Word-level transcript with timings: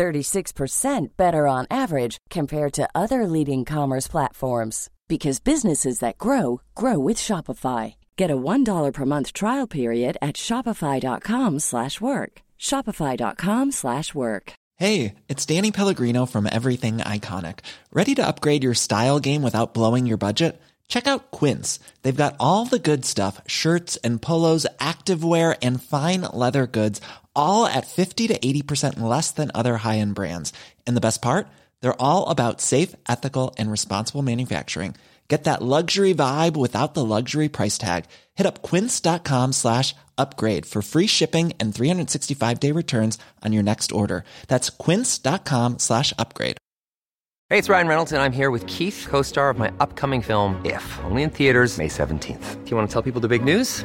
36% 0.00 1.16
better 1.18 1.46
on 1.46 1.66
average 1.70 2.16
compared 2.30 2.72
to 2.72 2.88
other 2.94 3.26
leading 3.26 3.66
commerce 3.66 4.08
platforms 4.08 4.88
because 5.08 5.40
businesses 5.40 5.98
that 5.98 6.16
grow 6.16 6.62
grow 6.74 6.98
with 6.98 7.18
Shopify. 7.18 7.94
Get 8.16 8.30
a 8.30 8.36
$1 8.36 8.92
per 8.94 9.04
month 9.04 9.32
trial 9.34 9.66
period 9.66 10.16
at 10.22 10.36
shopify.com/work. 10.36 12.32
shopify.com/work. 12.58 14.52
Hey, 14.84 15.14
it's 15.28 15.44
Danny 15.44 15.70
Pellegrino 15.72 16.26
from 16.26 16.46
Everything 16.46 16.96
Iconic. 17.16 17.58
Ready 17.92 18.14
to 18.14 18.26
upgrade 18.26 18.64
your 18.64 18.74
style 18.86 19.20
game 19.20 19.42
without 19.42 19.74
blowing 19.74 20.06
your 20.06 20.16
budget? 20.16 20.58
Check 20.90 21.06
out 21.06 21.30
Quince. 21.30 21.78
They've 22.02 22.22
got 22.24 22.36
all 22.40 22.64
the 22.64 22.80
good 22.90 23.04
stuff, 23.04 23.40
shirts 23.46 23.96
and 24.02 24.20
polos, 24.20 24.66
activewear 24.80 25.56
and 25.62 25.82
fine 25.82 26.22
leather 26.32 26.66
goods, 26.66 27.00
all 27.34 27.66
at 27.66 27.86
50 27.86 28.28
to 28.28 28.38
80% 28.38 29.00
less 29.00 29.32
than 29.32 29.50
other 29.54 29.76
high-end 29.76 30.14
brands. 30.14 30.52
And 30.86 30.96
the 30.96 31.00
best 31.00 31.20
part? 31.20 31.48
They're 31.80 32.00
all 32.00 32.28
about 32.28 32.60
safe, 32.60 32.94
ethical, 33.08 33.54
and 33.58 33.70
responsible 33.70 34.22
manufacturing. 34.22 34.94
Get 35.28 35.44
that 35.44 35.62
luxury 35.62 36.12
vibe 36.12 36.56
without 36.56 36.94
the 36.94 37.04
luxury 37.04 37.48
price 37.48 37.78
tag. 37.78 38.06
Hit 38.34 38.46
up 38.46 38.62
quince.com 38.62 39.52
slash 39.52 39.94
upgrade 40.18 40.66
for 40.66 40.82
free 40.82 41.06
shipping 41.06 41.52
and 41.60 41.72
365-day 41.72 42.72
returns 42.72 43.16
on 43.44 43.52
your 43.52 43.62
next 43.62 43.92
order. 43.92 44.24
That's 44.48 44.70
quince.com 44.70 45.78
slash 45.78 46.12
upgrade. 46.18 46.56
Hey, 47.48 47.58
it's 47.58 47.68
Ryan 47.68 47.88
Reynolds, 47.88 48.12
and 48.12 48.22
I'm 48.22 48.32
here 48.32 48.50
with 48.50 48.66
Keith, 48.66 49.06
co-star 49.08 49.50
of 49.50 49.58
my 49.58 49.72
upcoming 49.78 50.22
film, 50.22 50.60
If, 50.64 51.00
only 51.04 51.22
in 51.22 51.30
theaters 51.30 51.78
May 51.78 51.88
17th. 51.88 52.64
Do 52.64 52.70
you 52.70 52.76
want 52.76 52.88
to 52.88 52.92
tell 52.92 53.02
people 53.02 53.20
the 53.20 53.28
big 53.28 53.44
news? 53.44 53.84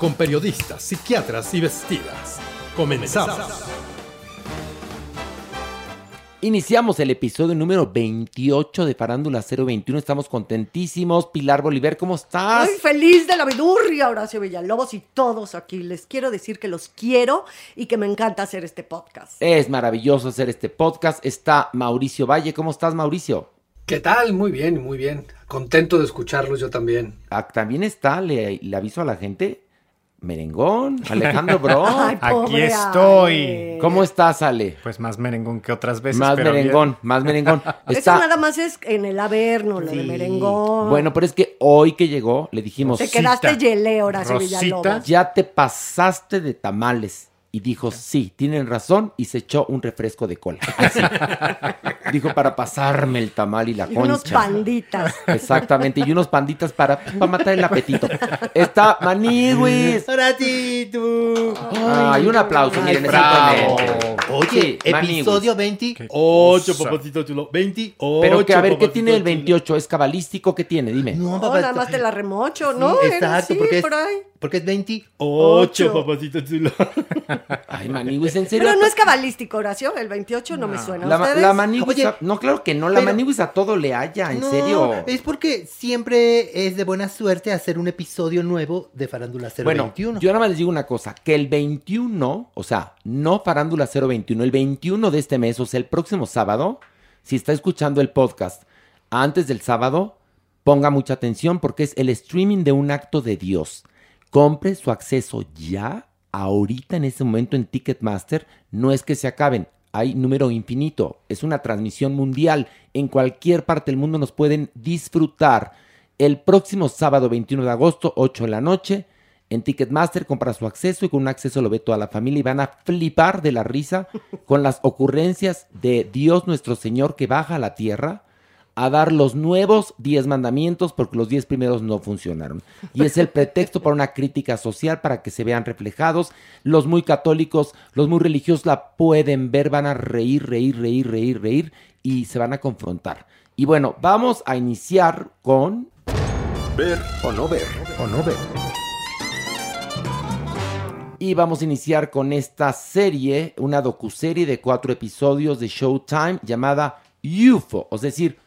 con 0.00 0.14
periodistas, 0.14 0.82
psiquiatras 0.82 1.52
y 1.52 1.60
vestidas. 1.60 2.38
Comenzamos. 2.74 3.36
Iniciamos 6.40 6.98
el 7.00 7.10
episodio 7.10 7.54
número 7.54 7.92
28 7.92 8.86
de 8.86 8.94
Farándula 8.94 9.44
021. 9.46 9.98
Estamos 9.98 10.26
contentísimos. 10.26 11.26
Pilar 11.26 11.60
Bolívar, 11.60 11.98
¿cómo 11.98 12.14
estás? 12.14 12.66
Muy 12.66 12.78
feliz 12.78 13.26
de 13.26 13.36
la 13.36 13.44
vidurria, 13.44 14.08
Horacio 14.08 14.40
Villalobos 14.40 14.94
y 14.94 15.02
todos 15.12 15.54
aquí. 15.54 15.82
Les 15.82 16.06
quiero 16.06 16.30
decir 16.30 16.58
que 16.58 16.68
los 16.68 16.88
quiero 16.88 17.44
y 17.76 17.84
que 17.84 17.98
me 17.98 18.06
encanta 18.06 18.42
hacer 18.42 18.64
este 18.64 18.82
podcast. 18.82 19.34
Es 19.40 19.68
maravilloso 19.68 20.28
hacer 20.28 20.48
este 20.48 20.70
podcast. 20.70 21.24
Está 21.26 21.68
Mauricio 21.74 22.26
Valle. 22.26 22.54
¿Cómo 22.54 22.70
estás, 22.70 22.94
Mauricio? 22.94 23.50
¿Qué 23.84 24.00
tal? 24.00 24.32
Muy 24.32 24.50
bien, 24.50 24.82
muy 24.82 24.96
bien. 24.96 25.26
Contento 25.46 25.98
de 25.98 26.06
escucharlos 26.06 26.58
yo 26.58 26.70
también. 26.70 27.18
Ah, 27.28 27.46
también 27.46 27.82
está, 27.82 28.22
le, 28.22 28.58
le 28.62 28.76
aviso 28.76 29.02
a 29.02 29.04
la 29.04 29.16
gente, 29.16 29.60
Merengón, 30.22 31.02
Alejandro 31.08 31.58
Bro. 31.58 31.84
Ay, 31.86 32.18
Aquí 32.20 32.60
estoy. 32.60 33.44
Ale. 33.46 33.78
¿Cómo 33.80 34.02
estás, 34.02 34.42
Ale? 34.42 34.76
Pues 34.82 35.00
más 35.00 35.18
merengón 35.18 35.60
que 35.60 35.72
otras 35.72 36.02
veces. 36.02 36.20
Más 36.20 36.36
pero 36.36 36.52
merengón, 36.52 36.90
bien. 36.90 36.98
más 37.02 37.24
merengón. 37.24 37.62
Eso 37.88 37.98
Está- 37.98 38.18
nada 38.18 38.36
más 38.36 38.58
es 38.58 38.78
en 38.82 39.06
el 39.06 39.18
averno, 39.18 39.80
lo 39.80 39.90
de 39.90 40.02
merengón. 40.04 40.90
Bueno, 40.90 41.12
pero 41.14 41.24
es 41.24 41.32
que 41.32 41.56
hoy 41.60 41.92
que 41.92 42.08
llegó, 42.08 42.50
le 42.52 42.60
dijimos, 42.60 42.98
Te 42.98 43.08
quedaste 43.08 43.48
Rosita. 43.48 43.64
yelé, 43.66 44.02
Horacio 44.02 44.34
Rosita. 44.34 44.60
Villalobos. 44.60 45.04
ya 45.06 45.32
te 45.32 45.44
pasaste 45.44 46.40
de 46.42 46.52
tamales. 46.52 47.29
Y 47.52 47.60
dijo, 47.60 47.90
sí, 47.90 48.32
tienen 48.36 48.68
razón, 48.68 49.12
y 49.16 49.24
se 49.24 49.38
echó 49.38 49.66
un 49.66 49.82
refresco 49.82 50.28
de 50.28 50.36
cola. 50.36 50.60
Así. 50.76 51.00
dijo, 52.12 52.32
para 52.32 52.54
pasarme 52.54 53.18
el 53.18 53.32
tamal 53.32 53.68
y 53.68 53.74
la 53.74 53.84
Y 53.90 53.94
concha. 53.94 54.02
unos 54.02 54.22
panditas. 54.24 55.14
Exactamente, 55.26 56.00
y 56.06 56.12
unos 56.12 56.28
panditas 56.28 56.72
para, 56.72 56.98
para 57.00 57.26
matar 57.26 57.54
el 57.54 57.64
apetito. 57.64 58.08
Está 58.54 58.98
sí, 60.38 60.88
tú. 60.92 61.54
Ay, 61.88 62.26
un 62.26 62.36
aplauso, 62.36 62.80
miren, 62.82 63.02
bravo. 63.04 63.76
Oye, 64.32 64.60
Sí, 64.60 64.78
episodio 64.84 65.56
28, 65.56 66.06
cosa. 66.08 66.84
papacito 66.84 67.22
chulo. 67.24 67.48
28. 67.52 68.20
Pero 68.20 68.46
que 68.46 68.54
a 68.54 68.60
ver, 68.60 68.78
¿qué 68.78 68.88
tiene 68.88 69.10
el 69.12 69.16
chulo. 69.18 69.24
28? 69.24 69.76
¿Es 69.76 69.86
cabalístico? 69.88 70.54
¿Qué 70.54 70.64
tiene? 70.64 70.92
Dime. 70.92 71.14
No, 71.14 71.38
nada 71.40 71.72
más 71.72 71.88
te 71.90 71.98
la 71.98 72.10
remocho, 72.12 72.72
Sí, 72.72 72.78
¿no? 72.78 73.00
Era 73.00 73.14
exacto, 73.16 73.54
porque 73.58 73.76
es, 73.78 73.82
por 73.82 73.94
ahí. 73.94 74.16
porque 74.38 74.56
es 74.58 74.64
28, 74.64 75.10
Ocho. 75.18 75.92
papacito 75.92 76.40
chulo. 76.42 76.70
Ay, 77.68 77.88
Maniwis, 77.88 78.36
¿en 78.36 78.48
serio? 78.48 78.66
Pero 78.68 78.80
no 78.80 78.86
es 78.86 78.94
cabalístico, 78.94 79.56
Horacio. 79.58 79.94
El 79.96 80.08
28 80.08 80.56
no, 80.56 80.68
me 80.68 80.78
suena. 80.78 81.06
La, 81.06 81.18
¿Ustedes? 81.20 81.42
la 81.42 81.52
Maniwis, 81.52 81.88
Oye, 81.88 82.06
a- 82.06 82.16
no, 82.20 82.38
claro 82.38 82.62
que 82.64 82.74
no, 82.74 82.88
la 82.88 83.00
pero- 83.00 83.06
Maniwis 83.12 83.40
a 83.40 83.48
todo 83.52 83.76
le 83.76 83.94
haya, 83.94 84.32
en 84.32 84.40
no, 84.40 84.50
serio. 84.50 85.04
es 85.06 85.20
porque 85.22 85.66
siempre 85.66 86.66
es 86.66 86.76
de 86.76 86.84
buena 86.84 87.08
suerte 87.08 87.52
hacer 87.52 87.78
un 87.78 87.88
episodio 87.88 88.42
nuevo 88.42 88.90
de 88.94 89.08
Farándula 89.08 89.50
Bueno, 89.64 89.84
021. 89.84 90.20
yo 90.20 90.28
nada 90.30 90.40
más 90.40 90.48
les 90.50 90.58
digo 90.58 90.70
una 90.70 90.86
cosa, 90.86 91.14
que 91.14 91.34
el 91.34 91.48
21, 91.48 92.50
o 92.54 92.62
sea, 92.62 92.94
no 93.04 93.40
Farándula 93.44 93.86
021, 93.86 94.44
el 94.44 94.50
21 94.50 95.10
de 95.10 95.18
este 95.18 95.38
mes, 95.38 95.58
o 95.60 95.66
sea, 95.66 95.78
el 95.78 95.86
próximo 95.86 96.26
sábado, 96.26 96.80
si 97.22 97.36
está 97.36 97.52
escuchando 97.52 98.00
el 98.00 98.10
podcast 98.10 98.62
antes 99.10 99.46
del 99.46 99.60
sábado, 99.60 100.16
ponga 100.64 100.90
mucha 100.90 101.14
atención 101.14 101.58
porque 101.58 101.82
es 101.84 101.94
el 101.96 102.08
streaming 102.10 102.64
de 102.64 102.72
un 102.72 102.90
acto 102.90 103.20
de 103.20 103.36
Dios. 103.36 103.84
Compre 104.30 104.74
su 104.76 104.90
acceso 104.90 105.44
ya, 105.54 106.06
ahorita 106.32 106.96
en 106.96 107.04
este 107.04 107.24
momento 107.24 107.56
en 107.56 107.66
Ticketmaster, 107.66 108.46
no 108.70 108.92
es 108.92 109.02
que 109.02 109.14
se 109.14 109.26
acaben, 109.26 109.68
hay 109.92 110.14
número 110.14 110.50
infinito, 110.50 111.20
es 111.28 111.42
una 111.42 111.60
transmisión 111.60 112.14
mundial, 112.14 112.68
en 112.94 113.08
cualquier 113.08 113.64
parte 113.64 113.90
del 113.90 113.98
mundo 113.98 114.18
nos 114.18 114.32
pueden 114.32 114.70
disfrutar. 114.74 115.72
El 116.18 116.40
próximo 116.40 116.88
sábado 116.88 117.28
21 117.28 117.64
de 117.64 117.70
agosto, 117.70 118.12
8 118.16 118.44
de 118.44 118.50
la 118.50 118.60
noche, 118.60 119.06
en 119.48 119.62
Ticketmaster 119.62 120.26
compra 120.26 120.54
su 120.54 120.64
acceso 120.66 121.04
y 121.04 121.08
con 121.08 121.22
un 121.22 121.28
acceso 121.28 121.60
lo 121.60 121.70
ve 121.70 121.80
toda 121.80 121.98
la 121.98 122.08
familia 122.08 122.38
y 122.38 122.44
van 122.44 122.60
a 122.60 122.70
flipar 122.84 123.42
de 123.42 123.50
la 123.50 123.64
risa 123.64 124.08
con 124.46 124.62
las 124.62 124.78
ocurrencias 124.82 125.66
de 125.72 126.08
Dios 126.10 126.46
nuestro 126.46 126.76
Señor 126.76 127.16
que 127.16 127.26
baja 127.26 127.56
a 127.56 127.58
la 127.58 127.74
tierra 127.74 128.22
a 128.80 128.88
dar 128.88 129.12
los 129.12 129.34
nuevos 129.34 129.94
10 129.98 130.26
mandamientos 130.26 130.94
porque 130.94 131.18
los 131.18 131.28
10 131.28 131.44
primeros 131.44 131.82
no 131.82 131.98
funcionaron. 131.98 132.62
Y 132.94 133.04
es 133.04 133.18
el 133.18 133.28
pretexto 133.28 133.82
para 133.82 133.94
una 133.94 134.14
crítica 134.14 134.56
social 134.56 135.02
para 135.02 135.20
que 135.20 135.30
se 135.30 135.44
vean 135.44 135.66
reflejados. 135.66 136.32
Los 136.62 136.86
muy 136.86 137.02
católicos, 137.02 137.74
los 137.92 138.08
muy 138.08 138.20
religiosos 138.20 138.64
la 138.64 138.96
pueden 138.96 139.50
ver, 139.50 139.68
van 139.68 139.84
a 139.84 139.92
reír, 139.92 140.48
reír, 140.48 140.80
reír, 140.80 141.10
reír, 141.10 141.42
reír 141.42 141.72
y 142.02 142.24
se 142.24 142.38
van 142.38 142.54
a 142.54 142.58
confrontar. 142.58 143.26
Y 143.54 143.66
bueno, 143.66 143.96
vamos 144.00 144.42
a 144.46 144.56
iniciar 144.56 145.28
con 145.42 145.88
Ver 146.74 146.98
o 147.22 147.32
no 147.32 147.46
ver. 147.46 147.66
O 147.98 148.06
no 148.06 148.24
ver. 148.24 148.36
Y 151.18 151.34
vamos 151.34 151.60
a 151.60 151.64
iniciar 151.64 152.10
con 152.10 152.32
esta 152.32 152.72
serie, 152.72 153.52
una 153.58 153.82
docuserie 153.82 154.46
de 154.46 154.62
cuatro 154.62 154.90
episodios 154.90 155.60
de 155.60 155.68
Showtime 155.68 156.38
llamada 156.42 157.02
UFO, 157.22 157.88
es 157.92 158.00
decir, 158.00 158.38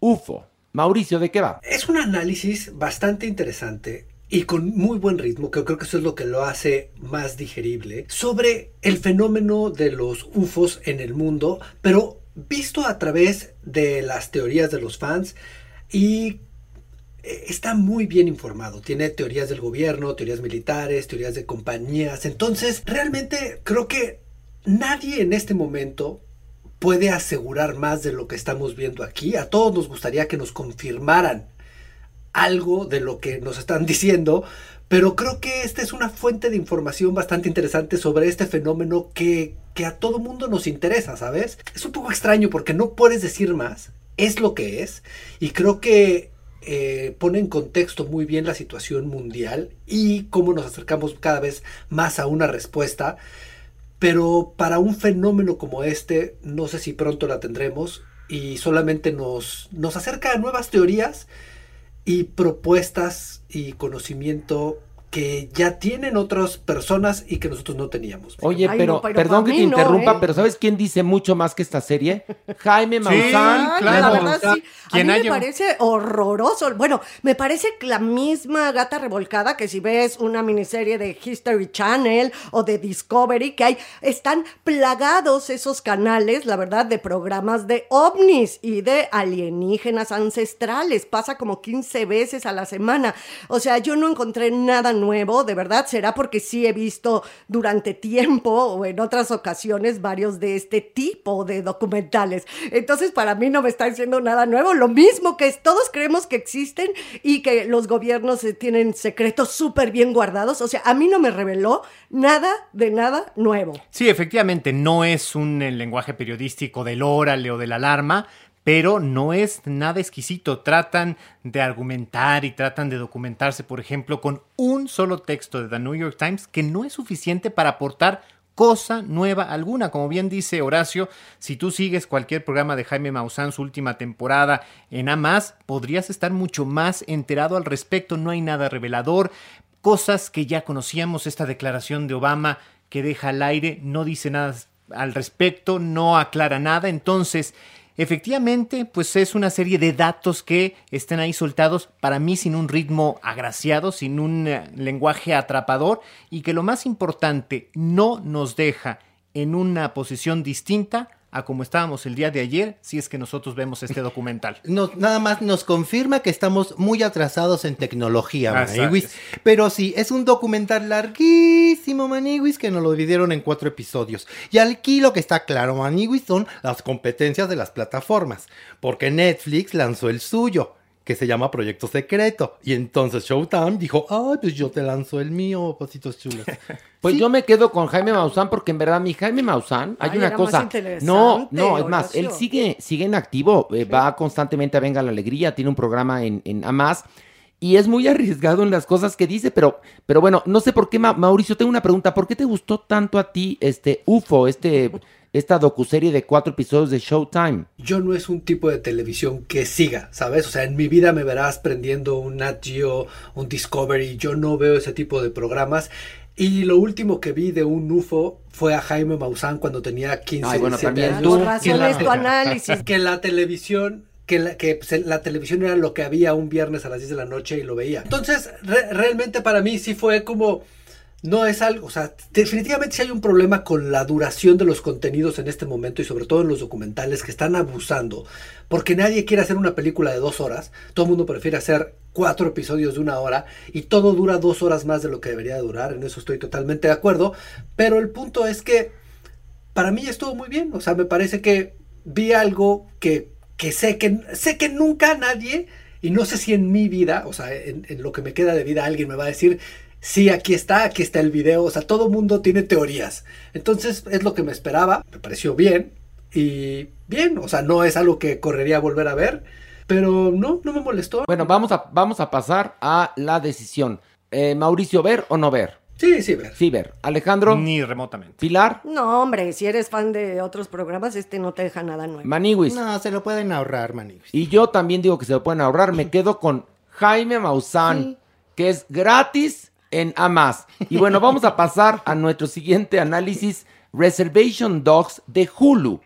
UFO. 0.00 0.46
Mauricio, 0.72 1.18
¿de 1.18 1.30
qué 1.30 1.40
va? 1.40 1.60
Es 1.62 1.88
un 1.88 1.96
análisis 1.96 2.76
bastante 2.76 3.26
interesante 3.26 4.06
y 4.28 4.42
con 4.42 4.76
muy 4.76 4.98
buen 4.98 5.18
ritmo, 5.18 5.50
que 5.50 5.64
creo 5.64 5.78
que 5.78 5.84
eso 5.84 5.98
es 5.98 6.04
lo 6.04 6.14
que 6.14 6.26
lo 6.26 6.44
hace 6.44 6.92
más 7.00 7.36
digerible, 7.36 8.04
sobre 8.08 8.72
el 8.82 8.98
fenómeno 8.98 9.70
de 9.70 9.90
los 9.90 10.28
UFOs 10.34 10.80
en 10.84 11.00
el 11.00 11.14
mundo, 11.14 11.60
pero 11.80 12.20
visto 12.34 12.86
a 12.86 12.98
través 12.98 13.54
de 13.62 14.02
las 14.02 14.30
teorías 14.30 14.70
de 14.70 14.80
los 14.80 14.98
fans 14.98 15.34
y 15.90 16.40
eh, 17.22 17.44
está 17.48 17.74
muy 17.74 18.06
bien 18.06 18.28
informado. 18.28 18.80
Tiene 18.80 19.08
teorías 19.08 19.48
del 19.48 19.60
gobierno, 19.60 20.14
teorías 20.14 20.40
militares, 20.40 21.08
teorías 21.08 21.34
de 21.34 21.46
compañías. 21.46 22.26
Entonces, 22.26 22.82
realmente 22.84 23.60
creo 23.64 23.88
que 23.88 24.20
nadie 24.64 25.22
en 25.22 25.32
este 25.32 25.54
momento 25.54 26.20
puede 26.78 27.10
asegurar 27.10 27.74
más 27.74 28.02
de 28.02 28.12
lo 28.12 28.28
que 28.28 28.36
estamos 28.36 28.76
viendo 28.76 29.04
aquí. 29.04 29.36
A 29.36 29.50
todos 29.50 29.74
nos 29.74 29.88
gustaría 29.88 30.28
que 30.28 30.36
nos 30.36 30.52
confirmaran 30.52 31.46
algo 32.32 32.84
de 32.84 33.00
lo 33.00 33.18
que 33.18 33.40
nos 33.40 33.58
están 33.58 33.86
diciendo, 33.86 34.44
pero 34.88 35.16
creo 35.16 35.40
que 35.40 35.62
esta 35.62 35.82
es 35.82 35.92
una 35.92 36.08
fuente 36.08 36.50
de 36.50 36.56
información 36.56 37.14
bastante 37.14 37.48
interesante 37.48 37.96
sobre 37.96 38.28
este 38.28 38.46
fenómeno 38.46 39.10
que, 39.12 39.54
que 39.74 39.84
a 39.84 39.98
todo 39.98 40.18
mundo 40.18 40.48
nos 40.48 40.66
interesa, 40.66 41.16
¿sabes? 41.16 41.58
Es 41.74 41.84
un 41.84 41.92
poco 41.92 42.10
extraño 42.10 42.48
porque 42.48 42.74
no 42.74 42.94
puedes 42.94 43.22
decir 43.22 43.54
más, 43.54 43.90
es 44.16 44.40
lo 44.40 44.54
que 44.54 44.82
es, 44.82 45.02
y 45.40 45.50
creo 45.50 45.80
que 45.80 46.30
eh, 46.62 47.14
pone 47.18 47.38
en 47.38 47.46
contexto 47.46 48.04
muy 48.04 48.24
bien 48.24 48.44
la 48.44 48.54
situación 48.54 49.08
mundial 49.08 49.70
y 49.86 50.24
cómo 50.24 50.52
nos 50.52 50.66
acercamos 50.66 51.14
cada 51.18 51.40
vez 51.40 51.62
más 51.88 52.18
a 52.18 52.26
una 52.26 52.46
respuesta. 52.46 53.16
Pero 53.98 54.54
para 54.56 54.78
un 54.78 54.94
fenómeno 54.94 55.58
como 55.58 55.82
este, 55.82 56.38
no 56.42 56.68
sé 56.68 56.78
si 56.78 56.92
pronto 56.92 57.26
la 57.26 57.40
tendremos 57.40 58.02
y 58.28 58.58
solamente 58.58 59.12
nos, 59.12 59.68
nos 59.72 59.96
acerca 59.96 60.32
a 60.32 60.38
nuevas 60.38 60.70
teorías 60.70 61.26
y 62.04 62.24
propuestas 62.24 63.42
y 63.48 63.72
conocimiento 63.72 64.80
que 65.10 65.48
ya 65.54 65.78
tienen 65.78 66.16
otras 66.18 66.58
personas 66.58 67.24
y 67.26 67.38
que 67.38 67.48
nosotros 67.48 67.76
no 67.76 67.88
teníamos. 67.88 68.36
Oye, 68.42 68.68
Ay, 68.68 68.78
pero, 68.78 68.94
no, 68.94 69.00
pero 69.00 69.14
perdón 69.14 69.44
que 69.44 69.52
te 69.52 69.58
no, 69.58 69.62
interrumpa, 69.64 70.12
¿eh? 70.12 70.16
pero 70.20 70.34
¿sabes 70.34 70.56
quién 70.56 70.76
dice 70.76 71.02
mucho 71.02 71.34
más 71.34 71.54
que 71.54 71.62
esta 71.62 71.80
serie? 71.80 72.26
Jaime 72.58 72.98
Sí, 72.98 73.02
Maussan. 73.02 73.70
Ay, 73.72 73.80
claro. 73.80 74.00
La 74.00 74.10
verdad, 74.10 74.54
sí. 74.54 74.62
A 74.86 74.90
¿Quién 74.90 75.06
mí 75.06 75.12
me 75.22 75.28
parece 75.30 75.76
horroroso. 75.78 76.74
Bueno, 76.74 77.00
me 77.22 77.34
parece 77.34 77.68
que 77.80 77.86
la 77.86 77.98
misma 77.98 78.70
gata 78.72 78.98
revolcada 78.98 79.56
que 79.56 79.68
si 79.68 79.80
ves 79.80 80.18
una 80.18 80.42
miniserie 80.42 80.98
de 80.98 81.18
History 81.22 81.70
Channel 81.72 82.32
o 82.50 82.62
de 82.62 82.78
Discovery, 82.78 83.52
que 83.52 83.64
hay, 83.64 83.78
están 84.02 84.44
plagados 84.64 85.48
esos 85.48 85.80
canales, 85.80 86.44
la 86.44 86.56
verdad, 86.56 86.84
de 86.84 86.98
programas 86.98 87.66
de 87.66 87.86
ovnis 87.88 88.58
y 88.60 88.82
de 88.82 89.08
alienígenas 89.10 90.12
ancestrales. 90.12 91.06
Pasa 91.06 91.38
como 91.38 91.62
15 91.62 92.04
veces 92.04 92.44
a 92.44 92.52
la 92.52 92.66
semana. 92.66 93.14
O 93.48 93.58
sea, 93.58 93.78
yo 93.78 93.96
no 93.96 94.08
encontré 94.08 94.50
nada 94.50 94.92
nuevo, 94.92 95.07
de 95.12 95.54
verdad. 95.54 95.86
Será 95.86 96.14
porque 96.14 96.40
sí 96.40 96.66
he 96.66 96.72
visto 96.72 97.22
durante 97.48 97.94
tiempo 97.94 98.50
o 98.50 98.84
en 98.84 99.00
otras 99.00 99.30
ocasiones 99.30 100.00
varios 100.00 100.38
de 100.38 100.56
este 100.56 100.80
tipo 100.80 101.44
de 101.44 101.62
documentales. 101.62 102.46
Entonces, 102.70 103.10
para 103.10 103.34
mí 103.34 103.50
no 103.50 103.62
me 103.62 103.68
está 103.68 103.86
diciendo 103.86 104.20
nada 104.20 104.46
nuevo. 104.46 104.74
Lo 104.74 104.88
mismo 104.88 105.36
que 105.36 105.50
todos 105.52 105.90
creemos 105.92 106.26
que 106.26 106.36
existen 106.36 106.90
y 107.22 107.42
que 107.42 107.64
los 107.64 107.88
gobiernos 107.88 108.44
tienen 108.58 108.94
secretos 108.94 109.52
súper 109.52 109.90
bien 109.90 110.12
guardados. 110.12 110.60
O 110.60 110.68
sea, 110.68 110.82
a 110.84 110.94
mí 110.94 111.08
no 111.08 111.18
me 111.18 111.30
reveló 111.30 111.82
nada 112.10 112.52
de 112.72 112.90
nada 112.90 113.32
nuevo. 113.36 113.72
Sí, 113.90 114.08
efectivamente, 114.08 114.72
no 114.72 115.04
es 115.04 115.34
un 115.34 115.62
eh, 115.62 115.70
lenguaje 115.70 116.14
periodístico 116.14 116.84
del 116.84 117.02
órale 117.02 117.50
o 117.50 117.58
de 117.58 117.66
la 117.66 117.76
alarma, 117.76 118.26
pero 118.68 119.00
no 119.00 119.32
es 119.32 119.62
nada 119.64 119.98
exquisito. 119.98 120.58
Tratan 120.58 121.16
de 121.42 121.62
argumentar 121.62 122.44
y 122.44 122.50
tratan 122.50 122.90
de 122.90 122.98
documentarse, 122.98 123.64
por 123.64 123.80
ejemplo, 123.80 124.20
con 124.20 124.42
un 124.56 124.88
solo 124.88 125.20
texto 125.20 125.62
de 125.62 125.70
The 125.70 125.78
New 125.78 125.94
York 125.94 126.16
Times 126.18 126.46
que 126.46 126.62
no 126.62 126.84
es 126.84 126.92
suficiente 126.92 127.50
para 127.50 127.70
aportar 127.70 128.20
cosa 128.54 129.00
nueva 129.00 129.44
alguna. 129.44 129.90
Como 129.90 130.06
bien 130.06 130.28
dice 130.28 130.60
Horacio, 130.60 131.08
si 131.38 131.56
tú 131.56 131.70
sigues 131.70 132.06
cualquier 132.06 132.44
programa 132.44 132.76
de 132.76 132.84
Jaime 132.84 133.10
Maussan, 133.10 133.52
su 133.52 133.62
última 133.62 133.96
temporada 133.96 134.60
en 134.90 135.08
AMAS, 135.08 135.54
podrías 135.64 136.10
estar 136.10 136.30
mucho 136.30 136.66
más 136.66 137.04
enterado 137.08 137.56
al 137.56 137.64
respecto. 137.64 138.18
No 138.18 138.28
hay 138.28 138.42
nada 138.42 138.68
revelador. 138.68 139.32
Cosas 139.80 140.28
que 140.28 140.44
ya 140.44 140.66
conocíamos, 140.66 141.26
esta 141.26 141.46
declaración 141.46 142.06
de 142.06 142.12
Obama 142.12 142.58
que 142.90 143.02
deja 143.02 143.30
al 143.30 143.42
aire, 143.42 143.80
no 143.82 144.04
dice 144.04 144.30
nada 144.30 144.54
al 144.94 145.14
respecto, 145.14 145.78
no 145.78 146.18
aclara 146.18 146.58
nada. 146.58 146.90
Entonces, 146.90 147.54
efectivamente, 147.98 148.86
pues 148.86 149.14
es 149.16 149.34
una 149.34 149.50
serie 149.50 149.78
de 149.78 149.92
datos 149.92 150.42
que 150.42 150.76
están 150.90 151.20
ahí 151.20 151.34
soltados 151.34 151.90
para 152.00 152.18
mí 152.18 152.36
sin 152.36 152.54
un 152.54 152.68
ritmo 152.68 153.20
agraciado, 153.22 153.92
sin 153.92 154.18
un 154.18 154.48
eh, 154.48 154.70
lenguaje 154.74 155.34
atrapador 155.34 156.00
y 156.30 156.40
que 156.40 156.54
lo 156.54 156.62
más 156.62 156.86
importante, 156.86 157.70
no 157.74 158.20
nos 158.20 158.56
deja 158.56 159.00
en 159.34 159.54
una 159.54 159.92
posición 159.92 160.42
distinta 160.42 161.10
a 161.30 161.44
como 161.44 161.62
estábamos 161.62 162.06
el 162.06 162.14
día 162.14 162.30
de 162.30 162.40
ayer, 162.40 162.78
si 162.80 162.98
es 162.98 163.08
que 163.08 163.18
nosotros 163.18 163.54
vemos 163.54 163.82
este 163.82 164.00
documental. 164.00 164.58
Nos- 164.64 164.96
nada 164.96 165.18
más 165.18 165.42
nos 165.42 165.62
confirma 165.62 166.20
que 166.20 166.30
estamos 166.30 166.74
muy 166.78 167.02
atrasados 167.02 167.64
en 167.66 167.76
tecnología, 167.76 168.52
Maniwis. 168.80 169.10
Pero 169.42 169.68
sí, 169.68 169.92
es 169.96 170.10
un 170.10 170.24
documental 170.24 170.88
larguísimo, 170.88 172.08
Maniwis, 172.08 172.58
que 172.58 172.70
nos 172.70 172.82
lo 172.82 172.92
dividieron 172.92 173.32
en 173.32 173.40
cuatro 173.40 173.68
episodios. 173.68 174.26
Y 174.50 174.58
aquí 174.58 175.00
lo 175.00 175.12
que 175.12 175.20
está 175.20 175.44
claro, 175.44 175.74
Maniwis, 175.76 176.24
son 176.26 176.46
las 176.62 176.80
competencias 176.82 177.48
de 177.48 177.56
las 177.56 177.70
plataformas. 177.70 178.46
Porque 178.80 179.10
Netflix 179.10 179.74
lanzó 179.74 180.08
el 180.08 180.20
suyo, 180.20 180.74
que 181.08 181.14
se 181.16 181.26
llama 181.26 181.50
Proyecto 181.50 181.86
Secreto. 181.88 182.58
Y 182.62 182.74
entonces 182.74 183.24
Showtime 183.24 183.78
dijo, 183.78 184.04
ay, 184.10 184.36
pues 184.42 184.54
yo 184.54 184.70
te 184.70 184.82
lanzo 184.82 185.18
el 185.22 185.30
mío, 185.30 185.74
pasitos 185.80 186.18
chulos. 186.18 186.44
Pues 187.00 187.14
Sí. 187.14 187.20
yo 187.20 187.30
me 187.30 187.44
quedo 187.44 187.70
con 187.70 187.86
Jaime 187.86 188.12
Maussan 188.12 188.50
porque 188.50 188.72
en 188.72 188.78
verdad 188.78 189.00
mi 189.00 189.14
Jaime 189.14 189.40
Maussan, 189.42 189.96
hay 190.00 190.10
Ay, 190.12 190.18
una 190.18 190.34
cosa. 190.34 190.68
No, 191.00 191.48
no, 191.52 191.78
es 191.78 191.86
más, 191.86 192.14
él 192.16 192.30
sigue, 192.32 192.76
sigue 192.80 193.04
en 193.04 193.14
activo, 193.14 193.68
eh, 193.70 193.84
va 193.84 194.14
constantemente 194.16 194.76
a 194.76 194.80
Venga 194.80 195.00
la 195.00 195.10
Alegría, 195.10 195.54
tiene 195.54 195.68
un 195.70 195.76
programa 195.76 196.24
en, 196.24 196.42
en 196.44 196.64
AMAS 196.64 197.04
y 197.60 197.76
es 197.76 197.86
muy 197.88 198.06
arriesgado 198.08 198.64
en 198.64 198.70
las 198.72 198.84
cosas 198.84 199.16
que 199.16 199.28
dice, 199.28 199.50
pero, 199.52 199.80
pero 200.06 200.20
bueno, 200.20 200.42
no 200.44 200.58
sé 200.60 200.72
por 200.72 200.88
qué, 200.90 200.98
Ma- 200.98 201.12
Mauricio, 201.14 201.56
tengo 201.56 201.68
una 201.70 201.82
pregunta, 201.82 202.12
¿por 202.12 202.26
qué 202.26 202.34
te 202.34 202.44
gustó 202.44 202.80
tanto 202.80 203.18
a 203.20 203.32
ti 203.32 203.56
este 203.60 204.02
UFO, 204.04 204.48
este, 204.48 204.90
esta 205.32 205.58
docuserie 205.58 206.10
de 206.12 206.24
cuatro 206.24 206.52
episodios 206.54 206.90
de 206.90 206.98
Showtime? 206.98 207.64
yo 207.76 208.00
no 208.00 208.14
es 208.14 208.28
un 208.28 208.40
tipo 208.40 208.70
de 208.70 208.78
televisión 208.78 209.44
que 209.44 209.66
siga, 209.66 210.08
¿sabes? 210.12 210.46
O 210.46 210.50
sea, 210.50 210.64
en 210.64 210.76
mi 210.76 210.88
vida 210.88 211.12
me 211.12 211.24
verás 211.24 211.58
prendiendo 211.58 212.16
un 212.18 212.36
Nat 212.38 212.64
Geo, 212.64 213.06
un 213.34 213.48
Discovery, 213.48 214.16
yo 214.16 214.34
no 214.36 214.56
veo 214.58 214.76
ese 214.76 214.92
tipo 214.92 215.22
de 215.22 215.30
programas. 215.30 215.90
Y 216.36 216.62
lo 216.64 216.76
último 216.78 217.20
que 217.20 217.32
vi 217.32 217.50
de 217.50 217.64
un 217.64 217.90
UFO 217.90 218.40
fue 218.50 218.72
a 218.74 218.80
Jaime 218.80 219.16
Maussan 219.16 219.58
cuando 219.58 219.82
tenía 219.82 220.20
15, 220.20 220.46
Ay, 220.48 220.58
bueno, 220.60 220.76
17 220.76 220.86
también 220.86 221.14
años. 221.14 221.22
tú. 221.22 221.64
Que 221.64 221.74
la- 221.76 221.98
tu 221.98 222.10
análisis. 222.10 222.82
que 222.84 222.98
la 222.98 223.20
televisión 223.20 224.04
que 224.26 224.38
la, 224.38 224.56
que 224.58 224.74
pues, 224.74 225.06
la 225.06 225.22
televisión 225.22 225.62
era 225.62 225.74
lo 225.74 225.94
que 225.94 226.02
había 226.02 226.34
un 226.34 226.50
viernes 226.50 226.84
a 226.84 226.90
las 226.90 226.98
10 226.98 227.08
de 227.10 227.16
la 227.16 227.24
noche 227.24 227.56
y 227.58 227.62
lo 227.62 227.74
veía. 227.74 228.02
Entonces, 228.02 228.50
re- 228.62 228.92
realmente 228.92 229.40
para 229.40 229.62
mí 229.62 229.78
sí 229.78 229.94
fue 229.94 230.22
como 230.22 230.62
no 231.22 231.46
es 231.46 231.62
algo, 231.62 231.86
o 231.86 231.90
sea, 231.90 232.14
definitivamente 232.30 232.94
sí 232.94 233.02
hay 233.02 233.10
un 233.10 233.20
problema 233.20 233.64
con 233.64 233.90
la 233.90 234.04
duración 234.04 234.56
de 234.56 234.64
los 234.64 234.80
contenidos 234.80 235.40
en 235.40 235.48
este 235.48 235.66
momento 235.66 236.00
y 236.00 236.04
sobre 236.04 236.26
todo 236.26 236.42
en 236.42 236.48
los 236.48 236.60
documentales 236.60 237.24
que 237.24 237.32
están 237.32 237.56
abusando, 237.56 238.24
porque 238.68 238.94
nadie 238.94 239.24
quiere 239.24 239.42
hacer 239.42 239.56
una 239.56 239.74
película 239.74 240.12
de 240.12 240.20
dos 240.20 240.40
horas, 240.40 240.70
todo 240.94 241.06
el 241.06 241.10
mundo 241.10 241.26
prefiere 241.26 241.56
hacer 241.56 241.96
cuatro 242.12 242.46
episodios 242.46 242.94
de 242.94 243.00
una 243.00 243.18
hora 243.18 243.46
y 243.72 243.82
todo 243.82 244.12
dura 244.12 244.38
dos 244.38 244.62
horas 244.62 244.84
más 244.84 245.02
de 245.02 245.08
lo 245.08 245.20
que 245.20 245.30
debería 245.30 245.58
durar, 245.58 245.92
en 245.92 246.04
eso 246.04 246.20
estoy 246.20 246.38
totalmente 246.38 246.86
de 246.86 246.94
acuerdo, 246.94 247.34
pero 247.74 247.98
el 247.98 248.10
punto 248.10 248.46
es 248.46 248.62
que 248.62 248.92
para 249.74 249.90
mí 249.90 250.06
estuvo 250.06 250.36
muy 250.36 250.48
bien, 250.48 250.70
o 250.72 250.80
sea, 250.80 250.94
me 250.94 251.04
parece 251.04 251.40
que 251.40 251.74
vi 252.04 252.32
algo 252.32 252.86
que, 253.00 253.32
que 253.56 253.72
sé 253.72 253.98
que 253.98 254.20
sé 254.34 254.56
que 254.56 254.68
nunca 254.68 255.16
nadie 255.16 255.66
y 256.00 256.10
no 256.10 256.24
sé 256.24 256.36
si 256.36 256.54
en 256.54 256.70
mi 256.70 256.88
vida, 256.88 257.24
o 257.26 257.32
sea, 257.32 257.52
en, 257.52 257.86
en 257.88 258.02
lo 258.02 258.12
que 258.12 258.22
me 258.22 258.34
queda 258.34 258.54
de 258.54 258.62
vida 258.62 258.84
alguien 258.84 259.08
me 259.08 259.16
va 259.16 259.24
a 259.24 259.28
decir, 259.28 259.58
sí, 260.00 260.28
aquí 260.28 260.54
está, 260.54 260.84
aquí 260.84 261.02
está 261.02 261.20
el 261.20 261.30
video, 261.30 261.64
o 261.64 261.70
sea, 261.70 261.82
todo 261.82 262.08
mundo 262.08 262.40
tiene 262.40 262.62
teorías. 262.62 263.24
Entonces 263.54 264.04
es 264.10 264.22
lo 264.22 264.34
que 264.34 264.42
me 264.42 264.52
esperaba, 264.52 265.04
me 265.10 265.18
pareció 265.18 265.54
bien 265.54 265.92
y 266.32 266.88
bien, 267.06 267.38
o 267.38 267.48
sea, 267.48 267.62
no 267.62 267.84
es 267.84 267.96
algo 267.96 268.18
que 268.18 268.40
correría 268.40 268.76
a 268.76 268.80
volver 268.80 269.08
a 269.08 269.14
ver, 269.14 269.44
pero 269.86 270.30
no, 270.32 270.60
no 270.62 270.72
me 270.72 270.80
molestó. 270.80 271.24
Bueno, 271.26 271.46
vamos 271.46 271.72
a, 271.72 271.84
vamos 271.92 272.20
a 272.20 272.30
pasar 272.30 272.76
a 272.80 273.12
la 273.16 273.40
decisión. 273.40 274.00
Eh, 274.30 274.54
Mauricio, 274.54 275.02
¿ver 275.02 275.24
o 275.28 275.36
no 275.36 275.50
ver? 275.50 275.78
Sí, 275.96 276.22
sí, 276.22 276.36
ver. 276.36 276.54
Sí, 276.54 276.70
ver. 276.70 276.94
Alejandro, 277.02 277.56
Ni 277.56 277.82
remotamente. 277.82 278.36
Pilar, 278.38 278.82
No, 278.84 279.20
hombre, 279.20 279.52
si 279.52 279.66
eres 279.66 279.88
fan 279.90 280.12
de 280.12 280.40
otros 280.42 280.68
programas, 280.68 281.16
este 281.16 281.40
no 281.40 281.54
te 281.54 281.64
deja 281.64 281.82
nada 281.82 282.06
nuevo. 282.06 282.22
Maniwis. 282.24 282.74
No, 282.74 282.98
se 283.00 283.10
lo 283.10 283.24
pueden 283.24 283.50
ahorrar, 283.50 283.94
Maniwis. 283.94 284.32
Y 284.32 284.46
yo 284.46 284.68
también 284.68 285.02
digo 285.02 285.18
que 285.18 285.26
se 285.26 285.32
lo 285.32 285.42
pueden 285.42 285.60
ahorrar. 285.60 285.92
Me 285.92 286.08
quedo 286.08 286.38
con 286.38 286.66
Jaime 286.90 287.40
Maussan, 287.40 288.16
que 288.54 288.68
es 288.68 288.86
gratis 288.88 289.67
en 289.90 290.12
Amas. 290.16 290.66
Y 290.88 290.96
bueno, 290.98 291.20
vamos 291.20 291.44
a 291.44 291.56
pasar 291.56 292.02
a 292.04 292.14
nuestro 292.14 292.46
siguiente 292.46 293.00
análisis: 293.00 293.66
Reservation 293.92 294.84
Dogs 294.84 295.22
de 295.26 295.48
Hulu. 295.58 296.00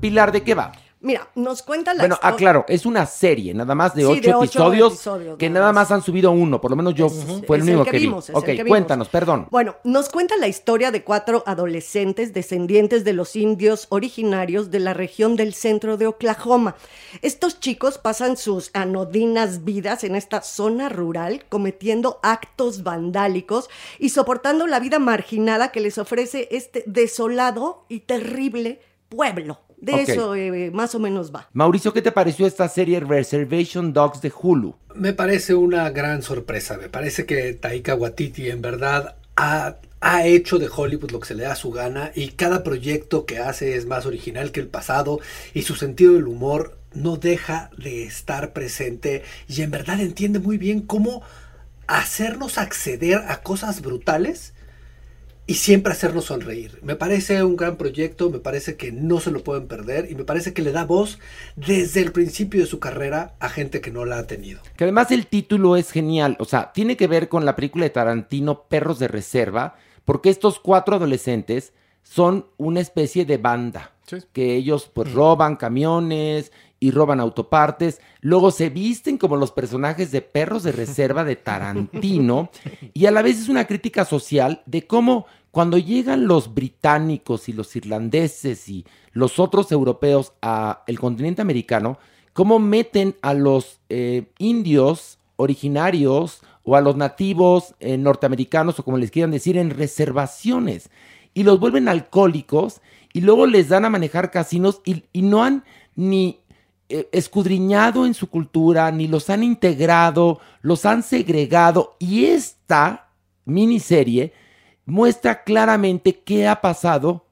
Pilar, 0.00 0.32
¿de 0.32 0.42
qué 0.42 0.54
va? 0.54 0.72
Mira, 1.04 1.28
nos 1.34 1.62
cuenta 1.62 1.92
la 1.94 2.02
Bueno, 2.04 2.14
historia- 2.14 2.34
aclaro, 2.34 2.64
es 2.68 2.86
una 2.86 3.06
serie, 3.06 3.52
nada 3.54 3.74
más 3.74 3.92
de 3.92 4.02
Sí, 4.02 4.06
ocho, 4.06 4.20
de 4.20 4.34
ocho 4.34 4.44
episodios, 4.44 4.92
episodios, 4.92 5.36
que 5.36 5.50
nada 5.50 5.66
más. 5.72 5.90
más 5.90 5.90
han 5.90 6.02
subido 6.02 6.30
uno, 6.30 6.60
por 6.60 6.70
lo 6.70 6.76
menos 6.76 6.94
yo 6.94 7.08
fue 7.08 7.56
el 7.56 7.64
único 7.64 7.84
que 7.84 7.90
que, 7.90 7.96
vi. 7.98 8.04
vimos, 8.04 8.30
es 8.30 8.36
ok, 8.36 8.48
el 8.48 8.56
que 8.58 8.64
cuéntanos, 8.64 9.08
perdón. 9.08 9.48
Bueno, 9.50 9.74
nos 9.82 10.08
cuenta 10.08 10.36
la 10.36 10.46
historia 10.46 10.92
de 10.92 11.02
cuatro 11.02 11.42
adolescentes 11.44 12.32
descendientes 12.32 13.02
de 13.04 13.12
los 13.14 13.34
indios 13.34 13.86
originarios 13.88 14.70
de 14.70 14.78
la 14.78 14.94
región 14.94 15.34
del 15.34 15.54
centro 15.54 15.96
de 15.96 16.06
Oklahoma. 16.06 16.76
Estos 17.20 17.58
chicos 17.58 17.98
pasan 17.98 18.36
sus 18.36 18.70
anodinas 18.72 19.64
vidas 19.64 20.04
en 20.04 20.14
esta 20.14 20.40
zona 20.42 20.88
rural, 20.88 21.44
cometiendo 21.48 22.20
actos 22.22 22.84
vandálicos 22.84 23.68
y 23.98 24.10
soportando 24.10 24.68
la 24.68 24.78
vida 24.78 25.00
marginada 25.00 25.72
que 25.72 25.80
les 25.80 25.98
ofrece 25.98 26.46
este 26.52 26.84
desolado 26.86 27.86
y 27.88 28.00
terrible 28.00 28.80
pueblo. 29.08 29.58
De 29.82 30.00
eso 30.00 30.36
eh, 30.36 30.70
más 30.70 30.94
o 30.94 31.00
menos 31.00 31.34
va. 31.34 31.48
Mauricio, 31.52 31.92
¿qué 31.92 32.00
te 32.00 32.12
pareció 32.12 32.46
esta 32.46 32.68
serie 32.68 33.00
Reservation 33.00 33.92
Dogs 33.92 34.22
de 34.22 34.32
Hulu? 34.32 34.76
Me 34.94 35.12
parece 35.12 35.56
una 35.56 35.90
gran 35.90 36.22
sorpresa. 36.22 36.78
Me 36.78 36.88
parece 36.88 37.26
que 37.26 37.52
Taika 37.54 37.96
Waititi 37.96 38.48
en 38.48 38.62
verdad 38.62 39.16
ha, 39.34 39.78
ha 40.00 40.24
hecho 40.24 40.60
de 40.60 40.70
Hollywood 40.72 41.10
lo 41.10 41.18
que 41.18 41.26
se 41.26 41.34
le 41.34 41.42
da 41.42 41.56
su 41.56 41.72
gana 41.72 42.12
y 42.14 42.28
cada 42.28 42.62
proyecto 42.62 43.26
que 43.26 43.40
hace 43.40 43.74
es 43.74 43.84
más 43.84 44.06
original 44.06 44.52
que 44.52 44.60
el 44.60 44.68
pasado 44.68 45.18
y 45.52 45.62
su 45.62 45.74
sentido 45.74 46.14
del 46.14 46.28
humor 46.28 46.78
no 46.94 47.16
deja 47.16 47.70
de 47.76 48.04
estar 48.04 48.52
presente 48.52 49.24
y 49.48 49.62
en 49.62 49.72
verdad 49.72 50.00
entiende 50.00 50.38
muy 50.38 50.58
bien 50.58 50.82
cómo 50.82 51.22
hacernos 51.88 52.56
acceder 52.56 53.24
a 53.26 53.42
cosas 53.42 53.82
brutales 53.82 54.51
y 55.46 55.54
siempre 55.54 55.92
hacernos 55.92 56.26
sonreír. 56.26 56.78
Me 56.82 56.94
parece 56.94 57.42
un 57.42 57.56
gran 57.56 57.76
proyecto, 57.76 58.30
me 58.30 58.38
parece 58.38 58.76
que 58.76 58.92
no 58.92 59.20
se 59.20 59.30
lo 59.30 59.42
pueden 59.42 59.66
perder 59.66 60.10
y 60.10 60.14
me 60.14 60.24
parece 60.24 60.52
que 60.52 60.62
le 60.62 60.72
da 60.72 60.84
voz 60.84 61.18
desde 61.56 62.00
el 62.00 62.12
principio 62.12 62.60
de 62.60 62.66
su 62.66 62.78
carrera 62.78 63.34
a 63.40 63.48
gente 63.48 63.80
que 63.80 63.90
no 63.90 64.04
la 64.04 64.18
ha 64.18 64.26
tenido. 64.26 64.60
Que 64.76 64.84
además 64.84 65.10
el 65.10 65.26
título 65.26 65.76
es 65.76 65.90
genial, 65.90 66.36
o 66.38 66.44
sea, 66.44 66.72
tiene 66.72 66.96
que 66.96 67.08
ver 67.08 67.28
con 67.28 67.44
la 67.44 67.56
película 67.56 67.84
de 67.84 67.90
Tarantino 67.90 68.64
Perros 68.68 68.98
de 68.98 69.08
Reserva, 69.08 69.76
porque 70.04 70.30
estos 70.30 70.60
cuatro 70.60 70.96
adolescentes 70.96 71.72
son 72.02 72.46
una 72.56 72.80
especie 72.80 73.24
de 73.24 73.38
banda, 73.38 73.92
que 74.32 74.54
ellos 74.54 74.90
pues 74.92 75.12
roban 75.12 75.56
camiones 75.56 76.52
y 76.82 76.90
roban 76.90 77.20
autopartes, 77.20 78.00
luego 78.22 78.50
se 78.50 78.68
visten 78.68 79.16
como 79.16 79.36
los 79.36 79.52
personajes 79.52 80.10
de 80.10 80.20
Perros 80.20 80.64
de 80.64 80.72
Reserva 80.72 81.22
de 81.22 81.36
Tarantino, 81.36 82.50
y 82.92 83.06
a 83.06 83.12
la 83.12 83.22
vez 83.22 83.38
es 83.38 83.48
una 83.48 83.68
crítica 83.68 84.04
social 84.04 84.64
de 84.66 84.84
cómo 84.84 85.26
cuando 85.52 85.78
llegan 85.78 86.26
los 86.26 86.52
británicos 86.52 87.48
y 87.48 87.52
los 87.52 87.76
irlandeses 87.76 88.68
y 88.68 88.84
los 89.12 89.38
otros 89.38 89.70
europeos 89.70 90.32
a 90.42 90.82
el 90.88 90.98
continente 90.98 91.40
americano, 91.40 91.98
cómo 92.32 92.58
meten 92.58 93.14
a 93.22 93.32
los 93.32 93.78
eh, 93.88 94.32
indios 94.38 95.18
originarios 95.36 96.42
o 96.64 96.74
a 96.74 96.80
los 96.80 96.96
nativos 96.96 97.76
eh, 97.78 97.96
norteamericanos 97.96 98.80
o 98.80 98.82
como 98.82 98.98
les 98.98 99.12
quieran 99.12 99.30
decir 99.30 99.56
en 99.56 99.70
reservaciones. 99.70 100.90
Y 101.32 101.44
los 101.44 101.60
vuelven 101.60 101.86
alcohólicos 101.86 102.80
y 103.12 103.20
luego 103.20 103.46
les 103.46 103.68
dan 103.68 103.84
a 103.84 103.90
manejar 103.90 104.32
casinos 104.32 104.80
y, 104.84 105.04
y 105.12 105.22
no 105.22 105.44
han 105.44 105.62
ni 105.94 106.40
escudriñado 107.12 108.06
en 108.06 108.14
su 108.14 108.28
cultura, 108.28 108.90
ni 108.90 109.08
los 109.08 109.30
han 109.30 109.42
integrado, 109.42 110.40
los 110.60 110.84
han 110.84 111.02
segregado 111.02 111.96
y 111.98 112.26
esta 112.26 113.08
miniserie 113.44 114.32
muestra 114.84 115.42
claramente 115.44 116.20
qué 116.20 116.48
ha 116.48 116.60
pasado 116.60 117.26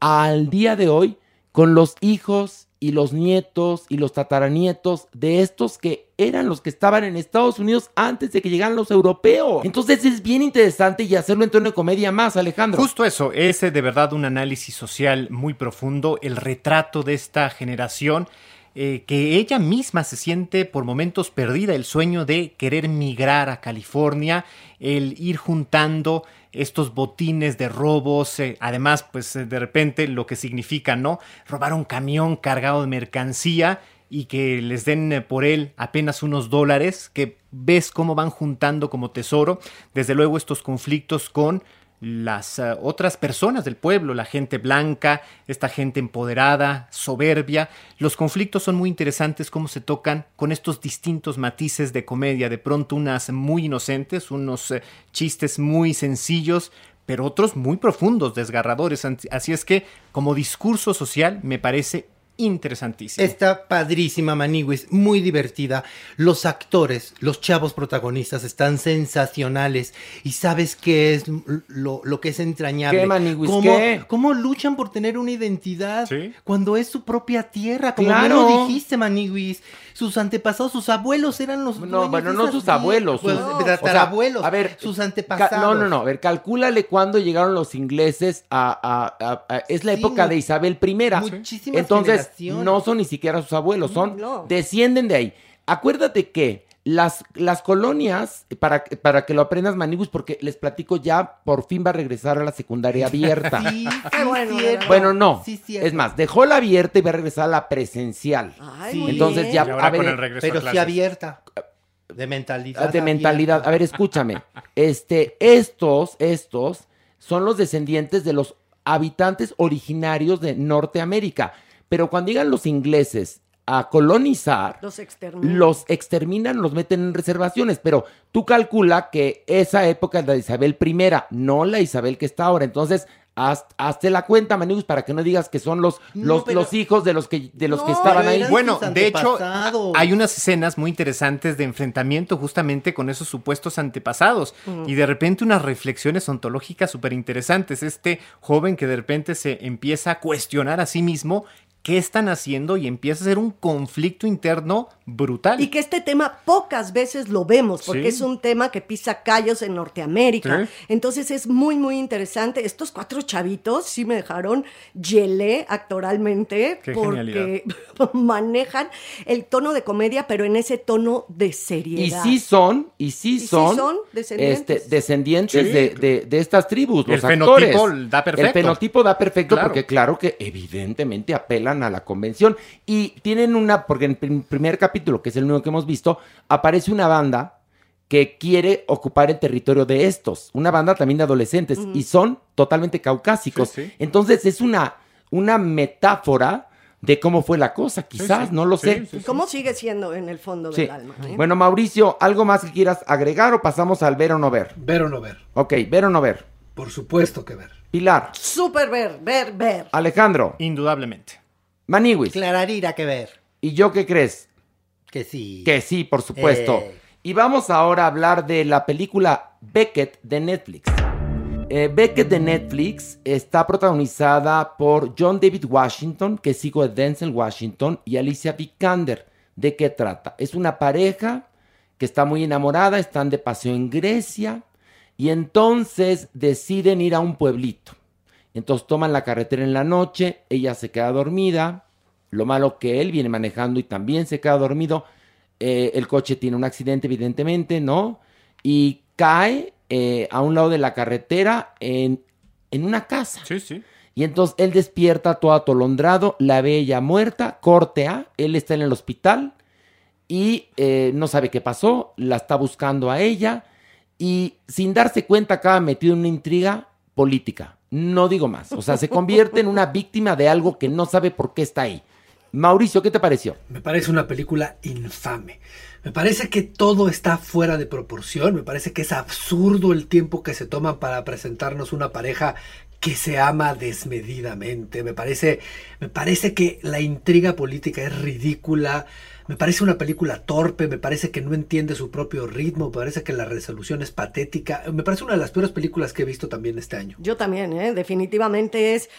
al 0.00 0.50
día 0.50 0.76
de 0.76 0.88
hoy 0.88 1.16
con 1.52 1.74
los 1.74 1.94
hijos 2.00 2.68
y 2.82 2.92
los 2.92 3.12
nietos 3.12 3.84
y 3.90 3.98
los 3.98 4.14
tataranietos 4.14 5.08
de 5.12 5.42
estos 5.42 5.76
que 5.76 6.10
eran 6.16 6.48
los 6.48 6.62
que 6.62 6.70
estaban 6.70 7.04
en 7.04 7.16
Estados 7.16 7.58
Unidos 7.58 7.90
antes 7.94 8.32
de 8.32 8.40
que 8.40 8.48
llegaran 8.48 8.74
los 8.74 8.90
europeos. 8.90 9.64
Entonces 9.64 10.04
es 10.04 10.22
bien 10.22 10.40
interesante 10.40 11.02
y 11.02 11.14
hacerlo 11.14 11.44
en 11.44 11.50
tono 11.50 11.66
de 11.66 11.74
comedia 11.74 12.10
más, 12.10 12.36
Alejandro. 12.36 12.80
Justo 12.80 13.04
eso, 13.04 13.32
es 13.32 13.62
eh, 13.62 13.70
de 13.70 13.80
verdad 13.82 14.14
un 14.14 14.24
análisis 14.24 14.74
social 14.74 15.28
muy 15.30 15.52
profundo, 15.52 16.18
el 16.22 16.36
retrato 16.36 17.02
de 17.02 17.14
esta 17.14 17.50
generación. 17.50 18.28
Eh, 18.76 19.02
que 19.04 19.36
ella 19.36 19.58
misma 19.58 20.04
se 20.04 20.16
siente 20.16 20.64
por 20.64 20.84
momentos 20.84 21.30
perdida, 21.30 21.74
el 21.74 21.84
sueño 21.84 22.24
de 22.24 22.52
querer 22.52 22.88
migrar 22.88 23.48
a 23.48 23.60
California, 23.60 24.44
el 24.78 25.16
ir 25.18 25.36
juntando 25.36 26.24
estos 26.52 26.94
botines 26.94 27.58
de 27.58 27.68
robos, 27.68 28.38
eh, 28.38 28.56
además 28.60 29.04
pues 29.10 29.34
eh, 29.34 29.44
de 29.44 29.58
repente 29.58 30.06
lo 30.06 30.24
que 30.26 30.36
significa, 30.36 30.94
¿no? 30.94 31.18
Robar 31.48 31.72
un 31.72 31.84
camión 31.84 32.36
cargado 32.36 32.82
de 32.82 32.86
mercancía 32.86 33.80
y 34.08 34.26
que 34.26 34.62
les 34.62 34.84
den 34.84 35.24
por 35.28 35.44
él 35.44 35.72
apenas 35.76 36.22
unos 36.22 36.48
dólares, 36.48 37.10
que 37.12 37.38
ves 37.50 37.90
cómo 37.90 38.14
van 38.14 38.30
juntando 38.30 38.88
como 38.88 39.10
tesoro, 39.10 39.60
desde 39.94 40.14
luego 40.14 40.36
estos 40.36 40.62
conflictos 40.62 41.28
con 41.28 41.62
las 42.00 42.58
uh, 42.58 42.78
otras 42.82 43.16
personas 43.16 43.64
del 43.64 43.76
pueblo, 43.76 44.14
la 44.14 44.24
gente 44.24 44.58
blanca, 44.58 45.22
esta 45.46 45.68
gente 45.68 46.00
empoderada, 46.00 46.88
soberbia. 46.90 47.68
Los 47.98 48.16
conflictos 48.16 48.62
son 48.62 48.74
muy 48.74 48.88
interesantes, 48.88 49.50
cómo 49.50 49.68
se 49.68 49.80
tocan 49.80 50.26
con 50.36 50.50
estos 50.50 50.80
distintos 50.80 51.38
matices 51.38 51.92
de 51.92 52.04
comedia, 52.04 52.48
de 52.48 52.58
pronto 52.58 52.96
unas 52.96 53.30
muy 53.30 53.66
inocentes, 53.66 54.30
unos 54.30 54.70
uh, 54.70 54.80
chistes 55.12 55.58
muy 55.58 55.94
sencillos, 55.94 56.72
pero 57.06 57.24
otros 57.24 57.56
muy 57.56 57.76
profundos, 57.76 58.34
desgarradores. 58.34 59.04
Así 59.30 59.52
es 59.52 59.64
que 59.64 59.84
como 60.12 60.34
discurso 60.34 60.94
social 60.94 61.40
me 61.42 61.58
parece 61.58 62.09
interesantísimo. 62.44 63.24
Está 63.24 63.68
padrísima, 63.68 64.34
Maniwis, 64.34 64.86
muy 64.90 65.20
divertida. 65.20 65.84
Los 66.16 66.46
actores, 66.46 67.14
los 67.20 67.40
chavos 67.40 67.72
protagonistas 67.72 68.44
están 68.44 68.78
sensacionales. 68.78 69.94
Y 70.24 70.32
sabes 70.32 70.76
qué 70.76 71.14
es 71.14 71.24
lo, 71.68 72.00
lo 72.04 72.20
que 72.20 72.30
es 72.30 72.40
entrañable. 72.40 73.00
¿Qué, 73.00 73.06
Maniwis? 73.06 73.50
¿Cómo, 73.50 73.76
¿Qué? 73.76 74.02
cómo 74.06 74.32
luchan 74.34 74.76
por 74.76 74.90
tener 74.90 75.18
una 75.18 75.30
identidad 75.30 76.08
¿Sí? 76.08 76.32
cuando 76.44 76.76
es 76.76 76.88
su 76.88 77.04
propia 77.04 77.44
tierra? 77.44 77.94
Como 77.94 78.08
Claro. 78.08 78.46
bien 78.46 78.58
lo 78.58 78.66
dijiste, 78.66 78.96
Maniwis. 78.96 79.62
Sus 79.94 80.16
antepasados, 80.16 80.72
sus 80.72 80.88
abuelos 80.88 81.40
eran 81.40 81.64
los 81.64 81.78
No, 81.80 82.08
bueno, 82.08 82.32
no 82.32 82.50
sus 82.50 82.68
abuelos, 82.68 83.20
sus- 83.20 83.32
de 83.32 83.38
o 83.38 83.86
sea, 83.86 84.10
a 84.42 84.50
ver, 84.50 84.76
sus 84.80 84.98
antepasados. 84.98 85.58
No, 85.60 85.74
no, 85.74 85.88
no. 85.88 85.96
A 86.00 86.04
ver, 86.04 86.20
calcúlale 86.20 86.86
cuándo 86.86 87.18
llegaron 87.18 87.54
los 87.54 87.74
ingleses 87.74 88.44
a. 88.50 88.70
a- 88.82 89.16
a- 89.26 89.44
a- 89.48 89.58
es 89.68 89.84
la 89.84 89.94
Sí, 89.94 90.00
época 90.00 90.28
de 90.28 90.36
Isabel 90.36 90.78
I. 90.80 90.94
muchísimas 91.20 91.80
Entonces, 91.80 92.30
no 92.40 92.80
son 92.80 92.98
ni 92.98 93.04
siquiera 93.04 93.42
sus 93.42 93.52
abuelos, 93.52 93.90
son. 93.92 94.16
No. 94.16 94.46
Descienden 94.48 95.08
de 95.08 95.14
ahí. 95.14 95.34
Acuérdate 95.66 96.30
que. 96.30 96.66
Las, 96.82 97.24
las 97.34 97.60
colonias, 97.60 98.46
para, 98.58 98.84
para 98.84 99.26
que 99.26 99.34
lo 99.34 99.42
aprendas, 99.42 99.76
Manibus, 99.76 100.08
porque 100.08 100.38
les 100.40 100.56
platico 100.56 100.96
ya, 100.96 101.40
por 101.44 101.66
fin 101.66 101.84
va 101.84 101.90
a 101.90 101.92
regresar 101.92 102.38
a 102.38 102.44
la 102.44 102.52
secundaria 102.52 103.06
abierta. 103.06 103.60
Sí, 103.70 103.86
sí, 103.86 104.24
bueno, 104.24 104.58
cierto. 104.58 104.86
Bueno, 104.86 105.12
no. 105.12 105.42
Sí, 105.44 105.58
cierto. 105.58 105.86
es 105.86 105.92
más, 105.92 106.16
dejó 106.16 106.46
la 106.46 106.56
abierta 106.56 106.98
y 106.98 107.02
va 107.02 107.10
a 107.10 107.12
regresar 107.12 107.44
a 107.44 107.48
la 107.48 107.68
presencial. 107.68 108.54
Ay, 108.58 109.10
Entonces 109.10 109.42
bien. 109.42 109.54
ya- 109.54 109.66
Y 109.66 109.70
ahora 109.70 109.86
a 109.86 109.90
ver, 109.90 110.00
con 110.00 110.10
el 110.10 110.16
regreso 110.18 110.46
a 110.46 110.50
Pero 110.50 110.70
sí 110.70 110.78
abierta. 110.78 111.42
De 112.08 112.26
mentalidad. 112.26 112.88
de 112.90 113.02
mentalidad. 113.02 113.56
abierta. 113.56 113.68
A 113.68 113.72
ver, 113.72 113.82
escúchame. 113.82 114.42
Este, 114.74 115.36
estos, 115.38 116.16
estos 116.18 116.88
son 117.18 117.44
los 117.44 117.58
descendientes 117.58 118.24
de 118.24 118.32
los 118.32 118.56
habitantes 118.84 119.52
originarios 119.58 120.40
de 120.40 120.54
Norteamérica. 120.54 121.52
Pero 121.90 122.08
cuando 122.08 122.30
llegan 122.32 122.50
los 122.50 122.64
ingleses 122.66 123.42
a 123.78 123.88
colonizar, 123.88 124.78
Los 124.82 124.98
exterminan. 124.98 125.58
los 125.58 125.84
exterminan, 125.88 126.60
los 126.60 126.72
meten 126.72 127.00
en 127.00 127.14
reservaciones. 127.14 127.78
Pero 127.78 128.04
tú 128.32 128.44
calcula 128.44 129.10
que 129.10 129.44
esa 129.46 129.86
época 129.88 130.18
es 130.20 130.26
la 130.26 130.32
de 130.32 130.40
Isabel 130.40 130.76
I, 130.84 131.10
no 131.30 131.64
la 131.64 131.80
Isabel 131.80 132.18
que 132.18 132.26
está 132.26 132.46
ahora. 132.46 132.64
Entonces, 132.64 133.06
haz- 133.36 133.66
hazte 133.78 134.10
la 134.10 134.22
cuenta, 134.26 134.56
Manibus, 134.56 134.82
para 134.84 135.02
que 135.02 135.14
no 135.14 135.22
digas 135.22 135.48
que 135.48 135.60
son 135.60 135.80
los, 135.82 136.00
No, 136.14 136.26
los, 136.26 136.42
pero- 136.44 136.60
los 136.62 136.72
hijos 136.74 137.04
de 137.04 137.12
los 137.12 137.28
que, 137.28 137.50
de 137.52 137.68
los 137.68 137.80
que 137.82 137.92
estaban 137.92 138.26
ahí. 138.26 138.44
Bueno, 138.50 138.78
de 138.92 139.06
hecho, 139.06 139.38
hay 139.94 140.12
unas 140.12 140.36
escenas 140.36 140.76
muy 140.76 140.90
interesantes 140.90 141.56
de 141.56 141.62
enfrentamiento 141.64 142.36
justamente 142.36 142.92
con 142.92 143.08
esos 143.08 143.28
supuestos 143.28 143.78
antepasados 143.78 144.54
y 144.86 144.94
de 144.94 145.06
repente 145.06 145.44
unas 145.44 145.62
reflexiones 145.62 146.28
ontológicas 146.28 146.90
súper 146.90 147.12
interesantes. 147.12 147.82
Este 147.84 148.18
joven 148.40 148.74
que 148.76 148.86
de 148.88 148.96
repente 148.96 149.34
se 149.36 149.64
empieza 149.64 150.10
a 150.10 150.18
cuestionar 150.20 150.80
a 150.80 150.86
sí 150.86 151.02
mismo 151.02 151.44
qué 151.82 151.96
están 151.96 152.28
haciendo 152.28 152.76
y 152.76 152.86
empieza 152.86 153.24
a 153.24 153.28
ser 153.28 153.38
un 153.38 153.50
conflicto 153.52 154.26
interno 154.26 154.88
brutal. 155.06 155.60
Y 155.60 155.68
que 155.68 155.78
este 155.78 156.00
tema 156.02 156.40
pocas 156.44 156.92
veces 156.92 157.28
lo 157.30 157.44
vemos, 157.46 157.82
porque 157.86 158.02
Sí. 158.02 158.08
es 158.08 158.20
un 158.20 158.38
tema 158.38 158.70
que 158.70 158.80
pisa 158.82 159.22
callos 159.22 159.62
en 159.62 159.74
Norteamérica. 159.74 160.66
Sí. 160.66 160.72
Entonces 160.88 161.30
es 161.30 161.46
muy, 161.46 161.76
muy 161.76 161.98
interesante. 161.98 162.64
Estos 162.66 162.92
cuatro 162.92 163.22
chavitos 163.22 163.86
sí 163.86 164.04
me 164.04 164.14
dejaron 164.16 164.64
gelé 165.02 165.64
actoralmente, 165.68 166.80
Qué 166.84 166.92
porque 166.92 167.64
manejan 168.12 168.88
el 169.26 169.44
tono 169.46 169.72
de 169.72 169.82
comedia, 169.82 170.26
pero 170.26 170.44
en 170.44 170.56
ese 170.56 170.78
tono 170.78 171.24
de 171.28 171.46
Y 171.46 171.52
seriedad. 171.52 172.22
sí 172.22 172.38
son, 172.38 172.88
y 172.98 173.10
sí 173.12 173.40
sí 173.40 173.46
son, 173.46 173.76
son 173.76 173.96
descendientes. 174.12 174.82
este, 174.82 174.88
descendientes 174.96 175.66
Sí. 175.66 175.72
de, 175.72 175.88
de- 175.94 176.20
de 176.26 176.38
estas 176.38 176.68
tribus, 176.68 177.06
El 177.06 177.12
los 177.12 177.20
fenotipo 177.22 177.54
actores. 177.86 178.10
da 178.10 178.22
perfecto. 178.24 178.46
El 178.46 178.52
fenotipo 178.52 179.02
da 179.02 179.16
perfecto 179.18 179.54
Claro. 179.54 179.68
porque 179.68 179.86
claro 179.86 180.18
que 180.18 180.36
evidentemente 180.38 181.34
apelan 181.34 181.69
arreglan 181.70 181.82
a 181.82 181.90
la 181.90 182.04
convención. 182.04 182.56
Y 182.86 183.10
tienen 183.22 183.54
una, 183.56 183.86
porque 183.86 184.04
en 184.06 184.10
el 184.12 184.16
prim- 184.16 184.42
primer 184.42 184.78
capítulo, 184.78 185.22
que 185.22 185.30
es 185.30 185.36
el 185.36 185.44
único 185.44 185.62
que 185.62 185.68
hemos 185.70 185.86
visto, 185.86 186.18
aparece 186.48 186.92
una 186.92 187.08
banda 187.08 187.58
que 188.08 188.36
quiere 188.38 188.84
ocupar 188.88 189.30
el 189.30 189.38
territorio 189.38 189.86
de 189.86 190.06
estos. 190.06 190.50
Una 190.52 190.70
banda 190.72 190.94
también 190.94 191.18
de 191.18 191.24
adolescentes. 191.24 191.78
Y 191.94 192.02
son 192.02 192.38
totalmente 192.54 193.00
caucásicos. 193.00 193.68
Sí, 193.70 193.84
sí. 193.86 193.92
Entonces 193.98 194.44
es 194.44 194.60
una, 194.60 194.94
una 195.30 195.58
metáfora 195.58 196.68
de 197.00 197.18
cómo 197.18 197.42
fue 197.42 197.56
la 197.56 197.72
cosa, 197.72 198.02
quizás, 198.02 198.48
sí. 198.50 198.54
no 198.54 198.66
lo 198.66 198.76
Sí, 198.76 198.86
sé. 198.88 199.06
sí, 199.06 199.16
¿Y 199.18 199.20
cómo 199.20 199.46
sigue 199.46 199.72
siendo 199.72 200.12
en 200.12 200.28
el 200.28 200.38
fondo 200.38 200.70
Sí. 200.72 200.82
del 200.82 200.90
alma? 200.90 201.14
eh? 201.26 201.34
Bueno, 201.34 201.56
Mauricio, 201.56 202.18
¿algo 202.20 202.44
más 202.44 202.62
que 202.62 202.72
quieras 202.72 203.02
agregar 203.06 203.54
o 203.54 203.62
pasamos 203.62 204.02
al 204.02 204.16
ver 204.16 204.32
o 204.32 204.38
no 204.38 204.50
ver? 204.50 204.74
Ver 204.76 205.02
o 205.02 205.08
no 205.08 205.18
ver. 205.20 205.38
Ok, 205.54 205.72
ver 205.88 206.04
o 206.04 206.10
no 206.10 206.20
ver. 206.20 206.44
Por 206.74 206.90
supuesto 206.90 207.42
que 207.44 207.54
ver. 207.54 207.70
Pilar, 207.90 208.30
Súper 208.34 208.90
ver, 208.90 209.18
ver, 209.22 209.52
ver. 209.52 209.86
Alejandro, 209.92 210.56
Indudablemente. 210.58 211.40
Maniwis. 211.90 212.32
Clararira 212.32 212.92
que 212.92 213.04
ver. 213.04 213.30
¿Y 213.60 213.72
yo 213.72 213.90
qué 213.90 214.06
crees? 214.06 214.48
Que 215.10 215.24
sí. 215.24 215.64
Que 215.64 215.80
sí, 215.80 216.04
por 216.04 216.22
supuesto. 216.22 216.78
Eh. 216.78 216.94
Y 217.24 217.32
vamos 217.32 217.68
ahora 217.68 218.04
a 218.04 218.06
hablar 218.06 218.46
de 218.46 218.64
la 218.64 218.86
película 218.86 219.56
Beckett 219.60 220.20
de 220.22 220.38
Netflix. 220.38 220.84
Eh, 221.68 221.90
Beckett 221.92 222.28
de 222.28 222.38
Netflix 222.38 223.18
está 223.24 223.66
protagonizada 223.66 224.76
por 224.76 225.16
John 225.18 225.40
David 225.40 225.64
Washington, 225.64 226.38
que 226.38 226.50
es 226.50 226.64
hijo 226.64 226.86
de 226.86 226.94
Denzel 226.94 227.30
Washington, 227.30 227.98
y 228.04 228.18
Alicia 228.18 228.52
Vikander. 228.52 229.26
¿De 229.56 229.74
qué 229.74 229.90
trata? 229.90 230.36
Es 230.38 230.54
una 230.54 230.78
pareja 230.78 231.48
que 231.98 232.04
está 232.04 232.24
muy 232.24 232.44
enamorada, 232.44 233.00
están 233.00 233.30
de 233.30 233.38
paseo 233.38 233.74
en 233.74 233.90
Grecia, 233.90 234.62
y 235.16 235.30
entonces 235.30 236.28
deciden 236.34 237.00
ir 237.00 237.16
a 237.16 237.20
un 237.20 237.34
pueblito. 237.34 237.99
Entonces 238.54 238.86
toman 238.86 239.12
la 239.12 239.24
carretera 239.24 239.62
en 239.62 239.72
la 239.72 239.84
noche, 239.84 240.40
ella 240.48 240.74
se 240.74 240.90
queda 240.90 241.12
dormida, 241.12 241.86
lo 242.30 242.46
malo 242.46 242.78
que 242.78 243.00
él 243.00 243.12
viene 243.12 243.28
manejando 243.28 243.80
y 243.80 243.84
también 243.84 244.26
se 244.26 244.40
queda 244.40 244.58
dormido. 244.58 245.04
Eh, 245.58 245.92
el 245.94 246.08
coche 246.08 246.36
tiene 246.36 246.56
un 246.56 246.64
accidente, 246.64 247.06
evidentemente, 247.06 247.80
¿no? 247.80 248.20
Y 248.62 249.02
cae 249.16 249.72
eh, 249.88 250.28
a 250.30 250.40
un 250.40 250.54
lado 250.54 250.70
de 250.70 250.78
la 250.78 250.94
carretera 250.94 251.74
en, 251.80 252.22
en 252.70 252.84
una 252.84 253.06
casa. 253.06 253.42
Sí, 253.44 253.60
sí. 253.60 253.82
Y 254.14 254.24
entonces 254.24 254.56
él 254.58 254.72
despierta 254.72 255.34
todo 255.34 255.52
atolondrado, 255.52 256.36
la 256.38 256.60
ve 256.62 256.76
ella 256.76 257.00
muerta, 257.00 257.58
corte 257.60 258.08
A, 258.08 258.26
él 258.36 258.56
está 258.56 258.74
en 258.74 258.82
el 258.82 258.92
hospital 258.92 259.54
y 260.28 260.66
eh, 260.76 261.12
no 261.14 261.26
sabe 261.26 261.48
qué 261.48 261.60
pasó, 261.60 262.12
la 262.16 262.36
está 262.36 262.56
buscando 262.56 263.10
a 263.10 263.20
ella 263.20 263.64
y 264.18 264.54
sin 264.68 264.94
darse 264.94 265.26
cuenta 265.26 265.54
acaba 265.54 265.80
metido 265.80 266.12
en 266.12 266.20
una 266.20 266.28
intriga 266.28 266.88
política. 267.14 267.76
No 267.90 268.28
digo 268.28 268.46
más, 268.46 268.70
o 268.72 268.82
sea, 268.82 268.96
se 268.96 269.08
convierte 269.08 269.60
en 269.60 269.66
una 269.66 269.86
víctima 269.86 270.36
de 270.36 270.48
algo 270.48 270.78
que 270.78 270.88
no 270.88 271.06
sabe 271.06 271.32
por 271.32 271.54
qué 271.54 271.62
está 271.62 271.82
ahí. 271.82 272.02
Mauricio, 272.52 273.02
¿qué 273.02 273.10
te 273.10 273.20
pareció? 273.20 273.56
Me 273.68 273.80
parece 273.80 274.10
una 274.10 274.26
película 274.26 274.76
infame. 274.82 275.60
Me 276.02 276.12
parece 276.12 276.48
que 276.48 276.62
todo 276.62 277.08
está 277.08 277.36
fuera 277.36 277.76
de 277.76 277.86
proporción. 277.86 278.54
Me 278.54 278.62
parece 278.62 278.92
que 278.92 279.02
es 279.02 279.12
absurdo 279.12 279.92
el 279.92 280.06
tiempo 280.06 280.42
que 280.42 280.54
se 280.54 280.66
toman 280.66 280.98
para 280.98 281.24
presentarnos 281.24 281.92
una 281.92 282.10
pareja 282.10 282.54
que 283.00 283.14
se 283.14 283.38
ama 283.38 283.74
desmedidamente. 283.74 285.02
Me 285.02 285.14
parece, 285.14 285.60
me 286.00 286.08
parece 286.08 286.54
que 286.54 286.78
la 286.82 287.00
intriga 287.00 287.54
política 287.54 288.02
es 288.02 288.18
ridícula. 288.18 289.06
Me 289.50 289.56
parece 289.56 289.82
una 289.82 289.98
película 289.98 290.44
torpe, 290.44 290.86
me 290.86 290.96
parece 290.96 291.32
que 291.32 291.40
no 291.40 291.54
entiende 291.54 291.96
su 291.96 292.12
propio 292.12 292.46
ritmo, 292.46 292.86
me 292.86 292.94
parece 292.94 293.24
que 293.24 293.32
la 293.32 293.44
resolución 293.44 294.00
es 294.00 294.12
patética. 294.12 294.84
Me 294.92 295.02
parece 295.02 295.24
una 295.24 295.32
de 295.32 295.40
las 295.40 295.50
peores 295.50 295.72
películas 295.72 296.12
que 296.12 296.22
he 296.22 296.24
visto 296.24 296.48
también 296.48 296.78
este 296.78 296.96
año. 296.96 297.16
Yo 297.18 297.36
también, 297.36 297.72
¿eh? 297.72 297.92
definitivamente 297.92 298.94
es 298.94 299.10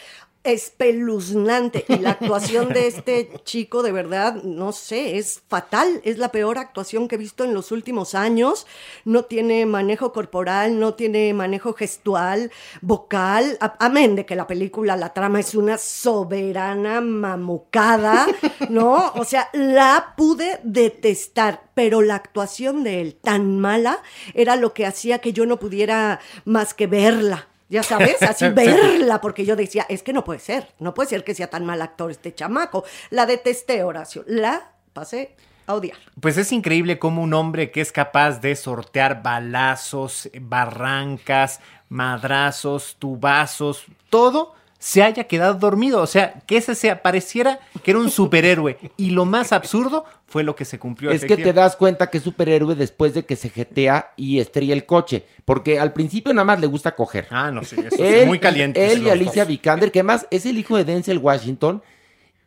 espeluznante. 0.44 1.86
Y 1.88 1.98
la 1.98 2.12
actuación 2.12 2.70
de 2.70 2.88
este 2.88 3.30
chico, 3.44 3.84
de 3.84 3.92
verdad, 3.92 4.36
no 4.44 4.72
sé, 4.72 5.18
es 5.18 5.42
fatal. 5.48 6.02
Es 6.04 6.18
la 6.18 6.30
peor 6.30 6.58
actuación 6.58 7.08
que 7.08 7.16
he 7.16 7.18
visto 7.20 7.44
en 7.44 7.54
los 7.54 7.72
últimos 7.72 8.16
años. 8.16 8.66
No 9.06 9.26
tiene 9.26 9.66
manejo 9.66 10.14
corporal, 10.14 10.80
no 10.80 10.96
tiene 10.96 11.34
manejo 11.34 11.74
gestual, 11.74 12.52
vocal. 12.82 13.58
Amén 13.80 14.16
de 14.16 14.26
que 14.26 14.36
la 14.36 14.48
película, 14.48 14.96
la 14.96 15.14
trama 15.14 15.40
es 15.40 15.56
una 15.56 15.78
soberana 15.78 17.02
mamucada, 17.02 18.28
¿no? 18.70 19.12
O 19.16 19.26
sea, 19.26 19.50
la 19.54 20.14
pude 20.18 20.60
detestar, 20.64 21.70
pero 21.76 22.02
la 22.02 22.16
actuación 22.16 22.84
de 22.84 23.02
él 23.02 23.16
tan 23.16 23.60
mala 23.60 24.00
era 24.34 24.56
lo 24.56 24.74
que 24.74 24.86
hacía 24.86 25.20
que 25.20 25.34
yo 25.34 25.46
no 25.46 25.58
pudiera 25.58 26.20
más 26.46 26.74
que 26.74 26.88
verla. 26.88 27.51
Ya 27.72 27.84
sabes, 27.84 28.22
así 28.22 28.50
verla, 28.54 29.22
porque 29.22 29.46
yo 29.46 29.56
decía, 29.56 29.86
es 29.88 30.04
que 30.04 30.12
no 30.12 30.26
puede 30.26 30.40
ser, 30.40 30.68
no 30.80 30.94
puede 30.94 31.08
ser 31.08 31.24
que 31.24 31.34
sea 31.34 31.50
tan 31.50 31.66
mal 31.66 31.82
actor 31.82 32.12
este 32.12 32.36
chamaco. 32.36 32.84
La 33.10 33.26
detesté, 33.26 33.82
Horacio, 33.84 34.26
la 34.28 34.74
pasé 34.92 35.38
a 35.68 35.76
odiar. 35.76 35.98
Pues 36.20 36.38
es 36.38 36.52
increíble 36.52 37.00
cómo 37.00 37.22
un 37.22 37.34
hombre 37.34 37.72
que 37.72 37.80
es 37.80 37.94
capaz 37.94 38.42
de 38.42 38.58
sortear 38.58 39.24
balazos, 39.24 40.30
barrancas, 40.42 41.62
madrazos, 41.88 42.98
tubazos, 43.00 43.86
todo, 44.10 44.54
se 44.82 45.04
haya 45.04 45.26
quedado 45.26 45.54
dormido. 45.54 46.02
O 46.02 46.08
sea, 46.08 46.34
que 46.48 46.58
ese 46.58 46.74
sea, 46.74 47.04
pareciera 47.04 47.60
que 47.84 47.92
era 47.92 48.00
un 48.00 48.10
superhéroe. 48.10 48.80
Y 48.98 49.12
lo 49.12 49.26
más 49.26 49.54
absurdo 49.54 50.06
fue 50.26 50.44
lo 50.44 50.56
que 50.56 50.66
se 50.66 50.80
cumplió. 50.80 51.12
Es 51.12 51.24
que 51.24 51.38
te 51.38 51.54
das 51.54 51.76
cuenta 51.76 52.10
que 52.10 52.18
es 52.18 52.24
superhéroe 52.24 52.74
después 52.74 53.14
de 53.14 53.24
que 53.24 53.36
se 53.36 53.50
jetea 53.50 54.12
y 54.18 54.40
estrella 54.40 54.74
el 54.74 54.88
coche. 54.88 55.24
Porque 55.46 55.80
al 55.80 55.94
principio 55.94 56.34
nada 56.34 56.46
más 56.46 56.60
le 56.60 56.66
gusta 56.66 56.96
coger. 56.96 57.28
Ah, 57.30 57.52
no, 57.52 57.64
sí, 57.64 57.76
eso 57.80 57.96
él, 58.04 58.14
es 58.16 58.28
muy 58.28 58.40
caliente. 58.40 58.92
Él 58.92 59.04
y 59.04 59.10
Alicia 59.12 59.46
Vikander, 59.46 59.92
que 59.92 60.00
además 60.00 60.26
es 60.32 60.48
el 60.48 60.58
hijo 60.58 60.76
de 60.76 60.84
Denzel 60.84 61.20
Washington. 61.20 61.84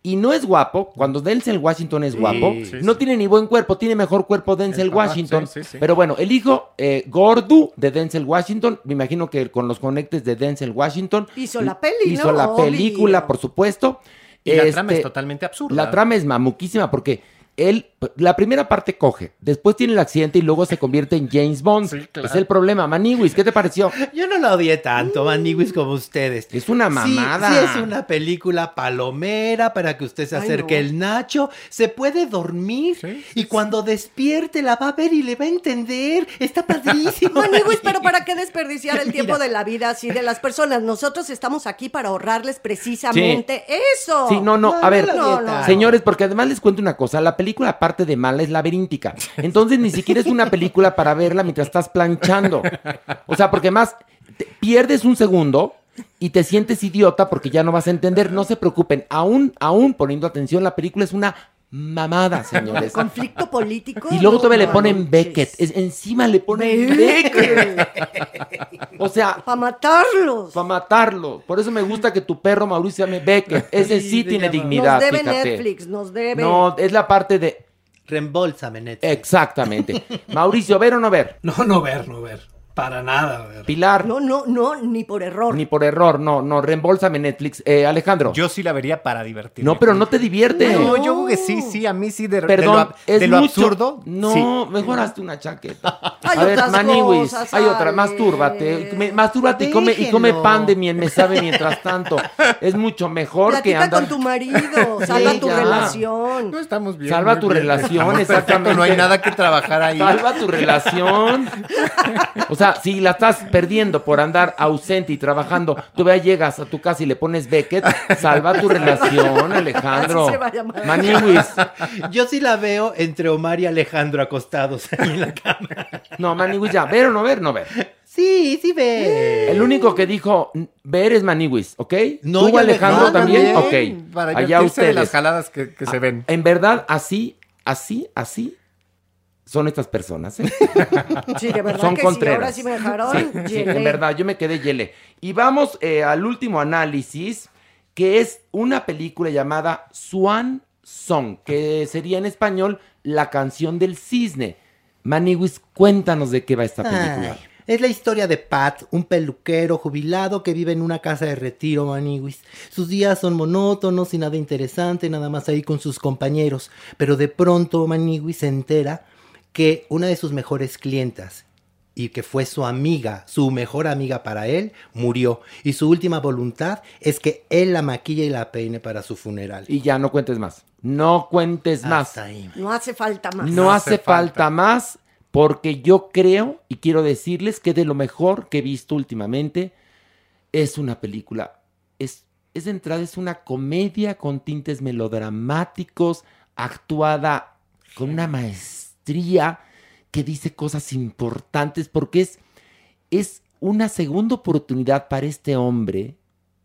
Y 0.07 0.17
no 0.17 0.35
es 0.35 0.45
guapo, 0.45 0.93
cuando 0.95 1.23
Denzel 1.23 1.57
Washington 1.57 2.05
es 2.05 2.15
guapo, 2.15 2.53
sí, 2.63 2.73
no 2.83 2.93
sí. 2.93 2.99
tiene 2.99 3.17
ni 3.17 3.27
buen 3.27 3.47
cuerpo, 3.47 3.79
tiene 3.79 3.97
mejor 3.97 4.27
cuerpo 4.27 4.55
Denzel 4.55 4.91
Washington. 4.91 5.47
sí, 5.47 5.63
sí, 5.65 5.71
sí. 5.73 5.79
Pero 5.81 5.95
bueno, 5.95 6.15
el 6.19 6.31
hijo 6.31 6.73
eh, 6.77 7.05
gordo 7.09 7.73
de 7.77 7.91
Denzel 7.91 8.27
Washington, 8.27 8.79
me 8.85 8.93
imagino 8.93 9.31
que 9.31 9.51
con 9.51 9.67
los 9.67 9.79
conectes 9.79 10.23
de 10.23 10.37
Denzel 10.37 10.73
Washington. 10.73 11.27
Hizo 11.37 11.63
la 11.63 11.81
peli, 11.81 11.95
Hizo 12.13 12.33
¿no? 12.33 12.37
la 12.37 12.51
Obvio. 12.51 12.65
película, 12.67 13.27
por 13.27 13.39
supuesto. 13.39 14.01
Y 14.45 14.53
la 14.53 14.71
trama 14.71 14.91
Este, 14.93 14.97
es 15.01 15.03
totalmente 15.05 15.47
absurda. 15.47 15.75
La 15.75 15.91
trama 15.91 16.15
es 16.17 16.25
mamuquísima 16.27 16.91
porque 16.91 17.23
él, 17.57 17.87
la 18.17 18.35
primera 18.35 18.69
parte 18.69 18.99
coge, 18.99 19.33
después 19.41 19.77
tiene 19.77 19.93
el 19.93 19.99
accidente 19.99 20.39
y 20.39 20.43
luego 20.43 20.67
se 20.67 20.77
convierte 20.77 21.17
en 21.17 21.29
James 21.31 21.63
Bond. 21.63 21.89
Sí, 21.89 22.01
claro. 22.11 22.29
Es 22.29 22.35
el 22.35 22.47
problema. 22.47 22.87
Maniwis, 22.87 23.35
¿qué 23.35 23.45
te 23.45 23.53
pareció? 23.53 23.93
Yo 24.13 24.27
no 24.27 24.39
la 24.39 24.55
odié 24.55 24.77
tanto, 24.79 25.25
Maniwis, 25.25 25.73
como 25.73 25.93
ustedes. 25.93 26.49
Es 26.51 26.69
una 26.69 26.91
mamada. 26.91 27.51
Sí, 27.51 27.57
es 27.65 27.83
una 27.83 28.07
película 28.07 28.75
palomera 28.75 29.73
para 29.73 29.97
que 29.97 30.05
usted 30.05 30.29
se 30.29 30.37
Ay, 30.37 30.43
acerque 30.43 30.75
no. 30.75 30.81
el 30.81 30.99
Nacho, 30.99 31.51
se 31.69 31.89
puede 31.89 32.27
dormir 32.27 32.97
Sí, 33.01 33.25
y 33.35 33.45
cuando 33.45 33.83
despierte 33.83 34.61
la 34.63 34.77
va 34.77 34.89
a 34.89 34.93
ver 34.93 35.13
y 35.13 35.23
le 35.23 35.37
va 35.37 35.45
a 35.45 35.49
entender. 35.49 36.27
Está 36.41 36.67
padrísimo. 36.67 37.41
Maniguis, 37.41 37.81
pero 37.83 38.03
¿para 38.03 38.25
qué 38.25 38.35
desperdiciar 38.45 39.01
el 39.01 39.13
tiempo 39.13 39.35
Mira. 39.35 39.45
de 39.47 39.53
la 39.53 39.63
vida 39.65 39.91
así 39.91 40.11
de 40.11 40.23
las 40.23 40.41
personas? 40.41 40.83
Nosotros 40.83 41.31
estamos 41.31 41.67
aquí 41.69 41.89
para 41.89 42.09
ahorrarles 42.09 42.59
precisamente 42.59 43.65
eso. 44.03 44.29
Sí, 44.29 44.41
no, 44.41 44.59
no, 44.59 44.73
No, 44.73 44.75
a 44.83 44.91
ver, 44.91 45.15
no 45.15 45.65
señores, 45.67 46.03
porque 46.03 46.25
además 46.25 46.49
les 46.49 46.61
cuento 46.61 46.83
una 46.83 46.97
cosa, 46.97 47.21
la 47.21 47.37
película 47.37 47.44
aparte 47.67 48.05
de 48.05 48.17
mala 48.17 48.43
es 48.43 48.51
laberíntica. 48.51 49.15
Entonces 49.37 49.79
ni 49.79 49.91
siquiera 49.91 50.21
es 50.21 50.27
una 50.27 50.51
película 50.51 50.95
para 50.97 51.15
verla 51.15 51.43
mientras 51.43 51.67
estás 51.69 51.89
planchando. 51.89 52.63
O 53.27 53.37
sea, 53.37 53.51
porque 53.51 53.71
más 53.71 53.97
te- 54.37 54.47
pierdes 54.61 55.05
un 55.05 55.17
segundo 55.17 55.75
y 56.19 56.31
te 56.31 56.43
sientes 56.43 56.83
idiota 56.83 57.29
porque 57.31 57.51
ya 57.51 57.63
no 57.63 57.71
vas 57.73 57.87
a 57.87 57.91
entender. 57.91 58.33
No 58.33 58.45
se 58.45 58.57
preocupen, 58.57 59.05
aún, 59.11 59.53
aún 59.61 59.95
poniendo 59.95 60.27
atención, 60.27 60.65
la 60.65 60.75
película 60.75 61.05
es 61.05 61.13
una 61.13 61.35
mamada, 61.77 62.45
señores. 62.45 62.93
Conflicto 62.93 63.51
político. 63.51 64.09
Y 64.13 64.19
luego 64.21 64.37
no 64.37 64.43
todavía 64.43 64.67
le 64.67 64.73
ponen. 64.73 65.11
Beckett. 65.11 65.55
Es- 65.59 65.77
encima 65.77 66.27
le 66.29 66.39
ponen 66.41 66.97
Beckett. 66.97 67.77
Beckett. 67.77 68.95
O 68.99 69.09
sea, 69.09 69.43
Para 69.45 69.57
matarlos. 69.57 70.53
para 70.53 70.67
matarlo. 70.67 71.43
Por 71.47 71.59
eso 71.59 71.71
me 71.73 71.83
gusta 71.83 72.13
que 72.13 72.21
tu 72.21 72.41
perro 72.41 72.67
Mauricio 72.67 73.05
se 73.05 73.11
llame 73.11 73.25
Beckett. 73.25 73.67
Ese 73.73 74.01
sí, 74.01 74.11
Sí, 74.11 74.25
tiene 74.25 74.49
dignidad. 74.49 75.01
Nos 75.01 75.05
debe 75.05 75.19
fíjate. 75.19 75.51
Netflix, 75.51 75.87
nos 75.89 76.13
debe. 76.13 76.43
No, 76.43 76.77
es 76.79 76.93
la 76.93 77.09
parte 77.09 77.39
de. 77.41 77.65
Reembolsame, 78.07 78.81
Netflix. 78.81 79.13
Exactamente. 79.13 80.05
Mauricio, 80.33 80.79
¿ver 80.79 80.95
o 80.95 81.01
no 81.01 81.11
ver? 81.11 81.39
No, 81.43 81.55
no 81.67 81.81
ver, 81.81 82.07
no 82.09 82.21
ver. 82.23 82.41
Para 82.75 83.05
nada 83.05 83.47
ver. 83.47 83.65
Pilar, 83.65 84.05
No, 84.05 84.19
no, 84.19 84.45
no, 84.49 84.75
ni 84.75 85.05
por 85.05 85.23
error. 85.23 85.55
ni 85.55 85.65
por 85.65 85.85
error, 85.85 86.19
no, 86.19 86.43
no, 86.43 86.61
reembolsame 86.61 87.21
Netflix. 87.21 87.63
Eh, 87.65 87.87
Alejandro. 87.87 88.33
Yo 88.33 88.49
sí 88.49 88.65
la 88.65 88.73
vería 88.73 89.01
para 89.05 89.23
divertirme. 89.23 89.65
no, 89.71 89.79
pero 89.79 89.95
no 89.95 90.07
te 90.07 90.19
divierte. 90.19 90.73
No, 90.75 90.97
yo 90.97 91.15
creo 91.15 91.27
que 91.27 91.37
sí, 91.37 91.63
sí, 91.63 91.87
a 91.87 91.93
mí 91.93 92.11
sí, 92.11 92.27
de, 92.27 92.41
de 92.41 92.47
Perdón, 92.49 92.75
lo, 92.75 92.81
ab- 92.81 92.95
es 93.07 93.21
de 93.21 93.29
lo 93.29 93.37
mucho. 93.39 93.61
absurdo. 93.61 94.01
No, 94.07 94.33
sí. 94.33 94.73
mejor 94.73 94.99
hazte 94.99 95.21
una 95.21 95.39
chaqueta. 95.39 96.01
Hay 96.25 96.39
a 96.39 96.45
ver, 96.45 96.59
otras 96.59 96.73
Maniwis, 96.73 97.31
cosas, 97.31 97.55
hay 97.55 97.65
otra, 97.65 97.93
mastúrbate. 97.93 98.91
Me- 98.97 99.13
Mastúrbate 99.13 99.67
y 99.67 99.71
come, 99.71 99.93
y 99.97 100.11
come 100.11 100.35
pan 100.35 100.67
de 100.67 100.75
miel, 100.75 100.97
me 100.97 101.09
sabe 101.09 101.41
mientras 101.41 101.81
tanto. 101.83 102.17
Es 102.61 102.75
mucho 102.75 103.09
mejor 103.09 103.51
que 103.63 103.71
Platica 103.71 103.85
andar. 103.85 104.01
con 104.01 104.09
tu 104.09 104.19
marido, 104.19 104.99
salva 105.07 105.31
Sí, 105.33 105.39
tu 105.39 105.47
ya. 105.47 105.57
relación. 105.61 106.51
No 106.51 106.59
estamos 106.59 106.99
bien. 106.99 107.11
Salva 107.13 107.39
tu 107.39 107.49
bien. 107.49 107.61
relación, 107.61 107.93
Estamos 107.93 108.21
exactamente. 108.21 108.65
perfecto, 108.71 108.75
No 108.79 108.83
hay 108.83 108.97
nada 108.97 109.21
que 109.21 109.31
trabajar 109.31 109.83
ahí. 109.83 109.99
Salva 109.99 110.33
tu 110.35 110.47
relación. 110.49 111.49
O 112.49 112.55
sea, 112.57 112.64
sea, 112.73 112.81
si 112.83 113.01
la 113.01 113.11
estás 113.13 113.39
perdiendo 113.51 114.05
por 114.05 114.21
andar 114.21 114.55
ausente 114.59 115.13
y 115.13 115.17
trabajando, 115.19 115.77
tú 115.97 116.05
ya 116.07 116.17
llegas 116.17 116.59
a 116.59 116.65
tu 116.65 116.81
casa 116.81 117.03
y 117.03 117.07
le 117.07 117.17
pones 117.17 117.49
Beckett, 117.51 117.85
salva 118.19 118.61
tu 118.61 118.69
relación, 118.69 119.53
Alejandro. 119.53 120.23
Así 120.25 120.33
se 120.33 120.39
va 120.39 120.47
a 120.47 120.53
llamar. 120.53 120.87
Maniwis. 120.87 121.47
Yo 122.11 122.27
sí 122.27 122.41
la 122.41 122.57
veo 122.57 122.93
entre 122.97 123.29
Omar 123.29 123.61
y 123.61 123.67
Alejandro 123.67 124.23
acostados 124.23 124.89
ahí 124.99 125.11
en 125.11 125.21
la 125.21 125.35
cama. 125.35 125.69
No, 126.19 126.35
Maniwis 126.35 126.73
ya. 126.73 126.85
¿Ver 126.87 127.07
o 127.07 127.11
no 127.11 127.23
ver? 127.23 127.41
No 127.43 127.53
ver. 127.53 127.67
Sí, 128.05 128.59
sí 128.63 128.73
ve. 128.73 129.51
El 129.51 129.61
único 129.61 129.95
que 129.95 130.07
dijo 130.07 130.53
ver 130.85 131.13
es 131.13 131.23
Maniwis, 131.25 131.75
¿ok? 131.79 131.95
No, 132.23 132.41
¿Tú, 132.49 132.49
y 132.51 132.57
Alejandro, 132.59 133.11
también? 133.11 133.55
también, 133.55 133.97
Ok. 133.97 134.13
Para 134.15 134.31
Allá 134.31 134.47
divertirse 134.47 134.61
de 134.61 134.67
ustedes. 134.89 134.95
las 134.95 135.11
jaladas 135.11 135.51
que, 135.51 135.75
que 135.75 135.87
se 135.87 135.97
Ah, 135.97 136.01
ven. 136.01 136.25
En 136.29 136.43
verdad, 136.45 136.85
así, 136.89 137.37
así, 137.65 138.09
así 138.15 138.57
son 139.45 139.69
estas 139.69 139.87
personas. 139.89 140.41
¿eh? 140.41 140.53
Sí, 141.39 141.53
de 141.53 141.63
verdad 141.63 141.81
son 141.81 141.95
que 141.95 142.03
Contreras. 142.03 142.37
sí. 142.37 142.43
Ahora 142.43 142.53
sí 142.53 142.63
me 142.63 142.71
dejaron. 142.73 143.49
Sí, 143.49 143.59
en 143.59 143.85
verdad, 143.85 144.17
yo 144.17 144.25
me 144.25 144.37
quedé 144.37 144.61
yele. 144.61 144.95
Y 145.21 145.33
vamos 145.33 145.79
eh, 145.81 146.03
al 146.03 146.25
último 146.25 146.61
análisis, 146.61 147.49
que 147.95 148.21
es 148.21 148.41
una 148.51 148.87
película 148.87 149.31
llamada 149.31 149.87
Swan 149.93 150.63
Song, 150.83 151.39
que 151.45 151.87
sería 151.87 152.19
en 152.19 152.27
español 152.27 152.81
La 153.03 153.31
canción 153.31 153.79
del 153.79 153.97
cisne. 153.97 154.57
Maniwis, 155.03 155.61
cuéntanos 155.75 156.31
de 156.31 156.45
qué 156.45 156.57
va 156.57 156.65
esta 156.65 156.83
película. 156.83 157.37
Ay, 157.39 157.49
es 157.67 157.81
la 157.81 157.89
historia 157.89 158.27
de 158.27 158.37
Pat, 158.37 158.83
un 158.91 159.05
peluquero 159.05 159.79
jubilado 159.79 160.43
que 160.43 160.53
vive 160.53 160.73
en 160.73 160.83
una 160.83 160.99
casa 160.99 161.25
de 161.27 161.35
retiro, 161.35 161.87
Maniwis. 161.87 162.41
Sus 162.71 162.89
días 162.89 163.19
son 163.19 163.35
monótonos 163.35 164.13
y 164.13 164.19
nada 164.19 164.37
interesante, 164.37 165.09
nada 165.09 165.31
más 165.31 165.49
ahí 165.49 165.63
con 165.63 165.81
sus 165.81 165.99
compañeros. 165.99 166.71
Pero 166.99 167.17
de 167.17 167.29
pronto 167.29 167.87
Maniwis 167.87 168.39
se 168.39 168.49
entera 168.49 169.07
que 169.55 169.87
una 169.89 170.09
de 170.09 170.17
sus 170.17 170.33
mejores 170.33 170.77
clientas 170.77 171.47
y 171.95 172.09
que 172.09 172.25
fue 172.25 172.45
su 172.45 172.67
amiga, 172.67 173.25
su 173.29 173.53
mejor 173.53 173.87
amiga 173.87 174.25
para 174.25 174.49
él, 174.49 174.73
murió. 174.93 175.41
Y 175.63 175.75
su 175.75 175.89
última 175.89 176.19
voluntad 176.19 176.83
es 177.01 177.21
que 177.21 177.47
él 177.51 177.73
la 177.73 177.81
maquille 177.81 178.25
y 178.25 178.31
la 178.31 178.51
peine 178.51 178.81
para 178.81 179.03
su 179.03 179.15
funeral. 179.15 179.65
Y 179.69 179.81
ya 179.81 179.99
no 179.99 180.11
cuentes 180.11 180.41
más. 180.41 180.65
No 180.83 181.29
cuentes 181.31 181.85
más. 181.85 182.19
Ahí. 182.19 182.51
No 182.57 182.73
hace 182.73 182.95
falta 182.95 183.31
más. 183.31 183.49
No 183.49 183.73
hace 183.73 183.99
falta 183.99 184.51
más 184.51 184.99
porque 185.31 185.83
yo 185.83 186.11
creo 186.13 186.61
y 186.69 186.77
quiero 186.77 187.05
decirles 187.05 187.61
que 187.61 187.75
de 187.75 187.85
lo 187.85 187.95
mejor 187.95 188.49
que 188.49 188.59
he 188.59 188.63
visto 188.63 188.97
últimamente 188.97 189.73
es 190.51 190.79
una 190.79 191.01
película. 191.01 191.61
Es, 192.01 192.25
es 192.55 192.65
de 192.65 192.73
entrada, 192.73 193.03
es 193.03 193.17
una 193.17 193.45
comedia 193.45 194.19
con 194.19 194.41
tintes 194.41 194.83
melodramáticos, 194.83 196.25
actuada 196.57 197.57
con 197.95 198.11
una 198.11 198.27
maestría 198.27 198.84
que 199.05 200.25
dice 200.25 200.55
cosas 200.55 200.93
importantes 200.93 201.89
porque 201.89 202.21
es, 202.21 202.39
es 203.11 203.43
una 203.61 203.89
segunda 203.89 204.37
oportunidad 204.37 205.09
para 205.09 205.27
este 205.27 205.57
hombre 205.57 206.17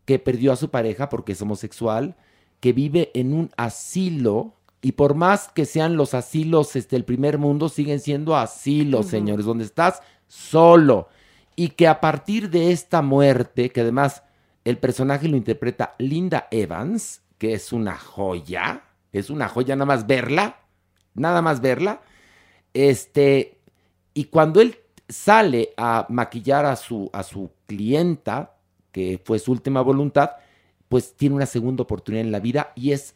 que 0.05 0.19
perdió 0.19 0.51
a 0.51 0.55
su 0.55 0.69
pareja 0.69 1.09
porque 1.09 1.33
es 1.33 1.41
homosexual, 1.41 2.15
que 2.59 2.73
vive 2.73 3.11
en 3.13 3.33
un 3.33 3.51
asilo 3.57 4.53
y 4.81 4.93
por 4.93 5.13
más 5.13 5.49
que 5.49 5.65
sean 5.65 5.97
los 5.97 6.13
asilos 6.13 6.75
este, 6.75 6.95
el 6.95 7.03
primer 7.05 7.37
mundo, 7.37 7.69
siguen 7.69 7.99
siendo 7.99 8.35
asilos, 8.35 9.07
señores, 9.07 9.45
donde 9.45 9.65
estás 9.65 10.01
solo. 10.27 11.09
Y 11.55 11.69
que 11.69 11.87
a 11.87 11.99
partir 11.99 12.49
de 12.49 12.71
esta 12.71 13.01
muerte, 13.01 13.71
que 13.71 13.81
además 13.81 14.23
el 14.63 14.77
personaje 14.77 15.27
lo 15.27 15.35
interpreta 15.35 15.95
Linda 15.97 16.47
Evans, 16.51 17.21
que 17.37 17.53
es 17.53 17.73
una 17.73 17.97
joya, 17.97 18.83
es 19.11 19.29
una 19.29 19.49
joya 19.49 19.75
nada 19.75 19.85
más 19.85 20.07
verla, 20.07 20.61
nada 21.13 21.41
más 21.41 21.59
verla, 21.59 22.01
este, 22.73 23.57
y 24.13 24.25
cuando 24.25 24.61
él 24.61 24.77
sale 25.07 25.69
a 25.77 26.05
maquillar 26.09 26.65
a 26.65 26.75
su, 26.75 27.09
a 27.13 27.23
su 27.23 27.49
clienta, 27.67 28.55
que 28.91 29.19
fue 29.23 29.39
su 29.39 29.51
última 29.51 29.81
voluntad, 29.81 30.31
pues 30.87 31.13
tiene 31.15 31.35
una 31.35 31.45
segunda 31.45 31.83
oportunidad 31.83 32.25
en 32.25 32.31
la 32.31 32.39
vida 32.39 32.71
y 32.75 32.93
es 32.93 33.13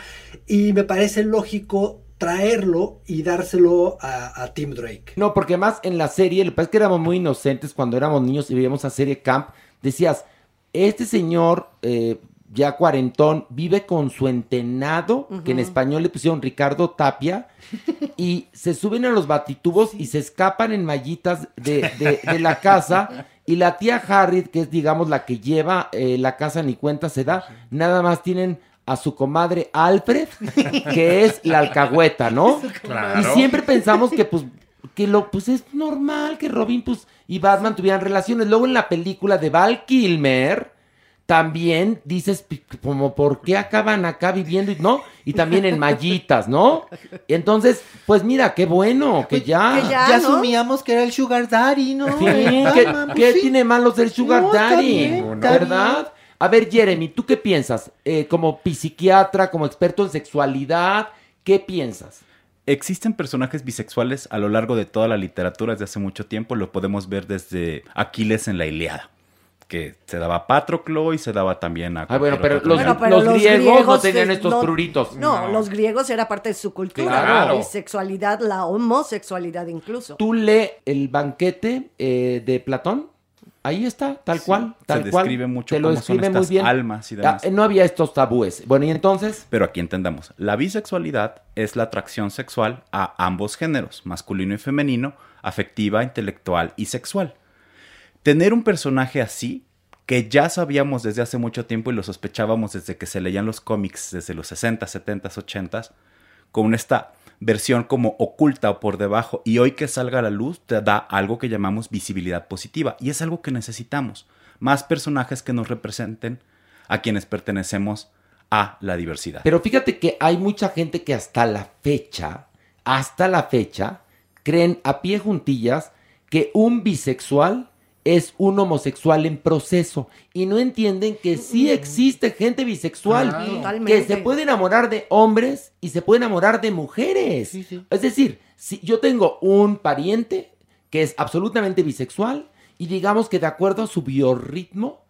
y 0.47 0.73
me 0.73 0.83
parece 0.83 1.23
lógico 1.23 2.01
traerlo 2.17 3.01
y 3.05 3.23
dárselo 3.23 3.97
a, 3.99 4.41
a 4.41 4.53
Tim 4.53 4.71
Drake. 4.71 5.13
No, 5.17 5.33
porque 5.33 5.57
más 5.57 5.79
en 5.83 5.97
la 5.97 6.07
serie, 6.07 6.49
pasa 6.51 6.63
es 6.63 6.69
que 6.69 6.77
éramos 6.77 6.99
muy 6.99 7.17
inocentes 7.17 7.73
cuando 7.73 7.97
éramos 7.97 8.21
niños 8.21 8.49
y 8.49 8.55
veíamos 8.55 8.85
a 8.85 8.89
serie 8.89 9.21
Camp, 9.21 9.49
decías, 9.81 10.23
este 10.73 11.05
señor 11.05 11.69
eh, 11.81 12.17
ya 12.55 12.71
cuarentón 12.77 13.45
vive 13.49 13.85
con 13.85 14.09
su 14.09 14.27
entenado, 14.27 15.27
que 15.43 15.51
en 15.51 15.59
español 15.59 16.01
le 16.01 16.09
pusieron 16.09 16.41
Ricardo 16.41 16.89
Tapia, 16.89 17.47
y 18.17 18.47
se 18.53 18.73
suben 18.73 19.05
a 19.05 19.09
los 19.09 19.27
batitubos 19.27 19.93
y 19.93 20.07
se 20.07 20.19
escapan 20.19 20.71
en 20.71 20.85
mallitas 20.85 21.47
de, 21.57 21.91
de- 21.99 22.19
de 22.23 22.39
la 22.39 22.59
casa. 22.59 23.27
Y 23.45 23.57
la 23.57 23.77
tía 23.77 24.01
Harriet, 24.07 24.49
que 24.49 24.61
es 24.61 24.71
digamos 24.71 25.07
la 25.09 25.25
que 25.25 25.39
lleva 25.39 25.89
eh, 25.91 26.17
la 26.17 26.35
casa 26.37 26.63
ni 26.63 26.75
cuenta 26.75 27.09
se 27.09 27.23
da, 27.23 27.45
nada 27.69 28.01
más 28.01 28.23
tienen 28.23 28.57
a 28.87 28.95
su 28.95 29.13
comadre 29.15 29.69
Alfred, 29.73 30.27
que 30.93 31.25
es 31.25 31.41
la 31.43 31.59
alcahueta, 31.59 32.29
¿no? 32.31 32.61
Claro. 32.81 33.19
Y 33.21 33.23
siempre 33.35 33.61
pensamos 33.61 34.11
que 34.11 34.25
pues 34.25 34.45
que 34.93 35.07
lo 35.07 35.29
pues 35.29 35.47
es 35.49 35.63
normal 35.73 36.37
que 36.37 36.47
Robin 36.47 36.81
pues 36.83 37.07
y 37.27 37.39
Batman 37.39 37.75
tuvieran 37.75 38.01
relaciones. 38.01 38.47
Luego 38.47 38.65
en 38.65 38.73
la 38.73 38.87
película 38.87 39.37
de 39.37 39.49
Val 39.49 39.85
Kilmer 39.85 40.71
también 41.25 42.01
dices 42.05 42.45
como 42.83 43.15
por 43.15 43.41
qué 43.41 43.57
acaban 43.57 44.05
acá 44.05 44.31
viviendo 44.31 44.71
y 44.71 44.75
no 44.75 45.01
y 45.25 45.33
también 45.33 45.65
en 45.65 45.79
mallitas, 45.79 46.47
¿no? 46.47 46.85
Entonces, 47.27 47.81
pues 48.05 48.23
mira, 48.23 48.53
qué 48.53 48.65
bueno 48.67 49.25
que 49.27 49.41
ya 49.41 49.75
que 49.81 49.87
ya- 49.89 50.07
Ya 50.09 50.17
¿no? 50.19 50.27
asumíamos 50.29 50.83
que 50.83 50.93
era 50.93 51.03
el 51.03 51.11
Sugar 51.11 51.49
Daddy, 51.49 51.95
¿no? 51.95 52.07
Sí, 52.19 52.25
¿qué, 52.73 52.87
mamá, 52.91 53.13
qué 53.15 53.33
sí. 53.33 53.41
tiene 53.41 53.63
malo 53.63 53.91
ser 53.93 54.09
Sugar 54.11 54.41
No, 54.43 54.47
está 54.53 54.71
Daddy? 54.75 54.87
bien, 54.87 55.13
está 55.33 55.51
¿Verdad? 55.51 56.13
A 56.37 56.47
ver, 56.47 56.69
Jeremy, 56.69 57.07
¿tú 57.07 57.25
qué 57.25 57.37
piensas? 57.37 57.91
Eh, 58.03 58.27
como 58.27 58.59
psiquiatra, 58.63 59.49
como 59.49 59.65
experto 59.65 60.03
en 60.03 60.11
sexualidad, 60.11 61.07
¿qué 61.43 61.59
piensas? 61.59 62.19
Existen 62.67 63.13
personajes 63.13 63.63
bisexuales 63.63 64.27
a 64.31 64.37
lo 64.37 64.49
largo 64.49 64.75
de 64.75 64.85
toda 64.85 65.07
la 65.07 65.17
literatura 65.17 65.73
desde 65.73 65.85
hace 65.85 65.99
mucho 65.99 66.25
tiempo. 66.25 66.55
Lo 66.55 66.71
podemos 66.71 67.09
ver 67.09 67.25
desde 67.25 67.83
Aquiles 67.93 68.47
en 68.47 68.57
la 68.57 68.65
Iliada, 68.65 69.09
que 69.67 69.95
se 70.05 70.19
daba 70.19 70.35
a 70.35 70.47
Patroclo 70.47 71.13
y 71.13 71.17
se 71.17 71.33
daba 71.33 71.59
también 71.59 71.97
a. 71.97 72.03
Ah, 72.09 72.17
bueno, 72.17 72.37
pero 72.41 72.55
los, 72.55 72.63
personaje. 72.63 72.85
Bueno, 72.85 72.99
pero 72.99 73.15
los 73.17 73.25
los 73.25 73.33
griegos, 73.43 73.65
no 73.65 73.73
griegos 73.73 74.01
tenían 74.01 74.29
es- 74.31 74.37
estos 74.37 74.51
no- 74.51 74.61
pruritos. 74.61 75.15
No, 75.17 75.47
los 75.49 75.69
griegos 75.69 76.09
era 76.09 76.27
parte 76.27 76.49
de 76.49 76.55
su 76.55 76.73
cultura. 76.73 77.07
Claro. 77.09 77.53
La 77.53 77.57
bisexualidad, 77.57 78.39
la 78.41 78.65
homosexualidad 78.65 79.67
incluso. 79.67 80.15
Tú 80.17 80.33
lee 80.33 80.69
el 80.85 81.07
banquete 81.07 81.89
eh, 81.97 82.43
de 82.45 82.59
Platón. 82.59 83.07
Ahí 83.63 83.83
está, 83.83 84.13
tal 84.23 84.37
Sí, 84.37 84.45
cual, 84.45 84.75
se 84.81 84.85
tal 84.85 85.09
cual. 85.09 85.23
describe 85.23 85.47
mucho 85.47 85.73
Te 85.73 85.79
lo 85.79 85.87
cómo 85.87 85.99
son 85.99 86.17
describe 86.17 86.29
muy 86.29 86.37
estas 86.41 86.49
bien. 86.51 86.65
almas 86.67 87.11
y 87.11 87.15
demás. 87.15 87.41
Ah, 87.43 87.47
eh, 87.47 87.49
no 87.51 87.63
había 87.63 87.83
estos 87.83 88.13
tabúes. 88.13 88.61
Bueno, 88.67 88.85
y 88.85 88.91
entonces, 88.91 89.47
Pero 89.49 89.65
aquí 89.65 89.79
entendamos, 89.79 90.33
la 90.37 90.55
bisexualidad 90.55 91.41
es 91.55 91.75
la 91.75 91.83
atracción 91.83 92.29
sexual 92.29 92.83
a 92.91 93.15
ambos 93.25 93.57
géneros, 93.57 94.03
masculino 94.05 94.53
y 94.53 94.59
femenino, 94.59 95.15
afectiva, 95.41 96.03
intelectual 96.03 96.73
y 96.75 96.85
sexual. 96.85 97.33
Tener 98.25 98.53
un 98.53 98.63
personaje 98.63 99.21
así, 99.21 99.67
que 100.07 100.27
ya 100.27 100.49
sabíamos 100.49 101.03
desde 101.03 101.21
hace 101.21 101.37
mucho 101.37 101.67
tiempo 101.67 101.91
y 101.91 101.93
lo 101.93 102.01
sospechábamos 102.01 102.73
desde 102.73 102.97
que 102.97 103.05
se 103.05 103.21
leían 103.21 103.45
los 103.45 103.61
cómics 103.61 104.09
desde 104.09 104.33
los 104.33 104.47
60, 104.47 104.87
70, 104.87 105.29
80, 105.29 105.81
con 106.51 106.73
esta 106.73 107.13
versión 107.39 107.83
como 107.83 108.15
oculta 108.17 108.71
o 108.71 108.79
por 108.79 108.97
debajo 108.97 109.43
y 109.45 109.59
hoy 109.59 109.73
que 109.73 109.87
salga 109.87 110.17
a 110.17 110.21
la 110.23 110.31
luz 110.31 110.59
te 110.65 110.81
da 110.81 110.97
algo 110.97 111.37
que 111.37 111.49
llamamos 111.49 111.91
visibilidad 111.91 112.47
positiva 112.47 112.97
y 112.99 113.11
es 113.11 113.21
algo 113.21 113.43
que 113.43 113.51
necesitamos, 113.51 114.25
más 114.57 114.83
personajes 114.83 115.43
que 115.43 115.53
nos 115.53 115.67
representen 115.67 116.41
a 116.87 117.03
quienes 117.03 117.27
pertenecemos 117.27 118.09
a 118.49 118.79
la 118.81 118.97
diversidad. 118.97 119.41
pero 119.43 119.59
fíjate 119.59 119.99
que 119.99 120.17
hay 120.19 120.37
mucha 120.37 120.69
gente 120.69 121.03
que 121.03 121.13
hasta 121.13 121.45
la 121.45 121.69
fecha, 121.83 122.47
hasta 122.85 123.27
la 123.27 123.43
fecha, 123.43 124.01
creen 124.41 124.79
a 124.83 125.03
pie 125.03 125.19
juntillas 125.19 125.91
que 126.31 126.49
un 126.55 126.83
bisexual 126.83 127.69
es 128.05 128.33
un 128.37 128.57
homosexual 128.59 129.25
en 129.25 129.37
proceso 129.37 130.07
y 130.31 130.45
no 130.45 130.59
entienden 130.59 131.17
que 131.21 131.37
sí 131.37 131.69
existe 131.71 132.31
gente 132.31 132.63
bisexual 132.63 133.29
Claro. 133.61 133.83
que 133.85 134.03
se 134.03 134.17
puede 134.17 134.43
enamorar 134.43 134.89
de 134.89 135.07
hombres 135.09 135.73
y 135.81 135.89
se 135.89 136.01
puede 136.03 136.17
enamorar 136.19 136.61
de 136.61 136.69
mujeres. 136.71 137.49
Sí, 137.49 137.63
sí. 137.63 137.83
Es 137.89 138.01
decir, 138.03 138.39
si 138.55 138.79
yo 138.83 138.99
tengo 138.99 139.39
un 139.41 139.77
pariente 139.77 140.51
que 140.91 141.01
es 141.01 141.15
absolutamente 141.17 141.81
bisexual 141.83 142.49
y 142.77 142.85
digamos 142.85 143.27
que 143.27 143.39
de 143.39 143.47
acuerdo 143.47 143.83
a 143.83 143.87
su 143.87 144.03
biorritmo 144.03 145.01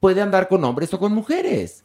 puede 0.00 0.22
andar 0.22 0.48
con 0.48 0.64
hombres 0.64 0.92
o 0.94 0.98
con 0.98 1.12
mujeres. 1.12 1.84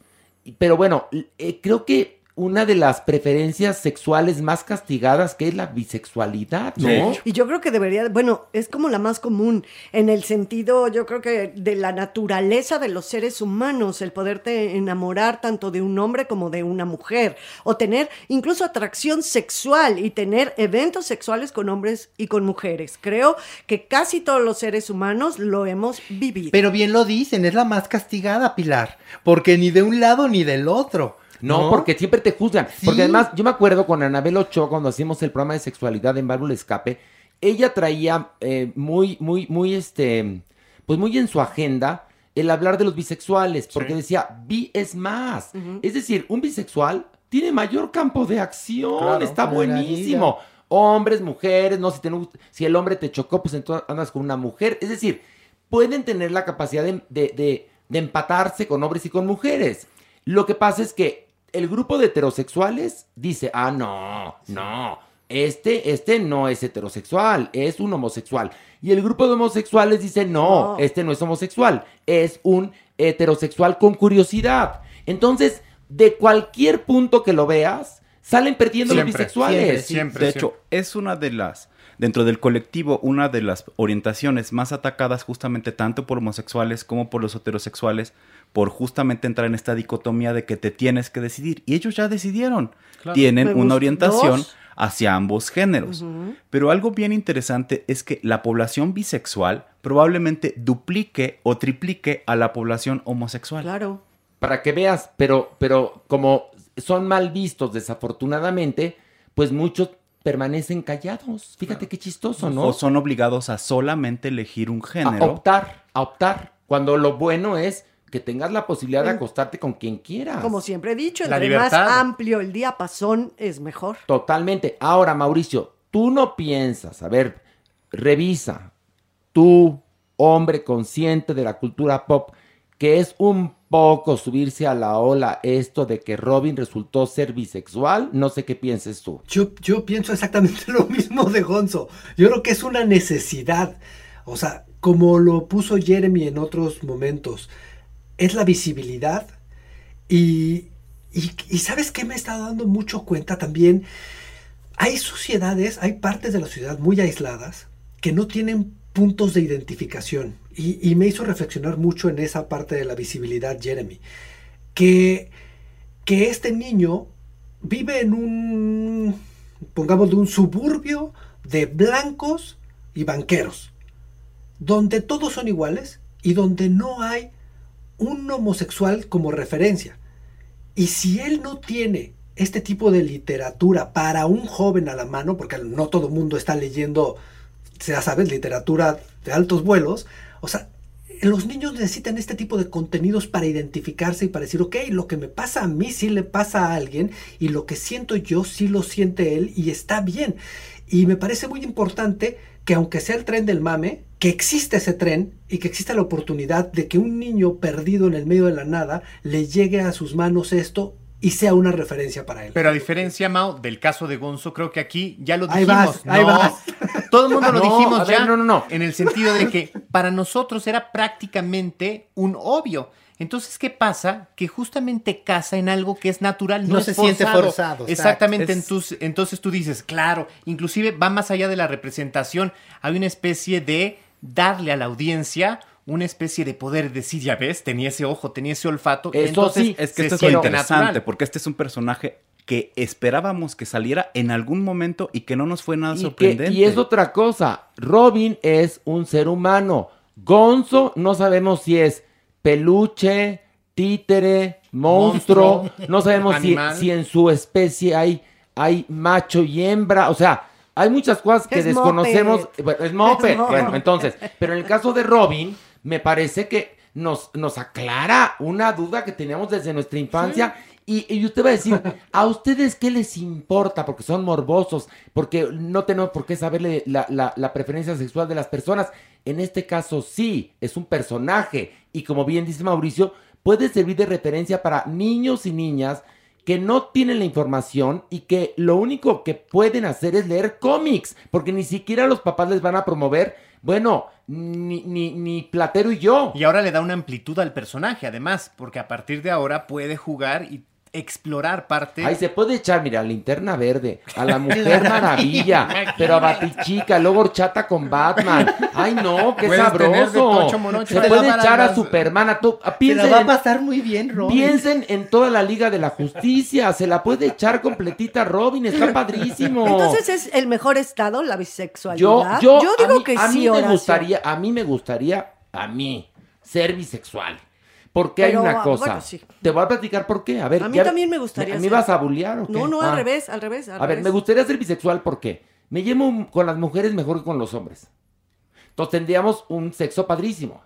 Pero 0.58 0.76
bueno, 0.76 1.06
eh, 1.38 1.60
creo 1.62 1.84
que 1.84 2.15
una 2.36 2.66
de 2.66 2.74
las 2.74 3.00
preferencias 3.00 3.78
sexuales 3.78 4.42
más 4.42 4.62
castigadas 4.62 5.34
que 5.34 5.48
es 5.48 5.54
la 5.54 5.66
bisexualidad, 5.66 6.76
¿no? 6.76 6.88
Hecho. 6.90 7.22
Y 7.24 7.32
yo 7.32 7.46
creo 7.46 7.62
que 7.62 7.70
debería, 7.70 8.10
bueno, 8.10 8.44
es 8.52 8.68
como 8.68 8.90
la 8.90 8.98
más 8.98 9.20
común 9.20 9.64
en 9.92 10.10
el 10.10 10.22
sentido, 10.22 10.86
yo 10.88 11.06
creo 11.06 11.22
que 11.22 11.54
de 11.56 11.76
la 11.76 11.92
naturaleza 11.92 12.78
de 12.78 12.88
los 12.88 13.06
seres 13.06 13.40
humanos, 13.40 14.02
el 14.02 14.12
poderte 14.12 14.76
enamorar 14.76 15.40
tanto 15.40 15.70
de 15.70 15.80
un 15.80 15.98
hombre 15.98 16.26
como 16.26 16.50
de 16.50 16.62
una 16.62 16.84
mujer, 16.84 17.36
o 17.64 17.78
tener 17.78 18.10
incluso 18.28 18.66
atracción 18.66 19.22
sexual 19.22 19.98
y 19.98 20.10
tener 20.10 20.52
eventos 20.58 21.06
sexuales 21.06 21.52
con 21.52 21.70
hombres 21.70 22.10
y 22.18 22.26
con 22.26 22.44
mujeres. 22.44 22.98
Creo 23.00 23.36
que 23.66 23.86
casi 23.86 24.20
todos 24.20 24.42
los 24.42 24.58
seres 24.58 24.90
humanos 24.90 25.38
lo 25.38 25.64
hemos 25.64 26.02
vivido. 26.10 26.50
Pero 26.52 26.70
bien 26.70 26.92
lo 26.92 27.06
dicen, 27.06 27.46
es 27.46 27.54
la 27.54 27.64
más 27.64 27.88
castigada, 27.88 28.54
Pilar. 28.54 28.98
Porque 29.24 29.56
ni 29.56 29.70
de 29.70 29.82
un 29.82 30.00
lado 30.00 30.28
ni 30.28 30.44
del 30.44 30.68
otro. 30.68 31.16
No, 31.46 31.70
porque 31.70 31.94
siempre 31.96 32.20
te 32.20 32.32
juzgan. 32.32 32.66
Sí. 32.78 32.86
Porque 32.86 33.02
además, 33.02 33.30
yo 33.34 33.44
me 33.44 33.50
acuerdo 33.50 33.86
con 33.86 34.02
Anabel 34.02 34.36
Ochoa, 34.36 34.68
cuando 34.68 34.88
hacíamos 34.88 35.22
el 35.22 35.30
programa 35.30 35.54
de 35.54 35.60
sexualidad 35.60 36.16
en 36.18 36.26
Válvula 36.28 36.54
Escape, 36.54 36.98
ella 37.40 37.74
traía 37.74 38.30
eh, 38.40 38.72
muy, 38.74 39.16
muy, 39.20 39.46
muy, 39.48 39.74
este, 39.74 40.42
pues 40.86 40.98
muy 40.98 41.16
en 41.18 41.28
su 41.28 41.40
agenda 41.40 42.06
el 42.34 42.50
hablar 42.50 42.76
de 42.78 42.84
los 42.84 42.94
bisexuales, 42.94 43.66
porque 43.72 43.94
decía, 43.94 44.28
bi 44.46 44.70
es 44.74 44.94
más. 44.94 45.50
Es 45.82 45.94
decir, 45.94 46.26
un 46.28 46.40
bisexual 46.42 47.06
tiene 47.30 47.50
mayor 47.52 47.90
campo 47.90 48.26
de 48.26 48.40
acción, 48.40 48.98
Claro. 48.98 49.24
está 49.24 49.46
buenísimo. 49.46 50.38
Hombres, 50.68 51.20
mujeres, 51.20 51.78
no, 51.78 51.90
si, 51.90 52.00
te 52.00 52.10
si 52.50 52.64
el 52.64 52.74
hombre 52.76 52.96
te 52.96 53.10
chocó, 53.10 53.42
pues 53.42 53.54
entonces 53.54 53.84
andas 53.88 54.10
con 54.10 54.22
una 54.22 54.36
mujer. 54.36 54.78
Es 54.82 54.88
decir, 54.88 55.22
pueden 55.70 56.02
tener 56.04 56.30
la 56.32 56.44
capacidad 56.44 56.82
de, 56.82 57.02
de- 57.08 57.32
de- 57.36 57.68
de 57.88 57.98
empatarse 57.98 58.66
con 58.66 58.82
hombres 58.82 59.06
y 59.06 59.10
con 59.10 59.26
mujeres. 59.26 59.86
Lo 60.24 60.44
que 60.44 60.54
pasa 60.56 60.82
es 60.82 60.92
que 60.92 61.25
el 61.56 61.68
grupo 61.68 61.98
de 61.98 62.06
heterosexuales 62.06 63.06
dice, 63.16 63.50
ah, 63.54 63.70
no, 63.70 64.36
no, 64.48 64.98
este, 65.28 65.90
este 65.90 66.18
no 66.18 66.48
es 66.48 66.62
heterosexual, 66.62 67.50
es 67.52 67.80
un 67.80 67.92
homosexual. 67.92 68.50
Y 68.82 68.92
el 68.92 69.02
grupo 69.02 69.26
de 69.26 69.32
homosexuales 69.34 70.00
dice, 70.02 70.24
no, 70.24 70.76
No. 70.76 70.76
este 70.78 71.02
no 71.02 71.12
es 71.12 71.20
homosexual, 71.22 71.84
es 72.06 72.40
un 72.42 72.72
heterosexual 72.98 73.78
con 73.78 73.94
curiosidad. 73.94 74.82
Entonces, 75.06 75.62
de 75.88 76.14
cualquier 76.16 76.84
punto 76.84 77.22
que 77.22 77.32
lo 77.32 77.46
veas, 77.46 78.02
salen 78.22 78.54
perdiendo 78.56 78.94
los 78.94 79.02
Siempre, 79.04 79.24
bisexuales. 79.24 79.86
siempre. 79.86 80.24
de 80.26 80.30
hecho, 80.32 80.54
es 80.70 80.96
una 80.96 81.16
de 81.16 81.30
las, 81.32 81.68
dentro 81.98 82.24
del 82.24 82.40
colectivo, 82.40 82.98
una 83.02 83.28
de 83.28 83.40
las 83.42 83.64
orientaciones 83.76 84.52
más 84.52 84.72
atacadas 84.72 85.22
justamente 85.22 85.72
tanto 85.72 86.06
por 86.06 86.18
homosexuales 86.18 86.84
como 86.84 87.08
por 87.08 87.22
los 87.22 87.34
heterosexuales, 87.34 88.12
por 88.56 88.70
justamente 88.70 89.26
entrar 89.26 89.46
en 89.46 89.54
esta 89.54 89.74
dicotomía 89.74 90.32
de 90.32 90.46
que 90.46 90.56
te 90.56 90.70
tienes 90.70 91.10
que 91.10 91.20
decidir. 91.20 91.62
Y 91.66 91.74
ellos 91.74 91.94
ya 91.94 92.08
decidieron. 92.08 92.70
Tienen 93.12 93.54
una 93.54 93.74
orientación 93.74 94.38
dos. 94.38 94.56
hacia 94.76 95.14
ambos 95.14 95.50
géneros. 95.50 96.02
Pero 96.48 96.70
algo 96.70 96.90
bien 96.90 97.12
interesante 97.12 97.84
es 97.86 98.02
que 98.02 98.18
la 98.22 98.40
población 98.40 98.94
bisexual 98.94 99.66
probablemente 99.82 100.54
duplique 100.56 101.38
o 101.42 101.58
triplique 101.58 102.24
a 102.26 102.34
la 102.34 102.54
población 102.54 103.02
homosexual. 103.04 103.62
Claro. 103.62 104.04
para 104.38 104.62
que 104.62 104.72
veas, 104.72 105.10
pero, 105.18 105.50
pero 105.58 106.04
como 106.06 106.46
son 106.78 107.06
mal 107.06 107.32
vistos 107.32 107.74
desafortunadamente, 107.74 108.96
pues 109.34 109.52
muchos 109.52 109.90
permanecen 110.22 110.80
callados. 110.80 111.56
Fíjate 111.58 111.88
qué 111.88 111.98
chistoso, 111.98 112.48
¿no? 112.48 112.68
O 112.68 112.72
son 112.72 112.96
obligados 112.96 113.50
a 113.50 113.58
solamente 113.58 114.28
elegir 114.28 114.70
un 114.70 114.80
a 114.82 114.88
género. 114.88 115.26
optar, 115.26 115.84
a 115.92 116.00
optar. 116.00 116.54
Cuando 116.66 116.96
lo 116.96 117.18
bueno 117.18 117.58
es 117.58 117.84
que 118.10 118.20
tengas 118.20 118.52
la 118.52 118.66
posibilidad 118.66 119.04
de 119.04 119.10
acostarte 119.10 119.58
con 119.58 119.74
quien 119.74 119.98
quieras. 119.98 120.38
Como 120.40 120.60
siempre 120.60 120.92
he 120.92 120.96
dicho, 120.96 121.24
La 121.28 121.36
entre 121.36 121.56
más 121.56 121.72
libertad. 121.72 121.98
amplio 122.00 122.40
el 122.40 122.52
diapasón 122.52 123.32
es 123.36 123.60
mejor. 123.60 123.98
Totalmente. 124.06 124.76
Ahora, 124.80 125.14
Mauricio, 125.14 125.74
tú 125.90 126.10
no 126.10 126.36
piensas, 126.36 127.02
a 127.02 127.08
ver, 127.08 127.42
revisa, 127.90 128.72
tú, 129.32 129.80
hombre 130.16 130.62
consciente 130.64 131.34
de 131.34 131.44
la 131.44 131.58
cultura 131.58 132.06
pop, 132.06 132.30
que 132.78 133.00
es 133.00 133.14
un 133.18 133.54
poco 133.68 134.16
subirse 134.16 134.66
a 134.66 134.74
la 134.74 134.98
ola 134.98 135.40
esto 135.42 135.86
de 135.86 135.98
que 136.00 136.16
Robin 136.16 136.56
resultó 136.56 137.06
ser 137.06 137.32
bisexual. 137.32 138.10
No 138.12 138.28
sé 138.28 138.44
qué 138.44 138.54
pienses 138.54 139.02
tú. 139.02 139.20
Yo, 139.26 139.50
yo 139.60 139.84
pienso 139.84 140.12
exactamente 140.12 140.64
lo 140.68 140.84
mismo 140.86 141.24
de 141.24 141.42
Gonzo. 141.42 141.88
Yo 142.16 142.28
creo 142.28 142.42
que 142.42 142.52
es 142.52 142.62
una 142.62 142.84
necesidad. 142.84 143.78
O 144.24 144.36
sea, 144.36 144.64
como 144.80 145.18
lo 145.18 145.48
puso 145.48 145.76
Jeremy 145.76 146.28
en 146.28 146.38
otros 146.38 146.84
momentos, 146.84 147.48
es 148.18 148.34
la 148.34 148.44
visibilidad. 148.44 149.26
Y, 150.08 150.68
y, 151.12 151.58
¿sabes 151.58 151.90
qué 151.90 152.04
me 152.04 152.14
he 152.14 152.16
estado 152.16 152.44
dando 152.44 152.66
mucho 152.66 153.04
cuenta 153.04 153.38
también? 153.38 153.84
Hay 154.76 154.98
sociedades, 154.98 155.78
hay 155.80 155.94
partes 155.94 156.32
de 156.32 156.40
la 156.40 156.46
sociedad 156.46 156.78
muy 156.78 157.00
aisladas 157.00 157.68
que 158.00 158.12
no 158.12 158.26
tienen 158.26 158.74
puntos 158.92 159.34
de 159.34 159.40
identificación. 159.40 160.34
Y, 160.54 160.78
y, 160.88 160.94
me 160.94 161.06
hizo 161.06 161.24
reflexionar 161.24 161.76
mucho 161.76 162.08
en 162.08 162.18
esa 162.18 162.48
parte 162.48 162.76
de 162.76 162.84
la 162.84 162.94
visibilidad, 162.94 163.58
Jeremy. 163.60 164.00
Que, 164.74 165.30
que 166.04 166.30
este 166.30 166.52
niño 166.52 167.06
vive 167.62 168.00
en 168.00 168.14
un, 168.14 169.20
pongamos, 169.74 170.10
de 170.10 170.16
un 170.16 170.26
suburbio 170.26 171.12
de 171.44 171.66
blancos 171.66 172.58
y 172.94 173.04
banqueros, 173.04 173.72
donde 174.58 175.00
todos 175.00 175.34
son 175.34 175.48
iguales 175.48 176.00
y 176.22 176.34
donde 176.34 176.68
no 176.68 177.02
hay 177.02 177.30
un 177.98 178.30
homosexual 178.30 179.06
como 179.08 179.30
referencia. 179.30 179.98
Y 180.74 180.88
si 180.88 181.20
él 181.20 181.42
no 181.42 181.58
tiene 181.58 182.12
este 182.36 182.60
tipo 182.60 182.90
de 182.90 183.02
literatura 183.02 183.92
para 183.92 184.26
un 184.26 184.46
joven 184.46 184.88
a 184.88 184.94
la 184.94 185.06
mano, 185.06 185.36
porque 185.36 185.58
no 185.58 185.88
todo 185.88 186.08
el 186.08 186.12
mundo 186.12 186.36
está 186.36 186.54
leyendo 186.54 187.16
ya 187.84 188.02
sabes, 188.02 188.30
literatura 188.30 188.98
de 189.24 189.32
altos 189.32 189.62
vuelos. 189.62 190.06
O 190.40 190.48
sea, 190.48 190.68
los 191.22 191.46
niños 191.46 191.74
necesitan 191.74 192.18
este 192.18 192.34
tipo 192.34 192.58
de 192.58 192.68
contenidos 192.68 193.26
para 193.26 193.46
identificarse 193.46 194.26
y 194.26 194.28
para 194.28 194.44
decir, 194.44 194.62
ok, 194.62 194.76
lo 194.90 195.06
que 195.06 195.16
me 195.16 195.28
pasa 195.28 195.64
a 195.64 195.68
mí 195.68 195.92
sí 195.92 196.08
le 196.08 196.22
pasa 196.22 196.66
a 196.66 196.74
alguien 196.74 197.10
y 197.38 197.48
lo 197.48 197.66
que 197.66 197.76
siento 197.76 198.16
yo 198.16 198.44
sí 198.44 198.68
lo 198.68 198.82
siente 198.82 199.34
él 199.36 199.52
y 199.56 199.70
está 199.70 200.00
bien. 200.00 200.36
Y 200.88 201.06
me 201.06 201.16
parece 201.16 201.48
muy 201.48 201.62
importante 201.62 202.38
que 202.66 202.74
aunque 202.74 203.00
sea 203.00 203.16
el 203.16 203.24
tren 203.24 203.46
del 203.46 203.62
mame, 203.62 204.04
que 204.18 204.28
existe 204.28 204.76
ese 204.76 204.92
tren 204.92 205.32
y 205.48 205.58
que 205.58 205.68
exista 205.68 205.94
la 205.94 206.02
oportunidad 206.02 206.70
de 206.70 206.88
que 206.88 206.98
un 206.98 207.18
niño 207.18 207.54
perdido 207.56 208.06
en 208.06 208.14
el 208.14 208.26
medio 208.26 208.44
de 208.46 208.52
la 208.52 208.64
nada 208.64 209.02
le 209.22 209.46
llegue 209.46 209.80
a 209.80 209.92
sus 209.92 210.14
manos 210.14 210.52
esto 210.52 210.94
y 211.20 211.30
sea 211.30 211.54
una 211.54 211.72
referencia 211.72 212.26
para 212.26 212.44
él. 212.44 212.52
Pero 212.52 212.68
a 212.68 212.72
diferencia, 212.72 213.28
Mao, 213.30 213.54
del 213.54 213.78
caso 213.80 214.06
de 214.06 214.16
Gonzo, 214.18 214.52
creo 214.52 214.70
que 214.70 214.80
aquí 214.80 215.16
ya 215.20 215.36
lo 215.38 215.50
Ahí 215.50 215.64
dijimos. 215.64 216.02
ahí 216.06 216.24
vas. 216.24 216.52
Todo 217.10 217.26
el 217.28 217.32
mundo 217.34 217.52
lo 217.52 217.58
No, 217.60 217.64
dijimos 217.64 218.06
ver, 218.06 218.18
ya. 218.18 218.24
no, 218.26 218.36
no, 218.36 218.44
no. 218.44 218.64
En 218.68 218.82
el 218.82 218.92
sentido 218.92 219.32
de 219.32 219.48
que 219.48 219.72
para 219.90 220.10
nosotros 220.10 220.66
era 220.66 220.92
prácticamente 220.92 222.08
un 222.14 222.36
obvio. 222.38 222.90
Entonces, 223.18 223.58
¿qué 223.58 223.70
pasa? 223.70 224.28
Que 224.36 224.46
justamente 224.46 225.22
casa 225.24 225.56
en 225.56 225.68
algo 225.68 225.96
que 225.98 226.08
es 226.10 226.20
natural, 226.20 226.66
no, 226.68 226.74
No 226.74 226.78
es 226.80 226.84
se 226.86 226.94
siente 226.94 227.26
forzado. 227.26 227.86
Exactamente. 227.88 228.52
Es- 228.52 228.58
Entonces, 228.58 228.98
entonces 229.00 229.40
tú 229.40 229.50
dices, 229.50 229.82
claro, 229.82 230.28
inclusive 230.44 230.90
va 230.92 231.08
más 231.10 231.30
allá 231.30 231.48
de 231.48 231.56
la 231.56 231.66
representación. 231.66 232.52
Hay 232.82 232.96
una 232.96 233.06
especie 233.06 233.60
de 233.60 233.98
darle 234.20 234.72
a 234.72 234.76
la 234.76 234.84
audiencia 234.86 235.60
una 235.88 236.04
especie 236.04 236.44
de 236.44 236.52
poder 236.52 236.92
decir, 236.92 237.22
ya 237.22 237.36
ves, 237.36 237.62
tenía 237.62 237.90
ese 237.90 238.04
ojo, 238.04 238.32
tenía 238.32 238.54
ese 238.54 238.66
olfato. 238.66 239.10
Eso 239.12 239.28
entonces 239.28 239.62
sí, 239.66 239.76
Es 239.78 239.92
que 239.92 240.02
esto 240.02 240.16
es 240.16 240.22
lo 240.22 240.30
interesante, 240.30 240.82
natural. 240.86 241.04
porque 241.04 241.22
este 241.22 241.38
es 241.38 241.46
un 241.46 241.54
personaje 241.54 242.18
que 242.44 242.72
esperábamos 242.74 243.54
que 243.54 243.66
saliera 243.66 244.10
en 244.14 244.32
algún 244.32 244.62
momento 244.64 245.10
y 245.12 245.20
que 245.20 245.36
no 245.36 245.46
nos 245.46 245.62
fue 245.62 245.76
nada 245.76 245.94
Y, 245.94 245.98
que- 245.98 246.02
sorprendente. 246.02 246.52
y 246.52 246.64
es 246.64 246.76
otra 246.76 247.12
cosa. 247.12 247.66
Robin 247.76 248.36
es 248.42 248.80
un 248.84 249.06
ser 249.06 249.28
humano. 249.28 249.90
Gonzo 250.16 250.92
no 250.96 251.14
sabemos 251.14 251.62
si 251.62 251.78
es 251.78 252.02
peluche, 252.46 253.40
títere, 253.74 254.60
monstruo. 254.70 255.64
Monstruo, 255.64 255.88
no 255.88 256.00
sabemos 256.00 256.36
si, 256.36 256.56
si 256.76 256.92
en 256.92 257.04
su 257.04 257.28
especie 257.28 257.92
hay, 257.96 258.22
hay 258.54 258.84
macho 258.88 259.42
y 259.42 259.64
hembra. 259.64 260.10
O 260.10 260.14
sea, 260.14 260.44
hay 260.72 260.88
muchas 260.88 261.18
cosas 261.18 261.48
que 261.48 261.58
Es 261.58 261.64
desconocemos. 261.64 262.42
moped. 262.42 262.84
Es 262.84 262.92
moped. 262.92 263.30
Es 263.30 263.36
moped. 263.36 263.50
Bueno, 263.50 263.74
entonces, 263.74 264.14
pero 264.38 264.52
en 264.52 264.60
el 264.60 264.64
caso 264.64 264.92
de 264.92 265.02
Robin, 265.02 265.56
me 265.82 265.98
parece 265.98 266.46
que 266.46 266.76
nos, 266.94 267.30
nos 267.34 267.58
aclara 267.58 268.36
una 268.38 268.72
duda 268.72 269.04
que 269.04 269.10
teníamos 269.10 269.50
desde 269.50 269.72
nuestra 269.72 269.98
infancia. 269.98 270.54
Y, 270.88 271.04
y 271.12 271.24
usted 271.26 271.44
va 271.44 271.48
a 271.48 271.52
decir, 271.52 271.80
¿a 272.12 272.26
ustedes 272.26 272.76
qué 272.76 272.92
les 272.92 273.16
importa? 273.16 273.84
Porque 273.84 274.04
son 274.04 274.24
morbosos, 274.24 274.88
porque 275.12 275.48
no 275.52 275.84
tenemos 275.84 276.10
por 276.10 276.24
qué 276.26 276.36
saberle 276.36 276.84
la, 276.86 277.06
la- 277.08 277.32
la 277.36 277.52
preferencia 277.52 277.96
sexual 277.96 278.28
de 278.28 278.36
las 278.36 278.46
personas. 278.46 278.92
En 279.24 279.40
este 279.40 279.66
caso 279.66 280.00
sí, 280.00 280.52
es 280.60 280.76
un 280.76 280.84
personaje. 280.84 281.72
Y 281.92 282.04
como 282.04 282.24
bien 282.24 282.46
dice 282.46 282.62
Mauricio, 282.62 283.12
puede 283.42 283.68
servir 283.68 283.96
de 283.96 284.06
referencia 284.06 284.62
para 284.62 284.84
niños 284.86 285.44
y 285.46 285.52
niñas 285.52 286.04
que 286.44 286.60
no 286.60 286.84
tienen 286.84 287.18
la 287.18 287.24
información 287.24 288.04
y 288.08 288.20
que 288.20 288.54
lo 288.56 288.76
único 288.76 289.24
que 289.24 289.34
pueden 289.34 289.84
hacer 289.86 290.14
es 290.14 290.28
leer 290.28 290.60
cómics, 290.60 291.16
porque 291.32 291.52
ni 291.52 291.64
siquiera 291.64 292.06
los 292.06 292.20
papás 292.20 292.48
les 292.48 292.62
van 292.62 292.76
a 292.76 292.84
promover, 292.84 293.34
bueno, 293.62 294.06
ni, 294.28 294.82
ni, 294.84 295.10
ni 295.14 295.42
Platero 295.42 295.90
y 295.90 295.98
yo. 295.98 296.30
Y 296.36 296.44
ahora 296.44 296.62
le 296.62 296.70
da 296.70 296.80
una 296.80 296.94
amplitud 296.94 297.36
al 297.40 297.52
personaje, 297.52 298.06
además, 298.06 298.52
porque 298.56 298.78
a 298.78 298.86
partir 298.86 299.22
de 299.22 299.32
ahora 299.32 299.66
puede 299.66 299.96
jugar 299.96 300.44
y 300.44 300.62
explorar 300.98 301.66
parte. 301.66 302.04
Ahí 302.04 302.14
se 302.14 302.28
puede 302.28 302.54
echar, 302.54 302.82
mira, 302.82 303.00
a 303.00 303.02
Linterna 303.02 303.56
Verde, 303.56 304.00
a 304.16 304.24
la 304.24 304.38
Mujer 304.38 304.82
Maravilla, 304.88 305.68
pero 305.98 306.14
a 306.16 306.20
Batichica, 306.20 306.98
luego 306.98 307.20
horchata 307.20 307.66
con 307.66 307.88
Batman. 307.90 308.46
Ay, 308.74 308.94
no, 308.94 309.36
qué 309.36 309.46
Puedes 309.46 309.72
tener 309.72 309.90
de 310.10 310.18
sabroso. 310.18 310.58
Tocho 310.58 310.86
Se 310.86 311.00
te 311.00 311.08
puede 311.08 311.22
la 311.22 311.28
van 311.28 311.40
a 311.40 311.42
echar 311.42 311.60
a 311.60 311.66
las- 311.66 311.74
Superman, 311.74 312.28
a 312.30 312.40
la 312.40 312.78
piensen, 312.78 313.12
va 313.12 313.18
a 313.18 313.20
en- 313.20 313.26
pasar 313.26 313.60
muy 313.60 313.80
bien, 313.80 314.14
Robin. 314.14 314.36
piensen 314.36 314.84
en 314.88 315.08
toda 315.08 315.30
la 315.30 315.42
Liga 315.42 315.70
de 315.70 315.78
la 315.78 315.90
Justicia, 315.90 316.72
se 316.72 316.86
la 316.86 317.02
puede 317.02 317.26
echar 317.26 317.60
completita 317.62 318.24
Robin, 318.24 318.66
está 318.66 318.92
padrísimo. 318.92 319.66
Entonces 319.66 320.08
es 320.08 320.30
el 320.34 320.46
mejor 320.46 320.78
estado, 320.78 321.22
la 321.22 321.36
bisexualidad. 321.36 322.40
Yo, 322.40 322.60
yo, 322.62 322.70
digo 322.78 322.94
a 322.94 322.96
mí, 322.98 323.04
que 323.04 323.14
a 323.16 323.28
sí, 323.28 323.38
mí 323.38 323.44
me 323.44 323.50
Horacio. 323.50 323.70
gustaría, 323.70 324.20
a 324.24 324.36
mí 324.36 324.52
me 324.52 324.62
gustaría, 324.62 325.32
a 325.52 325.66
mí, 325.68 326.10
ser 326.42 326.74
bisexual. 326.74 327.38
Porque 327.96 328.24
hay 328.24 328.36
una 328.36 328.60
ah, 328.60 328.62
cosa. 328.62 328.84
bueno, 328.84 329.00
sí. 329.00 329.22
Te 329.40 329.50
voy 329.50 329.62
a 329.62 329.68
platicar 329.68 330.06
por 330.06 330.22
qué. 330.22 330.42
A 330.42 330.48
ver, 330.48 330.62
A 330.62 330.68
mí 330.68 330.76
ya- 330.76 330.84
también 330.84 331.08
me 331.08 331.16
gustaría 331.16 331.54
¿A 331.54 331.56
mí 331.56 331.62
ser. 331.62 331.72
vas 331.72 331.88
a 331.88 331.96
bullear 331.96 332.40
o 332.40 332.46
qué? 332.46 332.52
No, 332.52 332.68
no, 332.68 332.82
Ah. 332.82 332.90
al 332.90 332.96
revés, 332.96 333.30
al 333.30 333.40
revés. 333.40 333.70
al 333.70 333.82
A 333.82 333.86
ver, 333.86 334.02
me 334.02 334.10
gustaría 334.10 334.44
ser 334.44 334.58
bisexual 334.58 335.00
porque 335.02 335.42
me 335.70 335.82
llevo 335.82 336.26
con 336.30 336.44
las 336.44 336.58
mujeres 336.58 336.92
mejor 336.92 337.20
que 337.20 337.24
con 337.24 337.38
los 337.38 337.54
hombres. 337.54 337.88
Entonces 338.68 338.90
tendríamos 338.90 339.46
un 339.48 339.72
sexo 339.72 340.06
padrísimo. 340.06 340.60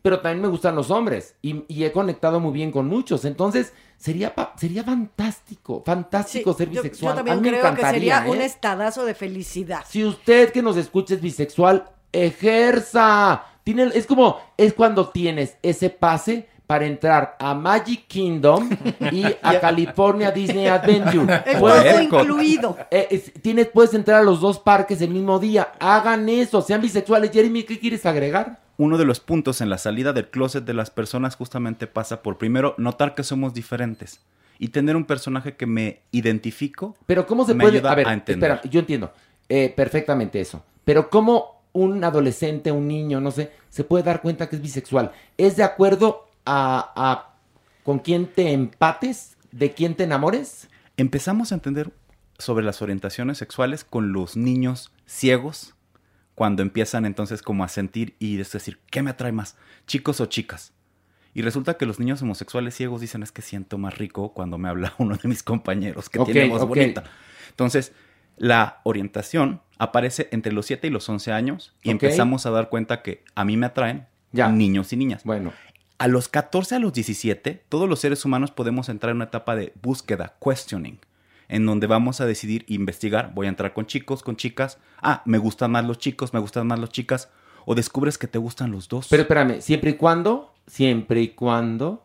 Pero 0.00 0.20
también 0.20 0.40
me 0.40 0.48
gustan 0.48 0.74
los 0.74 0.90
hombres 0.90 1.34
y, 1.42 1.64
y 1.68 1.84
he 1.84 1.92
conectado 1.92 2.40
muy 2.40 2.52
bien 2.52 2.72
con 2.72 2.86
muchos. 2.86 3.26
Entonces 3.26 3.74
sería, 3.98 4.32
sería 4.56 4.82
fantástico, 4.82 5.82
fantástico 5.84 6.52
Sí, 6.54 6.56
ser 6.60 6.68
bisexual. 6.70 7.12
Yo, 7.12 7.16
también 7.16 7.36
A 7.36 7.40
mí 7.42 7.50
me 7.50 7.58
creo 7.60 7.74
que 7.74 7.82
sería 7.82 8.24
un 8.26 8.38
¿eh? 8.40 8.46
estadazo 8.46 9.04
de 9.04 9.12
felicidad. 9.12 9.84
Si 9.86 10.02
usted 10.02 10.50
que 10.50 10.62
nos 10.62 10.78
escucha 10.78 11.12
es 11.12 11.20
bisexual, 11.20 11.90
ejerza. 12.12 13.44
Tiene, 13.64 13.90
es 13.94 14.06
como, 14.06 14.38
es 14.56 14.72
cuando 14.72 15.10
tienes 15.10 15.58
ese 15.62 15.90
pase 15.90 16.48
para 16.70 16.86
entrar 16.86 17.34
a 17.40 17.52
Magic 17.52 18.06
Kingdom 18.06 18.70
y 19.10 19.24
a 19.42 19.58
California 19.58 20.30
Disney 20.30 20.68
Adventure. 20.68 21.42
Puedes- 21.58 22.02
incluido. 22.04 22.78
eh, 22.92 23.08
es- 23.10 23.32
tienes, 23.42 23.66
puedes 23.66 23.92
entrar 23.92 24.20
a 24.20 24.22
los 24.22 24.40
dos 24.40 24.60
parques 24.60 25.02
el 25.02 25.10
mismo 25.10 25.40
día. 25.40 25.72
Hagan 25.80 26.28
eso, 26.28 26.62
sean 26.62 26.80
bisexuales. 26.80 27.32
Jeremy, 27.32 27.64
¿qué 27.64 27.76
quieres 27.80 28.06
agregar? 28.06 28.60
Uno 28.76 28.98
de 28.98 29.04
los 29.04 29.18
puntos 29.18 29.60
en 29.60 29.68
la 29.68 29.78
salida 29.78 30.12
del 30.12 30.28
closet 30.30 30.64
de 30.64 30.72
las 30.74 30.90
personas 30.92 31.34
justamente 31.34 31.88
pasa 31.88 32.22
por 32.22 32.38
primero 32.38 32.76
notar 32.78 33.16
que 33.16 33.24
somos 33.24 33.52
diferentes 33.52 34.20
y 34.60 34.68
tener 34.68 34.94
un 34.94 35.06
personaje 35.06 35.56
que 35.56 35.66
me 35.66 36.02
identifico. 36.12 36.94
Pero 37.06 37.26
¿cómo 37.26 37.44
se 37.44 37.52
Me 37.54 37.64
puede...? 37.64 37.78
ayuda 37.78 37.90
A 37.90 37.94
ver, 37.96 38.06
a 38.06 38.12
entender. 38.12 38.48
espera, 38.52 38.70
yo 38.70 38.78
entiendo 38.78 39.12
eh, 39.48 39.72
perfectamente 39.76 40.40
eso. 40.40 40.62
Pero 40.84 41.10
¿cómo 41.10 41.62
un 41.72 42.04
adolescente, 42.04 42.70
un 42.70 42.86
niño, 42.86 43.20
no 43.20 43.32
sé, 43.32 43.50
se 43.70 43.82
puede 43.82 44.04
dar 44.04 44.22
cuenta 44.22 44.48
que 44.48 44.54
es 44.54 44.62
bisexual? 44.62 45.10
¿Es 45.36 45.56
de 45.56 45.64
acuerdo 45.64 46.29
a, 46.44 46.92
a 46.96 47.34
con 47.84 47.98
quién 47.98 48.26
te 48.26 48.52
empates? 48.52 49.36
¿De 49.52 49.72
quién 49.72 49.94
te 49.94 50.04
enamores? 50.04 50.68
Empezamos 50.96 51.50
a 51.52 51.56
entender 51.56 51.90
sobre 52.38 52.64
las 52.64 52.82
orientaciones 52.82 53.38
sexuales 53.38 53.84
con 53.84 54.12
los 54.12 54.36
niños 54.36 54.92
ciegos 55.06 55.74
cuando 56.34 56.62
empiezan 56.62 57.04
entonces 57.04 57.42
como 57.42 57.64
a 57.64 57.68
sentir 57.68 58.16
y 58.18 58.40
es 58.40 58.50
decir, 58.52 58.78
¿qué 58.90 59.02
me 59.02 59.10
atrae 59.10 59.32
más? 59.32 59.56
¿Chicos 59.86 60.20
o 60.20 60.26
chicas? 60.26 60.72
Y 61.34 61.42
resulta 61.42 61.76
que 61.76 61.86
los 61.86 61.98
niños 62.00 62.22
homosexuales 62.22 62.74
ciegos 62.74 63.00
dicen 63.00 63.22
es 63.22 63.30
que 63.32 63.42
siento 63.42 63.76
más 63.78 63.98
rico 63.98 64.32
cuando 64.32 64.56
me 64.58 64.68
habla 64.68 64.94
uno 64.98 65.16
de 65.16 65.28
mis 65.28 65.42
compañeros 65.42 66.08
que 66.08 66.18
tiene 66.20 66.48
voz 66.48 66.66
bonita. 66.66 67.04
Entonces, 67.50 67.92
la 68.36 68.80
orientación 68.84 69.60
aparece 69.78 70.28
entre 70.32 70.52
los 70.52 70.66
7 70.66 70.86
y 70.86 70.90
los 70.90 71.08
11 71.08 71.32
años 71.32 71.74
y 71.82 71.90
empezamos 71.90 72.46
a 72.46 72.50
dar 72.50 72.68
cuenta 72.68 73.02
que 73.02 73.22
a 73.34 73.44
mí 73.44 73.56
me 73.56 73.66
atraen 73.66 74.06
Ya. 74.32 74.48
niños 74.48 74.92
y 74.92 74.96
niñas. 74.96 75.24
Bueno, 75.24 75.52
A 76.00 76.08
los 76.08 76.28
14 76.28 76.76
a 76.76 76.78
los 76.78 76.94
17, 76.94 77.62
todos 77.68 77.86
los 77.86 78.00
seres 78.00 78.24
humanos 78.24 78.50
podemos 78.50 78.88
entrar 78.88 79.10
en 79.10 79.16
una 79.16 79.26
etapa 79.26 79.54
de 79.54 79.74
búsqueda, 79.82 80.34
questioning, 80.42 80.98
en 81.48 81.66
donde 81.66 81.86
vamos 81.86 82.22
a 82.22 82.26
decidir 82.26 82.64
investigar, 82.68 83.32
voy 83.34 83.44
a 83.44 83.50
entrar 83.50 83.74
con 83.74 83.84
chicos, 83.84 84.22
con 84.22 84.36
chicas, 84.36 84.78
ah, 85.02 85.20
me 85.26 85.36
gustan 85.36 85.72
más 85.72 85.84
los 85.84 85.98
chicos, 85.98 86.32
me 86.32 86.40
gustan 86.40 86.66
más 86.66 86.78
las 86.78 86.88
chicas, 86.88 87.28
o 87.66 87.74
descubres 87.74 88.16
que 88.16 88.26
te 88.28 88.38
gustan 88.38 88.70
los 88.70 88.88
dos. 88.88 89.08
Pero 89.10 89.24
espérame, 89.24 89.60
siempre 89.60 89.90
y 89.90 89.94
cuando, 89.96 90.54
siempre 90.66 91.20
y 91.20 91.28
cuando 91.28 92.02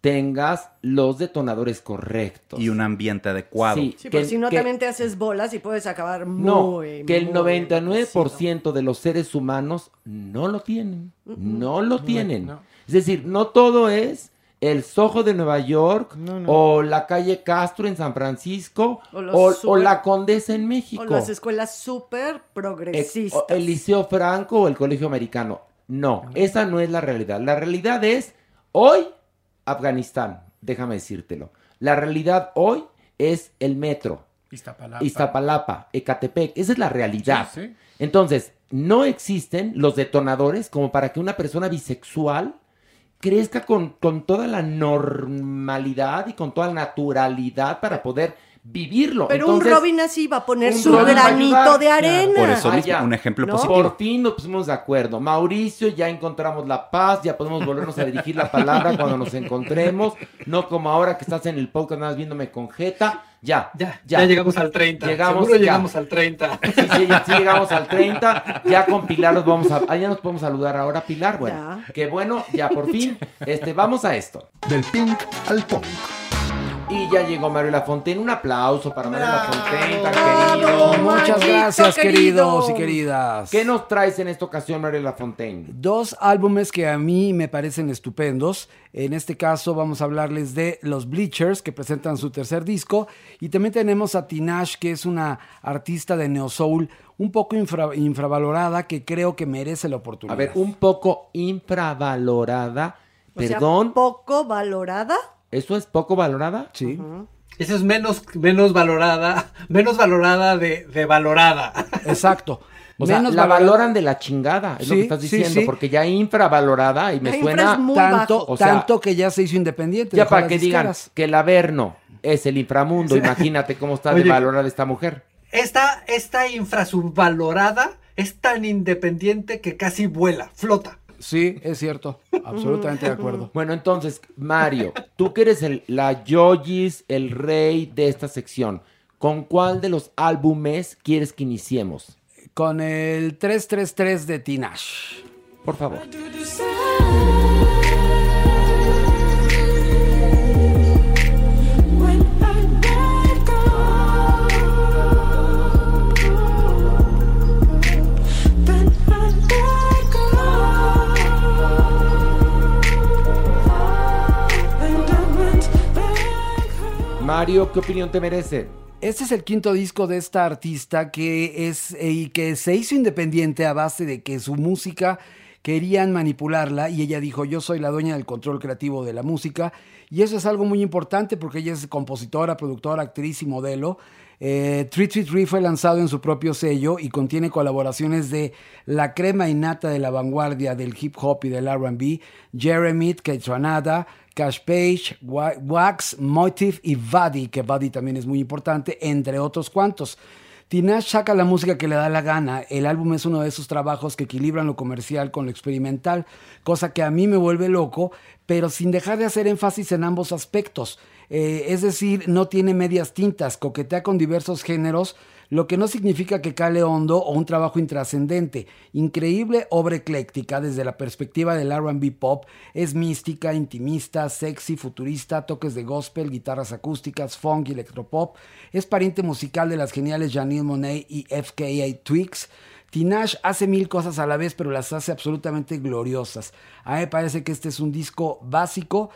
tengas 0.00 0.70
los 0.80 1.18
detonadores 1.18 1.80
correctos. 1.80 2.60
y 2.60 2.68
un 2.68 2.80
ambiente 2.80 3.28
adecuado. 3.28 3.76
Sí, 3.76 3.96
Sí, 3.98 4.04
que- 4.04 4.10
porque 4.18 4.24
si 4.28 4.38
no 4.38 4.50
que- 4.50 4.56
también 4.56 4.78
te 4.78 4.86
haces 4.86 5.18
bolas 5.18 5.52
y 5.52 5.58
puedes 5.58 5.86
acabar 5.88 6.26
No, 6.28 6.62
muy, 6.70 7.04
que 7.06 7.16
el 7.16 7.24
muy 7.26 7.34
99% 7.34 8.72
de 8.72 8.82
los 8.82 8.98
seres 8.98 9.34
humanos 9.34 9.90
no 10.04 10.46
lo 10.46 10.60
tienen. 10.60 11.12
No 11.24 11.82
lo 11.82 12.02
tienen. 12.04 12.46
no. 12.46 12.71
Es 12.94 13.06
decir, 13.06 13.24
no 13.24 13.48
todo 13.48 13.88
es 13.88 14.30
el 14.60 14.84
Soho 14.84 15.22
de 15.22 15.34
Nueva 15.34 15.58
York 15.58 16.14
No, 16.16 16.38
no. 16.38 16.52
o 16.52 16.82
la 16.82 17.06
calle 17.06 17.42
Castro 17.42 17.88
en 17.88 17.96
San 17.96 18.14
Francisco 18.14 19.00
O 19.12 19.76
la 19.76 20.02
Condesa 20.02 20.54
en 20.54 20.68
México. 20.68 21.02
O 21.02 21.06
las 21.06 21.28
escuelas 21.28 21.74
súper 21.76 22.42
progresistas. 22.52 23.40
o 23.40 23.46
el 23.48 23.66
Liceo 23.66 24.04
Franco 24.04 24.60
o 24.60 24.68
el 24.68 24.76
Colegio 24.76 25.06
Americano. 25.06 25.62
No, 25.88 26.30
esa 26.34 26.64
no 26.64 26.80
es 26.80 26.90
la 26.90 27.00
realidad. 27.00 27.40
La 27.40 27.56
realidad 27.56 28.04
es 28.04 28.34
hoy 28.72 29.06
Afganistán, 29.64 30.44
déjame 30.60 30.94
decírtelo. 30.96 31.50
La 31.78 31.96
realidad 31.96 32.50
hoy 32.54 32.84
es 33.18 33.52
el 33.58 33.76
metro. 33.76 34.24
Iztapalapa. 34.50 35.04
Iztapalapa, 35.04 35.88
Ecatepec, 35.92 36.52
esa 36.56 36.72
es 36.72 36.78
la 36.78 36.88
realidad. 36.88 37.48
Sí, 37.52 37.62
sí. 37.62 37.76
Entonces, 37.98 38.52
no 38.70 39.04
existen 39.04 39.72
los 39.76 39.96
detonadores 39.96 40.68
como 40.68 40.92
para 40.92 41.12
que 41.12 41.20
una 41.20 41.36
persona 41.36 41.68
bisexual 41.68 42.54
crezca 43.22 43.64
con, 43.64 43.90
con 44.00 44.26
toda 44.26 44.48
la 44.48 44.62
normalidad 44.62 46.26
y 46.26 46.32
con 46.32 46.52
toda 46.52 46.66
la 46.66 46.74
naturalidad 46.74 47.78
para 47.78 48.02
poder 48.02 48.34
vivirlo. 48.64 49.26
Pero 49.28 49.46
Entonces, 49.46 49.66
un 49.72 49.76
Robin 49.78 50.00
así 50.00 50.26
va 50.28 50.38
a 50.38 50.46
poner 50.46 50.72
su 50.74 50.92
Robin 50.92 51.14
granito 51.14 51.78
de 51.78 51.88
arena. 51.90 52.32
Por 52.40 52.48
eso 52.50 52.70
mismo, 52.70 52.86
ya. 52.86 53.02
un 53.02 53.12
ejemplo 53.12 53.44
No. 53.46 53.54
positivo. 53.54 53.74
por 53.82 53.96
fin 53.96 54.22
nos 54.22 54.34
pusimos 54.34 54.66
de 54.66 54.72
acuerdo. 54.72 55.18
Mauricio, 55.20 55.88
ya 55.88 56.08
encontramos 56.08 56.66
la 56.68 56.90
paz, 56.90 57.20
ya 57.24 57.36
podemos 57.36 57.64
volvernos 57.66 57.98
a 57.98 58.04
dirigir 58.04 58.36
la 58.36 58.50
palabra 58.50 58.96
cuando 58.96 59.16
nos 59.18 59.34
encontremos. 59.34 60.14
No 60.46 60.68
como 60.68 60.90
ahora 60.90 61.18
que 61.18 61.24
estás 61.24 61.44
en 61.46 61.58
el 61.58 61.68
podcast 61.70 61.98
nada 62.00 62.12
más 62.12 62.16
viéndome 62.16 62.50
con 62.50 62.70
jeta. 62.70 63.24
Ya, 63.44 63.72
Ya, 63.76 64.00
ya, 64.06 64.24
llegamos 64.24 64.56
al 64.56 64.70
30. 64.70 65.04
Llegamos, 65.08 65.34
Seguro 65.46 65.54
ya. 65.56 65.60
llegamos 65.60 65.96
al 65.96 66.06
30. 66.06 66.60
Sí, 66.62 66.72
sí, 66.96 67.06
ya- 67.08 67.24
sí 67.26 67.32
llegamos 67.32 67.72
al 67.72 67.88
30. 67.88 68.62
Ya 68.66 68.86
con 68.86 69.04
Pilar 69.08 69.34
nos 69.34 69.44
vamos 69.44 69.68
a. 69.72 69.80
ah, 69.88 69.96
ya 69.96 70.06
nos 70.08 70.20
podemos 70.20 70.42
saludar 70.42 70.76
ahora, 70.76 71.00
Pilar. 71.00 71.38
Bueno, 71.40 71.80
Ya. 71.84 71.92
que 71.92 72.06
bueno, 72.06 72.44
ya 72.52 72.68
por 72.68 72.88
fin. 72.92 73.18
Este, 73.44 73.72
vamos 73.72 74.04
a 74.04 74.14
esto. 74.14 74.48
Del 74.68 74.84
pink 74.84 75.18
al 75.48 75.64
punk. 75.64 75.82
Y 76.92 77.08
ya 77.10 77.26
llegó 77.26 77.48
Mario 77.48 77.70
Lafontaine. 77.70 78.20
Un 78.20 78.28
aplauso 78.30 78.94
para 78.94 79.08
Mario 79.08 79.26
Bravo. 79.26 79.48
Lafontaine, 79.54 80.02
tan 80.02 80.12
querido. 80.12 80.92
Muchas 81.02 81.46
gracias, 81.46 81.94
querido. 81.96 82.10
queridos 82.60 82.70
y 82.70 82.74
queridas. 82.74 83.50
¿Qué 83.50 83.64
nos 83.64 83.88
traes 83.88 84.18
en 84.18 84.28
esta 84.28 84.44
ocasión, 84.44 84.80
Mario 84.82 85.00
Lafontaine? 85.00 85.66
Dos 85.68 86.14
álbumes 86.20 86.70
que 86.70 86.86
a 86.88 86.98
mí 86.98 87.32
me 87.32 87.48
parecen 87.48 87.88
estupendos. 87.90 88.68
En 88.92 89.14
este 89.14 89.36
caso 89.38 89.74
vamos 89.74 90.02
a 90.02 90.04
hablarles 90.04 90.54
de 90.54 90.78
los 90.82 91.08
Bleachers, 91.08 91.62
que 91.62 91.72
presentan 91.72 92.18
su 92.18 92.30
tercer 92.30 92.64
disco. 92.64 93.08
Y 93.40 93.48
también 93.48 93.72
tenemos 93.72 94.14
a 94.14 94.26
Tinashe, 94.28 94.76
que 94.78 94.90
es 94.90 95.06
una 95.06 95.38
artista 95.62 96.16
de 96.16 96.28
neo 96.28 96.48
soul 96.50 96.90
un 97.18 97.30
poco 97.32 97.56
infra- 97.56 97.94
infravalorada, 97.94 98.86
que 98.86 99.04
creo 99.04 99.34
que 99.36 99.46
merece 99.46 99.88
la 99.88 99.96
oportunidad. 99.96 100.34
A 100.34 100.38
ver, 100.38 100.52
un 100.56 100.74
poco 100.74 101.30
infravalorada. 101.32 102.96
O 103.34 103.40
sea, 103.40 103.48
Perdón, 103.58 103.92
poco 103.94 104.44
valorada. 104.44 105.16
¿Eso 105.52 105.76
es 105.76 105.86
poco 105.86 106.16
valorada? 106.16 106.68
Sí. 106.72 106.98
Esa 107.58 107.74
es 107.76 107.82
menos, 107.84 108.22
menos 108.34 108.72
valorada, 108.72 109.52
menos 109.68 109.96
valorada 109.96 110.56
de, 110.56 110.86
de 110.86 111.06
valorada. 111.06 111.72
Exacto. 112.06 112.60
O 112.98 113.06
sea, 113.06 113.18
Menos 113.18 113.34
la 113.34 113.46
valorada- 113.46 113.70
valoran 113.72 113.94
de 113.94 114.02
la 114.02 114.18
chingada, 114.18 114.76
es 114.78 114.88
lo 114.88 114.94
que 114.96 115.02
estás 115.02 115.20
diciendo, 115.20 115.60
sí. 115.60 115.66
porque 115.66 115.88
ya 115.88 116.04
infravalorada 116.06 117.12
y 117.14 117.20
me 117.20 117.30
La 117.32 117.40
suena 117.40 117.80
tanto. 117.94 118.44
O 118.46 118.56
sea, 118.56 118.66
tanto 118.68 119.00
que 119.00 119.16
ya 119.16 119.30
se 119.30 119.42
hizo 119.42 119.56
independiente. 119.56 120.16
ya 120.16 120.28
para 120.28 120.46
que 120.46 120.58
digan 120.58 120.92
que 121.14 121.24
el 121.24 121.34
Averno 121.34 121.96
es 122.22 122.46
el 122.46 122.58
inframundo, 122.58 123.16
imagínate 123.16 123.76
cómo 123.76 123.94
está 123.94 124.14
de 124.14 124.22
valorada 124.24 124.68
esta 124.68 124.84
mujer. 124.84 125.24
Esta, 125.50 126.04
esta 126.06 126.46
infrasubvalorada 126.48 127.92
es 128.16 128.36
tan 128.40 128.64
independiente 128.64 129.60
que 129.60 129.76
casi 129.76 130.06
vuela, 130.06 130.50
flota. 130.54 130.98
Sí, 131.22 131.60
es 131.62 131.78
cierto. 131.78 132.18
Absolutamente 132.44 133.06
de 133.06 133.12
acuerdo. 133.12 133.50
Bueno, 133.54 133.72
entonces, 133.72 134.20
Mario, 134.36 134.92
tú 135.14 135.32
que 135.32 135.42
eres 135.42 135.62
el, 135.62 135.84
la 135.86 136.24
Yogis, 136.24 137.04
el 137.06 137.30
rey 137.30 137.86
de 137.86 138.08
esta 138.08 138.26
sección, 138.26 138.82
¿con 139.18 139.44
cuál 139.44 139.80
de 139.80 139.88
los 139.88 140.10
álbumes 140.16 140.98
quieres 141.00 141.32
que 141.32 141.44
iniciemos? 141.44 142.18
Con 142.54 142.80
el 142.80 143.38
333 143.38 144.26
de 144.26 144.38
Tinashe. 144.40 145.24
Por 145.64 145.76
favor. 145.76 146.00
Mario, 167.34 167.72
¿qué 167.72 167.78
opinión 167.78 168.10
te 168.10 168.20
merece? 168.20 168.68
Este 169.00 169.24
es 169.24 169.32
el 169.32 169.42
quinto 169.42 169.72
disco 169.72 170.06
de 170.06 170.18
esta 170.18 170.44
artista 170.44 171.10
que 171.10 171.66
es 171.66 171.94
eh, 171.94 172.10
y 172.10 172.28
que 172.28 172.56
se 172.56 172.74
hizo 172.74 172.94
independiente 172.94 173.64
a 173.64 173.72
base 173.72 174.04
de 174.04 174.22
que 174.22 174.38
su 174.38 174.54
música 174.54 175.18
querían 175.62 176.12
manipularla 176.12 176.90
y 176.90 177.00
ella 177.00 177.20
dijo 177.20 177.46
yo 177.46 177.62
soy 177.62 177.78
la 177.78 177.88
dueña 177.88 178.16
del 178.16 178.26
control 178.26 178.58
creativo 178.58 179.02
de 179.02 179.14
la 179.14 179.22
música 179.22 179.72
y 180.10 180.20
eso 180.20 180.36
es 180.36 180.44
algo 180.44 180.66
muy 180.66 180.82
importante 180.82 181.38
porque 181.38 181.60
ella 181.60 181.72
es 181.72 181.86
compositora, 181.86 182.58
productora, 182.58 183.02
actriz 183.02 183.40
y 183.42 183.46
modelo. 183.46 183.96
Eh, 184.38 184.88
333 184.90 185.48
fue 185.48 185.62
lanzado 185.62 186.00
en 186.00 186.08
su 186.08 186.20
propio 186.20 186.52
sello 186.52 186.98
y 186.98 187.08
contiene 187.08 187.48
colaboraciones 187.48 188.28
de 188.28 188.52
la 188.84 189.14
crema 189.14 189.48
innata 189.48 189.88
de 189.88 190.00
la 190.00 190.10
vanguardia 190.10 190.74
del 190.74 190.94
hip 191.00 191.16
hop 191.16 191.44
y 191.44 191.48
del 191.48 191.66
R&B, 191.66 192.20
Jeremy, 192.54 193.14
Keitranada, 193.14 194.06
Cash 194.34 194.60
Page, 194.64 195.16
Wa- 195.22 195.54
Wax, 195.62 196.18
Motive 196.18 196.78
y 196.82 196.94
Buddy, 196.94 197.48
que 197.48 197.62
Buddy 197.62 197.90
también 197.90 198.16
es 198.16 198.26
muy 198.26 198.40
importante, 198.40 198.98
entre 199.06 199.38
otros 199.38 199.70
cuantos. 199.70 200.18
Tinashe 200.68 201.10
saca 201.10 201.34
la 201.34 201.44
música 201.44 201.76
que 201.76 201.86
le 201.86 201.96
da 201.96 202.08
la 202.08 202.22
gana. 202.22 202.62
El 202.70 202.86
álbum 202.86 203.12
es 203.12 203.26
uno 203.26 203.40
de 203.40 203.48
esos 203.48 203.68
trabajos 203.68 204.16
que 204.16 204.24
equilibran 204.24 204.66
lo 204.66 204.74
comercial 204.74 205.30
con 205.30 205.44
lo 205.44 205.50
experimental, 205.50 206.24
cosa 206.64 206.94
que 206.94 207.02
a 207.02 207.10
mí 207.10 207.26
me 207.26 207.36
vuelve 207.36 207.68
loco, 207.68 208.12
pero 208.46 208.70
sin 208.70 208.90
dejar 208.90 209.18
de 209.18 209.26
hacer 209.26 209.46
énfasis 209.46 209.92
en 209.92 210.02
ambos 210.02 210.32
aspectos. 210.32 210.98
Eh, 211.28 211.66
es 211.68 211.82
decir, 211.82 212.24
no 212.26 212.48
tiene 212.48 212.72
medias 212.72 213.12
tintas, 213.12 213.58
coquetea 213.58 214.02
con 214.02 214.16
diversos 214.16 214.62
géneros, 214.62 215.14
lo 215.52 215.66
que 215.66 215.76
no 215.76 215.86
significa 215.86 216.40
que 216.40 216.54
cale 216.54 216.82
hondo 216.82 217.18
o 217.18 217.32
un 217.32 217.44
trabajo 217.44 217.78
intrascendente. 217.78 218.66
Increíble 218.94 219.66
obra 219.68 219.96
ecléctica 219.96 220.62
desde 220.62 220.82
la 220.82 220.96
perspectiva 220.96 221.54
del 221.54 221.76
RB 221.76 222.10
pop, 222.18 222.46
es 222.72 222.94
mística, 222.94 223.52
intimista, 223.52 224.30
sexy, 224.30 224.78
futurista, 224.78 225.44
toques 225.44 225.74
de 225.74 225.84
gospel, 225.84 226.30
guitarras 226.30 226.72
acústicas, 226.72 227.36
funk 227.36 227.68
y 227.68 227.72
electropop. 227.72 228.34
Es 228.72 228.86
pariente 228.86 229.22
musical 229.22 229.68
de 229.68 229.76
las 229.76 229.92
geniales 229.92 230.32
Janelle 230.32 230.62
Monet 230.62 231.04
y 231.10 231.24
FKA 231.24 232.02
Twigs. 232.02 232.48
Tinashe 232.88 233.36
hace 233.42 233.66
mil 233.66 233.90
cosas 233.90 234.18
a 234.18 234.26
la 234.26 234.38
vez, 234.38 234.54
pero 234.54 234.70
las 234.70 234.94
hace 234.94 235.12
absolutamente 235.12 235.76
gloriosas. 235.76 236.54
A 236.82 236.94
mí 236.94 237.00
me 237.00 237.08
parece 237.08 237.44
que 237.44 237.52
este 237.52 237.68
es 237.68 237.78
un 237.78 237.92
disco 237.92 238.38
básico, 238.40 239.10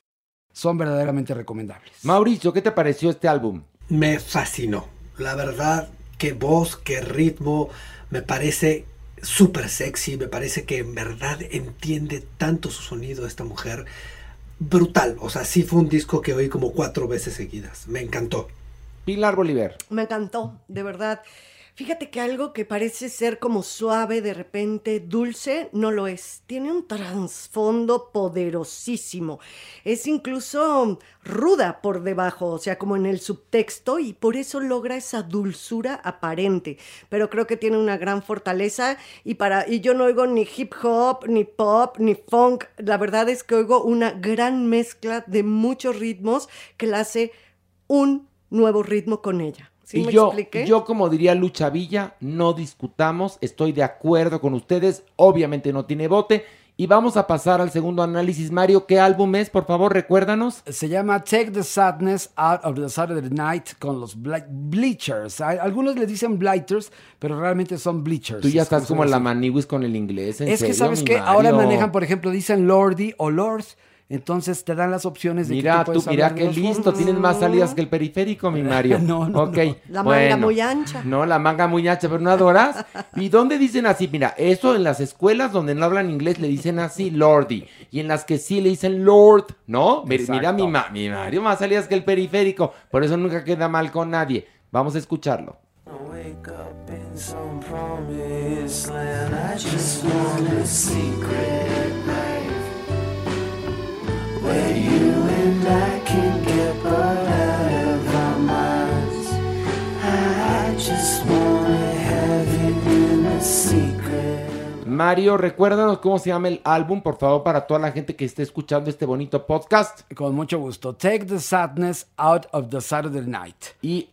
son 0.52 0.76
verdaderamente 0.76 1.32
recomendables. 1.32 2.04
Mauricio, 2.04 2.52
¿qué 2.52 2.60
te 2.60 2.72
pareció 2.72 3.08
este 3.08 3.26
álbum? 3.26 3.62
Me 3.88 4.18
fascinó. 4.18 4.86
La 5.16 5.34
verdad, 5.34 5.88
qué 6.18 6.32
voz, 6.32 6.76
qué 6.76 7.00
ritmo. 7.00 7.68
Me 8.10 8.22
parece 8.22 8.84
súper 9.22 9.68
sexy. 9.68 10.16
Me 10.16 10.28
parece 10.28 10.64
que 10.64 10.78
en 10.78 10.94
verdad 10.94 11.38
entiende 11.50 12.24
tanto 12.38 12.70
su 12.70 12.82
sonido 12.82 13.26
esta 13.26 13.44
mujer. 13.44 13.84
Brutal. 14.58 15.16
O 15.20 15.30
sea, 15.30 15.44
sí 15.44 15.62
fue 15.62 15.80
un 15.80 15.88
disco 15.88 16.22
que 16.22 16.34
oí 16.34 16.48
como 16.48 16.72
cuatro 16.72 17.08
veces 17.08 17.34
seguidas. 17.34 17.88
Me 17.88 18.00
encantó. 18.00 18.48
Pilar 19.04 19.36
Bolívar. 19.36 19.76
Me 19.90 20.02
encantó, 20.02 20.58
de 20.68 20.82
verdad. 20.82 21.22
Fíjate 21.76 22.08
que 22.08 22.22
algo 22.22 22.54
que 22.54 22.64
parece 22.64 23.10
ser 23.10 23.38
como 23.38 23.62
suave, 23.62 24.22
de 24.22 24.32
repente 24.32 24.98
dulce, 24.98 25.68
no 25.74 25.90
lo 25.90 26.06
es. 26.06 26.42
Tiene 26.46 26.72
un 26.72 26.88
trasfondo 26.88 28.12
poderosísimo. 28.12 29.40
Es 29.84 30.06
incluso 30.06 30.98
ruda 31.22 31.82
por 31.82 32.02
debajo, 32.02 32.46
o 32.46 32.58
sea, 32.58 32.78
como 32.78 32.96
en 32.96 33.04
el 33.04 33.20
subtexto, 33.20 33.98
y 33.98 34.14
por 34.14 34.36
eso 34.36 34.58
logra 34.60 34.96
esa 34.96 35.22
dulzura 35.22 36.00
aparente. 36.02 36.78
Pero 37.10 37.28
creo 37.28 37.46
que 37.46 37.58
tiene 37.58 37.76
una 37.76 37.98
gran 37.98 38.22
fortaleza 38.22 38.96
y 39.22 39.34
para 39.34 39.68
y 39.68 39.80
yo 39.80 39.92
no 39.92 40.04
oigo 40.04 40.26
ni 40.26 40.48
hip 40.56 40.72
hop, 40.82 41.28
ni 41.28 41.44
pop, 41.44 41.98
ni 41.98 42.14
funk. 42.14 42.64
La 42.78 42.96
verdad 42.96 43.28
es 43.28 43.44
que 43.44 43.54
oigo 43.54 43.84
una 43.84 44.12
gran 44.12 44.66
mezcla 44.66 45.24
de 45.26 45.42
muchos 45.42 45.96
ritmos 45.96 46.48
que 46.78 46.86
la 46.86 47.00
hace 47.00 47.32
un 47.86 48.30
nuevo 48.48 48.82
ritmo 48.82 49.20
con 49.20 49.42
ella. 49.42 49.70
¿Sí 49.86 50.00
y 50.00 50.04
me 50.06 50.12
yo, 50.12 50.26
expliqué? 50.26 50.66
yo, 50.66 50.84
como 50.84 51.08
diría 51.08 51.36
Lucha 51.36 51.70
Villa, 51.70 52.14
no 52.18 52.52
discutamos, 52.54 53.38
estoy 53.40 53.70
de 53.70 53.84
acuerdo 53.84 54.40
con 54.40 54.52
ustedes, 54.54 55.04
obviamente 55.14 55.72
no 55.72 55.84
tiene 55.84 56.08
bote. 56.08 56.44
Y 56.78 56.86
vamos 56.88 57.16
a 57.16 57.26
pasar 57.26 57.62
al 57.62 57.70
segundo 57.70 58.02
análisis. 58.02 58.50
Mario, 58.50 58.84
¿qué 58.84 58.98
álbum 59.00 59.34
es? 59.36 59.48
Por 59.48 59.64
favor, 59.64 59.94
recuérdanos. 59.94 60.62
Se 60.66 60.90
llama 60.90 61.24
Take 61.24 61.50
the 61.52 61.62
Sadness 61.62 62.32
Out 62.36 62.60
of 62.64 62.74
the 62.74 62.88
Saturday 62.90 63.30
Night 63.30 63.70
con 63.78 63.98
los 63.98 64.18
Ble- 64.18 64.44
Bleachers. 64.50 65.40
Algunos 65.40 65.96
le 65.96 66.04
dicen 66.04 66.38
Blighters, 66.38 66.92
pero 67.18 67.40
realmente 67.40 67.78
son 67.78 68.04
Bleachers. 68.04 68.42
Tú 68.42 68.48
ya 68.48 68.62
Es 68.62 68.68
como 68.68 68.78
estás 68.80 68.88
como 68.88 69.04
la 69.06 69.18
maniwis 69.20 69.64
con 69.64 69.84
el 69.84 69.96
inglés. 69.96 70.42
¿en 70.42 70.48
Es 70.48 70.62
que 70.62 70.74
sabes 70.74 71.02
que 71.02 71.16
ahora 71.16 71.50
manejan, 71.52 71.92
por 71.92 72.04
ejemplo, 72.04 72.30
dicen 72.30 72.66
Lordy 72.66 73.14
o 73.16 73.30
Lord. 73.30 73.64
Entonces 74.08 74.64
te 74.64 74.76
dan 74.76 74.92
las 74.92 75.04
opciones 75.04 75.48
de 75.48 75.54
que 75.54 75.62
Mira, 75.62 75.78
tú 75.80 75.86
puedes 75.86 76.04
tú, 76.04 76.10
mira 76.10 76.32
qué 76.32 76.48
listo, 76.48 76.84
formas. 76.84 76.94
tienes 77.02 77.20
más 77.20 77.40
salidas 77.40 77.74
que 77.74 77.80
el 77.80 77.88
periférico, 77.88 78.52
mi 78.52 78.62
Mario. 78.62 79.00
No, 79.00 79.28
no, 79.28 79.42
Ok, 79.42 79.56
no. 79.56 79.76
La 79.88 80.02
manga 80.04 80.36
muy 80.36 80.60
ancha. 80.60 81.02
No, 81.04 81.26
la 81.26 81.40
manga 81.40 81.66
muy 81.66 81.88
ancha, 81.88 82.08
pero 82.08 82.20
no 82.20 82.30
adoras. 82.30 82.84
¿Y 83.16 83.28
dónde 83.30 83.58
dicen 83.58 83.84
así? 83.86 84.06
Mira, 84.06 84.32
eso 84.38 84.76
en 84.76 84.84
las 84.84 85.00
escuelas 85.00 85.50
donde 85.50 85.74
no 85.74 85.86
hablan 85.86 86.08
inglés 86.08 86.38
le 86.38 86.46
dicen 86.46 86.78
así, 86.78 87.10
Lordy. 87.10 87.66
Y 87.90 87.98
en 87.98 88.06
las 88.06 88.24
que 88.24 88.38
sí 88.38 88.60
le 88.60 88.68
dicen 88.68 89.04
Lord, 89.04 89.46
¿no? 89.66 90.04
Mi- 90.04 90.18
Mira, 90.18 90.52
mi, 90.52 90.68
ma- 90.68 90.86
mi 90.92 91.08
Mario, 91.08 91.42
más 91.42 91.58
salidas 91.58 91.88
que 91.88 91.94
el 91.96 92.04
periférico. 92.04 92.72
Por 92.90 93.02
eso 93.02 93.16
nunca 93.16 93.42
queda 93.42 93.68
mal 93.68 93.90
con 93.90 94.10
nadie. 94.10 94.46
Vamos 94.70 94.94
a 94.94 94.98
escucharlo. 94.98 95.56
Wake 96.10 96.48
up 96.48 96.88
in 96.90 97.18
some 97.18 97.60
promised 97.68 98.88
land. 98.92 99.34
I 99.34 99.54
just 99.58 100.04
want 100.04 100.48
a 100.60 100.64
secret 100.66 101.92
life 102.06 102.55
Mario, 114.96 115.36
recuérdanos 115.36 115.98
cómo 115.98 116.18
se 116.18 116.30
llama 116.30 116.48
el 116.48 116.60
álbum, 116.64 117.02
por 117.02 117.18
favor, 117.18 117.42
para 117.42 117.66
toda 117.66 117.78
la 117.78 117.92
gente 117.92 118.16
que 118.16 118.24
esté 118.24 118.42
escuchando 118.42 118.88
este 118.88 119.04
bonito 119.04 119.46
podcast. 119.46 120.10
Con 120.14 120.34
mucho 120.34 120.58
gusto. 120.58 120.94
Take 120.94 121.26
the 121.26 121.38
Sadness 121.38 122.08
Out 122.16 122.46
of 122.52 122.70
the 122.70 122.80
Saturday 122.80 123.20
Night. 123.26 123.56
Y 123.82 124.08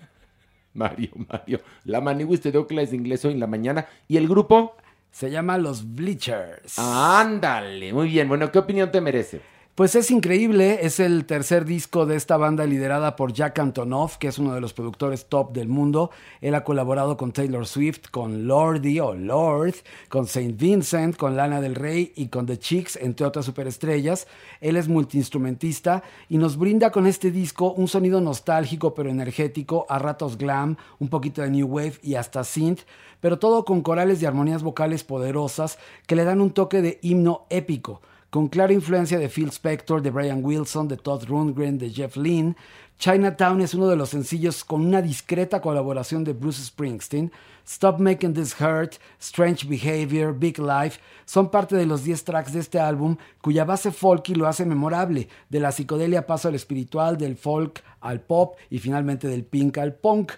Mario, 0.74 1.10
Mario, 1.28 1.60
la 1.84 2.00
dio 2.04 2.66
clases 2.66 2.90
de 2.90 2.96
inglés 2.96 3.24
hoy 3.24 3.34
en 3.34 3.40
la 3.40 3.46
mañana. 3.46 3.86
¿Y 4.08 4.16
el 4.16 4.26
grupo? 4.26 4.74
Se 5.10 5.30
llama 5.30 5.58
Los 5.58 5.94
Bleachers. 5.94 6.78
Ándale, 6.78 7.92
muy 7.92 8.08
bien. 8.08 8.26
Bueno, 8.26 8.50
¿qué 8.50 8.58
opinión 8.58 8.90
te 8.90 9.00
merece? 9.00 9.40
Pues 9.76 9.94
es 9.94 10.10
increíble, 10.10 10.86
es 10.86 11.00
el 11.00 11.26
tercer 11.26 11.66
disco 11.66 12.06
de 12.06 12.16
esta 12.16 12.38
banda 12.38 12.64
liderada 12.64 13.14
por 13.14 13.34
Jack 13.34 13.58
Antonoff, 13.58 14.16
que 14.16 14.28
es 14.28 14.38
uno 14.38 14.54
de 14.54 14.62
los 14.62 14.72
productores 14.72 15.26
top 15.26 15.52
del 15.52 15.68
mundo. 15.68 16.10
Él 16.40 16.54
ha 16.54 16.64
colaborado 16.64 17.18
con 17.18 17.32
Taylor 17.32 17.66
Swift, 17.66 18.08
con 18.10 18.46
Lordi 18.46 19.00
o 19.00 19.12
Lord, 19.12 19.74
con 20.08 20.26
Saint 20.26 20.58
Vincent, 20.58 21.14
con 21.18 21.36
Lana 21.36 21.60
del 21.60 21.74
Rey 21.74 22.10
y 22.16 22.28
con 22.28 22.46
The 22.46 22.58
Chicks, 22.58 22.96
entre 22.96 23.26
otras 23.26 23.44
superestrellas. 23.44 24.26
Él 24.62 24.78
es 24.78 24.88
multiinstrumentista 24.88 26.02
y 26.30 26.38
nos 26.38 26.56
brinda 26.56 26.90
con 26.90 27.06
este 27.06 27.30
disco 27.30 27.72
un 27.72 27.86
sonido 27.86 28.22
nostálgico 28.22 28.94
pero 28.94 29.10
energético, 29.10 29.84
a 29.90 29.98
ratos 29.98 30.38
glam, 30.38 30.78
un 31.00 31.08
poquito 31.08 31.42
de 31.42 31.50
new 31.50 31.66
wave 31.66 31.98
y 32.02 32.14
hasta 32.14 32.44
synth, 32.44 32.80
pero 33.20 33.38
todo 33.38 33.66
con 33.66 33.82
corales 33.82 34.22
y 34.22 34.24
armonías 34.24 34.62
vocales 34.62 35.04
poderosas 35.04 35.78
que 36.06 36.16
le 36.16 36.24
dan 36.24 36.40
un 36.40 36.52
toque 36.52 36.80
de 36.80 36.98
himno 37.02 37.44
épico 37.50 38.00
con 38.36 38.48
clara 38.48 38.74
influencia 38.74 39.18
de 39.18 39.30
Phil 39.30 39.48
Spector, 39.48 40.02
de 40.02 40.10
Brian 40.10 40.44
Wilson, 40.44 40.88
de 40.88 40.98
Todd 40.98 41.24
Rundgren, 41.24 41.78
de 41.78 41.88
Jeff 41.88 42.18
Lynne. 42.18 42.54
Chinatown 42.98 43.62
es 43.62 43.72
uno 43.72 43.88
de 43.88 43.96
los 43.96 44.10
sencillos 44.10 44.62
con 44.62 44.84
una 44.84 45.00
discreta 45.00 45.62
colaboración 45.62 46.22
de 46.22 46.34
Bruce 46.34 46.62
Springsteen. 46.62 47.32
Stop 47.66 47.98
Making 47.98 48.34
This 48.34 48.54
Hurt, 48.60 48.96
Strange 49.18 49.66
Behavior, 49.66 50.38
Big 50.38 50.58
Life 50.58 51.00
son 51.24 51.50
parte 51.50 51.76
de 51.76 51.86
los 51.86 52.04
10 52.04 52.24
tracks 52.24 52.52
de 52.52 52.60
este 52.60 52.78
álbum 52.78 53.16
cuya 53.40 53.64
base 53.64 53.90
folky 53.90 54.34
lo 54.34 54.46
hace 54.46 54.66
memorable. 54.66 55.28
De 55.48 55.58
la 55.58 55.72
psicodelia 55.72 56.26
paso 56.26 56.48
al 56.48 56.54
espiritual, 56.56 57.16
del 57.16 57.38
folk 57.38 57.82
al 58.02 58.20
pop 58.20 58.58
y 58.68 58.80
finalmente 58.80 59.28
del 59.28 59.44
pink 59.44 59.78
al 59.78 59.94
punk. 59.94 60.32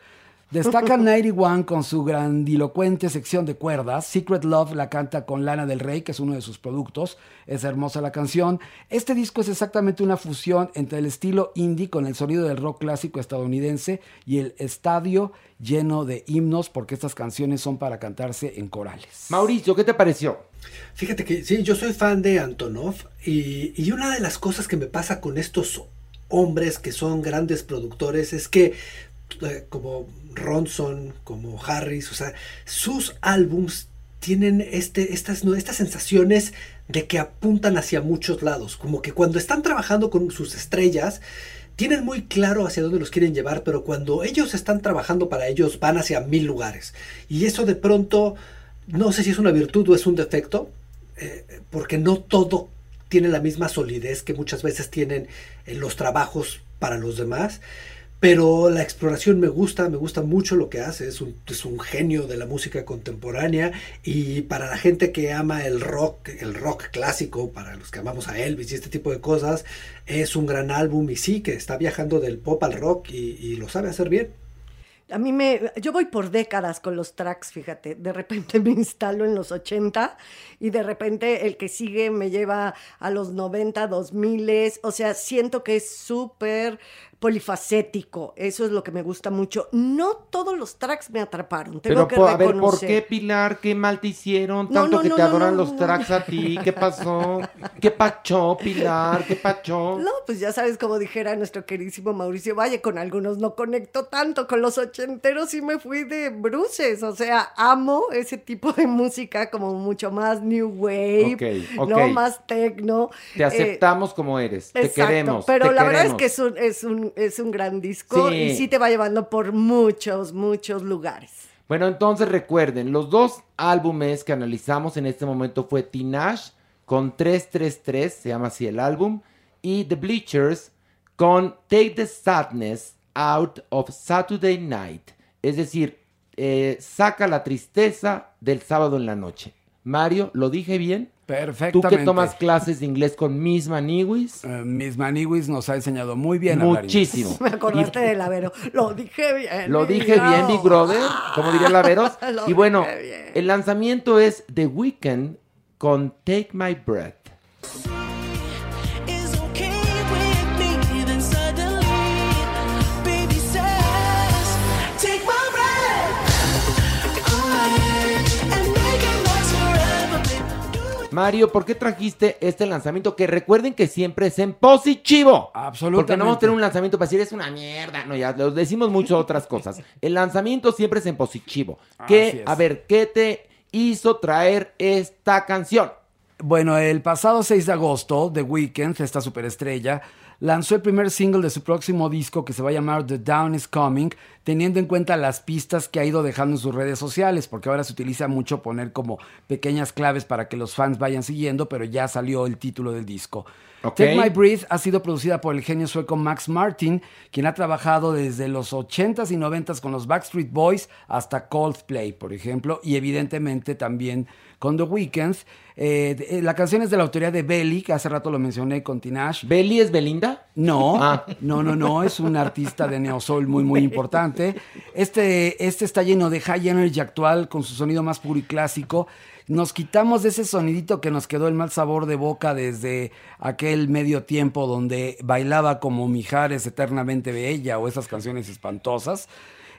Destaca 0.51 0.97
91 0.97 1.67
con 1.67 1.85
su 1.85 2.05
grandilocuente 2.05 3.11
sección 3.11 3.45
de 3.45 3.57
cuerdas. 3.57 4.07
Secret 4.07 4.45
Love 4.45 4.75
la 4.75 4.89
canta 4.89 5.27
con 5.27 5.45
Lana 5.45 5.67
del 5.67 5.79
Rey, 5.79 6.01
que 6.01 6.13
es 6.13 6.21
uno 6.21 6.33
de 6.33 6.41
sus 6.41 6.57
productos. 6.57 7.19
Es 7.47 7.65
hermosa 7.65 8.01
la 8.01 8.13
canción. 8.13 8.59
Este 8.89 9.15
disco 9.15 9.43
es 9.43 9.51
exactamente 9.51 10.03
una 10.03 10.17
fusión 10.17 10.71
entre 10.75 11.01
el 11.01 11.05
estilo 11.05 11.53
indie 11.55 11.91
con 11.91 12.07
el 12.07 12.15
sonido 12.15 12.49
del 12.49 12.57
rock 12.57 12.81
clásico 12.81 13.21
estadounidense 13.21 14.01
y 14.25 14.39
el 14.39 14.55
estadio 14.57 15.33
lleno 15.61 16.07
de 16.07 16.25
himnos, 16.27 16.71
porque 16.71 16.95
estas 16.95 17.15
canciones 17.15 17.61
son 17.61 17.77
para 17.77 17.99
cantarse 17.99 18.55
en 18.57 18.69
corales. 18.69 19.27
Mauricio, 19.29 19.75
¿qué 19.75 19.85
te 19.85 19.93
pareció? 19.93 20.39
Fíjate 20.95 21.27
que 21.27 21.45
sí, 21.45 21.63
yo 21.63 21.75
soy 21.75 21.93
fan 21.93 22.23
de 22.23 22.41
Antonov 22.41 22.95
y, 23.23 23.75
y 23.77 23.93
una 23.93 24.15
de 24.15 24.21
las 24.21 24.39
cosas 24.39 24.67
que 24.67 24.79
me 24.79 24.87
pasa 24.87 25.21
con 25.21 25.37
estos 25.37 25.85
hombres 26.29 26.79
que 26.79 26.93
son 26.93 27.21
grandes 27.21 27.63
productores 27.63 28.33
es 28.33 28.49
que 28.49 28.75
eh, 29.43 29.67
como 29.69 30.07
Ronson, 30.35 31.15
como 31.25 31.63
Harris, 31.63 32.11
o 32.11 32.15
sea, 32.15 32.35
sus 32.65 33.17
álbums 33.21 33.89
tienen 34.21 34.61
este, 34.61 35.13
estas, 35.13 35.45
estas 35.45 35.77
sensaciones 35.77 36.53
de 36.89 37.07
que 37.07 37.19
apuntan 37.19 37.77
hacia 37.77 38.01
muchos 38.01 38.43
lados, 38.43 38.77
como 38.77 39.03
que 39.03 39.13
cuando 39.13 39.39
están 39.39 39.63
trabajando 39.63 40.11
con 40.11 40.31
sus 40.31 40.55
estrellas, 40.55 41.21
tienen 41.77 42.05
muy 42.05 42.23
claro 42.23 42.67
hacia 42.67 42.83
dónde 42.83 42.99
los 42.99 43.11
quieren 43.11 43.35
llevar, 43.35 43.63
pero 43.63 43.85
cuando 43.85 44.25
ellos 44.25 44.53
están 44.55 44.81
trabajando 44.83 45.29
para 45.29 45.47
ellos 45.47 45.79
van 45.79 45.97
hacia 45.97 46.21
mil 46.21 46.45
lugares. 46.45 46.93
Y 47.29 47.47
eso 47.47 47.65
de 47.65 47.77
pronto, 47.77 48.35
no 48.89 49.13
sé 49.13 49.23
si 49.23 49.31
es 49.31 49.39
una 49.39 49.53
virtud 49.53 49.89
o 49.89 49.95
es 49.95 50.05
un 50.07 50.17
defecto, 50.17 50.71
eh, 51.19 51.45
porque 51.71 51.99
no 51.99 52.19
todo 52.19 52.69
tiene 53.09 53.29
la 53.29 53.41
misma 53.41 53.69
solidez 53.69 54.23
que 54.23 54.35
muchas 54.35 54.63
veces 54.63 54.91
tienen 54.91 55.29
en 55.67 55.81
los 55.81 55.95
trabajos 55.95 56.63
para 56.79 56.99
los 56.99 57.17
demás. 57.17 57.61
Pero 58.21 58.69
la 58.69 58.83
exploración 58.83 59.39
me 59.39 59.47
gusta, 59.47 59.89
me 59.89 59.97
gusta 59.97 60.23
mucho 60.23 60.57
lo 60.57 60.69
que 60.69 60.81
hace, 60.81 61.07
es 61.07 61.21
un, 61.21 61.79
genio 61.81 62.27
de 62.27 62.37
la 62.37 62.47
música 62.47 62.85
contemporánea 62.85 63.73
y 64.03 64.43
para 64.43 64.67
la 64.69 64.77
gente 64.77 65.13
que 65.13 65.33
ama 65.33 65.65
el 65.65 65.81
rock, 65.81 66.29
el 66.41 66.55
rock 66.55 66.91
clásico, 66.91 67.53
para 67.53 67.77
los 67.77 67.93
que 67.93 68.01
amamos 68.01 68.27
a 68.27 68.37
Elvis 68.37 68.73
y 68.73 68.75
este 68.75 68.89
tipo 68.89 69.13
de 69.13 69.21
cosas, 69.21 69.65
es 70.07 70.35
un 70.35 70.47
gran 70.47 70.73
álbum 70.73 71.09
y 71.11 71.17
sí, 71.17 71.43
que 71.43 71.53
está 71.53 71.77
viajando 71.77 72.19
del 72.19 72.39
pop 72.39 72.63
al 72.65 72.73
rock 72.73 73.11
y, 73.11 73.37
y 73.41 73.57
lo 73.57 73.69
sabe 73.69 73.91
hacer 73.91 74.09
bien. 74.09 74.31
A 75.11 75.19
mí 75.19 75.33
me, 75.33 75.73
yo 75.77 75.93
voy 75.93 76.05
por 76.05 76.31
décadas 76.31 76.81
con 76.81 76.95
los 76.95 77.15
tracks, 77.15 77.51
fíjate. 77.51 77.95
De 77.95 78.13
repente 78.13 78.61
me 78.61 78.71
instalo 78.71 79.25
en 79.25 79.35
los 79.35 79.53
80 79.53 80.19
y 80.61 80.71
de 80.71 80.83
repente 80.83 81.47
el 81.47 81.57
que 81.57 81.69
sigue 81.69 82.11
me 82.11 82.31
lleva 82.31 82.75
a 82.99 83.11
los 83.11 83.33
90, 83.33 83.87
2000. 83.87 84.73
O 84.83 84.91
sea, 84.91 85.15
siento 85.15 85.65
que 85.65 85.77
es 85.77 85.97
súper 85.97 86.79
polifacético. 87.19 88.33
Eso 88.37 88.65
es 88.65 88.71
lo 88.71 88.83
que 88.83 88.91
me 88.91 89.03
gusta 89.03 89.31
mucho. 89.31 89.69
No 89.73 90.15
todos 90.31 90.57
los 90.57 90.79
tracks 90.79 91.11
me 91.11 91.21
atraparon. 91.21 91.81
Tengo 91.81 92.07
Pero 92.07 92.09
que 92.09 92.17
po- 92.17 92.29
a 92.29 92.37
ver, 92.37 92.47
¿por 92.49 92.55
reconocer. 92.57 92.89
qué, 92.89 93.03
Pilar? 93.03 93.59
¿Qué 93.61 93.75
mal 93.75 94.01
te 94.01 94.09
hicieron? 94.09 94.67
No, 94.71 94.83
Tanto 94.83 94.97
no, 94.99 95.03
que 95.03 95.09
no, 95.09 95.17
te 95.17 95.23
no, 95.23 95.29
adoran 95.29 95.51
no, 95.57 95.63
los 95.63 95.73
no. 95.73 95.79
tracks 95.79 96.11
a 96.11 96.25
ti. 96.25 96.59
¿Qué 96.63 96.73
pasó? 96.73 97.41
¿Qué 97.81 97.91
pachó, 97.91 98.57
Pilar? 98.57 99.25
¿Qué 99.27 99.37
pachó? 99.37 99.99
No, 100.09 100.11
pues 100.27 100.41
ya 100.41 100.53
sabes, 100.53 100.79
como 100.79 100.99
dijera 100.99 101.35
nuestro 101.37 101.67
queridísimo 101.67 102.13
Mauricio 102.13 102.55
Valle, 102.55 102.81
con 102.81 102.99
algunos 102.99 103.39
no 103.39 103.55
conecto 103.55 104.05
tanto, 104.05 104.47
con 104.47 104.63
los 104.63 104.79
ochenteros 104.79 105.51
sí 105.51 105.61
me 105.61 105.79
fui 105.79 106.05
de 106.05 106.31
bruces, 106.31 107.03
o 107.03 107.15
sea, 107.15 107.53
amo 107.57 108.05
ese 108.13 108.39
tipo 108.39 108.73
de 108.73 108.87
música 108.87 109.51
como 109.51 109.75
mucho 109.75 110.11
más 110.11 110.43
new 110.43 110.69
wave, 110.69 111.35
Ok, 111.77 111.81
ok. 111.81 111.89
no 111.91 112.09
más 112.09 112.47
techno. 112.47 113.11
Te 113.35 113.43
eh, 113.43 113.47
aceptamos 113.47 114.15
como 114.15 114.39
eres. 114.39 114.73
Te 114.73 114.81
Exacto, 114.87 115.09
queremos. 115.09 115.45
pero 115.47 115.69
te 115.69 115.75
la 115.75 115.83
verdad 115.85 116.07
es 116.07 116.15
queremos. 116.15 116.19
que 116.19 116.25
es 116.27 116.39
un, 116.39 116.59
es 116.59 116.85
un, 116.85 117.08
es 117.17 117.39
un 117.39 117.51
gran 117.51 117.81
disco 117.81 118.31
Sí. 118.31 118.37
y 118.37 118.55
sí 118.57 118.69
te 118.69 118.79
va 118.79 118.89
llevando 118.89 119.29
por 119.31 119.53
muchos, 119.53 120.33
muchos 120.33 120.83
lugares. 120.83 121.49
Bueno, 121.69 121.87
entonces 121.87 122.29
recuerden, 122.29 122.93
los 122.93 123.11
dos 123.11 123.43
álbumes 123.57 124.25
que 124.25 124.33
analizamos 124.33 124.97
en 124.97 125.07
este 125.07 125.27
momento 125.27 125.67
fue 125.69 125.83
Tinash 125.83 126.51
con 126.87 127.15
333, 127.17 128.13
se 128.15 128.29
llama 128.31 128.47
así 128.47 128.67
el 128.67 128.81
álbum, 128.81 129.21
y 129.61 129.85
The 129.85 129.97
Bleachers 129.97 130.73
con 131.17 131.55
Take 131.69 131.91
the 131.91 132.07
Sadness 132.07 132.95
Out 133.15 133.61
of 133.69 133.91
Saturday 133.91 134.59
Night. 134.59 135.11
Es 135.43 135.57
decir, 135.57 135.99
eh, 136.37 136.79
saca 136.81 137.27
la 137.27 137.45
tristeza 137.45 138.31
del 138.41 138.63
sábado 138.63 138.97
en 138.97 139.05
la 139.07 139.17
noche. 139.17 139.53
Mario, 139.85 140.31
¿lo 140.33 140.49
dije 140.51 140.79
bien? 140.79 141.11
Tú 141.29 141.35
Perfectamente. 141.35 141.99
que 141.99 142.05
tomas 142.07 142.35
clases 142.37 142.81
de 142.81 142.87
inglés 142.87 143.15
con 143.15 143.39
Miss 143.39 143.69
Maniwis. 143.69 144.45
Eh, 144.45 144.63
Miss 144.65 144.97
Maniwis 144.97 145.47
nos 145.51 145.69
ha 145.69 145.75
enseñado 145.75 146.17
muy 146.17 146.39
bien. 146.39 146.63
a 146.63 146.65
hablar 146.65 146.85
inglés. 146.87 146.95
Muchísimo. 147.13 147.37
Me 147.41 147.51
acordaste 147.51 147.99
de 148.01 148.15
Lavero. 148.15 148.51
Lo 148.73 148.95
dije 148.95 149.35
bien. 149.35 149.71
Lo 149.71 149.83
mi 149.83 149.93
dije 149.93 150.15
bien, 150.15 150.47
Big 150.47 150.63
Brother, 150.63 151.03
como 151.35 151.53
diría 151.53 151.69
Laveros. 151.69 152.13
Y 152.47 152.55
bueno, 152.55 152.87
el 153.35 153.47
lanzamiento 153.47 154.19
es 154.19 154.43
The 154.55 154.69
Weeknd 154.69 155.37
con 155.77 156.15
Take 156.25 156.49
My 156.55 156.75
Breath. 156.75 157.29
Mario, 171.19 171.51
¿por 171.51 171.65
qué 171.65 171.75
trajiste 171.75 172.37
este 172.41 172.65
lanzamiento? 172.65 173.17
Que 173.17 173.27
recuerden 173.27 173.75
que 173.75 173.89
siempre 173.89 174.29
es 174.29 174.39
en 174.39 174.53
positivo. 174.53 175.51
Absolutamente. 175.53 175.97
Porque 175.97 176.17
no 176.17 176.25
vamos 176.27 176.37
a 176.37 176.39
tener 176.39 176.55
un 176.55 176.61
lanzamiento 176.61 176.97
para 176.97 177.07
decir 177.07 177.21
es 177.21 177.33
una 177.33 177.51
mierda. 177.51 178.05
No, 178.05 178.15
ya 178.15 178.31
lo 178.31 178.53
decimos 178.53 178.89
mucho 178.89 179.19
otras 179.19 179.49
cosas. 179.49 179.83
El 180.01 180.15
lanzamiento 180.15 180.71
siempre 180.71 181.01
es 181.01 181.07
en 181.07 181.17
positivo. 181.17 181.81
¿Qué, 182.07 182.45
a 182.47 182.55
ver, 182.55 182.87
¿qué 182.87 183.07
te 183.07 183.49
hizo 183.73 184.19
traer 184.19 184.77
esta 184.79 185.45
canción? 185.45 185.91
Bueno, 186.41 186.79
el 186.79 187.03
pasado 187.03 187.43
6 187.43 187.67
de 187.67 187.73
agosto, 187.73 188.31
The 188.33 188.43
Weeknd, 188.43 189.01
esta 189.01 189.21
superestrella, 189.21 190.01
lanzó 190.41 190.75
el 190.75 190.83
primer 190.83 191.11
single 191.11 191.43
de 191.43 191.51
su 191.51 191.63
próximo 191.63 192.09
disco 192.09 192.45
que 192.45 192.53
se 192.53 192.63
va 192.63 192.71
a 192.71 192.73
llamar 192.73 193.07
The 193.07 193.19
Down 193.19 193.55
is 193.55 193.69
Coming, 193.69 194.11
teniendo 194.45 194.79
en 194.79 194.87
cuenta 194.87 195.17
las 195.17 195.41
pistas 195.41 195.89
que 195.89 196.01
ha 196.01 196.05
ido 196.05 196.23
dejando 196.23 196.57
en 196.57 196.61
sus 196.61 196.75
redes 196.75 196.99
sociales, 196.99 197.49
porque 197.49 197.69
ahora 197.69 197.85
se 197.85 197.93
utiliza 197.93 198.29
mucho 198.29 198.63
poner 198.63 198.93
como 198.93 199.19
pequeñas 199.47 199.93
claves 199.93 200.25
para 200.25 200.49
que 200.49 200.57
los 200.57 200.75
fans 200.75 200.99
vayan 200.99 201.23
siguiendo, 201.23 201.69
pero 201.69 201.85
ya 201.85 202.09
salió 202.09 202.47
el 202.47 202.59
título 202.59 202.93
del 202.93 203.05
disco. 203.05 203.47
Take 203.81 204.17
My 204.17 204.29
Breath 204.29 204.65
ha 204.71 204.79
sido 204.79 205.03
producida 205.03 205.41
por 205.41 205.55
el 205.55 205.63
genio 205.63 205.87
sueco 205.87 206.17
Max 206.17 206.49
Martin, 206.49 207.01
quien 207.31 207.47
ha 207.47 207.55
trabajado 207.55 208.13
desde 208.13 208.49
los 208.49 208.73
80s 208.73 209.31
y 209.31 209.37
90s 209.37 209.81
con 209.81 209.93
los 209.93 210.09
Backstreet 210.09 210.51
Boys 210.51 210.89
hasta 211.07 211.49
Coldplay, 211.49 212.13
por 212.13 212.33
ejemplo, 212.33 212.81
y 212.83 212.97
evidentemente 212.97 213.77
también 213.77 214.27
con 214.59 214.77
The 214.77 214.83
Weeknd. 214.83 215.37
Eh, 215.81 216.17
eh, 216.29 216.43
la 216.43 216.55
canción 216.55 216.83
es 216.83 216.91
de 216.91 216.97
la 216.97 217.05
autoría 217.05 217.31
de 217.31 217.45
Belly, 217.45 217.83
que 217.83 217.93
hace 217.93 218.09
rato 218.09 218.33
lo 218.33 218.41
mencioné 218.41 218.83
con 218.83 219.01
Tinashe. 219.01 219.47
¿Belly 219.47 219.79
es 219.79 219.93
Belinda? 219.93 220.47
No, 220.57 220.97
Ah. 221.01 221.25
no, 221.41 221.63
no, 221.63 221.77
no, 221.77 222.03
es 222.03 222.19
un 222.19 222.37
artista 222.37 222.89
de 222.89 222.99
neosoul 222.99 223.47
muy, 223.47 223.63
muy 223.63 223.81
importante. 223.85 224.57
Este, 224.93 225.65
este 225.65 225.85
está 225.85 226.03
lleno 226.03 226.31
de 226.31 226.41
high 226.41 226.69
energy 226.69 226.99
actual, 226.99 227.49
con 227.49 227.63
su 227.63 227.77
sonido 227.77 228.03
más 228.03 228.19
puro 228.19 228.41
y 228.41 228.43
clásico. 228.43 229.07
Nos 229.47 229.73
quitamos 229.73 230.25
de 230.25 230.31
ese 230.31 230.45
sonidito 230.45 231.01
que 231.01 231.13
nos 231.13 231.29
quedó 231.29 231.47
el 231.47 231.55
mal 231.55 231.71
sabor 231.71 232.07
de 232.07 232.17
boca 232.17 232.55
desde 232.55 233.13
aquel 233.39 233.89
medio 233.89 234.25
tiempo 234.25 234.67
donde 234.67 235.17
bailaba 235.23 235.79
como 235.79 236.09
Mijares 236.09 236.67
eternamente 236.67 237.31
bella 237.31 237.79
o 237.79 237.87
esas 237.87 238.09
canciones 238.09 238.49
espantosas. 238.49 239.29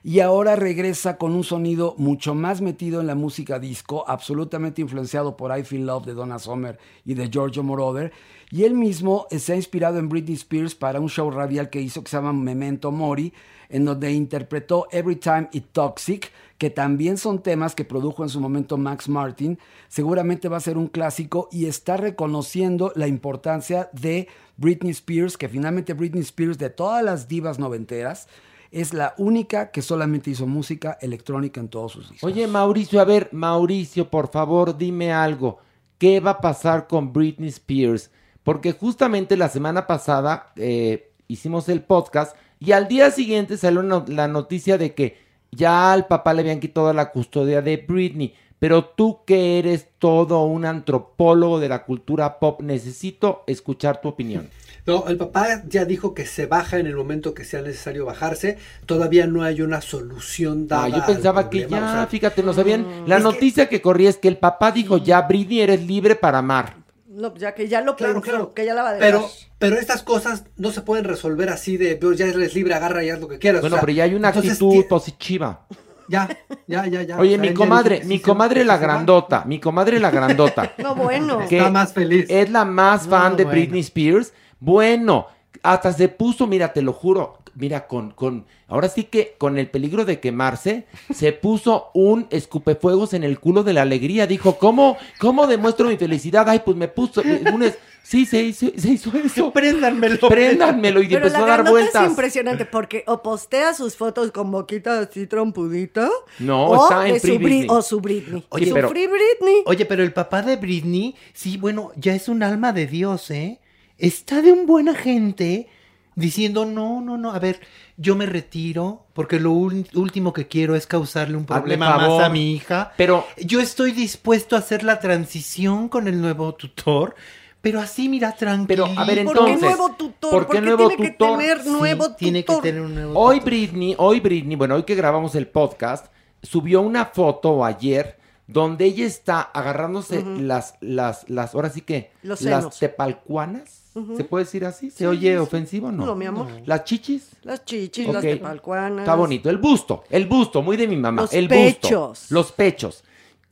Y 0.04 0.22
ahora 0.22 0.56
regresa 0.56 1.18
con 1.18 1.34
un 1.34 1.43
sonido 1.43 1.93
mucho 1.97 2.34
más 2.34 2.62
metido 2.62 3.02
en 3.02 3.08
la 3.08 3.16
música 3.16 3.60
disco, 3.60 4.06
absolutamente 4.08 4.82
influenciado 4.82 5.36
por 5.36 5.58
I 5.58 5.64
Feel 5.64 5.86
Love 5.86 6.06
de 6.06 6.14
Donna 6.14 6.39
Summer 6.39 6.80
y 7.06 7.16
de 7.16 7.30
Giorgio 7.30 7.64
Moroder. 7.64 8.14
Y 8.50 8.64
él 8.64 8.76
mismo 8.76 9.28
se 9.30 9.54
ha 9.54 9.56
inspirado 9.58 10.00
en 10.00 10.08
Britney 10.08 10.36
Spears 10.36 10.74
para 10.74 11.02
un 11.02 11.10
show 11.10 11.30
radial 11.30 11.70
que 11.70 11.82
hizo 11.82 12.02
que 12.04 12.10
se 12.10 12.18
llama 12.18 12.32
Memento 12.32 12.91
Mori, 12.91 13.34
en 13.68 13.86
donde 13.86 14.12
interpretó 14.12 14.88
Every 14.91 15.18
Time 15.18 15.50
It 15.52 15.66
Toxic, 15.74 16.32
que 16.58 16.70
también 16.70 17.18
son 17.18 17.43
temas 17.43 17.76
que 17.76 17.86
produjo 17.86 18.24
en 18.24 18.30
su 18.30 18.39
momento 18.39 18.78
Max 18.78 19.10
Martin. 19.10 19.60
Seguramente 19.89 20.47
va 20.47 20.58
a 20.58 20.62
ser 20.62 20.78
un 20.78 20.88
clásico 20.88 21.50
y 21.52 21.66
está 21.66 21.97
reconociendo 21.97 22.91
la 22.95 23.08
importancia 23.08 23.89
de 23.91 24.28
Britney 24.58 24.91
Spears, 24.91 25.38
que 25.38 25.50
finalmente 25.50 25.93
Britney 25.93 26.22
Spears 26.22 26.58
de 26.58 26.70
todas 26.70 27.04
las 27.04 27.28
divas 27.28 27.60
noventeras 27.60 28.28
es 28.72 28.94
la 28.94 29.14
única 29.18 29.72
que 29.72 29.82
solamente 29.82 30.30
hizo 30.30 30.46
música 30.46 30.98
electrónica 31.02 31.60
en 31.60 31.70
todos 31.70 31.94
sus 31.94 32.10
discos. 32.10 32.32
Oye, 32.32 32.48
Mauricio, 32.48 33.02
a 33.02 33.06
ver, 33.06 33.30
Mauricio, 33.32 34.10
por 34.10 34.30
favor, 34.30 34.78
dime 34.78 35.12
algo. 35.12 35.60
¿Qué 35.98 36.20
va 36.20 36.32
a 36.32 36.42
pasar 36.42 36.88
con 36.88 37.12
Britney 37.12 37.50
Spears? 37.50 38.12
Porque 38.44 38.72
justamente 38.72 39.38
la 39.38 39.50
semana 39.50 39.86
pasada 39.88 40.54
eh, 40.56 41.12
hicimos 41.28 41.68
el 41.70 41.82
podcast 41.82 42.36
y 42.60 42.72
al 42.72 42.88
día 42.88 43.12
siguiente 43.12 43.58
salió 43.58 43.82
la 44.08 44.28
noticia 44.28 44.78
de 44.78 44.94
que 44.94 45.18
ya 45.52 45.92
al 45.92 46.08
papá 46.08 46.34
le 46.34 46.42
habían 46.42 46.60
quitado 46.60 46.94
la 46.94 47.12
custodia 47.12 47.62
de 47.62 47.78
Britney. 47.78 48.34
Pero 48.60 48.86
tú 48.86 49.22
que 49.26 49.58
eres 49.58 49.88
todo 50.00 50.44
un 50.44 50.66
antropólogo 50.66 51.60
de 51.60 51.70
la 51.70 51.86
cultura 51.86 52.40
pop, 52.40 52.62
necesito 52.62 53.44
escuchar 53.48 54.02
tu 54.02 54.10
opinión. 54.10 54.50
No, 54.90 55.08
el 55.08 55.18
papá 55.18 55.62
ya 55.68 55.86
dijo 55.86 56.14
que 56.14 56.26
se 56.26 56.46
baja 56.48 56.78
en 56.80 56.88
el 56.88 56.96
momento 56.96 57.34
que 57.34 57.44
sea 57.44 57.62
necesario 57.62 58.06
bajarse. 58.06 58.58
Todavía 58.86 59.28
no 59.28 59.44
hay 59.44 59.62
una 59.62 59.82
solución 59.82 60.68
dada. 60.68 60.86
Ah, 60.86 60.90
yo 60.90 60.96
al 60.96 61.06
pensaba 61.06 61.50
que 61.50 61.68
ya, 61.68 61.78
o 61.78 61.92
sea, 61.94 62.08
fíjate, 62.08 62.44
no 62.44 62.54
sabían. 62.54 62.86
La 63.06 63.18
Es 63.18 63.24
que- 63.24 63.32
noticia 63.32 63.70
que... 63.70 63.82
corría 63.82 64.10
es 64.10 64.18
que 64.18 64.28
el 64.28 64.38
papá 64.38 64.72
dijo, 64.72 64.98
ya, 64.98 65.22
Britney, 65.22 65.62
eres 65.62 65.86
libre 65.86 66.16
para 66.16 66.40
amar. 66.40 66.78
No, 67.08 67.36
ya 67.36 67.54
que 67.54 67.68
ya 67.68 67.82
lo 67.82 67.96
Claro, 67.96 68.14
pensó, 68.16 68.30
claro. 68.30 68.54
que 68.54 68.66
ya 68.66 68.74
la 68.74 68.82
va 68.84 68.90
a 68.90 68.94
dejar. 68.94 69.08
Pero, 69.12 69.28
pero 69.58 69.78
estas 69.78 70.04
cosas 70.04 70.46
no 70.58 70.72
se 70.72 70.82
pueden 70.82 71.04
resolver 71.06 71.50
así 71.50 71.76
de, 71.78 71.96
"Pero 71.98 72.14
ya 72.14 72.26
eres 72.28 72.54
libre, 72.56 72.74
agarra 72.74 73.04
y 73.04 73.10
haz 73.10 73.20
lo 73.20 73.28
que 73.28 73.40
quieras. 73.40 73.62
Bueno, 73.62 73.76
o 73.76 73.78
sea, 73.78 73.86
pero 73.86 73.94
ya 73.96 74.04
hay 74.06 74.16
una 74.16 74.30
entonces 74.30 74.54
actitud 74.54 74.72
ti- 74.72 74.84
positiva. 74.84 75.66
Ya, 76.08 76.28
ya, 76.66 76.88
ya, 76.88 77.04
ya. 77.04 77.20
Oye, 77.20 77.36
O 77.36 77.42
sea, 77.42 77.50
mi 77.50 77.54
comadre, 77.54 78.02
mi 78.06 78.20
comadre 78.20 78.64
la 78.66 78.78
grandota, 78.78 79.44
mi 79.46 79.60
comadre 79.60 80.00
la 80.00 80.10
grandota. 80.10 80.72
No, 80.80 80.96
bueno. 80.96 81.40
que 81.48 81.58
Está 81.58 81.70
más 81.70 81.94
feliz. 81.94 82.26
Es 82.30 82.50
la 82.50 82.66
más 82.66 83.08
fan 83.08 83.36
de 83.38 83.44
bueno. 83.44 83.52
Britney 83.60 83.82
Spears. 83.82 84.34
Bueno, 84.60 85.28
hasta 85.64 85.93
se 85.93 86.10
puso, 86.10 86.47
mira, 86.47 86.74
te 86.74 86.82
lo 86.82 86.93
juro, 86.93 87.38
mira, 87.55 87.88
con, 87.88 88.12
con, 88.12 88.45
ahora 88.68 88.88
sí 88.89 89.03
que 89.05 89.36
con 89.38 89.57
el 89.57 89.68
peligro 89.70 90.05
de 90.05 90.20
quemarse, 90.20 90.86
se 91.14 91.32
puso 91.34 91.88
un 91.93 92.28
escupefuegos 92.30 93.14
en 93.14 93.24
el 93.24 93.39
culo 93.39 93.64
de 93.64 93.74
la 93.74 93.82
alegría. 93.84 94.28
Dijo, 94.28 94.57
¿cómo, 94.57 94.97
cómo 95.20 95.47
demuestro 95.47 95.88
mi 95.89 95.97
felicidad? 95.97 96.47
Ay, 96.49 96.62
pues 96.64 96.78
me 96.78 96.88
puso 96.88 97.22
un, 97.53 97.64
es- 97.64 97.78
sí, 98.03 98.26
se 98.26 98.41
hizo, 98.43 98.68
se 98.78 98.89
hizo 98.89 99.12
eso. 99.18 99.51
Préndanmelo. 99.51 100.30
Préndanmelo 100.30 101.01
y 101.01 101.07
Pero 101.07 101.28
empezó 101.28 101.45
la 101.45 101.53
a 101.53 101.57
dar 101.57 101.70
vueltas. 101.70 102.03
es 102.03 102.10
impresionante 102.10 102.66
porque 102.66 103.03
o 103.07 103.22
postea 103.22 103.74
sus 103.74 103.95
fotos 103.95 104.32
con 104.32 104.51
boquita 104.51 104.99
así 104.99 105.28
trompudita. 105.28 106.10
No, 106.39 106.68
o 106.68 106.84
está 106.84 107.07
en 107.10 107.20
Free 107.20 107.34
su 107.34 107.39
Bri- 107.39 107.43
Britney. 107.43 107.68
O 107.70 107.82
su 107.82 107.99
Britney. 108.01 108.45
Oye, 108.49 108.68
su 108.68 108.74
pero- 108.74 108.89
Free 108.89 109.07
Britney. 109.07 109.64
Oye, 109.66 109.86
pero 109.86 110.03
el 110.03 110.14
papá 110.14 110.41
de 110.41 110.55
Britney, 110.55 111.16
sí, 111.34 111.57
bueno, 111.57 111.91
ya 111.97 112.14
es 112.14 112.30
un 112.30 112.43
alma 112.43 112.72
de 112.72 112.88
Dios, 112.88 113.30
¿eh? 113.32 113.60
Está 114.00 114.41
de 114.41 114.52
un 114.52 114.66
buena 114.66 114.95
gente 114.95 115.68
diciendo, 116.16 116.66
no, 116.66 117.00
no, 117.02 117.18
no, 117.18 117.32
a 117.32 117.39
ver, 117.39 117.60
yo 117.97 118.16
me 118.16 118.26
retiro 118.26 119.06
porque 119.14 119.39
lo 119.39 119.52
último 119.52 120.34
que 120.34 120.47
quiero 120.47 120.76
es 120.76 120.88
causarle 120.88 121.38
un 121.38 121.45
problema 121.45 121.91
favor. 121.97 122.18
más 122.18 122.26
a 122.26 122.30
mi 122.30 122.54
hija. 122.54 122.93
Pero 122.97 123.26
Yo 123.38 123.62
estoy 123.62 123.91
dispuesto 123.91 124.56
a 124.56 124.60
hacer 124.60 124.84
la 124.84 125.00
transición 125.00 125.88
con 125.89 126.08
el 126.08 126.20
nuevo 126.20 126.56
tutor, 126.56 127.16
pero 127.62 127.80
así, 127.80 128.08
mira, 128.10 128.36
tranquilo. 128.36 128.86
Pero, 128.88 129.00
a 129.00 129.06
ver, 129.06 129.24
¿Por 129.26 129.34
qué 129.34 129.39
entonces, 129.52 129.62
nuevo 129.62 129.91
tutor? 129.95 130.32
¿por 130.32 130.47
qué 130.47 130.54
qué 130.56 130.62
nuevo 130.62 130.88
tiene 130.89 131.12
tutor? 131.12 131.38
que 131.39 131.45
tener 131.45 131.64
Sí, 131.64 131.70
nuevo 131.70 132.16
tiene 132.16 132.39
que 132.39 132.45
tutor? 132.47 132.64
tener 132.64 132.82
un 132.82 132.95
nuevo 132.95 133.20
Hoy 133.20 133.36
tutor. 133.39 133.45
Britney, 133.45 133.95
hoy 133.97 134.20
Britney, 134.22 134.56
bueno, 134.56 134.76
hoy 134.76 134.84
que 134.84 134.95
grabamos 134.95 135.36
el 135.36 135.47
podcast, 135.47 136.08
subió 136.41 136.82
una 136.82 137.06
foto 137.06 137.64
ayer 137.66 138.18
donde 138.47 138.86
ella 138.86 139.06
está 139.06 139.41
agarrándose 139.41 140.24
las, 140.24 140.76
las, 140.82 141.30
las, 141.30 141.54
ahora 141.54 141.70
sí 141.70 141.82
que, 141.82 142.12
Los 142.24 142.41
las 142.41 142.62
senos. 142.62 142.80
tepalcuanas, 142.80 143.79
¿se 144.18 144.24
puede 144.24 144.45
decir 144.45 144.66
así? 144.66 144.89
¿Se 144.91 144.97
Sí, 145.00 145.06
oye 145.06 145.32
sí. 145.34 145.38
ofensivo 145.38 145.88
o 145.88 145.91
no? 145.91 146.06
No, 146.06 146.16
mi 146.16 146.26
amor. 146.26 146.47
Las 146.66 146.84
chichis. 146.84 147.30
Las 147.43 147.64
chichis, 147.66 148.08
las 148.08 148.18
Ok. 148.18 148.22
tepalcuanas. 148.22 149.00
Está 149.00 149.16
bonito. 149.16 149.50
El 149.50 149.58
busto, 149.58 150.04
el 150.10 150.26
busto, 150.28 150.62
muy 150.62 150.78
de 150.78 150.88
mi 150.88 150.95
mamá. 150.97 151.24
Los 151.24 151.34
el 151.34 151.47
pechos. 151.47 152.10
busto. 152.20 152.34
Los 152.34 152.52
pechos. 152.52 153.04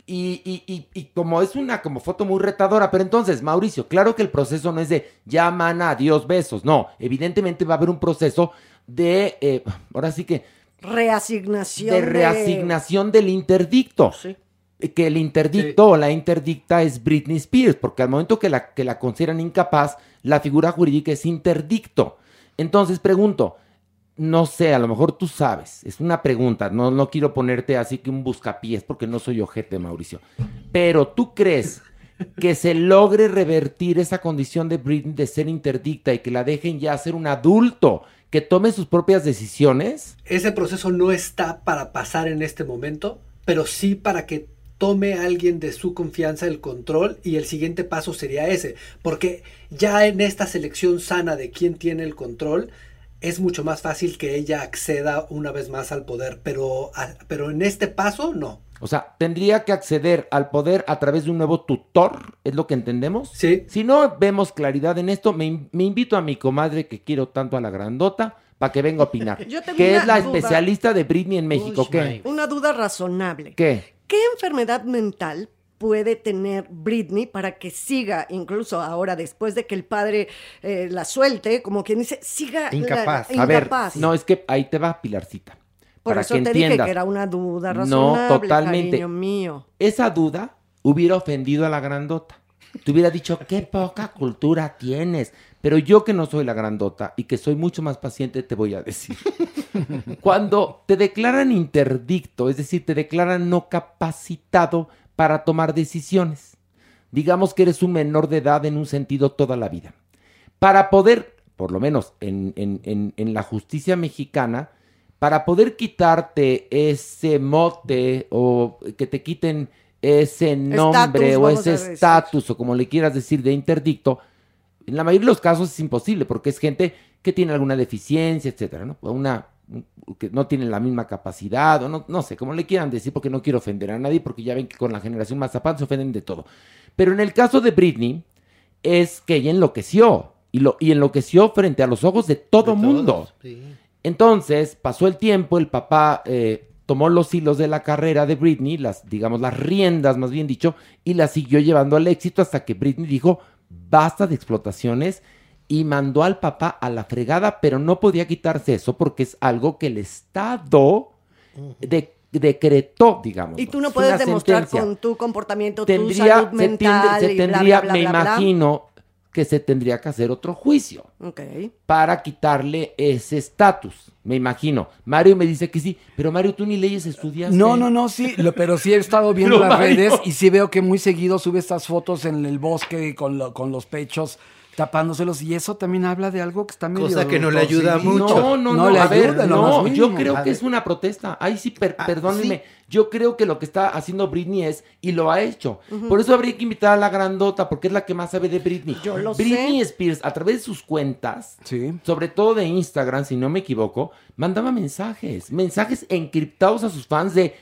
Y, 0.09 0.41
y, 0.45 0.63
y, 0.73 0.87
y 0.93 1.03
como 1.13 1.41
es 1.41 1.55
una 1.55 1.81
como 1.81 1.99
foto 1.99 2.23
muy 2.23 2.39
retadora, 2.41 2.89
pero 2.89 3.03
entonces, 3.03 3.41
Mauricio, 3.41 3.87
claro 3.89 4.15
que 4.15 4.21
el 4.21 4.29
proceso 4.29 4.71
no 4.71 4.79
es 4.79 4.87
de 4.87 5.11
ya, 5.25 5.51
mana, 5.51 5.89
adiós, 5.89 6.25
besos. 6.25 6.63
No, 6.63 6.87
evidentemente 6.97 7.65
va 7.65 7.73
a 7.73 7.77
haber 7.77 7.89
un 7.89 7.99
proceso 7.99 8.51
de, 8.87 9.37
eh, 9.41 9.63
ahora 9.93 10.11
sí 10.13 10.23
que, 10.23 10.45
Reasignación. 10.79 11.89
de 11.89 12.01
reasignación 12.01 13.11
del 13.11 13.29
interdicto. 13.29 14.11
Que 14.93 15.07
el 15.07 15.17
interdicto 15.17 15.87
o 15.89 15.97
la 15.97 16.11
interdicta 16.11 16.83
es 16.83 17.03
Britney 17.03 17.37
Spears, 17.37 17.75
porque 17.75 18.03
al 18.03 18.09
momento 18.09 18.37
que 18.37 18.47
la, 18.47 18.73
que 18.75 18.83
la 18.83 18.99
consideran 18.99 19.39
incapaz, 19.39 19.97
la 20.23 20.39
figura 20.39 20.71
jurídica 20.71 21.11
es 21.11 21.25
interdicto. 21.25 22.17
Entonces 22.57 22.99
pregunto, 22.99 23.57
no 24.17 24.45
sé, 24.45 24.73
a 24.73 24.79
lo 24.79 24.87
mejor 24.87 25.11
tú 25.11 25.27
sabes, 25.27 25.83
es 25.83 25.99
una 25.99 26.21
pregunta, 26.23 26.69
no, 26.69 26.89
no 26.89 27.09
quiero 27.09 27.33
ponerte 27.33 27.77
así 27.77 27.99
que 27.99 28.09
un 28.09 28.23
buscapiés 28.23 28.83
porque 28.83 29.07
no 29.07 29.19
soy 29.19 29.41
ojete, 29.41 29.77
Mauricio. 29.77 30.19
Pero 30.71 31.07
tú 31.07 31.35
crees 31.35 31.81
que 32.39 32.55
se 32.55 32.73
logre 32.73 33.27
revertir 33.27 33.99
esa 33.99 34.19
condición 34.19 34.69
de 34.69 34.77
Britney 34.77 35.13
de 35.13 35.27
ser 35.27 35.47
interdicta 35.47 36.13
y 36.13 36.19
que 36.19 36.31
la 36.31 36.43
dejen 36.43 36.79
ya 36.79 36.97
ser 36.97 37.13
un 37.13 37.27
adulto 37.27 38.03
que 38.29 38.41
tome 38.41 38.71
sus 38.71 38.87
propias 38.87 39.23
decisiones? 39.23 40.17
Ese 40.25 40.51
proceso 40.51 40.91
no 40.91 41.11
está 41.11 41.61
para 41.61 41.91
pasar 41.91 42.27
en 42.27 42.41
este 42.41 42.63
momento, 42.63 43.19
pero 43.45 43.65
sí 43.65 43.95
para 43.95 44.25
que 44.25 44.47
tome 44.77 45.13
alguien 45.15 45.59
de 45.59 45.71
su 45.71 45.93
confianza 45.93 46.45
el 46.47 46.59
control 46.61 47.17
y 47.23 47.35
el 47.37 47.45
siguiente 47.45 47.83
paso 47.83 48.13
sería 48.13 48.47
ese, 48.47 48.75
porque 49.01 49.43
ya 49.69 50.05
en 50.05 50.21
esta 50.21 50.45
selección 50.45 50.99
sana 50.99 51.35
de 51.35 51.49
quién 51.51 51.75
tiene 51.75 52.03
el 52.03 52.15
control 52.15 52.69
es 53.19 53.39
mucho 53.39 53.63
más 53.63 53.81
fácil 53.81 54.17
que 54.19 54.35
ella 54.35 54.61
acceda 54.61 55.25
una 55.31 55.51
vez 55.51 55.69
más 55.69 55.91
al 55.91 56.05
poder, 56.05 56.39
pero, 56.43 56.91
a- 56.95 57.15
pero 57.27 57.49
en 57.49 57.63
este 57.63 57.87
paso 57.87 58.33
no. 58.35 58.61
O 58.79 58.85
sea, 58.85 59.15
tendría 59.17 59.63
que 59.63 59.71
acceder 59.71 60.27
al 60.29 60.51
poder 60.51 60.85
a 60.87 60.99
través 60.99 61.25
de 61.25 61.31
un 61.31 61.39
nuevo 61.39 61.61
tutor, 61.61 62.37
¿es 62.43 62.53
lo 62.53 62.67
que 62.67 62.75
entendemos? 62.75 63.31
Sí. 63.33 63.63
Si 63.69 63.83
no 63.83 64.17
vemos 64.19 64.51
claridad 64.51 64.99
en 64.99 65.09
esto, 65.09 65.33
me, 65.33 65.45
in- 65.45 65.69
me 65.71 65.83
invito 65.85 66.15
a 66.15 66.21
mi 66.21 66.35
comadre 66.35 66.85
que 66.87 67.01
quiero 67.01 67.29
tanto 67.29 67.57
a 67.57 67.61
la 67.61 67.71
grandota 67.71 68.37
para 68.59 68.71
que 68.71 68.83
venga 68.83 69.01
a 69.01 69.07
opinar. 69.07 69.43
Yo 69.47 69.63
tengo 69.63 69.77
que 69.77 69.89
una 69.93 70.01
es 70.01 70.05
la 70.05 70.21
duda. 70.21 70.37
especialista 70.37 70.93
de 70.93 71.03
Britney 71.03 71.39
en 71.39 71.47
México. 71.47 71.81
Uy, 71.81 71.87
¿Qué? 71.89 72.21
Una 72.23 72.45
duda 72.45 72.71
razonable. 72.71 73.55
¿Qué? 73.55 73.96
¿Qué 74.07 74.17
enfermedad 74.33 74.83
mental 74.83 75.49
puede 75.77 76.15
tener 76.15 76.65
Britney 76.71 77.27
para 77.27 77.59
que 77.59 77.69
siga, 77.69 78.25
incluso 78.29 78.81
ahora 78.81 79.15
después 79.15 79.53
de 79.53 79.67
que 79.67 79.75
el 79.75 79.85
padre 79.85 80.27
eh, 80.63 80.87
la 80.89 81.05
suelte, 81.05 81.61
como 81.61 81.83
quien 81.83 81.99
dice, 81.99 82.19
siga 82.23 82.69
la- 82.71 82.75
Incapaz. 82.75 83.27
A 83.37 83.45
ver, 83.45 83.63
incapaz. 83.63 83.95
no, 83.95 84.13
es 84.13 84.23
que 84.23 84.43
ahí 84.47 84.69
te 84.69 84.79
va, 84.79 84.99
Pilarcita. 85.01 85.57
Por 86.01 86.11
para 86.13 86.21
eso 86.21 86.35
que 86.35 86.41
te 86.41 86.53
dije 86.53 86.77
que 86.77 86.89
era 86.89 87.03
una 87.03 87.27
duda 87.27 87.73
No, 87.73 87.81
razonable, 88.15 88.39
totalmente. 88.47 88.89
cariño 88.91 89.09
mío. 89.09 89.67
Esa 89.77 90.09
duda 90.09 90.55
hubiera 90.81 91.15
ofendido 91.17 91.65
a 91.65 91.69
la 91.69 91.79
grandota. 91.81 92.39
Te 92.83 92.91
hubiera 92.91 93.09
dicho, 93.09 93.37
qué 93.47 93.61
poca 93.61 94.07
cultura 94.13 94.77
tienes. 94.77 95.33
Pero 95.61 95.77
yo 95.77 96.03
que 96.05 96.13
no 96.13 96.25
soy 96.25 96.45
la 96.45 96.53
grandota 96.53 97.13
y 97.17 97.25
que 97.25 97.37
soy 97.37 97.55
mucho 97.55 97.81
más 97.81 97.97
paciente, 97.97 98.41
te 98.41 98.55
voy 98.55 98.73
a 98.73 98.81
decir. 98.83 99.17
Cuando 100.21 100.83
te 100.85 100.97
declaran 100.97 101.51
interdicto, 101.51 102.49
es 102.49 102.57
decir, 102.57 102.85
te 102.85 102.95
declaran 102.95 103.49
no 103.49 103.69
capacitado 103.69 104.89
para 105.15 105.43
tomar 105.43 105.73
decisiones, 105.73 106.57
digamos 107.11 107.53
que 107.53 107.63
eres 107.63 107.81
un 107.83 107.93
menor 107.93 108.27
de 108.29 108.37
edad 108.37 108.65
en 108.65 108.77
un 108.77 108.85
sentido 108.85 109.31
toda 109.31 109.55
la 109.57 109.69
vida. 109.69 109.93
Para 110.59 110.89
poder, 110.89 111.35
por 111.55 111.71
lo 111.71 111.79
menos 111.79 112.13
en, 112.19 112.53
en- 112.55 112.81
en- 112.83 113.13
en 113.17 113.33
la 113.33 113.43
justicia 113.43 113.95
mexicana, 113.95 114.69
para 115.19 115.45
poder 115.45 115.75
quitarte 115.75 116.67
ese 116.69 117.39
mote 117.39 118.27
o 118.29 118.77
que 118.97 119.07
te 119.07 119.23
quiten 119.23 119.69
ese 120.01 120.55
nombre 120.55 121.35
o 121.37 121.49
ese 121.49 121.73
estatus 121.93 122.49
o 122.51 122.57
como 122.57 122.75
le 122.75 122.87
quieras 122.87 123.15
decir 123.15 123.41
de 123.41 123.51
interdicto, 123.51 124.19
en 124.85 124.95
la 124.95 125.03
mayoría 125.03 125.25
de 125.25 125.31
los 125.31 125.41
casos 125.41 125.69
es 125.71 125.79
imposible 125.79 126.25
porque 126.25 126.51
es 126.51 126.59
gente 126.59 126.93
que 127.23 127.33
tiene 127.33 127.53
alguna 127.53 127.75
deficiencia, 127.75 128.51
etcétera, 128.51 128.85
¿no? 128.85 128.95
Una 129.01 129.47
que 130.17 130.29
no 130.29 130.47
tiene 130.47 130.65
la 130.65 130.79
misma 130.79 131.07
capacidad, 131.07 131.83
o 131.83 131.89
no, 131.89 132.05
no 132.07 132.21
sé, 132.21 132.37
como 132.37 132.53
le 132.53 132.65
quieran 132.65 132.89
decir, 132.89 133.11
porque 133.11 133.29
no 133.29 133.41
quiero 133.41 133.59
ofender 133.59 133.91
a 133.91 133.99
nadie, 133.99 134.21
porque 134.21 134.43
ya 134.43 134.55
ven 134.55 134.67
que 134.67 134.77
con 134.77 134.91
la 134.91 134.99
generación 134.99 135.39
Mazapán 135.39 135.77
se 135.77 135.83
ofenden 135.83 136.11
de 136.11 136.21
todo. 136.21 136.45
Pero 136.95 137.11
en 137.11 137.19
el 137.19 137.33
caso 137.33 137.61
de 137.61 137.71
Britney, 137.71 138.23
es 138.83 139.21
que 139.21 139.35
ella 139.35 139.51
enloqueció, 139.51 140.33
y, 140.51 140.59
lo, 140.59 140.77
y 140.79 140.91
enloqueció 140.91 141.51
frente 141.51 141.83
a 141.83 141.87
los 141.87 142.03
ojos 142.03 142.27
de 142.27 142.35
todo 142.35 142.75
mundo. 142.75 143.27
Entonces, 144.03 144.75
pasó 144.75 145.07
el 145.07 145.17
tiempo, 145.17 145.57
el 145.57 145.67
papá 145.67 146.23
eh, 146.25 146.69
tomó 146.85 147.09
los 147.09 147.33
hilos 147.33 147.57
de 147.57 147.67
la 147.67 147.83
carrera 147.83 148.25
de 148.25 148.35
Britney, 148.35 148.77
las, 148.77 149.07
digamos, 149.09 149.41
las 149.41 149.57
riendas, 149.57 150.17
más 150.17 150.31
bien 150.31 150.47
dicho, 150.47 150.75
y 151.03 151.13
la 151.15 151.27
siguió 151.27 151.59
llevando 151.59 151.97
al 151.97 152.07
éxito 152.07 152.41
hasta 152.41 152.63
que 152.63 152.73
Britney 152.73 153.07
dijo, 153.07 153.39
basta 153.69 154.25
de 154.25 154.35
explotaciones, 154.35 155.21
y 155.67 155.83
mandó 155.83 156.23
al 156.23 156.39
papá 156.39 156.69
a 156.69 156.89
la 156.89 157.03
fregada, 157.03 157.59
pero 157.59 157.77
no 157.79 157.99
podía 157.99 158.27
quitarse 158.27 158.73
eso 158.75 158.97
porque 158.97 159.23
es 159.23 159.37
algo 159.41 159.77
que 159.77 159.87
el 159.87 159.97
Estado 159.97 161.09
de- 161.81 162.13
decretó, 162.31 163.19
digamos. 163.23 163.59
Y 163.59 163.67
tú 163.67 163.81
no 163.81 163.87
Es 163.89 163.93
puedes 163.93 164.19
demostrar 164.19 164.59
sentencia. 164.63 164.81
con 164.81 164.95
tu 164.97 165.17
comportamiento, 165.17 165.83
tu 165.83 165.85
Tendría, 165.87 166.35
salud 166.35 166.49
se, 166.51 166.55
mental 166.55 167.01
tiende- 167.01 167.19
se 167.27 167.33
y 167.33 167.35
bla, 167.35 167.45
tendría, 167.47 167.81
bla, 167.81 167.81
bla, 167.81 167.93
me 167.93 167.99
bla, 168.01 168.09
bla. 168.11 168.21
imagino 168.21 168.83
que 169.31 169.45
se 169.45 169.59
tendría 169.59 169.99
que 170.01 170.09
hacer 170.09 170.31
otro 170.31 170.53
juicio 170.55 171.05
Ok. 171.19 171.39
para 171.85 172.21
quitarle 172.23 172.93
ese 172.97 173.37
estatus. 173.37 174.11
Me 174.23 174.35
imagino. 174.35 174.89
Mario 175.05 175.35
me 175.35 175.45
dice 175.45 175.69
que 175.69 175.79
sí, 175.79 175.97
pero 176.15 176.31
Mario, 176.31 176.53
tú 176.55 176.65
ni 176.65 176.75
leyes 176.77 177.05
estudiaste. 177.05 177.55
No, 177.55 177.77
no, 177.77 177.89
no, 177.89 178.09
sí, 178.09 178.33
lo- 178.37 178.53
pero 178.53 178.77
sí 178.77 178.93
he 178.93 178.97
estado 178.97 179.33
viendo 179.33 179.55
Pero, 179.59 179.69
las 179.69 179.79
Mario. 179.79 179.95
redes 179.95 180.13
y 180.25 180.31
sí 180.31 180.49
veo 180.49 180.69
que 180.71 180.81
muy 180.81 180.97
seguido 180.97 181.39
sube 181.39 181.59
estas 181.59 181.85
fotos 181.87 182.25
en 182.25 182.45
el 182.45 182.57
bosque 182.59 183.13
con, 183.15 183.37
lo- 183.37 183.53
con 183.53 183.71
los 183.71 183.85
pechos 183.85 184.39
tapándoselos 184.77 185.41
y 185.41 185.55
eso 185.55 185.75
también 185.75 186.05
habla 186.05 186.29
de 186.29 186.39
algo 186.39 186.67
que 186.67 186.71
está 186.73 186.87
medio 186.87 187.07
Cosa 187.07 187.27
que 187.27 187.39
no 187.39 187.49
le 187.49 187.59
ayuda 187.61 187.97
mucho. 187.97 188.27
No, 188.39 188.57
no, 188.57 188.73
no, 188.75 188.91
le 188.91 188.99
a 188.99 189.07
ver, 189.07 189.31
ayuda 189.31 189.47
no, 189.47 189.87
yo 189.87 190.13
creo 190.13 190.43
que 190.43 190.51
es 190.51 190.61
una 190.61 190.83
protesta. 190.83 191.35
Ahí 191.41 191.57
sí, 191.57 191.71
per- 191.71 191.95
Ah, 191.97 192.05
perdónenme. 192.05 192.57
sí. 192.63 192.71
Yo 192.87 193.09
creo 193.09 193.35
que 193.35 193.47
lo 193.47 193.57
que 193.57 193.65
está 193.65 193.89
haciendo 193.89 194.27
Britney 194.27 194.63
es, 194.63 194.83
y 195.01 195.13
lo 195.13 195.31
ha 195.31 195.41
hecho. 195.41 195.79
Por 196.07 196.19
eso 196.21 196.35
habría 196.35 196.55
que 196.55 196.61
invitar 196.63 196.93
a 196.93 196.97
la 196.97 197.09
grandota, 197.09 197.67
porque 197.67 197.87
es 197.87 197.93
la 197.93 198.05
que 198.05 198.13
más 198.13 198.29
sabe 198.31 198.49
de 198.49 198.59
Britney. 198.59 198.95
Yo 199.03 199.17
lo 199.17 199.33
Britney 199.33 199.81
Spears, 199.81 200.19
a 200.23 200.31
través 200.31 200.57
de 200.57 200.61
sus 200.61 200.83
cuentas, 200.83 201.57
Sí. 201.63 201.93
sobre 202.03 202.27
todo 202.27 202.53
de 202.53 202.65
Instagram, 202.65 203.25
si 203.25 203.35
no 203.35 203.49
me 203.49 203.59
equivoco, 203.59 204.11
mandaba 204.35 204.71
mensajes, 204.71 205.51
mensajes 205.51 206.05
encriptados 206.07 206.83
a 206.83 206.89
sus 206.91 207.07
fans 207.07 207.33
de 207.33 207.55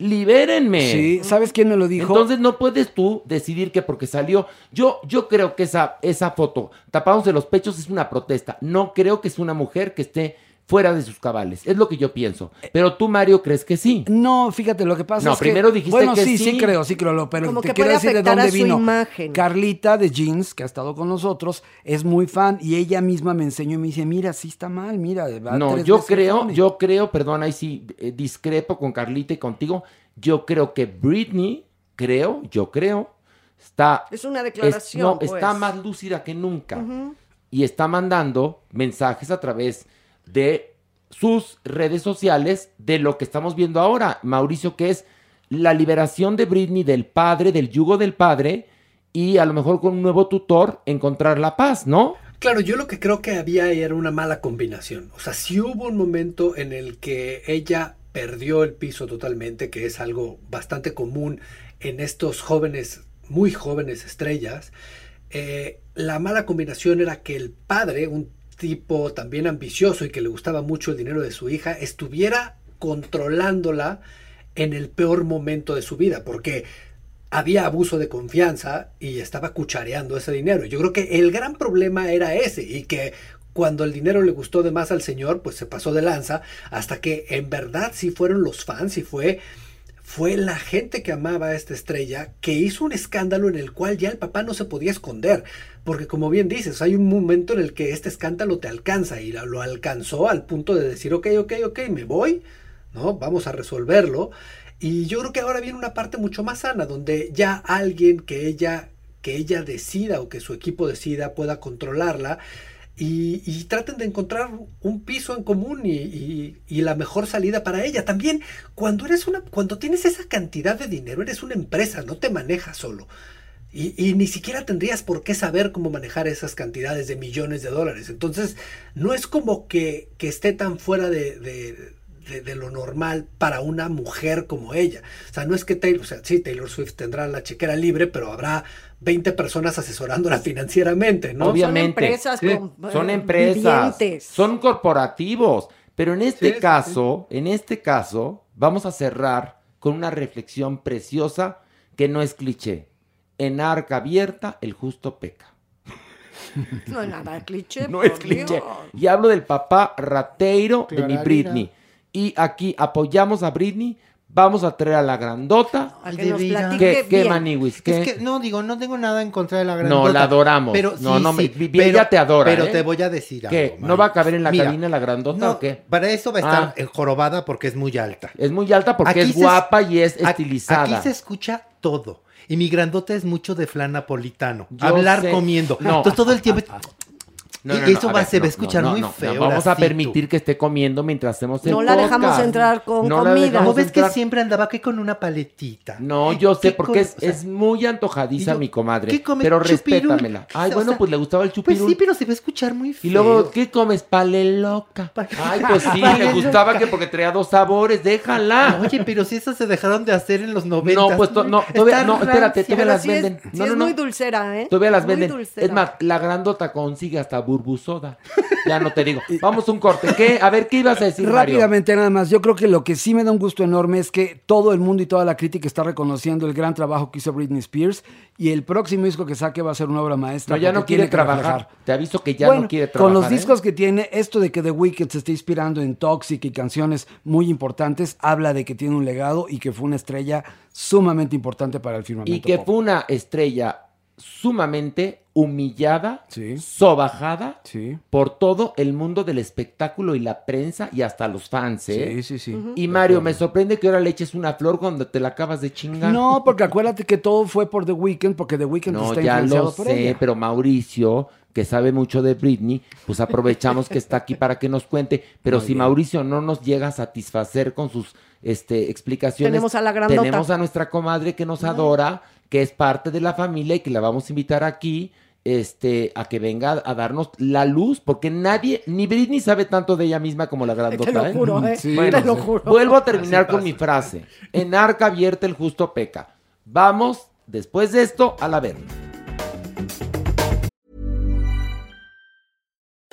libérenme. 0.00 0.90
Sí, 0.90 1.20
¿sabes 1.22 1.52
quién 1.52 1.68
me 1.68 1.76
lo 1.76 1.86
dijo? 1.86 2.08
Entonces 2.12 2.38
no 2.40 2.58
puedes 2.58 2.92
tú 2.92 3.22
decidir 3.26 3.70
que 3.70 3.82
porque 3.82 4.06
salió. 4.06 4.46
Yo, 4.72 5.00
yo 5.06 5.28
creo 5.28 5.54
que 5.54 5.64
esa, 5.64 5.98
esa 6.02 6.32
foto, 6.32 6.70
tapándose 6.90 7.32
los 7.32 7.46
pechos, 7.46 7.78
es 7.78 7.88
una 7.88 8.08
protesta. 8.08 8.56
No 8.62 8.94
creo 8.94 9.20
que 9.20 9.28
es 9.28 9.38
una 9.38 9.54
mujer 9.54 9.94
que 9.94 10.02
esté 10.02 10.36
fuera 10.70 10.94
de 10.94 11.02
sus 11.02 11.18
cabales. 11.18 11.60
Es 11.66 11.76
lo 11.76 11.88
que 11.88 11.96
yo 11.96 12.12
pienso. 12.14 12.50
Pero 12.72 12.94
tú, 12.94 13.08
Mario, 13.08 13.42
crees 13.42 13.64
que 13.64 13.76
sí. 13.76 14.04
No, 14.08 14.50
fíjate, 14.52 14.84
lo 14.84 14.96
que 14.96 15.04
pasa 15.04 15.26
No, 15.26 15.32
es 15.34 15.38
que... 15.38 15.46
primero 15.46 15.70
dijiste 15.72 15.90
bueno, 15.90 16.14
que 16.14 16.24
sí, 16.24 16.38
sí, 16.38 16.52
sí. 16.52 16.58
creo, 16.58 16.84
sí 16.84 16.96
creo, 16.96 17.12
lo- 17.12 17.28
pero 17.28 17.46
Como 17.48 17.60
te 17.60 17.68
que 17.68 17.74
quiero 17.74 17.88
puede 17.88 17.96
decir 17.98 18.12
de 18.14 18.22
dónde 18.22 18.50
vino. 18.50 18.78
imagen. 18.78 19.32
Carlita 19.32 19.98
de 19.98 20.08
Jeans, 20.10 20.54
que 20.54 20.62
ha 20.62 20.66
estado 20.66 20.94
con 20.94 21.08
nosotros, 21.08 21.62
es 21.84 22.04
muy 22.04 22.26
fan 22.26 22.58
y 22.62 22.76
ella 22.76 23.00
misma 23.00 23.34
me 23.34 23.42
enseñó 23.44 23.74
y 23.74 23.78
me 23.78 23.86
dice, 23.88 24.06
mira, 24.06 24.32
sí 24.32 24.48
está 24.48 24.68
mal, 24.68 24.96
mira. 24.98 25.26
va 25.40 25.58
No, 25.58 25.72
tres 25.74 25.84
yo 25.84 25.96
veces 25.96 26.06
creo, 26.08 26.38
pone". 26.40 26.54
yo 26.54 26.78
creo, 26.78 27.10
perdón, 27.10 27.42
ahí 27.42 27.52
sí 27.52 27.86
eh, 27.98 28.12
discrepo 28.16 28.78
con 28.78 28.92
Carlita 28.92 29.34
y 29.34 29.38
contigo. 29.38 29.82
Yo 30.16 30.46
creo 30.46 30.72
que 30.72 30.86
Britney, 30.86 31.66
creo, 31.96 32.42
yo 32.50 32.70
creo, 32.70 33.10
está. 33.58 34.04
Es 34.10 34.24
una 34.24 34.38
es- 34.38 34.44
declaración. 34.44 35.02
no, 35.02 35.18
pues. 35.18 35.32
está 35.32 35.52
más 35.54 35.76
lúcida 35.76 36.22
que 36.22 36.34
nunca. 36.34 36.78
Ujú. 36.78 37.14
y 37.52 37.64
está 37.64 37.88
mandando 37.88 38.62
mensajes 38.70 39.28
a 39.32 39.40
través 39.40 39.84
de 40.32 40.74
sus 41.10 41.58
redes 41.64 42.02
sociales 42.02 42.70
de 42.78 42.98
lo 42.98 43.18
que 43.18 43.24
estamos 43.24 43.56
viendo 43.56 43.80
ahora, 43.80 44.20
Mauricio, 44.22 44.76
que 44.76 44.90
es 44.90 45.04
la 45.48 45.74
liberación 45.74 46.36
de 46.36 46.44
Britney 46.44 46.84
del 46.84 47.06
padre, 47.06 47.52
del 47.52 47.70
yugo 47.70 47.98
del 47.98 48.14
padre, 48.14 48.68
y 49.12 49.38
a 49.38 49.44
lo 49.44 49.52
mejor 49.52 49.80
con 49.80 49.94
un 49.94 50.02
nuevo 50.02 50.28
tutor 50.28 50.80
encontrar 50.86 51.38
la 51.38 51.56
paz, 51.56 51.86
¿no? 51.86 52.14
Claro, 52.38 52.60
yo 52.60 52.76
lo 52.76 52.86
que 52.86 53.00
creo 53.00 53.20
que 53.20 53.32
había 53.32 53.70
era 53.70 53.94
una 53.94 54.10
mala 54.10 54.40
combinación. 54.40 55.10
O 55.14 55.18
sea, 55.18 55.34
sí 55.34 55.60
hubo 55.60 55.88
un 55.88 55.96
momento 55.96 56.56
en 56.56 56.72
el 56.72 56.98
que 56.98 57.42
ella 57.46 57.96
perdió 58.12 58.64
el 58.64 58.72
piso 58.72 59.06
totalmente, 59.06 59.68
que 59.68 59.84
es 59.84 60.00
algo 60.00 60.38
bastante 60.48 60.94
común 60.94 61.40
en 61.80 62.00
estos 62.00 62.40
jóvenes, 62.40 63.02
muy 63.28 63.50
jóvenes 63.50 64.04
estrellas. 64.04 64.72
Eh, 65.30 65.80
la 65.94 66.18
mala 66.18 66.46
combinación 66.46 67.00
era 67.00 67.22
que 67.22 67.36
el 67.36 67.50
padre, 67.50 68.08
un 68.08 68.30
tipo 68.60 69.12
también 69.14 69.46
ambicioso 69.46 70.04
y 70.04 70.10
que 70.10 70.20
le 70.20 70.28
gustaba 70.28 70.60
mucho 70.60 70.90
el 70.90 70.98
dinero 70.98 71.22
de 71.22 71.32
su 71.32 71.48
hija, 71.48 71.72
estuviera 71.72 72.58
controlándola 72.78 74.02
en 74.54 74.74
el 74.74 74.90
peor 74.90 75.24
momento 75.24 75.74
de 75.74 75.82
su 75.82 75.96
vida, 75.96 76.24
porque 76.24 76.64
había 77.30 77.64
abuso 77.64 77.98
de 77.98 78.08
confianza 78.08 78.90
y 79.00 79.20
estaba 79.20 79.54
cuchareando 79.54 80.16
ese 80.16 80.32
dinero. 80.32 80.66
Yo 80.66 80.78
creo 80.78 80.92
que 80.92 81.18
el 81.18 81.32
gran 81.32 81.56
problema 81.56 82.12
era 82.12 82.34
ese 82.34 82.62
y 82.62 82.84
que 82.84 83.14
cuando 83.54 83.82
el 83.84 83.92
dinero 83.92 84.20
le 84.20 84.32
gustó 84.32 84.62
de 84.62 84.72
más 84.72 84.92
al 84.92 85.00
señor, 85.00 85.40
pues 85.40 85.56
se 85.56 85.66
pasó 85.66 85.94
de 85.94 86.02
lanza 86.02 86.42
hasta 86.70 87.00
que 87.00 87.26
en 87.30 87.48
verdad 87.48 87.92
sí 87.94 88.10
fueron 88.10 88.42
los 88.42 88.64
fans 88.64 88.98
y 88.98 89.02
fue 89.02 89.40
fue 90.12 90.36
la 90.36 90.56
gente 90.56 91.04
que 91.04 91.12
amaba 91.12 91.46
a 91.46 91.54
esta 91.54 91.72
estrella 91.72 92.32
que 92.40 92.50
hizo 92.50 92.84
un 92.84 92.90
escándalo 92.90 93.48
en 93.48 93.54
el 93.54 93.70
cual 93.70 93.96
ya 93.96 94.08
el 94.08 94.18
papá 94.18 94.42
no 94.42 94.54
se 94.54 94.64
podía 94.64 94.90
esconder. 94.90 95.44
Porque 95.84 96.08
como 96.08 96.30
bien 96.30 96.48
dices, 96.48 96.82
hay 96.82 96.96
un 96.96 97.08
momento 97.08 97.52
en 97.52 97.60
el 97.60 97.74
que 97.74 97.92
este 97.92 98.08
escándalo 98.08 98.58
te 98.58 98.66
alcanza 98.66 99.20
y 99.20 99.30
lo 99.30 99.62
alcanzó 99.62 100.28
al 100.28 100.46
punto 100.46 100.74
de 100.74 100.88
decir, 100.88 101.14
ok, 101.14 101.28
ok, 101.38 101.52
ok, 101.64 101.78
me 101.90 102.02
voy, 102.02 102.42
¿no? 102.92 103.18
Vamos 103.18 103.46
a 103.46 103.52
resolverlo. 103.52 104.32
Y 104.80 105.06
yo 105.06 105.20
creo 105.20 105.32
que 105.32 105.40
ahora 105.40 105.60
viene 105.60 105.78
una 105.78 105.94
parte 105.94 106.18
mucho 106.18 106.42
más 106.42 106.58
sana, 106.58 106.86
donde 106.86 107.30
ya 107.32 107.54
alguien 107.54 108.18
que 108.18 108.48
ella, 108.48 108.88
que 109.22 109.36
ella 109.36 109.62
decida 109.62 110.20
o 110.20 110.28
que 110.28 110.40
su 110.40 110.54
equipo 110.54 110.88
decida 110.88 111.34
pueda 111.34 111.60
controlarla 111.60 112.40
y, 113.02 113.64
traten 113.64 113.96
de 113.96 114.04
encontrar 114.04 114.50
un 114.82 115.00
piso 115.04 115.36
en 115.36 115.42
común 115.44 115.82
y, 115.84 116.56
la 116.68 116.94
mejor 116.94 117.26
salida 117.26 117.64
para 117.64 117.84
ella. 117.84 118.04
También 118.04 118.42
cuando 118.74 119.06
eres 119.06 119.26
una, 119.26 119.40
cuando 119.42 119.78
tienes 119.78 120.04
esa 120.04 120.24
cantidad 120.28 120.78
de 120.78 120.86
dinero, 120.88 121.22
eres 121.22 121.42
una 121.42 121.54
empresa, 121.54 122.02
no 122.02 122.16
te 122.18 122.30
manejas 122.30 122.76
solo. 122.76 123.08
Y, 123.72 124.14
ni 124.14 124.26
siquiera 124.26 124.66
tendrías 124.66 125.02
por 125.04 125.22
qué 125.22 125.34
saber 125.34 125.70
cómo 125.72 125.90
manejar 125.90 126.26
esas 126.28 126.56
cantidades 126.56 127.06
de 127.06 127.16
millones 127.16 127.62
de 127.62 127.70
dólares. 127.70 128.08
Entonces, 128.10 128.56
no 128.94 129.14
es 129.14 129.26
como 129.28 129.68
que, 129.68 130.08
esté 130.18 130.52
tan 130.52 130.78
fuera 130.80 131.08
de, 131.08 131.38
de- 131.38 131.94
de- 132.28 132.40
de 132.42 132.54
lo 132.56 132.70
normal 132.70 133.26
para 133.38 133.60
una 133.60 133.88
mujer 133.88 134.46
como 134.46 134.74
ella. 134.74 135.02
O 135.30 135.34
sea, 135.34 135.46
no 135.46 135.54
es 135.54 135.64
que 135.64 135.76
Taylor, 135.76 136.02
o 136.02 136.04
sea, 136.04 136.20
sí, 136.24 136.40
Taylor 136.40 136.68
Swift 136.68 136.94
tendrá 136.94 137.26
la 137.28 137.42
chequera 137.42 137.76
libre, 137.76 138.06
pero 138.08 138.32
habrá 138.32 138.64
20 139.00 139.32
personas 139.32 139.78
asesorándola 139.78 140.38
financieramente, 140.40 141.34
¿no? 141.34 141.46
Obviamente. 141.46 142.04
empresas 142.04 142.40
Sí. 142.40 142.48
con- 142.56 142.92
Son 142.92 143.10
eh, 143.10 143.14
empresas. 143.14 143.98
vivientes. 143.98 144.24
Son 144.24 144.58
corporativos. 144.58 145.68
Pero 145.94 146.14
en 146.14 146.22
este 146.22 146.48
Sí, 146.48 146.54
sí, 146.54 146.60
caso, 146.60 147.26
en 147.30 147.46
este 147.46 147.82
caso, 147.82 148.44
vamos 148.54 148.86
a 148.86 148.92
cerrar 148.92 149.60
con 149.78 149.94
una 149.94 150.10
reflexión 150.10 150.78
preciosa 150.82 151.58
que 151.96 152.08
no 152.08 152.22
es 152.22 152.32
cliché. 152.34 152.88
En 153.38 153.60
arca 153.60 153.96
abierta, 153.96 154.56
el 154.62 154.72
justo 154.72 155.18
peca. 155.18 155.46
No 156.86 157.02
es 157.02 157.08
nada 157.08 157.40
cliché. 157.44 157.86
No 157.88 158.02
es 158.02 158.12
cliché. 158.18 158.44
Dios. 158.54 158.64
Y 158.94 159.06
hablo 159.06 159.28
del 159.28 159.42
papá 159.42 159.94
rateiro 159.96 160.86
de 160.90 161.02
mi. 161.06 161.16
Britney. 161.18 161.70
Y 162.12 162.34
aquí 162.36 162.74
apoyamos 162.78 163.42
a 163.42 163.50
Britney 163.50 163.98
Vamos 164.32 164.62
a 164.62 164.76
traer 164.76 164.94
a 164.96 165.02
la 165.02 165.16
grandota. 165.16 165.96
Que 166.16 166.26
nos 166.26 166.40
platique 166.40 166.78
¿Qué, 166.78 167.06
qué 167.08 167.16
bien. 167.18 167.28
maniwis? 167.28 167.82
¿Qué? 167.82 168.00
Es 168.02 168.12
que, 168.14 168.20
no, 168.20 168.38
digo, 168.38 168.62
no 168.62 168.78
tengo 168.78 168.96
nada 168.96 169.22
en 169.22 169.30
contra 169.32 169.58
de 169.58 169.64
la 169.64 169.74
grandota. 169.76 170.02
no, 170.06 170.12
la 170.12 170.22
adoramos. 170.22 170.72
Pero 170.72 170.94
no, 171.00 171.16
sí, 171.16 171.22
no, 171.22 171.32
me- 171.32 171.42
sí, 171.48 171.68
pero- 171.72 171.84
ella 171.84 172.08
te 172.08 172.16
adora, 172.16 172.48
Pero 172.50 172.64
¿eh? 172.66 172.68
te 172.68 172.82
voy 172.82 173.02
a 173.02 173.10
decir 173.10 173.46
¿Qué? 173.50 173.72
algo. 173.74 173.88
¿No 173.88 173.96
va 173.96 174.04
a 174.06 174.12
caber 174.12 174.34
en 174.34 174.44
la 174.44 174.52
Mira, 174.52 174.66
cabina 174.66 174.88
la 174.88 174.98
grandota 175.00 175.38
no, 175.44 175.50
o 175.52 175.58
qué? 175.58 175.82
Para 175.90 176.08
eso 176.10 176.30
va 176.32 176.38
a 176.38 176.42
estar 176.42 176.74
Ah. 176.78 176.84
jorobada 176.94 177.44
porque 177.44 177.66
es 177.66 177.74
muy 177.74 177.98
alta. 177.98 178.30
Es 178.38 178.52
muy 178.52 178.72
alta 178.72 178.96
porque 178.96 179.10
Aquí 179.20 179.30
es 179.30 179.34
guapa 179.36 179.82
y 179.82 179.98
es 179.98 180.16
estilizada. 180.16 180.82
Aquí 180.84 181.02
se 181.02 181.10
escucha 181.10 181.62
todo. 181.80 182.22
Y 182.46 182.56
mi 182.56 182.68
grandota 182.68 183.14
es 183.14 183.24
mucho 183.24 183.54
de 183.54 183.66
flan 183.66 183.92
napolitano. 183.92 184.66
Yo 184.70 184.86
Hablar 184.86 185.22
sé. 185.22 185.30
comiendo. 185.32 185.76
No. 185.80 185.98
Entonces 185.98 186.14
todo 186.16 186.32
el 186.32 186.40
tiempo. 186.40 186.62
No, 187.62 187.74
y 187.74 187.78
no, 187.80 187.82
no, 187.86 187.92
eso 187.92 188.08
a 188.08 188.12
va, 188.12 188.18
ver, 188.20 188.28
se 188.28 188.38
va 188.38 188.40
no, 188.40 188.46
a 188.46 188.48
escuchar 188.48 188.82
no, 188.82 188.90
muy 188.92 189.00
no, 189.02 189.10
feo. 189.12 189.34
no, 189.34 189.40
vamos 189.40 189.66
a 189.66 189.76
permitir 189.76 190.28
que 190.28 190.36
esté 190.38 190.56
comiendo 190.56 191.02
mientras 191.02 191.36
hacemos 191.36 191.64
el 191.66 191.72
No 191.72 191.82
la 191.82 191.94
dejamos 191.96 192.38
entrar 192.38 192.84
con 192.84 193.08
comida. 193.08 193.60
¿No 193.62 193.74
ves 193.74 193.92
que 193.92 194.08
siempre 194.08 194.40
andaba 194.40 194.64
aquí 194.64 194.78
con 194.80 194.98
una 194.98 195.18
paletita? 195.20 195.96
No, 196.00 196.32
yo 196.32 196.54
sé, 196.54 196.60
¿Qué 196.70 196.72
porque 196.72 197.00
es, 197.00 197.08
co- 197.10 197.16
o 197.18 197.20
sea, 197.20 197.30
es 197.30 197.44
muy 197.44 197.84
antojadiza 197.86 198.52
yo- 198.54 198.58
mi 198.58 198.68
comadre. 198.70 199.10
¿qué 199.10 199.22
come? 199.22 199.42
Pero 199.44 199.58
Chupirul. 199.58 199.70
respétamela. 200.10 200.46
Ay, 200.54 200.70
O 200.70 200.74
bueno, 200.74 200.90
sea, 200.92 200.98
pues 200.98 201.10
le 201.10 201.16
gustaba 201.18 201.42
el 201.44 201.50
Pues 201.50 201.54
chupirul. 201.56 201.88
sí, 201.88 201.94
pero 201.96 202.14
se 202.14 202.24
va 202.24 202.30
a 202.30 202.34
escuchar 202.34 202.72
muy 202.74 202.92
feo. 202.92 203.10
Y 203.10 203.12
luego, 203.12 203.50
¿qué 203.50 203.70
comes? 203.70 204.02
Pale 204.02 204.58
loca. 204.58 205.12
Ay, 205.42 205.60
pues 205.68 205.82
sí, 205.92 206.00
le 206.00 206.32
gustaba 206.32 206.78
que 206.78 206.86
porque 206.86 207.06
traía 207.08 207.30
dos 207.30 207.50
sabores, 207.50 208.02
déjala. 208.02 208.78
Oye, 208.80 209.02
pero 209.04 209.24
si 209.24 209.36
esas 209.36 209.56
se 209.56 209.66
dejaron 209.66 210.04
de 210.04 210.12
hacer 210.12 210.40
en 210.40 210.54
los 210.54 210.64
90. 210.64 211.00
No, 211.00 211.16
pues 211.16 211.30
no, 211.32 211.62
todavía, 211.74 212.04
no, 212.04 212.22
espérate, 212.22 212.64
todavía 212.64 212.84
las 212.86 213.04
es- 213.04 213.06
venden. 213.22 213.40
sí 213.42 213.58
no, 213.58 213.64
es 213.64 213.70
no, 213.70 213.76
no. 213.76 213.84
muy 213.84 213.92
dulcera, 213.92 214.58
¿eh? 214.60 214.66
Todavía 214.70 214.90
las 214.92 215.04
venden. 215.06 215.30
Es 215.56 215.72
más, 215.72 215.90
la 216.00 216.18
grandota 216.18 216.72
consigue 216.72 217.18
hasta 217.18 217.40
burbusoda. 217.50 218.18
Ya 218.66 218.78
no 218.78 218.92
te 218.92 219.04
digo. 219.04 219.20
Vamos 219.40 219.68
a 219.68 219.72
un 219.72 219.78
corte. 219.78 220.08
¿Qué? 220.16 220.38
A 220.40 220.50
ver, 220.50 220.68
¿qué 220.68 220.78
ibas 220.78 221.00
a 221.00 221.06
decir, 221.06 221.26
Mario? 221.26 221.54
Rápidamente 221.54 221.96
nada 221.96 222.10
más, 222.10 222.30
yo 222.30 222.40
creo 222.40 222.54
que 222.54 222.68
lo 222.68 222.84
que 222.84 222.94
sí 222.94 223.14
me 223.14 223.24
da 223.24 223.32
un 223.32 223.38
gusto 223.38 223.64
enorme 223.64 223.98
es 223.98 224.10
que 224.10 224.42
todo 224.46 224.72
el 224.72 224.80
mundo 224.80 225.02
y 225.02 225.06
toda 225.06 225.24
la 225.24 225.36
crítica 225.36 225.66
está 225.66 225.82
reconociendo 225.82 226.46
el 226.46 226.52
gran 226.52 226.74
trabajo 226.74 227.10
que 227.10 227.18
hizo 227.18 227.32
Britney 227.32 227.58
Spears 227.60 228.04
y 228.36 228.50
el 228.50 228.62
próximo 228.62 229.06
disco 229.06 229.26
que 229.26 229.34
saque 229.34 229.62
va 229.62 229.72
a 229.72 229.74
ser 229.74 229.88
una 229.88 230.02
obra 230.02 230.16
maestra. 230.16 230.56
No, 230.56 230.62
ya 230.62 230.72
no 230.72 230.84
quiere 230.84 231.08
trabajar. 231.08 231.44
reflejar. 231.44 231.68
Te 231.84 231.92
aviso 231.92 232.22
que 232.22 232.34
ya 232.34 232.46
Bueno, 232.46 232.62
no 232.62 232.68
quiere 232.68 232.86
trabajar. 232.86 233.12
Con 233.12 233.22
los 233.22 233.30
¿eh? 233.30 233.34
discos 233.34 233.60
que 233.60 233.72
tiene, 233.72 234.08
esto 234.12 234.40
de 234.40 234.52
que 234.52 234.62
The 234.62 234.70
Weeknd 234.70 235.10
se 235.10 235.18
esté 235.18 235.32
inspirando 235.32 235.80
en 235.80 235.96
Toxic 235.96 236.44
y 236.44 236.50
canciones 236.50 237.08
muy 237.24 237.48
importantes, 237.48 238.16
habla 238.20 238.52
de 238.54 238.64
que 238.64 238.74
tiene 238.74 238.94
un 238.94 239.04
legado 239.04 239.46
y 239.48 239.58
que 239.58 239.72
fue 239.72 239.86
una 239.86 239.96
estrella 239.96 240.44
sumamente 240.72 241.34
importante 241.34 241.80
para 241.80 241.96
el 241.96 242.04
firmamento. 242.04 242.36
Y 242.36 242.40
que 242.40 242.58
pop. 242.58 242.66
fue 242.66 242.74
una 242.76 243.04
estrella 243.08 243.89
sumamente 244.20 245.22
humillada, 245.32 246.24
Sí. 246.28 246.58
sobajada 246.58 247.60
Sí. 247.64 247.96
por 248.10 248.30
todo 248.30 248.74
el 248.76 248.92
mundo 248.92 249.22
del 249.24 249.38
espectáculo 249.38 250.14
y 250.14 250.20
la 250.20 250.44
prensa 250.44 250.88
y 250.92 251.02
hasta 251.02 251.28
los 251.28 251.48
fans, 251.48 251.88
¿eh? 251.88 252.14
Sí, 252.16 252.22
sí, 252.22 252.38
sí. 252.38 252.72
Y 252.74 252.88
Mario, 252.88 253.20
me 253.20 253.32
sorprende 253.32 253.78
que 253.78 253.86
ahora 253.86 254.00
le 254.00 254.10
eches 254.10 254.34
una 254.34 254.54
flor 254.54 254.78
cuando 254.80 255.06
te 255.06 255.20
la 255.20 255.28
acabas 255.28 255.60
de 255.60 255.72
chingar. 255.72 256.12
No, 256.12 256.42
porque 256.44 256.64
acuérdate 256.64 257.04
que 257.04 257.16
todo 257.16 257.46
fue 257.46 257.70
por 257.70 257.84
The 257.86 257.92
Weeknd, 257.92 258.34
porque 258.34 258.58
The 258.58 258.64
Weeknd 258.64 258.92
No, 258.94 259.10
está 259.10 259.20
ya 259.22 259.34
influenciado 259.34 259.64
lo 259.66 259.72
por 259.72 259.86
sé, 259.86 260.08
ella. 260.08 260.16
pero 260.18 260.34
Mauricio, 260.34 261.28
que 261.52 261.64
sabe 261.64 261.92
mucho 261.92 262.22
de 262.22 262.34
Britney, 262.34 262.82
pues 263.06 263.20
aprovechamos 263.20 263.88
que 263.88 263.98
está 263.98 264.18
aquí 264.18 264.34
para 264.34 264.58
que 264.58 264.68
nos 264.68 264.84
cuente. 264.84 265.22
Pero 265.42 265.58
Muy 265.58 265.66
si 265.66 265.72
bien. 265.74 265.78
Mauricio 265.78 266.24
no 266.24 266.40
nos 266.40 266.60
llega 266.60 266.88
a 266.88 266.92
satisfacer 266.92 267.72
con 267.74 267.88
sus 267.90 268.14
este, 268.42 268.90
explicaciones, 268.90 269.52
Tenemos 269.52 269.74
a 269.74 269.80
la 269.82 269.92
grandota. 269.92 270.22
tenemos 270.22 270.48
a 270.50 270.56
nuestra 270.58 270.88
comadre 270.88 271.34
que 271.34 271.44
nos 271.44 271.62
adora, 271.62 272.22
que 272.50 272.60
es 272.60 272.72
parte 272.72 273.10
de 273.10 273.22
la 273.22 273.32
familia 273.32 273.76
y 273.76 273.80
que 273.80 273.88
la 273.88 274.00
vamos 274.00 274.28
a 274.28 274.32
invitar 274.32 274.62
aquí. 274.62 275.12
Este, 275.42 276.12
a 276.16 276.26
que 276.26 276.38
venga 276.38 276.82
a 276.84 276.94
darnos 276.94 277.30
la 277.38 277.64
luz, 277.64 277.98
porque 277.98 278.28
nadie, 278.28 278.82
ni 278.84 279.06
Britney 279.06 279.40
sabe 279.40 279.64
tanto 279.64 279.96
de 279.96 280.04
ella 280.04 280.18
misma 280.18 280.48
como 280.48 280.66
la 280.66 280.74
grandota. 280.74 281.10
Te 281.10 281.12
lo 281.12 281.26
¿eh? 281.26 281.32
juro, 281.32 281.66
¿eh? 281.66 281.76
Sí. 281.76 281.94
Bueno, 281.94 282.18
Te 282.18 282.26
lo 282.26 282.36
juro. 282.36 282.62
Vuelvo 282.66 282.96
a 282.96 283.04
terminar 283.06 283.46
con 283.46 283.64
mi 283.64 283.72
frase. 283.72 284.26
En 284.52 284.74
arca 284.74 285.06
abierta 285.06 285.46
el 285.46 285.54
justo 285.54 285.94
peca. 285.94 286.34
Vamos, 286.66 287.28
después 287.46 287.92
de 287.92 288.02
esto, 288.02 288.36
a 288.38 288.48
la 288.48 288.60
verga. 288.60 288.82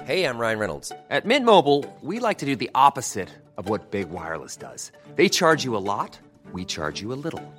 Hey, 0.05 0.23
I'm 0.25 0.37
Ryan 0.37 0.59
Reynolds. 0.59 0.91
At 1.09 1.25
Mint 1.25 1.45
Mobile, 1.45 1.85
we 2.01 2.19
like 2.19 2.39
to 2.39 2.45
do 2.45 2.57
the 2.57 2.69
opposite 2.75 3.29
of 3.57 3.69
what 3.69 3.89
Big 3.89 4.09
Wireless 4.09 4.57
does. 4.57 4.91
They 5.15 5.29
charge 5.29 5.63
you 5.63 5.77
a 5.77 5.83
lot, 5.83 6.19
we 6.53 6.65
charge 6.65 7.01
you 7.01 7.13
a 7.13 7.15
little. 7.15 7.41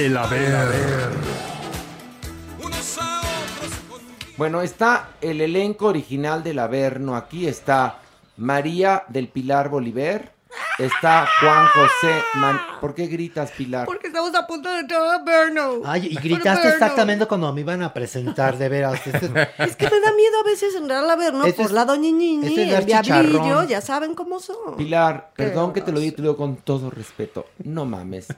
El 0.00 0.16
haber. 0.16 1.10
Bueno, 4.38 4.62
está 4.62 5.10
el 5.20 5.42
elenco 5.42 5.88
original 5.88 6.42
del 6.42 6.58
Averno. 6.58 7.16
Aquí 7.16 7.46
está 7.46 7.98
María 8.38 9.04
del 9.08 9.28
Pilar 9.28 9.68
Bolívar. 9.68 10.32
Está 10.80 11.26
Juan 11.40 11.66
José 11.74 12.14
Man... 12.36 12.58
¿Por 12.80 12.94
qué 12.94 13.06
gritas, 13.06 13.50
Pilar? 13.50 13.84
Porque 13.84 14.06
estamos 14.06 14.34
a 14.34 14.46
punto 14.46 14.70
de 14.70 14.78
entrar 14.80 15.02
a 15.02 15.22
Berno. 15.22 15.82
Ay, 15.84 16.06
y 16.06 16.14
gritaste 16.14 16.68
Berno. 16.68 16.70
exactamente 16.70 17.26
cuando 17.26 17.52
me 17.52 17.60
iban 17.60 17.82
a 17.82 17.92
presentar, 17.92 18.56
de 18.56 18.68
veras. 18.70 19.06
Este- 19.06 19.26
Es 19.58 19.76
que 19.76 19.84
me 19.90 20.00
da 20.00 20.12
miedo 20.14 20.40
a 20.40 20.44
veces 20.48 20.74
entrar 20.74 21.04
a 21.08 21.16
Berno 21.16 21.44
Ese 21.44 21.56
por 21.58 21.66
es- 21.66 21.72
la 21.72 21.84
doña 21.84 22.08
es 22.08 22.56
el 22.56 22.70
dar 22.70 22.86
diablillo, 22.86 23.22
chicharrón. 23.32 23.68
ya 23.68 23.80
saben 23.82 24.14
cómo 24.14 24.40
son. 24.40 24.76
Pilar, 24.78 25.32
Qué 25.36 25.44
perdón 25.44 25.74
que 25.74 25.82
te 25.82 25.92
lo 25.92 26.00
diga, 26.00 26.16
te 26.16 26.22
lo 26.22 26.28
digo 26.28 26.36
con 26.38 26.56
todo 26.56 26.88
respeto. 26.90 27.44
No 27.62 27.84
mames. 27.84 28.28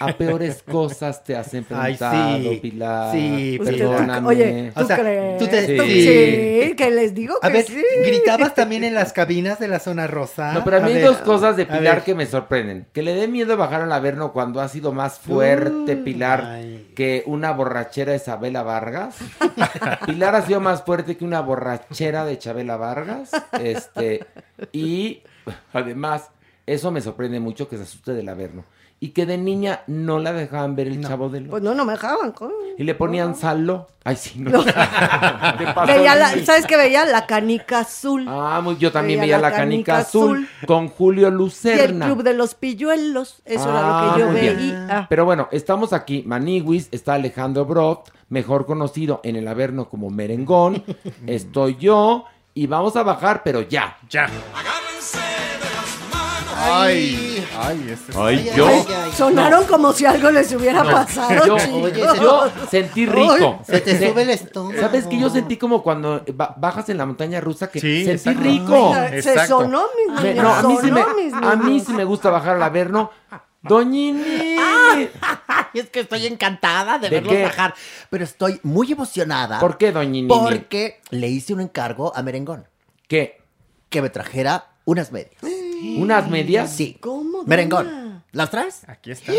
A 0.00 0.06
peores 0.14 0.62
cosas 0.62 1.22
te 1.22 1.36
has 1.36 1.52
enfrentado, 1.52 2.38
sí. 2.38 2.58
Pilar. 2.62 3.12
Sí, 3.12 3.58
perdóname. 3.62 4.26
Oye, 4.28 4.72
¿tú 4.74 4.82
O 4.82 4.86
sea, 4.86 4.98
crees? 4.98 5.38
tú 5.38 5.46
te- 5.46 5.76
¿Tú 5.76 5.82
sí. 5.82 6.62
sí, 6.68 6.74
que 6.76 6.90
les 6.90 7.14
digo 7.14 7.34
que 7.40 7.46
A 7.46 7.50
ver, 7.50 7.66
sí. 7.66 7.82
¿gritabas 8.06 8.54
también 8.54 8.84
en 8.84 8.94
las 8.94 9.12
cabinas 9.12 9.58
de 9.58 9.68
la 9.68 9.78
zona 9.78 10.06
rosa? 10.06 10.52
No, 10.54 10.64
pero 10.64 10.78
a 10.78 10.80
mí 10.80 10.88
hay 10.88 10.94
ver, 10.94 11.04
dos 11.04 11.18
cosas 11.18 11.49
de 11.56 11.66
Pilar 11.66 12.04
que 12.04 12.14
me 12.14 12.26
sorprenden. 12.26 12.86
Que 12.92 13.02
le 13.02 13.14
dé 13.14 13.28
miedo 13.28 13.56
bajar 13.56 13.82
al 13.82 13.92
Averno 13.92 14.32
cuando 14.32 14.60
ha 14.60 14.68
sido 14.68 14.92
más 14.92 15.18
fuerte 15.18 15.96
Pilar 15.96 16.44
ay. 16.44 16.92
que 16.94 17.22
una 17.26 17.52
borrachera 17.52 18.12
de 18.12 18.16
Isabela 18.18 18.62
Vargas. 18.62 19.18
Pilar 20.06 20.34
ha 20.34 20.42
sido 20.42 20.60
más 20.60 20.82
fuerte 20.82 21.16
que 21.16 21.24
una 21.24 21.40
borrachera 21.40 22.24
de 22.24 22.38
Chabela 22.38 22.76
Vargas. 22.76 23.30
Este, 23.60 24.26
y 24.72 25.22
además, 25.72 26.30
eso 26.66 26.90
me 26.90 27.00
sorprende 27.00 27.40
mucho 27.40 27.68
que 27.68 27.76
se 27.76 27.82
asuste 27.84 28.12
del 28.12 28.28
Averno. 28.28 28.64
Y 29.02 29.08
que 29.10 29.24
de 29.24 29.38
niña 29.38 29.80
no 29.86 30.18
la 30.18 30.32
dejaban 30.34 30.76
ver 30.76 30.86
el 30.88 31.02
chavo 31.02 31.30
del 31.30 31.46
Pues 31.46 31.62
no, 31.62 31.74
no 31.74 31.86
me 31.86 31.92
dejaban. 31.94 32.32
con- 32.32 32.52
Y 32.76 32.84
le 32.84 32.94
ponían 32.94 33.34
salo. 33.34 33.86
Ay, 34.04 34.16
sí, 34.16 34.34
no. 34.38 34.62
Pasó 35.74 35.86
Veía 35.86 36.14
la-. 36.14 36.44
¿Sabes 36.44 36.66
qué 36.66 36.76
veía? 36.76 37.04
La 37.06 37.26
canica 37.26 37.80
azul. 37.80 38.26
Ah, 38.28 38.60
muy- 38.62 38.76
yo 38.76 38.92
también 38.92 39.20
veía, 39.20 39.38
la 39.38 39.52
canica, 39.52 39.98
azul, 39.98 40.46
con 40.66 40.88
Julio 40.88 41.22
y 41.28 41.30
el 41.30 41.34
Lucerna. 41.34 42.06
club 42.06 42.22
de 42.22 42.34
los 42.34 42.54
pilluelos. 42.54 43.40
Eso 43.46 43.70
era 43.70 43.80
Ah, 43.82 44.06
lo 44.06 44.14
que 44.14 44.20
yo 44.20 44.26
muy 44.30 44.40
bien. 44.40 44.56
veía. 44.56 45.06
Pero 45.08 45.24
bueno, 45.24 45.48
estamos 45.50 45.92
aquí. 45.94 46.22
Maniwis, 46.26 46.88
está 46.92 47.14
Alejandro 47.14 47.64
Broft, 47.64 48.10
mejor 48.28 48.66
conocido 48.66 49.20
en 49.24 49.36
el 49.36 49.48
Averno 49.48 49.88
como 49.88 50.10
Merengón. 50.10 50.84
Estoy 51.26 51.76
yo 51.76 52.26
y 52.52 52.66
vamos 52.66 52.96
a 52.96 53.02
bajar, 53.02 53.42
pero 53.44 53.62
ya. 53.62 53.96
Ya. 54.10 54.26
Ay, 56.62 57.46
ay, 57.58 57.90
este 57.90 58.12
Ay, 58.16 58.50
yo. 58.54 58.66
Ay, 58.68 58.84
sonaron 59.16 59.64
como 59.64 59.92
si 59.92 60.04
algo 60.04 60.30
les 60.30 60.52
hubiera 60.52 60.82
No, 60.84 60.90
pasado. 60.90 61.46
yo, 61.46 61.58
chicos. 61.58 62.20
yo 62.20 62.52
sentí 62.70 63.06
rico. 63.06 63.58
Ay, 63.60 63.64
se 63.64 63.80
te 63.80 64.08
sube 64.10 64.22
el 64.22 64.30
estómago. 64.30 64.80
¿Sabes 64.80 65.06
que 65.06 65.18
yo 65.18 65.30
sentí 65.30 65.56
como 65.56 65.82
cuando 65.82 66.22
ba- 66.34 66.54
bajas 66.58 66.88
en 66.90 66.98
la 66.98 67.06
montaña 67.06 67.40
rusa 67.40 67.70
que 67.70 67.80
Sí, 67.80 68.04
sentí 68.04 68.28
exacto. 68.30 68.40
rico? 68.42 68.94
Ay, 68.94 69.22
se 69.22 69.46
sonó, 69.46 69.84
mis 70.08 70.22
niños, 70.22 70.44
no, 70.44 70.54
a 70.54 70.62
mí, 70.62 70.76
sí 70.82 70.90
me, 70.90 71.04
mis 71.14 71.32
a 71.34 71.56
mí 71.56 71.70
niños. 71.70 71.86
sí 71.86 71.92
me 71.94 72.04
gusta 72.04 72.30
bajar 72.30 72.56
al 72.56 72.62
Averno. 72.62 73.10
Doñini. 73.62 74.56
es 75.74 75.90
que 75.90 76.00
estoy 76.00 76.26
encantada 76.26 76.98
de, 76.98 77.08
¿De 77.10 77.16
verlos 77.16 77.34
qué? 77.34 77.42
bajar. 77.42 77.74
Pero 78.08 78.24
estoy 78.24 78.58
muy 78.62 78.90
emocionada. 78.92 79.60
¿Por 79.60 79.76
qué, 79.78 79.92
Doñini? 79.92 80.28
Porque 80.28 81.00
le 81.10 81.28
hice 81.28 81.52
un 81.54 81.60
encargo 81.60 82.12
a 82.16 82.22
Merengón. 82.22 82.66
¿Qué? 83.06 83.40
Que 83.88 84.02
me 84.02 84.08
trajera 84.10 84.66
unas 84.86 85.12
medias. 85.12 85.32
¿Unas 85.98 86.28
medias? 86.28 86.70
Sí. 86.70 86.96
¿Cómo? 87.00 87.42
Merengón. 87.44 88.22
¿Las 88.32 88.50
traes? 88.50 88.82
Aquí 88.86 89.10
está. 89.10 89.32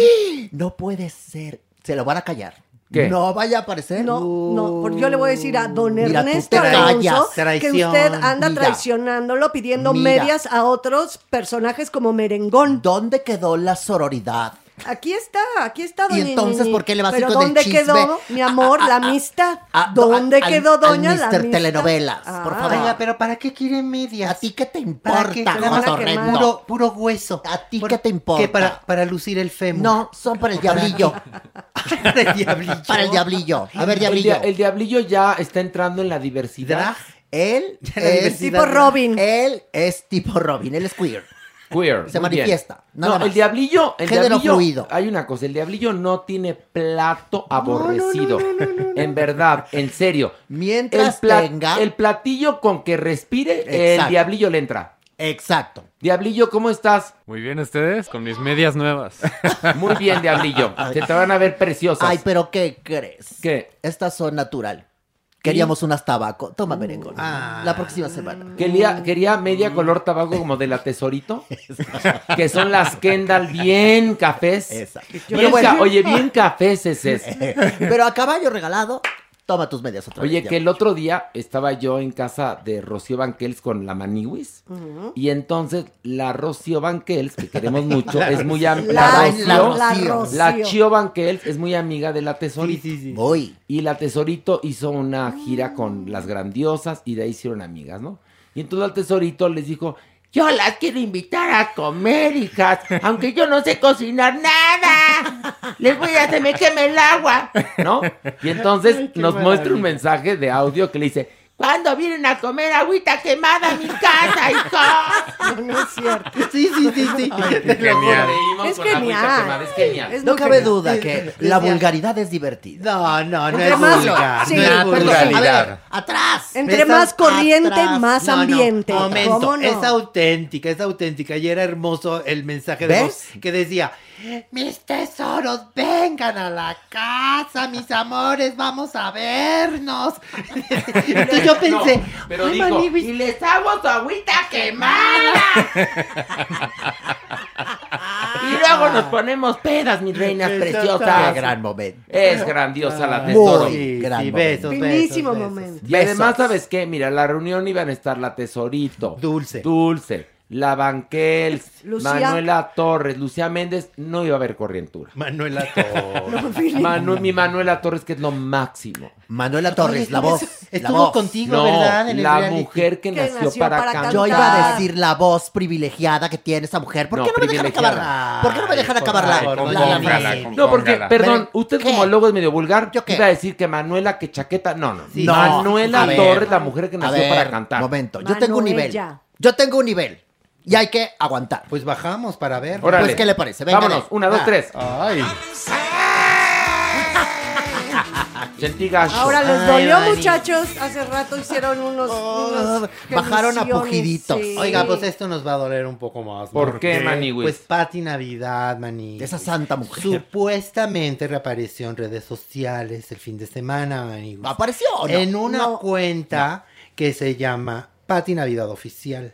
No 0.51 0.75
puede 0.75 1.09
ser. 1.09 1.61
Se 1.83 1.95
lo 1.95 2.03
van 2.05 2.17
a 2.17 2.21
callar. 2.21 2.55
¿Qué? 2.91 3.07
No 3.07 3.33
vaya 3.33 3.59
a 3.59 3.61
aparecer. 3.61 4.03
No, 4.03 4.19
no, 4.19 4.79
porque 4.81 4.99
yo 4.99 5.09
le 5.09 5.15
voy 5.15 5.29
a 5.29 5.31
decir 5.31 5.57
a 5.57 5.69
don 5.69 5.95
Mira, 5.95 6.23
tú 6.23 6.27
Ernesto 6.27 6.59
Alonso 6.59 6.85
callas. 6.97 7.23
que 7.33 7.41
Traición. 7.41 7.87
usted 7.89 8.13
anda 8.21 8.49
Mira. 8.49 8.61
traicionándolo 8.63 9.51
pidiendo 9.53 9.93
Mira. 9.93 10.03
medias 10.23 10.45
a 10.45 10.65
otros 10.65 11.17
personajes 11.29 11.89
como 11.89 12.11
Merengón. 12.11 12.81
¿Dónde 12.81 13.23
quedó 13.23 13.55
la 13.55 13.77
sororidad? 13.77 14.53
Aquí 14.85 15.13
está, 15.13 15.39
aquí 15.61 15.81
está 15.83 16.05
¿Y 16.09 16.19
doña 16.19 16.29
entonces 16.29 16.61
Nini. 16.61 16.71
por 16.71 16.83
qué 16.85 16.95
le 16.95 17.03
vas 17.03 17.13
a 17.13 17.17
ir 17.19 17.23
con 17.25 17.33
el 17.33 17.39
¿dónde 17.39 17.61
chisme? 17.63 17.79
quedó, 17.81 18.19
mi 18.29 18.41
amor, 18.41 18.79
la 18.81 18.95
amistad? 18.97 19.59
Ah, 19.73 19.91
¿Dónde 19.93 20.37
al- 20.37 20.49
quedó 20.49 20.77
doña 20.77 21.11
al 21.11 21.19
la 21.19 21.25
Mister 21.27 21.39
amistad? 21.41 21.57
Telenovelas, 21.57 22.17
por 22.19 22.53
Ah. 22.53 22.57
favor. 22.59 22.73
Oiga, 22.77 22.95
pero 22.97 23.17
¿para 23.17 23.35
qué 23.35 23.53
quieren 23.53 23.89
medias? 23.89 24.31
¿A 24.31 24.35
ti 24.39 24.51
qué 24.51 24.65
te 24.65 24.79
importa? 24.79 25.57
Puro, 26.31 26.63
puro 26.67 26.87
hueso. 26.91 27.41
¿A 27.45 27.57
ti 27.69 27.79
Por- 27.79 27.89
qué 27.89 27.97
te 27.97 28.09
importa? 28.09 28.41
¿Qué, 28.41 28.47
para, 28.49 28.81
para 28.81 29.05
lucir 29.05 29.37
el 29.39 29.49
fémur. 29.49 29.81
No, 29.83 30.09
son 30.13 30.37
para 30.39 30.53
el 30.53 30.61
diablillo. 30.61 31.13
para 32.03 32.21
el 32.21 32.33
diablillo. 32.35 32.81
Para 32.87 33.03
el 33.03 33.11
diablillo. 33.11 33.69
A 33.75 33.85
ver, 33.85 33.93
El, 33.97 33.99
diablillo. 33.99 34.33
dia- 34.35 34.41
el 34.43 34.55
diablillo 34.55 34.99
ya 35.01 35.33
está 35.37 35.59
entrando 35.59 36.01
en 36.01 36.09
la 36.09 36.19
diversidad. 36.19 36.77
Drag. 36.77 36.95
Él 37.31 37.79
es. 37.95 38.39
Tipo 38.39 38.65
Robin. 38.65 39.17
Él 39.17 39.63
es 39.71 40.07
tipo 40.09 40.37
Robin, 40.39 40.75
él 40.75 40.85
es 40.85 40.93
queer. 40.93 41.23
Queer. 41.71 42.09
Se 42.09 42.19
manifiesta, 42.19 42.83
nada 42.93 43.13
no, 43.13 43.19
más. 43.19 43.27
el 43.27 43.33
diablillo, 43.33 43.95
el 43.97 44.07
Género 44.09 44.27
diablillo, 44.39 44.53
fluido. 44.55 44.87
hay 44.91 45.07
una 45.07 45.25
cosa, 45.25 45.45
el 45.45 45.53
diablillo 45.53 45.93
no 45.93 46.19
tiene 46.21 46.53
plato 46.53 47.45
aborrecido. 47.49 48.39
En 48.95 49.15
verdad, 49.15 49.65
en 49.71 49.89
serio. 49.89 50.33
Mientras 50.49 51.19
el, 51.23 51.29
tenga- 51.29 51.79
el 51.79 51.93
platillo 51.93 52.59
con 52.59 52.83
que 52.83 52.97
respire, 52.97 53.95
el 53.95 54.07
diablillo 54.09 54.49
le 54.49 54.57
entra. 54.57 54.97
Exacto. 55.17 55.83
Diablillo, 55.99 56.49
¿cómo 56.49 56.71
estás? 56.71 57.13
Muy 57.27 57.41
bien, 57.41 57.59
ustedes, 57.59 58.09
con 58.09 58.23
mis 58.23 58.39
medias 58.39 58.75
nuevas. 58.75 59.19
Muy 59.75 59.93
bien, 59.95 60.19
diablillo. 60.21 60.73
Se 60.93 61.01
te 61.01 61.13
van 61.13 61.29
a 61.29 61.37
ver 61.37 61.57
preciosas. 61.57 62.09
Ay, 62.09 62.19
pero 62.23 62.49
¿qué 62.49 62.79
crees? 62.83 63.35
¿Qué? 63.39 63.69
Estas 63.83 64.15
son 64.15 64.33
natural. 64.35 64.87
Queríamos 65.43 65.81
unas 65.81 66.05
tabaco. 66.05 66.53
Toma, 66.53 66.75
merengón. 66.75 67.15
La 67.17 67.73
próxima 67.75 68.09
semana. 68.09 68.55
Quería, 68.57 69.01
quería 69.01 69.37
media 69.37 69.73
color 69.73 70.01
tabaco 70.03 70.37
como 70.37 70.55
de 70.57 70.67
la 70.67 70.83
tesorito. 70.83 71.45
que 72.35 72.47
son 72.47 72.71
las 72.71 72.95
Kendall 72.97 73.47
bien 73.47 74.15
cafés. 74.15 74.71
Exacto. 74.71 75.07
Bien 75.11 75.23
Pero 75.29 75.49
bueno. 75.49 75.69
ca- 75.77 75.81
oye, 75.81 76.03
bien 76.03 76.29
cafés 76.29 76.85
es 76.85 77.03
ese. 77.05 77.55
Pero 77.79 78.05
a 78.05 78.13
caballo 78.13 78.49
regalado, 78.51 79.01
toma 79.51 79.67
tus 79.69 79.81
medias 79.83 80.07
otra 80.07 80.23
Oye, 80.23 80.39
vez. 80.41 80.49
que 80.49 80.57
el 80.57 80.67
otro 80.67 80.93
día 80.93 81.25
estaba 81.33 81.73
yo 81.73 81.99
en 81.99 82.11
casa 82.11 82.61
de 82.63 82.79
Rocío 82.81 83.17
Banquels 83.17 83.59
con 83.61 83.85
la 83.85 83.93
Maniwis. 83.95 84.63
Y 85.15 85.29
entonces 85.29 85.85
la 86.03 86.31
Rocío 86.31 86.79
Banquels, 86.79 87.35
que 87.35 87.49
queremos 87.49 87.83
mucho, 87.85 88.19
La 88.19 88.29
es 88.31 88.45
muy 88.45 88.65
amiga. 88.65 88.93
La- 88.93 89.11
La, 89.45 89.45
la- 89.45 89.57
Rocío, 89.59 89.77
la 89.77 89.95
la 90.37 90.51
Rocío. 90.51 90.65
Chio 90.65 90.89
Banquels 90.89 91.45
es 91.45 91.57
muy 91.57 91.75
amiga 91.75 92.13
de 92.13 92.21
la 92.21 92.35
Tesorito. 92.39 92.81
Sí, 92.81 92.91
sí, 92.97 93.01
sí. 93.03 93.11
Voy. 93.13 93.55
Y 93.67 93.81
la 93.81 93.97
Tesorito 93.97 94.61
hizo 94.63 94.89
una 94.91 95.31
gira 95.33 95.73
con 95.73 96.09
las 96.11 96.27
grandiosas 96.27 97.01
y 97.03 97.15
de 97.15 97.23
ahí 97.23 97.31
hicieron 97.31 97.61
amigas, 97.61 98.01
¿no? 98.01 98.19
Y 98.55 98.61
entonces 98.61 98.85
al 98.87 98.93
Tesorito 98.93 99.49
les 99.49 99.67
dijo, 99.67 99.95
yo 100.31 100.49
las 100.49 100.77
quiero 100.77 100.97
invitar 100.99 101.51
a 101.51 101.73
comer, 101.73 102.35
hijas, 102.35 102.79
aunque 103.01 103.33
yo 103.33 103.47
no 103.47 103.61
sé 103.61 103.79
cocinar 103.79 104.35
nada. 104.35 105.57
Les 105.77 105.97
voy 105.97 106.11
a 106.11 106.23
hacer 106.23 106.41
me 106.41 106.53
queme 106.53 106.85
el 106.85 106.97
agua, 106.97 107.51
¿no? 107.77 108.01
Y 108.41 108.49
entonces 108.49 108.95
Ay, 108.97 109.11
nos 109.15 109.35
muestra 109.35 109.73
un 109.73 109.81
mensaje 109.81 110.37
de 110.37 110.49
audio 110.49 110.89
que 110.89 110.99
le 110.99 111.05
dice, 111.05 111.29
¿cuándo 111.61 111.95
vienen 111.95 112.25
a 112.25 112.39
comer 112.39 112.73
agüita 112.73 113.21
quemada 113.21 113.69
a 113.69 113.75
mi 113.75 113.87
casa, 113.87 114.51
hijos? 114.51 115.55
No, 115.57 115.61
no 115.61 115.79
es 115.81 115.89
cierto. 115.93 116.31
Sí, 116.51 116.69
sí, 116.75 116.91
sí, 116.95 117.07
sí. 117.17 117.29
Te 117.29 117.75
lo 117.75 117.99
genial. 118.01 118.27
Es 118.65 118.77
genial. 118.77 119.39
quemada, 119.41 119.63
es 119.63 119.73
genial. 119.75 120.13
Es 120.13 120.23
No 120.23 120.35
cabe 120.35 120.55
genial. 120.57 120.63
duda 120.73 120.99
que 120.99 121.33
la 121.39 121.59
vulgaridad 121.59 122.17
es 122.17 122.29
divertida. 122.29 122.93
No, 122.93 123.23
no, 123.25 123.39
no 123.51 123.59
Entre 123.59 123.69
es 123.69 123.79
más- 123.79 123.97
vulgar. 123.97 124.47
sí, 124.47 124.55
no 124.55 124.61
es 124.61 124.67
perdón. 124.69 124.85
vulgar. 124.89 125.05
Naturalidad. 125.25 125.59
A 125.61 125.65
ver, 125.65 125.77
atrás. 125.91 126.55
Entre 126.55 126.85
más 126.85 127.13
corriente, 127.13 127.69
atrás. 127.69 127.99
más 127.99 128.23
No, 128.25 128.35
no, 128.35 128.41
ambiente. 128.41 128.93
momento, 128.93 129.39
¿Cómo 129.39 129.57
no? 129.57 129.63
es 129.63 129.83
auténtica, 129.83 130.69
es 130.69 130.79
auténtica. 130.81 131.37
Y 131.37 131.47
era 131.47 131.63
hermoso 131.63 132.23
el 132.25 132.43
mensaje 132.43 132.87
de 132.87 132.93
¿Ves? 132.95 133.03
voz 133.03 133.41
que 133.41 133.51
decía: 133.51 133.91
Mis 134.51 134.79
tesoros, 134.79 135.61
vengan 135.75 136.37
a 136.37 136.49
la 136.49 136.77
casa, 136.89 137.67
mis 137.67 137.89
amores, 137.91 138.55
vamos 138.55 138.95
a 138.95 139.11
vernos. 139.11 140.13
Entonces 141.07 141.50
yo 141.53 141.59
pensé, 141.59 141.97
No, 141.97 142.03
pero 142.27 142.45
"Ay, 142.45 142.53
dijo, 142.53 142.69
Maniwis, 142.69 143.03
y 143.05 143.13
les 143.13 143.41
hago 143.43 143.81
su 143.81 143.87
agüita 143.87 144.33
quemada. 144.49 145.43
y 148.43 148.59
luego 148.59 148.89
nos 148.93 149.03
ponemos 149.05 149.57
pedas, 149.57 150.01
mis 150.01 150.17
reinas 150.17 150.49
preciosas. 150.51 151.33
Qué 151.33 151.39
gran 151.39 151.61
momento. 151.61 152.01
Es 152.09 152.45
grandiosa 152.45 153.07
la 153.07 153.25
tesoro. 153.25 153.69
Muy 153.69 153.99
gran 153.99 154.21
sí, 154.21 154.31
momento. 154.31 154.37
besos, 154.37 154.71
besos, 154.71 154.87
Finísimo 154.87 155.31
besos. 155.33 155.49
momento. 155.49 155.85
Y 155.87 155.95
además. 155.95 156.35
¿sabes 156.37 156.67
qué? 156.67 156.85
Mira, 156.85 157.11
la 157.11 157.27
reunión 157.27 157.67
iban 157.67 157.89
a 157.89 157.91
estar 157.91 158.17
la 158.17 158.35
Tesorito. 158.35 159.17
Dulce. 159.19 159.61
Dulce. 159.61 160.27
La 160.51 160.75
Banquels. 160.75 161.63
Lucía. 161.83 162.13
Manuela 162.13 162.71
Torres. 162.75 163.17
Lucía 163.17 163.47
Méndez. 163.47 163.89
No 163.95 164.25
iba 164.25 164.33
a 164.35 164.37
haber 164.37 164.55
corrientura. 164.57 165.09
Manuela 165.15 165.65
Torres. 165.73 166.73
Manu- 166.81 167.19
mi 167.21 167.31
Manuela 167.31 167.79
Torres, 167.79 168.03
que 168.03 168.13
es 168.13 168.19
lo 168.19 168.31
máximo. 168.31 169.11
Manuela 169.29 169.73
Torres, 169.73 170.03
Oye, 170.03 170.11
la 170.11 170.19
voz. 170.19 170.41
Estuvo 170.69 170.91
la 170.97 171.03
voz. 171.05 171.11
contigo, 171.13 171.55
No, 171.55 171.63
¿verdad? 171.63 172.09
En 172.09 172.21
la 172.21 172.49
mujer 172.51 172.99
que, 172.99 173.13
Que 173.13 173.21
nació, 173.21 173.41
nació 173.43 173.59
para, 173.59 173.77
para 173.77 173.91
cantar. 173.93 174.13
Yo 174.13 174.27
iba 174.27 174.67
a 174.67 174.71
decir 174.73 174.97
la 174.97 175.15
voz 175.15 175.49
privilegiada 175.51 176.27
que 176.29 176.37
tiene 176.37 176.65
esa 176.65 176.79
mujer. 176.81 177.07
¿Por 177.07 177.19
No, 177.19 177.25
qué 177.25 177.31
no 177.31 177.37
me 177.39 177.47
dejan 177.47 177.65
privilegiada. 177.71 178.01
acabar? 178.37 178.41
¿Por 178.43 178.53
qué 178.53 178.59
no 178.59 178.67
me 178.67 178.75
dejan 178.75 178.95
Ay, 178.97 179.01
acabar 179.01 179.23
por 179.23 179.29
la, 179.29 179.35
favor, 179.39 179.73
la- 179.73 180.35
no 180.55 180.69
porque, 180.69 180.99
perdón, 181.07 181.49
usted 181.53 181.77
¿qué? 181.77 181.83
como 181.85 182.05
logo 182.05 182.27
es 182.27 182.33
medio 182.33 182.51
vulgar. 182.51 182.91
¿Yo 182.91 183.05
qué? 183.05 183.15
Iba 183.15 183.25
a 183.25 183.29
decir 183.29 183.55
que 183.55 183.67
Manuela, 183.69 184.19
que 184.19 184.29
chaqueta. 184.31 184.73
No, 184.73 184.93
no. 184.93 185.03
Sí. 185.13 185.23
No, 185.23 185.33
Manuela 185.33 186.05
ver, 186.05 186.17
Torres, 186.17 186.49
la 186.49 186.59
mujer 186.59 186.89
que 186.89 186.97
nació 186.97 187.19
ver, 187.21 187.29
para 187.29 187.49
cantar. 187.49 187.81
Momento, 187.81 188.19
yo 188.21 188.37
tengo 188.37 188.57
un 188.57 188.65
nivel. 188.65 188.91
Yo 189.39 189.55
tengo 189.55 189.77
un 189.77 189.85
nivel. 189.85 190.19
Y 190.65 190.75
hay 190.75 190.87
que 190.87 191.09
aguantar. 191.19 191.63
Pues 191.69 191.83
bajamos 191.83 192.37
para 192.37 192.59
ver. 192.59 192.79
Órale. 192.83 193.05
Pues, 193.05 193.15
¿qué 193.15 193.25
le 193.25 193.35
parece? 193.35 193.65
Venga, 193.65 193.79
Vámonos. 193.79 194.05
Una, 194.11 194.27
dos, 194.27 194.39
Ah. 194.41 194.45
tres. 194.45 194.67
Ay. 194.75 195.23
Sentí 198.59 198.89
gacho. 198.89 199.15
Ahora 199.15 199.41
les 199.41 199.59
Ay, 199.61 199.67
dolió, 199.67 199.99
Dani. 199.99 200.15
muchachos. 200.15 200.67
Hace 200.79 201.03
rato 201.05 201.35
hicieron 201.37 201.79
unos. 201.79 202.11
unas 202.11 202.89
bajaron 203.09 203.57
a 203.57 203.65
pujiditos. 203.65 204.39
sí. 204.39 204.55
Oiga, 204.57 204.85
pues 204.85 205.01
esto 205.01 205.27
nos 205.27 205.45
va 205.45 205.53
a 205.53 205.57
doler 205.57 205.87
un 205.87 205.97
poco 205.97 206.21
más. 206.21 206.49
¿no? 206.49 206.59
¿Por 206.59 206.79
qué, 206.79 206.99
Maniwis? 206.99 207.43
Pues 207.43 207.57
Pati 207.67 208.01
Navidad, 208.01 208.77
Mani. 208.77 209.17
Esa 209.21 209.39
santa 209.39 209.75
mujer. 209.77 210.03
Supuestamente 210.03 211.27
reapareció 211.27 211.89
en 211.89 211.97
redes 211.97 212.23
sociales 212.23 213.11
el 213.11 213.17
fin 213.17 213.37
de 213.37 213.47
semana, 213.47 214.05
Maniwis. 214.05 214.45
¿Apareció 214.45 214.87
o 214.99 215.07
no? 215.07 215.13
En 215.13 215.35
una 215.35 215.57
No. 215.57 215.79
cuenta 215.79 216.65
que 216.95 217.13
se 217.13 217.35
llama 217.35 217.89
Pati 218.05 218.35
Navidad 218.35 218.69
Oficial. 218.69 219.33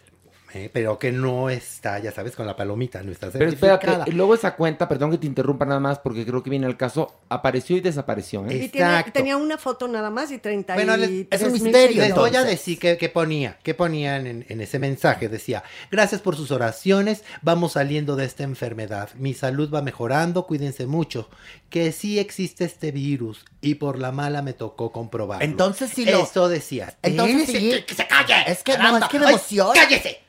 ¿Eh? 0.66 0.70
pero 0.74 0.98
que 1.00 1.12
no 1.12 1.50
está, 1.50 2.00
ya 2.00 2.12
sabes, 2.12 2.36
con 2.36 2.46
la 2.46 2.56
palomita, 2.56 3.02
no 3.04 3.12
está 3.12 3.30
Pero 3.32 3.46
certificada. 3.52 3.76
espérate, 3.76 4.12
luego 4.12 4.34
esa 4.36 4.56
cuenta, 4.56 4.88
perdón 4.88 5.12
que 5.12 5.18
te 5.18 5.28
interrumpa 5.28 5.66
nada 5.66 5.80
más 5.80 6.00
porque 6.00 6.26
creo 6.26 6.44
que 6.44 6.50
viene 6.50 6.66
al 6.66 6.78
caso, 6.78 7.14
apareció 7.30 7.78
y 7.78 7.82
desapareció. 7.82 8.46
¿eh? 8.48 8.56
Y 8.66 8.70
tiene- 8.70 9.04
tenía 9.14 9.38
una 9.38 9.58
foto 9.58 9.88
nada 9.88 10.10
más 10.10 10.32
y 10.32 10.38
30 10.40 10.74
Bueno, 10.76 10.98
les, 10.98 11.10
Les 11.30 12.14
voy 12.16 12.36
a 12.36 12.44
decir 12.44 12.80
qué 12.80 12.98
qué 12.98 13.10
ponía, 13.10 13.58
qué 13.64 13.74
ponían 13.74 14.28
en, 14.28 14.46
en 14.50 14.62
ese 14.62 14.80
mensaje. 14.80 15.30
Decía, 15.30 15.64
gracias 15.92 16.22
por 16.22 16.36
sus 16.36 16.52
oraciones, 16.52 17.24
vamos 17.42 17.74
saliendo 17.74 18.16
de 18.16 18.26
esta 18.26 18.44
enfermedad. 18.44 19.10
Mi 19.16 19.34
salud 19.34 19.74
va 19.74 19.82
mejorando, 19.82 20.46
cuídense 20.48 20.86
mucho. 20.88 21.30
Que 21.70 21.92
sí 21.92 22.18
existe 22.20 22.64
este 22.66 22.92
virus 22.92 23.46
y 23.62 23.76
por 23.76 24.00
la 24.00 24.12
mala 24.12 24.42
me 24.42 24.54
tocó 24.54 24.92
comprobarlo. 24.92 25.44
Entonces 25.46 25.92
sí 25.94 26.06
lo- 26.06 26.24
Eso 26.24 26.48
decía. 26.50 26.96
Entonces 27.02 27.48
sí. 27.48 27.70
que- 27.72 27.86
que 27.86 27.96
se 27.96 28.08
calle. 28.08 28.34
Es 28.48 28.64
que 28.64 28.72
no, 28.74 28.78
caramba. 28.78 29.00
es 29.06 29.12
que 29.12 29.20
me 29.20 29.26
Ay, 29.26 29.32
emociona. 29.34 29.74
cállese, 29.74 30.20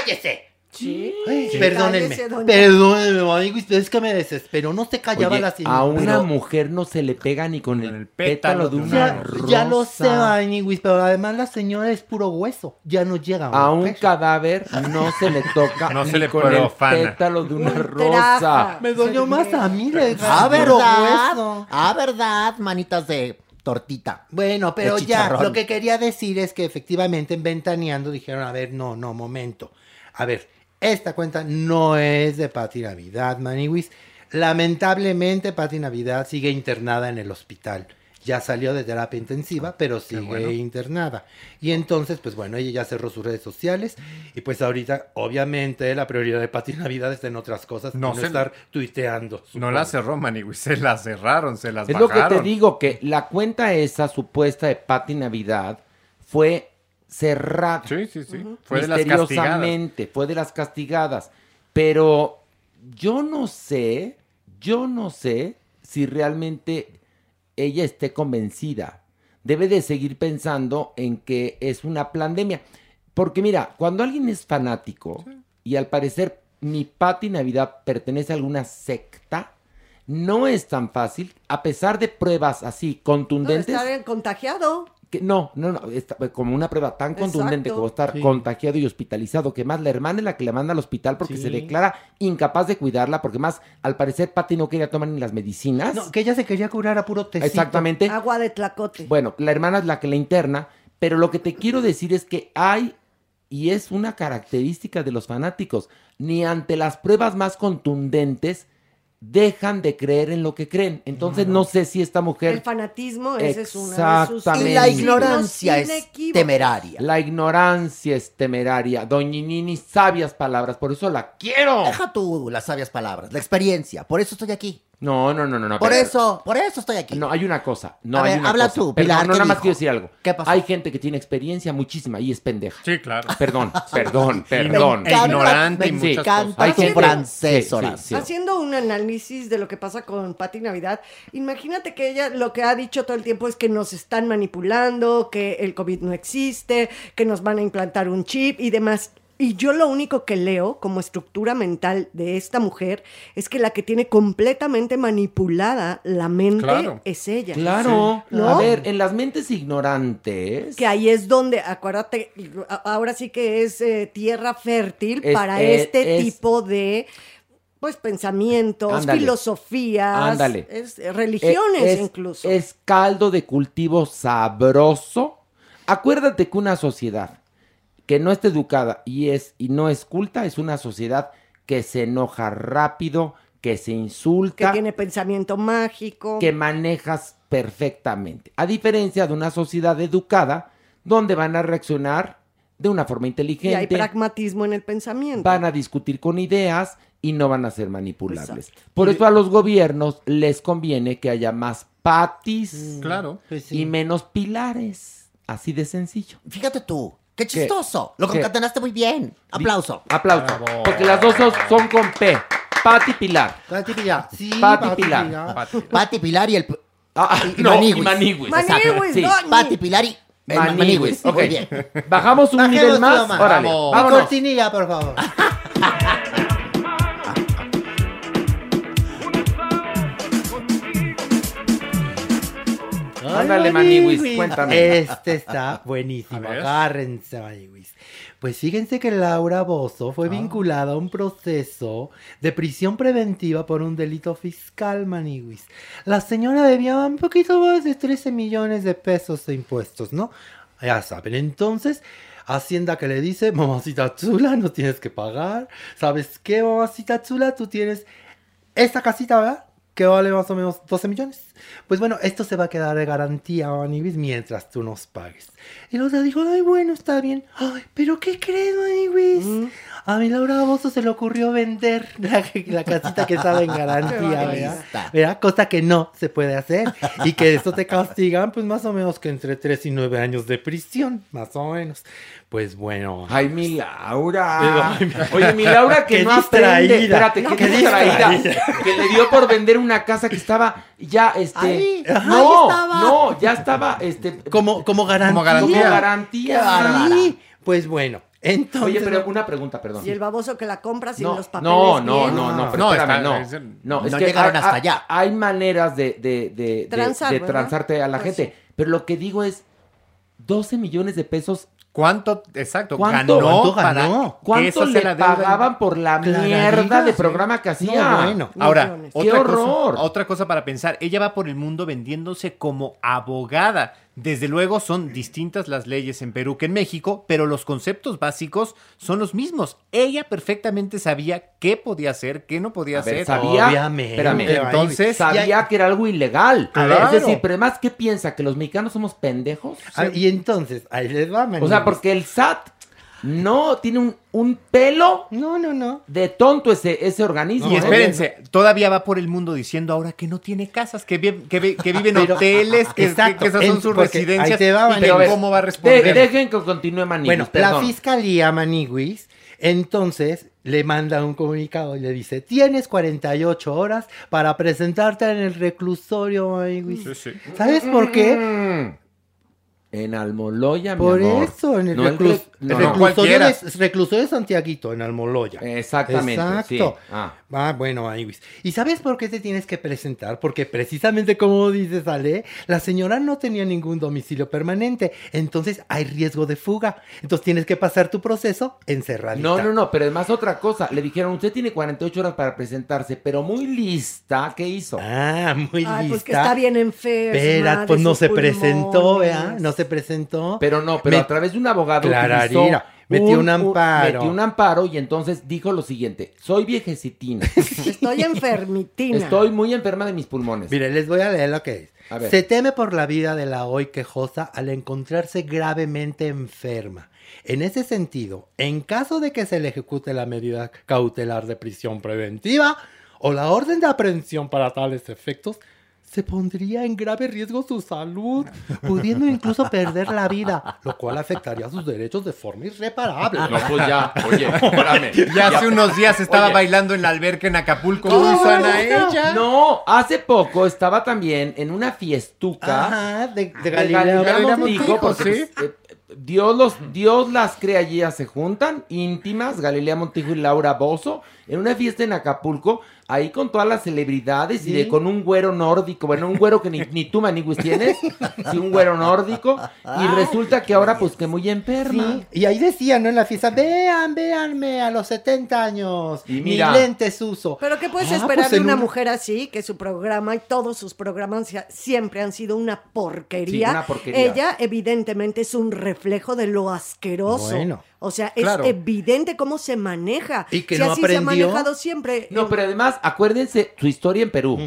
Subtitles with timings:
[0.00, 0.42] cállese.
[0.72, 1.14] Sí.
[1.26, 1.56] Ay, Sí.
[1.58, 2.44] Perdónenme, Cállese, doña.
[2.44, 5.74] perdónenme, amigos, pero es que me desesperó, no se callaba Oye, la señora.
[5.76, 9.22] a una Pero- mujer no se le pega ni con el, pétalo de una ya,
[9.22, 9.46] rosa.
[9.48, 12.78] ya lo sé, Baniwis, pero además la señora es puro hueso.
[12.84, 16.42] Ya no llega A un cadáver no se le toca No ni se le con
[16.42, 16.98] profana.
[16.98, 18.78] el pétalo de una rosa.
[18.82, 19.90] Me dolió más a mí.
[19.90, 21.30] le Ah, ¿verdad?
[21.30, 21.66] hueso.
[21.70, 22.54] Ah, ¿verdad?
[22.58, 24.26] Manitas de tortita.
[24.30, 28.72] Bueno, pero ya, lo que quería decir es que efectivamente en Ventaneando dijeron, a ver,
[28.74, 29.72] no, no, momento.
[30.16, 30.48] A ver,
[30.80, 33.90] esta cuenta no es de Pati Navidad, Maniwis.
[34.32, 37.86] Lamentablemente, Pati Navidad sigue internada en el hospital.
[38.24, 40.50] Ya salió de terapia intensiva, pero sigue bueno.
[40.50, 41.26] internada.
[41.60, 43.96] Y entonces, pues bueno, ella ya cerró sus redes sociales.
[44.34, 47.94] Y pues ahorita, obviamente, la prioridad de Pati Navidad está en otras cosas.
[47.94, 49.44] No no se- estar tuiteando.
[49.54, 52.98] No la cerró Manigui, se la cerraron, se las Es lo que te digo, que
[53.02, 55.78] la cuenta esa supuesta de Pati Navidad
[56.26, 56.72] fue
[57.08, 57.82] cerrada.
[57.86, 58.44] Sí, sí, sí.
[58.62, 59.20] Fue de las castigadas.
[59.30, 61.30] Misteriosamente, fue de las castigadas.
[61.72, 62.40] Pero
[62.94, 64.16] yo no sé,
[64.60, 67.00] yo no sé si realmente
[67.56, 69.02] ella esté convencida.
[69.44, 72.60] Debe de seguir pensando en que es una pandemia.
[73.14, 75.24] Porque mira, cuando alguien es fanático
[75.64, 79.52] y al parecer mi Pati Navidad pertenece a alguna secta,
[80.06, 83.68] no es tan fácil, a pesar de pruebas así No, de contundentes.
[83.74, 84.86] estar contagiado.
[85.10, 87.74] Que no, no, no, está- como una prueba tan contundente Exacto.
[87.76, 88.20] como estar Sí.
[88.20, 91.36] contagiado y hospitalizado, que más la hermana es la que la manda al hospital porque
[91.36, 91.42] Sí.
[91.42, 95.32] se declara incapaz de cuidarla, porque más al parecer Patty no quería tomar ni las
[95.32, 95.94] medicinas.
[95.94, 97.46] No, que ella se quería curar a puro tecito.
[97.46, 98.08] Exactamente.
[98.08, 99.06] Agua de tlacote.
[99.06, 100.68] Bueno, la hermana es la que la interna,
[100.98, 102.96] pero lo que te quiero decir es que hay,
[103.48, 105.88] y es una característica de los fanáticos,
[106.18, 108.66] ni ante las pruebas más contundentes
[109.20, 111.02] dejan de creer en lo que creen.
[111.04, 112.54] Entonces no sé si esta mujer...
[112.54, 114.46] El fanatismo, ese es una de sus.
[114.60, 117.00] Y la ignorancia es temeraria.
[117.00, 119.06] La ignorancia es temeraria.
[119.06, 121.84] Doñinini, sabias palabras, por eso la quiero.
[121.84, 124.04] Deja tú las sabias palabras, la experiencia.
[124.04, 124.82] Por eso estoy aquí.
[124.98, 125.68] No, no, no, no.
[125.68, 127.16] no Por pero- eso, por eso estoy aquí.
[127.18, 127.98] No, hay una cosa.
[128.04, 128.74] No A hay ver, una habla cosa.
[128.80, 130.10] tú, Perdón, no, ¿qué nada más quiero decir algo.
[130.22, 130.50] ¿Qué pasó?
[130.50, 132.80] Hay gente que tiene experiencia muchísima y es pendeja.
[132.82, 133.28] Sí, claro.
[133.38, 135.06] Perdón, perdón, Me perdón.
[135.06, 135.94] encanta- ignorante y Sí.
[135.94, 136.58] muchas encanta cosas.
[136.58, 137.98] Hay gente- francés, sí, sí, Horacio.
[137.98, 138.14] sí.
[138.14, 141.00] Haciendo un análisis de lo que pasa con Patti Navidad,
[141.32, 145.28] imagínate que ella lo que ha dicho todo el tiempo es que nos están manipulando,
[145.30, 149.10] que el COVID no existe, que nos van a implantar un chip y demás.
[149.38, 153.02] Y yo lo único que leo como estructura mental de esta mujer
[153.34, 157.00] es que la que tiene completamente manipulada la mente Claro.
[157.04, 157.52] es ella.
[157.54, 158.24] Claro.
[158.30, 158.48] ¿No?
[158.48, 160.74] A ver, en las mentes ignorantes.
[160.76, 162.32] Que ahí es donde, acuérdate,
[162.84, 167.06] ahora sí que es eh, tierra fértil Es- para es- este es- tipo de
[167.78, 169.20] pues pensamientos, Ándale.
[169.20, 170.66] filosofías, Ándale.
[170.70, 172.48] es- eh, religiones Es- incluso.
[172.48, 175.38] Es caldo de cultivo sabroso.
[175.86, 177.38] Acuérdate que una sociedad
[178.06, 181.30] que no está educada y es y no es culta es una sociedad
[181.66, 186.38] que se enoja rápido, que se que insulta, tiene pensamiento mágico.
[186.38, 188.52] que manejas perfectamente.
[188.56, 190.70] A diferencia de una sociedad educada
[191.04, 192.38] donde van a reaccionar
[192.78, 195.42] de una forma y hay inteligente, pragmatismo en el pensamiento.
[195.42, 198.68] van a discutir con ideas y no van a ser manipulables.
[198.68, 198.90] Exacto.
[198.94, 203.40] Por eso a los gobiernos les conviene que haya más patis Claro.
[203.48, 203.80] Pues sí.
[203.80, 205.30] y menos pilares.
[205.46, 206.38] Así de sencillo.
[206.48, 208.14] Fíjate tú, qué chistoso.
[208.18, 208.34] Lo ¿Qué?
[208.34, 209.36] concatenaste muy bien.
[209.52, 210.02] Aplauso.
[210.08, 210.46] Aplauso.
[210.58, 210.82] Bravo.
[210.84, 212.36] Porque las dos son, son con P.
[212.82, 213.56] Pati Pilar.
[213.68, 214.28] Pati Pilar.
[214.36, 215.26] Sí, Pati Pati Pilar.
[215.26, 215.54] Pilar.
[215.54, 215.80] Pati.
[215.82, 216.66] Pati Pilar y el...
[217.14, 217.96] Ah, y no, Manigüis.
[217.96, 218.50] y Manigüis.
[218.50, 219.22] Manigüis, exacto, sí.
[219.22, 219.50] doña.
[219.50, 220.16] Pati Pilar y...
[220.48, 220.78] el Manigüis.
[220.78, 221.26] Manigüis.
[221.26, 221.34] Ok.
[221.34, 221.68] Muy bien.
[222.08, 223.30] Bajamos un Bajemos nivel más.
[223.30, 223.68] Órale.
[223.68, 223.90] Vamos.
[223.92, 224.18] Mi Vámonos.
[224.20, 225.14] cortinilla, por favor.
[233.40, 234.98] Ándale, Maniwis, cuéntame.
[234.98, 236.48] Este está buenísimo.
[236.48, 237.94] Agárrense, Maniwis.
[238.38, 240.12] Pues fíjense que Laura Bozo Ah.
[240.12, 242.10] fue vinculada a un proceso
[242.40, 245.64] de prisión preventiva por un delito fiscal, Maniwis.
[246.04, 250.30] La señora debía un poquito más de 13 millones de pesos de impuestos, ¿no?
[250.80, 252.02] Ya saben, entonces,
[252.48, 255.66] Hacienda que le dice, mamacita chula, no tienes que pagar.
[255.96, 257.56] ¿Sabes qué, mamacita chula?
[257.56, 258.06] Tú tienes
[258.76, 259.64] esta casita, ¿verdad?
[259.96, 261.40] Que vale más o menos 12 millones.
[261.88, 265.48] Pues bueno, esto se va a quedar de garantía, Maniwis, mientras tú nos pagues.
[265.90, 267.44] Y Laura dijo, ay, bueno, está bien.
[267.56, 269.70] Ay, pero ¿qué crees, Maniwis?
[270.04, 274.46] A mi Laura Bozo se le ocurrió vender la, la casita que estaba en garantía,
[274.46, 274.84] ¿verdad?
[275.14, 275.40] ¿verdad?
[275.40, 276.92] Cosa que no se puede hacer.
[277.24, 280.46] Y que esto te castigan, pues más o menos que entre 3 y 9 años
[280.46, 282.04] de prisión, más o menos.
[282.56, 283.26] Pues bueno.
[283.28, 284.92] Ay, mi Laura.
[284.96, 286.40] Ay, mi- Oye, mi Laura que no aprende.
[286.40, 286.94] distraída.
[286.96, 288.30] Espérate, No, que qué distraída.
[288.30, 288.62] distraída.
[288.82, 291.58] Que le dio por vender una casa que estaba ya, este.
[291.58, 293.00] Ahí, ahí no, estaba.
[293.02, 294.38] no, ya estaba, este.
[294.50, 295.34] Como, como garantía.
[295.34, 295.82] Como garantía.
[296.60, 297.08] Como garantía.
[297.10, 298.82] Sí, Pues bueno, entonces.
[298.90, 300.02] Oye, pero una pregunta, perdón.
[300.06, 302.36] Y el baboso que la compra sin No, los papeles no, no, bien.
[302.36, 304.00] no, no, pero No, espérame, está- no.
[304.00, 305.02] No, es No que llegaron hay- hasta allá.
[305.08, 307.52] Hay maneras de, de, de, de- Transar, de ¿verdad?
[307.52, 308.56] transarte a la Pues gente.
[308.76, 309.62] Pero lo que digo es,
[310.38, 311.68] 12 millones de pesos.
[311.96, 314.38] ¿Cuánto, exacto, ¿Cuánto, ganó ¿cuánto ganó?
[314.42, 318.36] ¿Cuánto le la pagaban por la mierda de programa que hacía?
[318.58, 319.92] Ahora, ¡Qué otra horror!
[319.92, 323.94] Cosa, otra cosa para pensar, ella va por el mundo vendiéndose como abogada.
[324.16, 328.74] Desde luego son distintas las leyes en Perú que en México, pero los conceptos básicos
[328.96, 329.76] son los mismos.
[329.92, 333.26] Ella perfectamente sabía qué podía hacer, qué no podía A ver, hacer.
[333.26, 334.12] sabía, Obviamente.
[334.14, 336.70] espérame, Entonces, sabía que era algo ilegal.
[336.72, 337.04] Claro.
[337.06, 338.34] Es decir, pero además, ¿qué piensa?
[338.34, 339.76] ¿Que los mexicanos somos pendejos?
[339.94, 341.68] Ah, y entonces, ahí les va, O Maniwis.
[341.68, 342.70] sea, porque el SAT
[343.26, 346.02] no tiene un, un pelo No, no, no.
[346.06, 347.70] de tonto ese, ese organismo.
[347.70, 347.78] Y ¿eh?
[347.78, 351.60] espérense, todavía va por el mundo diciendo ahora que no tiene casas, que, vi- que,
[351.60, 354.50] vi- que vive en Pero- hoteles, que, Exacto, que- esas en- son sus porque residencias.
[354.52, 354.96] ahí te va, y Maniguis.
[354.98, 356.14] que Pero a ver, ¿Cómo va a de- responder?
[356.14, 357.86] dejen que continúe Maniguis, Bueno, la perdón.
[357.86, 359.28] fiscalía Maniguis
[359.58, 365.54] entonces le manda un comunicado y le dice, tienes 48 horas para presentarte en el
[365.54, 367.04] reclusorio Maniguis.
[367.56, 368.36] ¿Sabes por qué?
[368.36, 369.05] Mm.
[369.92, 371.44] En Almoloya, mi Por amor.
[371.44, 372.90] eso, en el, No, reclus- rec- no, el no.
[372.90, 373.48] reclusorio, cualquiera.
[373.48, 375.60] de, reclusorio de Santiaguito, en Almoloya.
[375.60, 376.66] Exactamente, Exacto.
[376.98, 377.04] sí.
[377.12, 377.34] Ah.
[377.52, 378.42] Ah, bueno, Maniguis.
[378.64, 380.40] ¿Y sabes por qué te tienes que presentar?
[380.40, 385.12] Porque precisamente como dice Ale, la señora no tenía ningún domicilio permanente.
[385.32, 386.96] Entonces hay riesgo de fuga.
[387.22, 389.48] Entonces tienes que pasar tu proceso encerradita.
[389.48, 390.88] No, no, no, pero además otra cosa.
[390.90, 394.52] Le dijeron, usted tiene 48 horas para presentarse, pero muy lista.
[394.56, 394.98] ¿Qué hizo?
[395.00, 395.98] Ah, muy lista.
[395.98, 397.38] Ay, pues que está bien enferma.
[397.38, 399.18] Espera, pues no se presentó.
[399.18, 399.56] ¿vea?
[399.60, 400.56] No se presentó.
[400.60, 404.12] Pero no, pero Me- a través de un abogado Clararira, metió un amparo.
[404.14, 409.18] metió un amparo y entonces dijo lo siguiente, soy viejecitina, Estoy enfermitina.
[409.18, 410.70] estoy muy enferma de mis pulmones.
[410.70, 411.90] Mire, les voy a leer lo que es.
[412.10, 412.30] A ver.
[412.30, 417.10] Se teme por la vida de la hoy quejosa al encontrarse gravemente enferma.
[417.44, 422.00] En ese sentido, en caso de que se le ejecute la medida cautelar de prisión
[422.00, 422.76] preventiva
[423.18, 425.58] o la orden de aprehensión para tales efectos,
[426.10, 428.46] se pondría en grave riesgo su salud,
[428.80, 433.40] pudiendo incluso perder la vida, lo cual afectaría sus derechos de forma irreparable.
[433.40, 435.12] No, pues ya, oye, espérame.
[435.34, 436.54] Ya hace unos días estaba Oye.
[436.54, 439.32] bailando en la alberca en Acapulco, ella.
[439.34, 444.84] No, hace poco estaba también en una fiestuca Ajá, de, de de Galilea Galilea Montijo,
[444.84, 445.50] Montijo, porque sí.
[445.54, 445.74] pues, eh,
[446.16, 451.22] Dios los, Dios las crea allí, ya se juntan, íntimas, Galilea Montijo y Laura Bozo,
[451.48, 455.52] en una fiesta en Acapulco, ahí con todas las celebridades y de con un güero
[455.52, 457.96] nórdico, bueno, un güero que ni, ni tú, Maniguis, tienes,
[458.50, 462.02] sí, un güero nórdico, y resulta que ahora, pues, que muy enferma.
[462.32, 463.08] Sí, y ahí decían, ¿no?
[463.08, 466.70] En la fiesta, vean, véanme a los 70 años, Y mira.
[466.72, 467.56] mis lentes uso.
[467.60, 469.46] Pero ¿qué puedes Ah, esperar pues de en una un- mujer así?
[469.48, 473.68] Que su programa y todos sus programas siempre han sido una porquería.
[473.68, 474.20] Sí, una porquería.
[474.32, 477.54] Ella evidentemente es un reflejo de lo asqueroso.
[477.54, 477.82] Bueno.
[477.98, 478.64] O sea, es Claro.
[478.64, 480.46] evidente cómo se maneja.
[480.50, 481.46] Y que si no así se ha aprendió.
[481.48, 482.28] manejado siempre.
[482.30, 484.58] No, pero además, acuérdense su historia en Perú.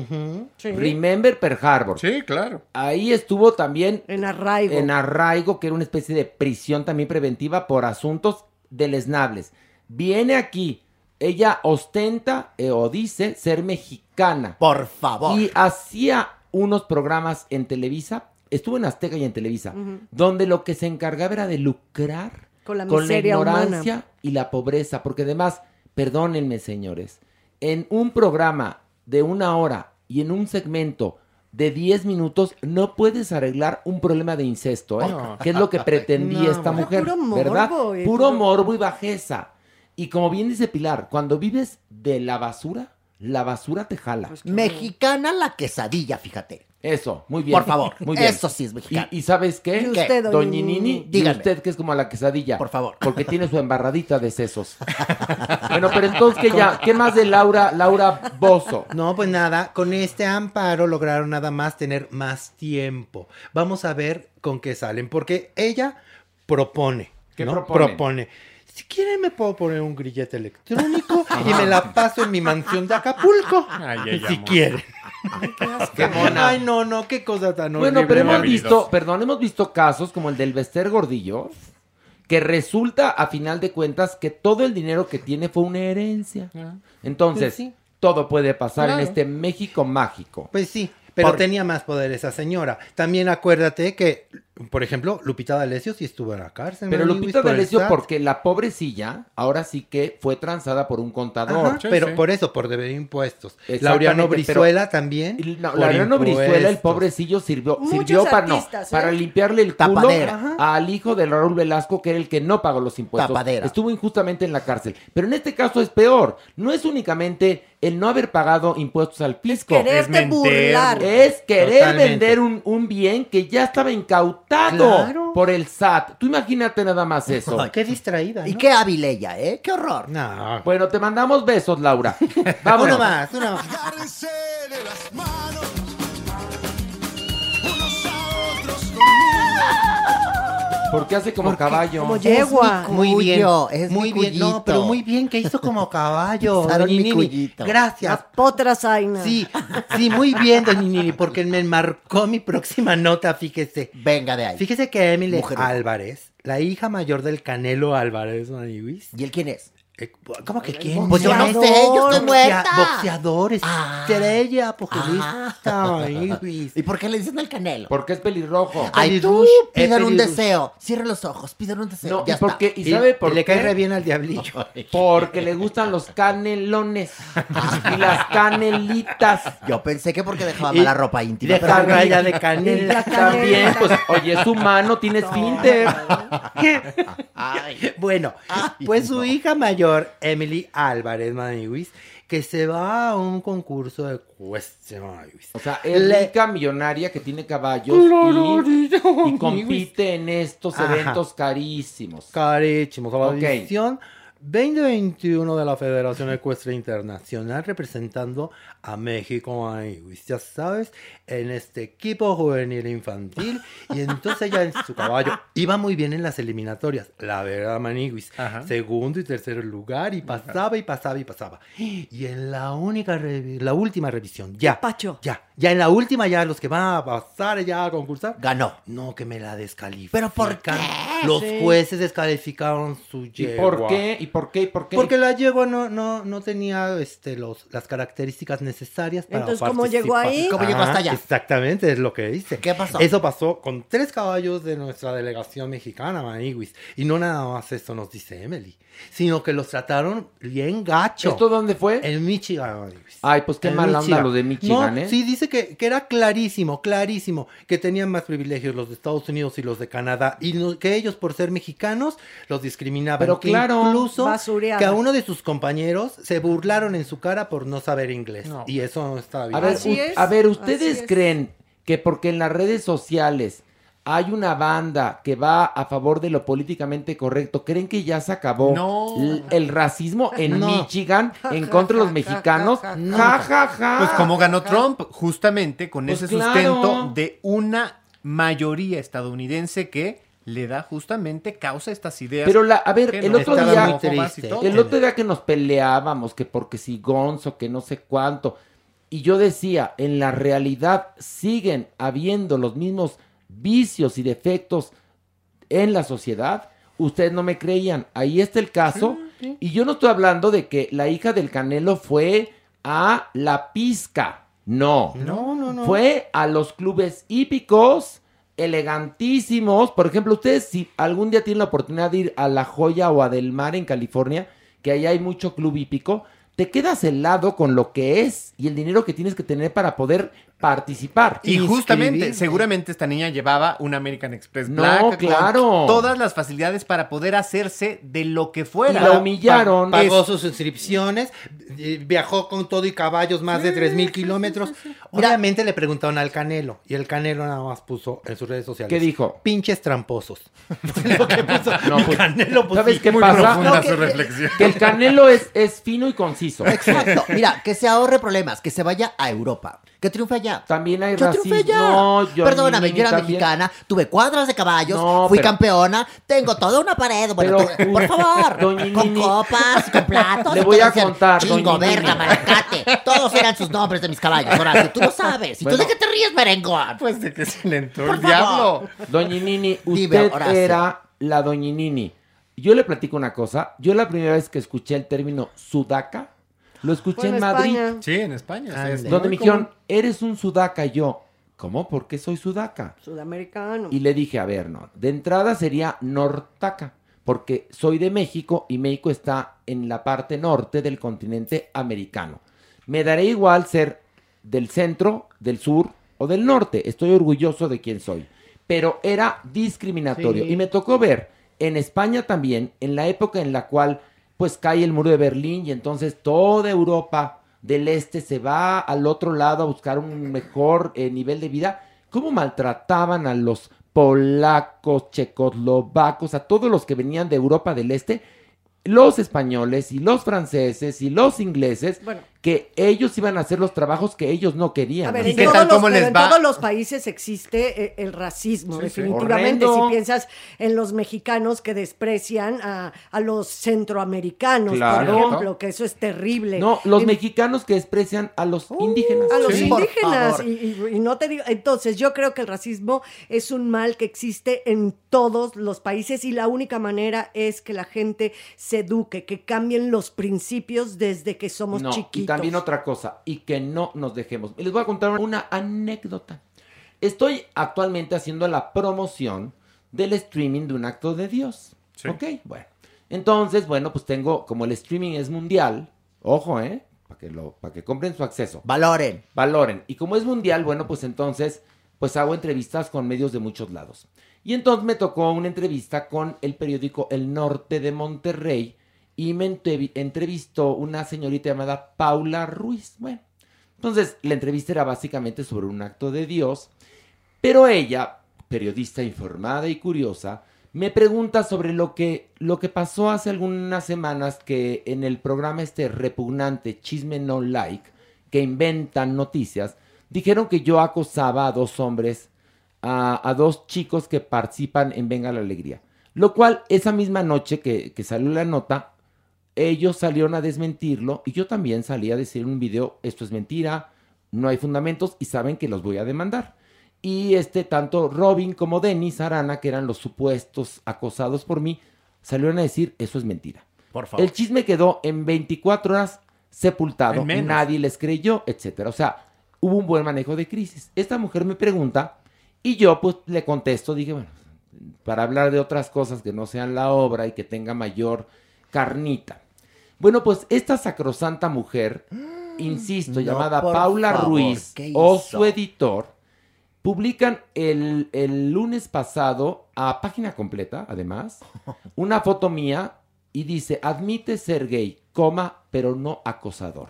[0.57, 0.71] Sí.
[0.71, 1.99] Remember Pearl Harbor.
[1.99, 2.63] Sí, claro.
[2.73, 4.73] Ahí estuvo también En arraigo.
[4.73, 9.51] en arraigo, que era una especie de prisión también preventiva por asuntos deleznables.
[9.87, 10.81] Viene aquí,
[11.19, 14.57] ella ostenta eh, o dice ser mexicana.
[14.59, 15.39] Por favor.
[15.39, 19.73] Y hacía unos programas en Televisa, estuvo en Azteca y en Televisa,
[20.11, 24.05] donde lo que se encargaba era de lucrar Con la con la miseria ignorancia humana.
[24.21, 25.61] y la pobreza, porque además,
[25.95, 27.19] perdónenme señores,
[27.61, 31.17] en un programa de una hora y en un segmento
[31.51, 35.07] de 10 minutos no puedes arreglar un problema de incesto, ¿eh?
[35.09, 35.37] No.
[35.41, 37.65] que es lo que pretendía No, esta mujer, Puro morbo, ¿verdad?
[37.99, 39.49] y Puro puro- morbo y bajeza.
[39.95, 44.27] Y como bien dice Pilar, cuando vives de la basura, la basura te jala.
[44.27, 46.67] Pues Mexicana la quesadilla, fíjate.
[46.81, 47.57] Eso, muy bien.
[47.57, 48.29] Por favor, muy bien.
[48.29, 49.07] eso sí es mexicano.
[49.11, 49.81] ¿Y, y sabes qué?
[49.81, 50.21] ¿Y usted, ¿Qué?
[50.21, 50.91] doña Nini?
[50.91, 51.37] Y Dígame.
[51.37, 52.57] usted que es como la quesadilla.
[52.57, 52.95] Por favor.
[53.01, 54.77] Porque tiene su embarradita de sesos.
[55.69, 58.85] bueno, pero entonces, ¿qué, ya, ¿qué más de Laura, Laura Bozo?
[58.95, 63.27] No, pues nada, con este amparo lograron nada más tener más tiempo.
[63.53, 65.97] Vamos a ver con qué salen, porque ella
[66.45, 67.11] propone.
[67.35, 67.65] ¿Qué ¿no?
[67.65, 68.29] propone?
[68.73, 72.87] Si quieren me puedo poner un grillete electrónico y me la paso en mi mansión
[72.87, 73.67] de Acapulco.
[73.69, 74.81] Ay, ay, si amor.
[75.21, 75.87] Quieren.
[75.95, 76.47] Qué mona.
[76.49, 78.07] Ay, no, no, qué cosa tan Bueno, horrible.
[78.07, 81.49] pero hemos visto, perdón, hemos visto casos como el del Bester Gordillo,
[82.27, 86.49] que resulta a final de cuentas que todo el dinero que tiene fue una herencia.
[87.03, 87.73] Entonces, Pues sí.
[87.99, 89.01] todo puede pasar Claro.
[89.01, 90.47] en este México mágico.
[90.51, 92.77] Pues sí, pero Por- tenía más poder esa señora.
[92.95, 94.27] También acuérdate que,
[94.69, 96.89] por ejemplo, Lupita D'Alessio sí estuvo en la cárcel.
[96.89, 101.65] Pero Lupita D'Alessio, porque la pobrecilla, ahora sí que fue transada por un contador.
[101.65, 103.57] Ajá, pero por eso, por deber impuestos.
[103.81, 105.37] Laureano pero- Brizuela también.
[105.59, 108.63] No, Laureano Brizuela, el pobrecillo, sirvió, Muchos sirvió para, no, ¿eh?
[108.91, 110.35] para limpiarle el culo Tapadera.
[110.35, 110.75] Ajá.
[110.75, 113.29] al hijo de Raúl Velasco, que era el que no pagó los impuestos.
[113.29, 113.65] Tapadera.
[113.65, 114.95] Estuvo injustamente en la cárcel.
[115.13, 116.37] Pero en este caso es peor.
[116.55, 119.75] No es únicamente el no haber pagado impuestos al fisco.
[119.75, 120.29] quererte Es mentir.
[120.29, 121.01] burlar.
[121.01, 122.09] Es querer Totalmente.
[122.09, 125.31] vender un, un bien que ya estaba incautado Claro.
[125.33, 126.17] por el SAT.
[126.17, 127.59] Tú imagínate nada más eso.
[127.61, 128.47] Ay, qué distraída.
[128.47, 129.61] Y qué hábil ella, ¿eh?
[129.63, 130.09] Qué horror.
[130.09, 130.61] No.
[130.63, 132.15] Bueno, te mandamos besos, Laura.
[132.63, 132.97] Vámonos.
[132.97, 135.38] Una más, una más.
[140.91, 142.01] Porque hace como caballo.
[142.01, 142.87] Como yegua.
[142.89, 144.39] Muy bien, es muy mi bien.
[144.39, 146.63] No, pero muy bien que hizo como caballo.
[146.63, 147.15] Pisaron doña mi Nini.
[147.15, 147.65] cuyito.
[147.65, 148.11] Gracias.
[148.11, 149.23] La potra zaina.
[149.23, 149.47] Sí,
[149.95, 153.91] sí, muy bien, doña Nini, porque me marcó mi próxima nota, fíjese.
[153.93, 154.57] Venga de ahí.
[154.57, 155.59] Fíjese que Emily Mujer.
[155.59, 158.49] Álvarez, la hija mayor del Canelo Álvarez.
[158.49, 159.71] ¿Y él quién es?
[160.01, 160.13] Eh,
[160.45, 161.09] ¿Cómo que quién?
[161.09, 162.63] Pues yo no sé, yo estoy muerta.
[162.77, 164.05] Boxeador, Ah.
[164.07, 166.71] estrella, pugilista, Maniwis.
[166.75, 167.89] ¿Y por qué le dicen el canelo?
[167.89, 168.89] Porque es pelirrojo.
[168.93, 170.73] Ay, tú, pidan un deseo.
[170.79, 172.19] Cierren los ojos, pidan un deseo.
[172.19, 172.59] No, ya ¿y por está.
[172.59, 172.73] qué?
[172.77, 173.53] ¿Y sabe por le qué?
[173.53, 174.67] cae re bien al diablillo.
[174.91, 177.11] Porque le gustan los canelones
[177.93, 179.41] y las canelitas.
[179.67, 181.55] Yo pensé que porque dejaba mala ropa íntima.
[181.55, 183.03] deja raya de canela.
[183.03, 185.89] También, pues, oye, es humano, tiene esfínter.
[187.97, 188.33] Bueno,
[188.85, 189.88] pues su hija mayor,
[190.21, 191.91] Emily Álvarez Maniwis,
[192.27, 194.19] que se va a un concurso de
[194.99, 195.49] Maniwis.
[195.53, 197.97] O sea, es Le- rica millonaria que tiene caballos
[198.67, 200.93] y, compite en estos Ajá.
[200.93, 202.27] eventos carísimos.
[202.31, 203.11] Carísimos.
[203.13, 203.39] La Ok.
[204.41, 208.51] Edición 2021 de la Federación Ecuestre Internacional representando
[208.81, 210.25] a México Maniwis.
[210.25, 210.91] Ya sabes,
[211.27, 213.59] en este equipo juvenil infantil.
[213.93, 217.09] Y entonces ya en su caballo iba muy bien en las eliminatorias.
[217.19, 218.31] La verdad, Maniwis.
[218.37, 218.65] Ajá.
[218.65, 220.13] Segundo y tercer lugar.
[220.13, 221.59] Y pasaba y pasaba y pasaba.
[221.77, 224.79] Y en la única, la última revisión, ya.
[224.79, 225.19] Pacho.
[225.21, 228.37] Ya, ya en la última, ya los que van a pasar ya a concursar.
[228.39, 228.73] Ganó.
[228.85, 230.11] No, que me la descalifican.
[230.11, 230.71] ¿Pero por qué?
[231.25, 231.59] Los Sí.
[231.61, 233.63] jueces descalificaron su ¿Y yegua.
[233.71, 234.17] por qué?
[234.19, 234.61] ¿Y por qué?
[234.63, 234.95] ¿Y por qué?
[234.95, 239.85] Porque la yegua no, no, no tenía este, los, las características necesarias para Entonces, ¿cómo
[239.85, 240.47] llegó ahí?
[240.49, 241.13] ¿Cómo llegó hasta allá?
[241.13, 242.57] Exactamente, es lo que dice.
[242.59, 242.99] ¿Qué pasó?
[242.99, 246.73] Eso pasó con tres caballos de nuestra delegación mexicana, Maniguis.
[246.95, 248.75] Y no nada más eso nos dice Emily,
[249.11, 251.29] sino que los trataron bien gacho.
[251.29, 251.99] ¿Esto dónde fue?
[252.03, 253.17] En Michigan, Maniguis.
[253.21, 254.23] Ay, pues qué En mala onda Michigan.
[254.23, 255.07] lo de Michigan, No, ¿eh?
[255.09, 259.57] Sí, dice que, que era clarísimo, clarísimo, que tenían más privilegios los de Estados Unidos
[259.57, 263.19] y los de Canadá, y no- que ellos por ser mexicanos los discriminaban.
[263.19, 263.83] Pero que claro.
[263.87, 264.79] incluso Basureada.
[264.79, 268.47] que a uno de sus compañeros se burlaron en su cara por no saber inglés.
[268.47, 268.63] No.
[268.67, 269.55] Y eso no está bien.
[269.55, 271.07] A ver, Así es, a ver, así ¿ustedes es.
[271.07, 271.51] creen
[271.85, 273.63] que porque en las redes sociales
[274.05, 278.31] hay una banda que va a favor de lo políticamente correcto, creen que ya se
[278.31, 279.43] acabó No.
[279.51, 280.67] el racismo en No.
[280.67, 282.79] Michigan en contra de los mexicanos?
[282.79, 283.95] Ja, ja, ja.
[283.99, 286.53] Pues como ganó Trump, justamente con Pues ese claro.
[286.53, 292.47] sustento de una mayoría estadounidense que le da justamente causa a estas ideas.
[292.47, 293.99] Pero la, a ver, el otro día,
[294.63, 298.57] el otro día que nos peleábamos, que porque si Gonzo, que no sé cuánto,
[299.09, 303.17] y yo decía, en la realidad siguen habiendo los mismos
[303.47, 304.91] vicios y defectos
[305.69, 308.07] en la sociedad, ustedes no me creían.
[308.13, 309.17] Ahí está el caso.
[309.59, 312.53] Y yo no estoy hablando de que la hija del Canelo fue
[312.83, 314.45] a la pizca.
[314.65, 315.13] No.
[315.15, 315.85] No, no, no.
[315.85, 318.21] Fue a los clubes hípicos
[318.59, 319.91] elegantísimos.
[319.91, 323.23] Por ejemplo, ustedes si algún día tienen la oportunidad de ir a La Joya o
[323.23, 324.49] a Del Mar en California,
[324.81, 326.23] que allá hay mucho club hípico,
[326.55, 329.95] te quedas helado con lo que es y el dinero que tienes que tener para
[329.95, 331.39] poder participar.
[331.43, 334.99] Y justamente, seguramente esta niña llevaba un American Express No, Black.
[335.01, 335.85] con claro.
[335.87, 338.99] Todas las facilidades para poder hacerse de lo que fuera.
[338.99, 339.91] Y la humillaron.
[339.91, 341.31] Pa- Pagó Es- sus inscripciones,
[342.05, 344.71] viajó con todo y caballos más de 3.000 kilómetros.
[345.11, 348.89] Obviamente le preguntaron al Canelo y el Canelo nada más puso en sus redes sociales.
[348.89, 349.39] ¿Qué dijo?
[349.43, 350.41] Pinches tramposos.
[351.17, 351.71] Lo que puso.
[351.89, 353.41] No, pues, Canelo pues, ¿Sabes qué muy pasa?
[353.41, 354.51] profunda No, su que- reflexión.
[354.57, 356.65] Que el Canelo es, es fino y conciso.
[356.67, 357.23] Exacto.
[357.29, 359.81] Mira, que se ahorre problemas, que se vaya a Europa.
[359.99, 360.63] Que triunfe allá.
[360.65, 361.43] También hay Yo racismo.
[361.51, 361.77] triunfé allá.
[361.89, 365.49] No, yo Perdóname, ni- yo era también- mexicana, tuve cuadras de caballos, No, fui pero-
[365.49, 367.33] campeona, tengo toda una pared.
[367.35, 370.53] Bueno, Pero, tú- por favor, Doña con Nini, copas con platos.
[370.55, 372.17] le voy a decían, contar, Chingo, doña verga, Nini".
[372.17, 372.85] malacate.
[373.03, 374.89] Todos eran sus nombres de mis caballos, Horacio.
[374.91, 375.61] Tú lo sabes.
[375.61, 375.77] ¿Y Bueno.
[375.77, 376.97] tú de qué te ríes, merengón?
[376.97, 378.87] Pues de que se le entró Por el favor.
[378.87, 378.89] diablo.
[379.09, 380.53] Doñinini, Dime, usted Horacio.
[380.57, 382.13] era la Doñinini.
[382.55, 383.75] Yo le platico una cosa.
[383.79, 386.29] Yo la primera vez que escuché el término sudaca,
[386.83, 387.75] lo escuché en en, Madrid.
[387.75, 388.01] España.
[388.01, 388.85] Sí, en España.
[388.85, 390.85] sí, es Donde me dijeron, eres un sudaca.
[390.85, 391.23] Y yo,
[391.55, 391.87] ¿cómo?
[391.87, 392.95] ¿Por qué soy sudaca?
[393.01, 393.89] Sudamericano.
[393.91, 394.89] Y le dije, a ver, no.
[394.95, 396.93] De entrada sería nortaca,
[397.25, 402.41] porque soy de México y México está en la parte norte del continente americano.
[402.87, 404.01] Me daré igual ser
[404.43, 406.87] del centro, del sur o del norte.
[406.87, 408.25] Estoy orgulloso de quién soy.
[408.65, 410.43] Pero era discriminatorio.
[410.43, 410.51] Sí.
[410.51, 411.29] Y me tocó ver
[411.59, 413.99] en España también, en la época en la cual
[414.39, 419.05] pues cae el muro de Berlín y entonces toda Europa del este se va al
[419.05, 425.11] otro lado a buscar un mejor eh, nivel de vida, cómo maltrataban a los polacos,
[425.11, 428.21] checoslovacos, a todos los que venían de Europa del este,
[428.85, 432.21] los españoles y los franceses y los ingleses, Bueno.
[432.41, 435.09] Que ellos iban a hacer los trabajos que ellos no querían.
[435.09, 435.29] A ver, ¿no?
[435.31, 439.65] en, todos los, pero en todos los países existe eh, el racismo, Sí, definitivamente.
[439.67, 443.49] Si piensas en los mexicanos que desprecian a, a los
[443.93, 445.13] centroamericanos, Claro.
[445.13, 446.59] por ejemplo, que eso es terrible.
[446.59, 449.31] No, los En- mexicanos que desprecian a los indígenas.
[449.31, 449.65] a los Sí.
[449.67, 450.39] indígenas.
[450.45, 453.97] Y, y- y no te digo, entonces yo creo que el racismo es un mal
[453.97, 458.79] que existe en todos los países y la única manera es que la gente se
[458.79, 462.28] eduque, que cambien los principios desde que somos No, chiquitos.
[462.29, 464.53] También otra cosa, y que no nos dejemos.
[464.55, 466.43] Les voy a contar una anécdota.
[467.01, 469.51] Estoy actualmente haciendo la promoción
[469.91, 471.75] del streaming de un acto de Dios.
[472.07, 472.65] Ok, bueno.
[473.09, 475.89] Entonces, bueno, pues tengo, como el streaming es mundial,
[476.21, 476.85] ojo, ¿eh?
[477.07, 478.61] Para que, lo, para que compren su acceso.
[478.63, 479.23] Valoren.
[479.33, 479.83] Valoren.
[479.87, 481.63] Y como es mundial, bueno, pues entonces,
[481.97, 484.07] pues hago entrevistas con medios de muchos lados.
[484.43, 488.77] Y entonces me tocó una entrevista con el periódico El Norte de Monterrey
[489.19, 492.95] y me entrevi- entrevistó una señorita llamada Paula Ruiz.
[492.99, 493.19] Bueno,
[493.75, 496.69] entonces la entrevista era básicamente sobre un acto de Dios,
[497.41, 503.29] pero ella, periodista informada y curiosa, me pregunta sobre lo que, lo que pasó hace
[503.29, 507.91] algunas semanas que en el programa este repugnante Chisme No Like,
[508.29, 509.75] que inventan noticias,
[510.09, 512.29] dijeron que yo acosaba a dos hombres,
[512.81, 515.81] a, a dos chicos que participan en Venga la Alegría.
[516.13, 518.93] Lo cual, esa misma noche que, que salió la nota,
[519.55, 523.31] ellos salieron a desmentirlo y yo también salí a decir en un video, esto es
[523.31, 523.91] mentira,
[524.31, 526.55] no hay fundamentos y saben que los voy a demandar.
[527.01, 531.79] Y este, tanto Robin como Denis Arana, que eran los supuestos acosados por mí,
[532.21, 533.63] salieron a decir, eso es mentira.
[533.91, 534.23] Por favor.
[534.23, 536.19] El chisme quedó en 24 horas
[536.49, 538.89] sepultado, nadie les creyó, etcétera.
[538.89, 539.25] O sea,
[539.59, 540.91] hubo un buen manejo de crisis.
[540.95, 542.19] Esta mujer me pregunta
[542.61, 544.27] y yo pues le contesto, dije, bueno,
[545.03, 548.27] para hablar de otras cosas que no sean la obra y que tenga mayor
[548.69, 549.41] carnita.
[549.99, 552.05] Bueno, pues esta sacrosanta mujer,
[552.57, 556.07] insisto, no, llamada Paula favor, Ruiz ¿qué o su editor,
[556.81, 561.39] publican el, el lunes pasado, a página completa, además,
[561.95, 562.93] una foto mía
[563.33, 566.89] y dice, admite ser gay, coma, pero no acosador.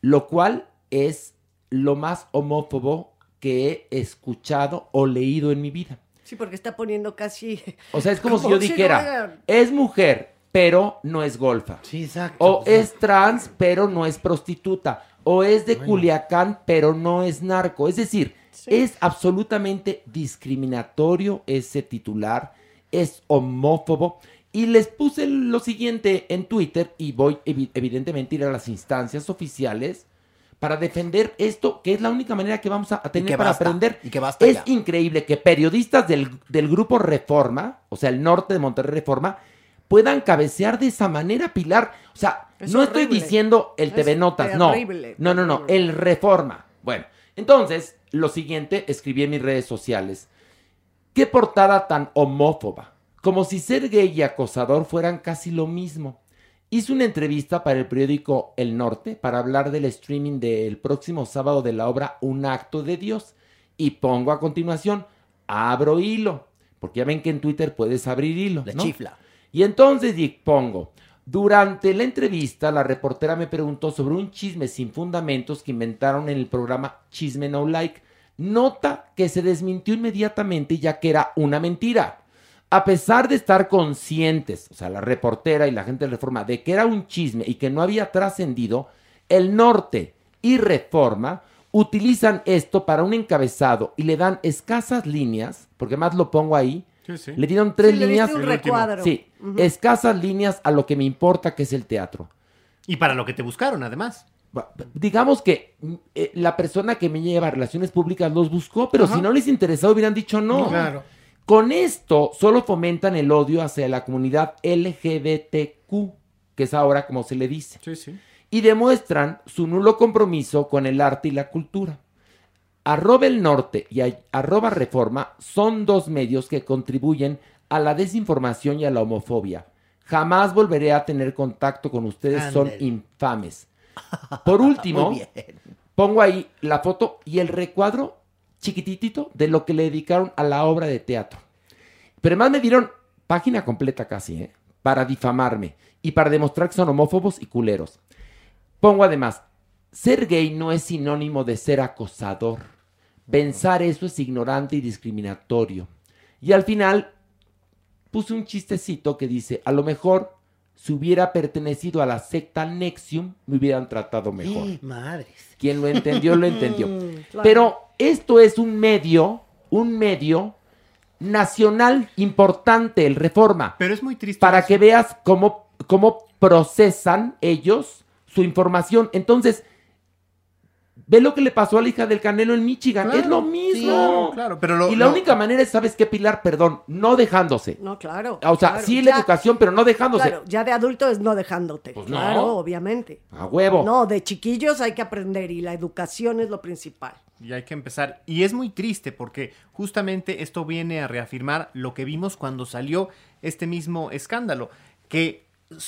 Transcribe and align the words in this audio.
Lo 0.00 0.26
cual 0.26 0.68
es 0.90 1.34
lo 1.70 1.96
más 1.96 2.28
homófobo 2.32 3.14
que 3.40 3.88
he 3.90 4.00
escuchado 4.00 4.88
o 4.92 5.06
leído 5.06 5.50
en 5.50 5.60
mi 5.60 5.70
vida. 5.70 5.98
Sí, 6.22 6.36
porque 6.36 6.54
está 6.54 6.76
poniendo 6.76 7.16
casi... 7.16 7.62
O 7.92 8.00
sea, 8.00 8.12
es 8.12 8.20
como, 8.20 8.38
si 8.40 8.48
yo 8.48 8.58
dijera, 8.58 9.38
es 9.46 9.72
mujer, 9.72 10.33
pero 10.54 11.00
no 11.02 11.24
es 11.24 11.36
golfa. 11.36 11.80
Sí, 11.82 12.04
exacto. 12.04 12.36
O 12.44 12.62
es 12.64 12.94
trans, 12.94 13.50
pero 13.58 13.88
no 13.88 14.06
es 14.06 14.18
prostituta. 14.18 15.04
O 15.24 15.42
es 15.42 15.66
de 15.66 15.78
Culiacán, 15.78 16.60
pero 16.64 16.94
no 16.94 17.24
es 17.24 17.42
narco. 17.42 17.88
Es 17.88 17.96
decir, 17.96 18.36
es 18.66 18.96
absolutamente 19.00 20.04
discriminatorio 20.06 21.42
ese 21.48 21.82
titular. 21.82 22.52
Es 22.92 23.24
homófobo. 23.26 24.20
Y 24.52 24.66
les 24.66 24.86
puse 24.86 25.26
lo 25.26 25.58
siguiente 25.58 26.26
en 26.28 26.44
Twitter 26.44 26.94
y 26.98 27.10
voy 27.10 27.38
evi- 27.44 27.70
evidentemente 27.74 28.36
a 28.36 28.38
ir 28.38 28.44
a 28.44 28.52
las 28.52 28.68
instancias 28.68 29.28
oficiales 29.28 30.06
para 30.60 30.76
defender 30.76 31.34
esto, 31.38 31.82
que 31.82 31.94
es 31.94 32.00
la 32.00 32.10
única 32.10 32.36
manera 32.36 32.60
que 32.60 32.68
vamos 32.68 32.92
a, 32.92 33.00
a 33.02 33.10
tener 33.10 33.26
que 33.30 33.36
para 33.36 33.50
basta, 33.50 33.64
aprender. 33.64 33.98
y 34.04 34.08
que 34.08 34.20
basta 34.20 34.46
es 34.46 34.54
ya. 34.54 34.62
increíble 34.66 35.24
que 35.24 35.36
periodistas 35.36 36.06
del, 36.06 36.30
del 36.48 36.68
grupo 36.68 37.00
Reforma, 37.00 37.80
o 37.88 37.96
sea, 37.96 38.10
el 38.10 38.22
norte 38.22 38.54
de 38.54 38.60
Monterrey 38.60 38.94
Reforma, 39.00 39.36
puedan 39.88 40.20
cabecear 40.20 40.78
de 40.78 40.88
esa 40.88 41.08
manera, 41.08 41.52
Pilar. 41.54 41.92
O 42.14 42.16
sea, 42.16 42.48
Es 42.58 42.72
no 42.72 42.82
estoy 42.82 43.06
diciendo 43.06 43.74
el 43.76 43.88
Es 43.88 43.94
TV 43.94 44.16
Notas, 44.16 44.56
no. 44.56 44.72
terrible, 44.72 45.14
No, 45.18 45.34
no, 45.34 45.46
no, 45.46 45.64
el 45.68 45.88
Reforma. 45.88 46.66
Bueno, 46.82 47.04
entonces, 47.36 47.96
lo 48.10 48.28
siguiente, 48.28 48.84
escribí 48.88 49.22
en 49.22 49.30
mis 49.30 49.42
redes 49.42 49.66
sociales. 49.66 50.28
¿Qué 51.12 51.26
portada 51.26 51.86
tan 51.86 52.10
homófoba? 52.14 52.94
Como 53.22 53.44
si 53.44 53.58
ser 53.58 53.88
gay 53.88 54.12
y 54.12 54.22
acosador 54.22 54.84
fueran 54.84 55.18
casi 55.18 55.50
lo 55.50 55.66
mismo. 55.66 56.20
Hice 56.70 56.92
una 56.92 57.04
entrevista 57.04 57.62
para 57.62 57.78
el 57.78 57.86
periódico 57.86 58.52
El 58.56 58.76
Norte 58.76 59.14
para 59.14 59.38
hablar 59.38 59.70
del 59.70 59.84
streaming 59.84 60.40
del 60.40 60.76
próximo 60.76 61.24
sábado 61.24 61.62
de 61.62 61.72
la 61.72 61.88
obra 61.88 62.18
Un 62.20 62.44
acto 62.44 62.82
de 62.82 62.96
Dios. 62.96 63.34
Y 63.76 63.92
pongo 63.92 64.32
a 64.32 64.40
continuación, 64.40 65.06
abro 65.46 66.00
hilo. 66.00 66.48
Porque 66.80 66.98
ya 66.98 67.04
ven 67.04 67.22
que 67.22 67.30
en 67.30 67.40
Twitter 67.40 67.74
puedes 67.74 68.06
abrir 68.08 68.36
hilo. 68.36 68.64
¿no? 68.74 68.82
chifla. 68.82 69.16
Y 69.54 69.62
entonces 69.62 70.16
pongo, 70.42 70.90
durante 71.24 71.94
la 71.94 72.02
entrevista 72.02 72.72
la 72.72 72.82
reportera 72.82 73.36
me 73.36 73.46
preguntó 73.46 73.92
sobre 73.92 74.16
un 74.16 74.32
chisme 74.32 74.66
sin 74.66 74.90
fundamentos 74.90 75.62
que 75.62 75.70
inventaron 75.70 76.28
en 76.28 76.38
el 76.38 76.48
programa 76.48 77.02
Chisme 77.08 77.48
No 77.48 77.64
Like. 77.64 78.02
Nota 78.36 79.12
que 79.14 79.28
se 79.28 79.42
desmintió 79.42 79.94
inmediatamente 79.94 80.78
ya 80.78 80.98
que 80.98 81.10
era 81.10 81.30
una 81.36 81.60
mentira. 81.60 82.22
A 82.68 82.84
pesar 82.84 83.28
de 83.28 83.36
estar 83.36 83.68
conscientes, 83.68 84.66
o 84.72 84.74
sea, 84.74 84.88
la 84.88 85.00
reportera 85.00 85.68
y 85.68 85.70
la 85.70 85.84
gente 85.84 86.04
de 86.04 86.10
Reforma, 86.10 86.42
de 86.42 86.64
que 86.64 86.72
era 86.72 86.84
un 86.84 87.06
chisme 87.06 87.44
y 87.46 87.54
que 87.54 87.70
no 87.70 87.80
había 87.80 88.10
trascendido, 88.10 88.88
el 89.28 89.54
norte 89.54 90.16
y 90.42 90.58
Reforma 90.58 91.44
utilizan 91.70 92.42
esto 92.44 92.84
para 92.84 93.04
un 93.04 93.14
encabezado 93.14 93.94
y 93.96 94.02
le 94.02 94.16
dan 94.16 94.40
escasas 94.42 95.06
líneas, 95.06 95.68
porque 95.76 95.96
más 95.96 96.12
lo 96.16 96.32
pongo 96.32 96.56
ahí, 96.56 96.84
Sí, 97.06 97.18
sí. 97.18 97.32
le 97.36 97.46
dieron 97.46 97.74
tres 97.76 97.92
Sí, 97.92 97.96
le 97.98 98.06
líneas. 98.06 98.30
un 98.30 98.42
El 98.42 98.48
último. 98.48 98.56
recuadro. 98.76 99.04
Sí, 99.04 99.26
Ujú. 99.40 99.54
escasas 99.58 100.16
líneas 100.22 100.60
a 100.64 100.70
lo 100.70 100.86
que 100.86 100.96
me 100.96 101.04
importa, 101.04 101.54
que 101.54 101.64
es 101.64 101.72
el 101.72 101.86
teatro. 101.86 102.28
Y 102.86 102.96
para 102.96 103.14
lo 103.14 103.24
que 103.24 103.32
te 103.34 103.42
buscaron, 103.42 103.82
además. 103.82 104.26
Digamos 104.94 105.42
que 105.42 105.74
eh, 106.14 106.30
la 106.34 106.56
persona 106.56 106.94
que 106.94 107.08
me 107.08 107.20
lleva 107.20 107.48
a 107.48 107.50
relaciones 107.50 107.90
públicas 107.90 108.32
los 108.32 108.50
buscó, 108.50 108.88
pero 108.88 109.04
Ajá. 109.04 109.16
si 109.16 109.20
no 109.20 109.32
les 109.32 109.48
interesó 109.48 109.90
hubieran 109.90 110.14
dicho 110.14 110.40
no. 110.40 110.58
No, 110.60 110.68
claro. 110.68 111.02
Con 111.44 111.72
esto 111.72 112.30
solo 112.38 112.62
fomentan 112.62 113.16
el 113.16 113.30
odio 113.32 113.60
hacia 113.62 113.88
la 113.88 114.04
comunidad 114.04 114.54
LGBTQ, 114.62 116.12
que 116.54 116.62
es 116.62 116.74
ahora 116.74 117.06
como 117.06 117.22
se 117.22 117.34
le 117.34 117.48
dice. 117.48 117.78
Sí, 117.82 117.96
sí. 117.96 118.18
Y 118.50 118.60
demuestran 118.60 119.40
su 119.46 119.66
nulo 119.66 119.96
compromiso 119.96 120.68
con 120.68 120.86
el 120.86 121.00
arte 121.00 121.28
y 121.28 121.32
la 121.32 121.48
cultura. 121.50 121.98
Arroba 122.84 123.26
el 123.26 123.42
norte 123.42 123.86
y 123.90 124.02
arroba 124.30 124.68
reforma 124.68 125.32
son 125.38 125.86
dos 125.86 126.08
medios 126.08 126.48
que 126.48 126.64
contribuyen 126.64 127.38
a 127.70 127.78
la 127.78 127.94
desinformación 127.94 128.78
y 128.78 128.84
a 128.84 128.90
la 128.90 129.00
homofobia. 129.00 129.66
Jamás 130.04 130.52
volveré 130.52 130.92
a 130.92 131.06
tener 131.06 131.32
contacto 131.32 131.90
con 131.90 132.04
ustedes, 132.04 132.52
son 132.52 132.70
infames. 132.78 133.68
Por 134.44 134.60
último, 134.60 135.12
pongo 135.94 136.20
ahí 136.20 136.50
la 136.60 136.80
foto 136.80 137.20
y 137.24 137.38
el 137.38 137.48
recuadro 137.48 138.18
chiquititito 138.60 139.30
de 139.34 139.48
lo 139.48 139.64
que 139.64 139.74
le 139.74 139.84
dedicaron 139.84 140.32
a 140.36 140.42
la 140.42 140.64
obra 140.64 140.86
de 140.86 141.00
teatro. 141.00 141.38
Pero 142.20 142.34
además 142.34 142.50
me 142.50 142.60
dieron 142.60 142.90
página 143.26 143.64
completa 143.64 144.06
casi, 144.06 144.42
¿eh? 144.42 144.52
Para 144.82 145.04
difamarme 145.04 145.76
y 146.02 146.12
para 146.12 146.30
demostrar 146.30 146.68
que 146.68 146.74
son 146.74 146.88
homófobos 146.90 147.40
y 147.40 147.46
culeros. 147.46 147.98
Pongo 148.80 149.04
además, 149.04 149.42
ser 149.90 150.26
gay 150.26 150.50
no 150.50 150.72
es 150.72 150.82
sinónimo 150.82 151.44
de 151.44 151.56
ser 151.56 151.80
acosador. 151.80 152.73
Pensar 153.30 153.82
eso 153.82 154.06
es 154.06 154.18
ignorante 154.18 154.76
y 154.76 154.80
discriminatorio. 154.80 155.88
Y 156.40 156.52
al 156.52 156.62
final 156.62 157.12
puse 158.10 158.34
un 158.34 158.44
chistecito 158.44 159.16
que 159.16 159.26
dice, 159.26 159.62
a 159.64 159.72
lo 159.72 159.82
mejor 159.82 160.36
si 160.74 160.92
hubiera 160.92 161.32
pertenecido 161.32 162.02
a 162.02 162.06
la 162.06 162.18
secta 162.18 162.66
Nexium, 162.66 163.34
me 163.46 163.56
hubieran 163.56 163.88
tratado 163.88 164.32
mejor. 164.32 164.82
Madres. 164.82 165.56
Quien 165.58 165.80
lo 165.80 165.88
entendió, 165.88 166.36
lo 166.36 166.46
entendió. 166.46 166.86
Mm, 166.94 167.14
claro. 167.30 167.42
Pero 167.42 167.78
esto 167.98 168.40
es 168.40 168.58
un 168.58 168.78
medio, 168.78 169.42
un 169.70 169.98
medio 169.98 170.54
nacional 171.18 172.10
importante, 172.16 173.06
el 173.06 173.14
Reforma. 173.14 173.76
Pero 173.78 173.94
es 173.94 174.02
muy 174.02 174.16
triste. 174.16 174.40
Para 174.40 174.66
que 174.66 174.78
veas 174.78 175.16
cómo, 175.24 175.68
cómo 175.86 176.24
procesan 176.38 177.36
ellos 177.40 178.04
su 178.26 178.42
información. 178.42 179.10
Entonces, 179.12 179.64
ve 181.06 181.20
lo 181.20 181.34
que 181.34 181.40
le 181.40 181.50
pasó 181.50 181.78
a 181.78 181.82
la 181.82 181.88
hija 181.88 182.06
del 182.06 182.20
Canelo 182.20 182.54
en 182.54 182.64
Michigan. 182.64 183.06
Claro, 183.06 183.20
es 183.20 183.26
lo 183.26 183.40
sí, 183.42 183.46
mismo. 183.48 183.92
claro, 183.92 184.30
claro, 184.32 184.58
pero 184.60 184.76
lo- 184.76 184.90
y 184.92 184.96
la 184.96 185.06
lo- 185.06 185.12
única 185.12 185.34
manera 185.34 185.60
es, 185.62 185.68
¿sabes 185.70 185.96
qué, 185.96 186.06
Pilar? 186.06 186.40
Perdón, 186.42 186.82
no 186.86 187.16
dejándose. 187.16 187.78
No, 187.80 187.98
claro. 187.98 188.38
O 188.44 188.56
sea, 188.56 188.70
claro. 188.70 188.86
sí 188.86 189.02
la 189.02 189.10
Ya- 189.12 189.16
educación, 189.18 189.56
pero 189.58 189.72
no 189.72 189.84
dejándose. 189.84 190.28
Claro, 190.28 190.44
ya 190.46 190.64
de 190.64 190.72
adulto 190.72 191.08
es 191.08 191.18
no 191.18 191.34
dejándote. 191.34 191.92
Pues 191.92 192.08
no. 192.08 192.16
Claro, 192.16 192.56
obviamente. 192.56 193.20
A 193.32 193.46
huevo. 193.46 193.82
No, 193.84 194.06
de 194.06 194.22
chiquillos 194.22 194.80
hay 194.80 194.92
que 194.92 195.02
aprender 195.02 195.50
y 195.50 195.60
la 195.60 195.72
educación 195.74 196.40
es 196.40 196.48
lo 196.48 196.62
principal. 196.62 197.14
Y 197.40 197.52
hay 197.52 197.64
que 197.64 197.74
empezar. 197.74 198.22
Y 198.26 198.44
es 198.44 198.52
muy 198.54 198.70
triste 198.70 199.10
porque 199.12 199.52
justamente 199.72 200.42
esto 200.42 200.64
viene 200.64 201.00
a 201.02 201.08
reafirmar 201.08 201.70
lo 201.74 201.92
que 201.92 202.04
vimos 202.04 202.36
cuando 202.36 202.64
salió 202.64 203.08
este 203.42 203.66
mismo 203.66 204.10
escándalo, 204.12 204.70
que 205.08 205.43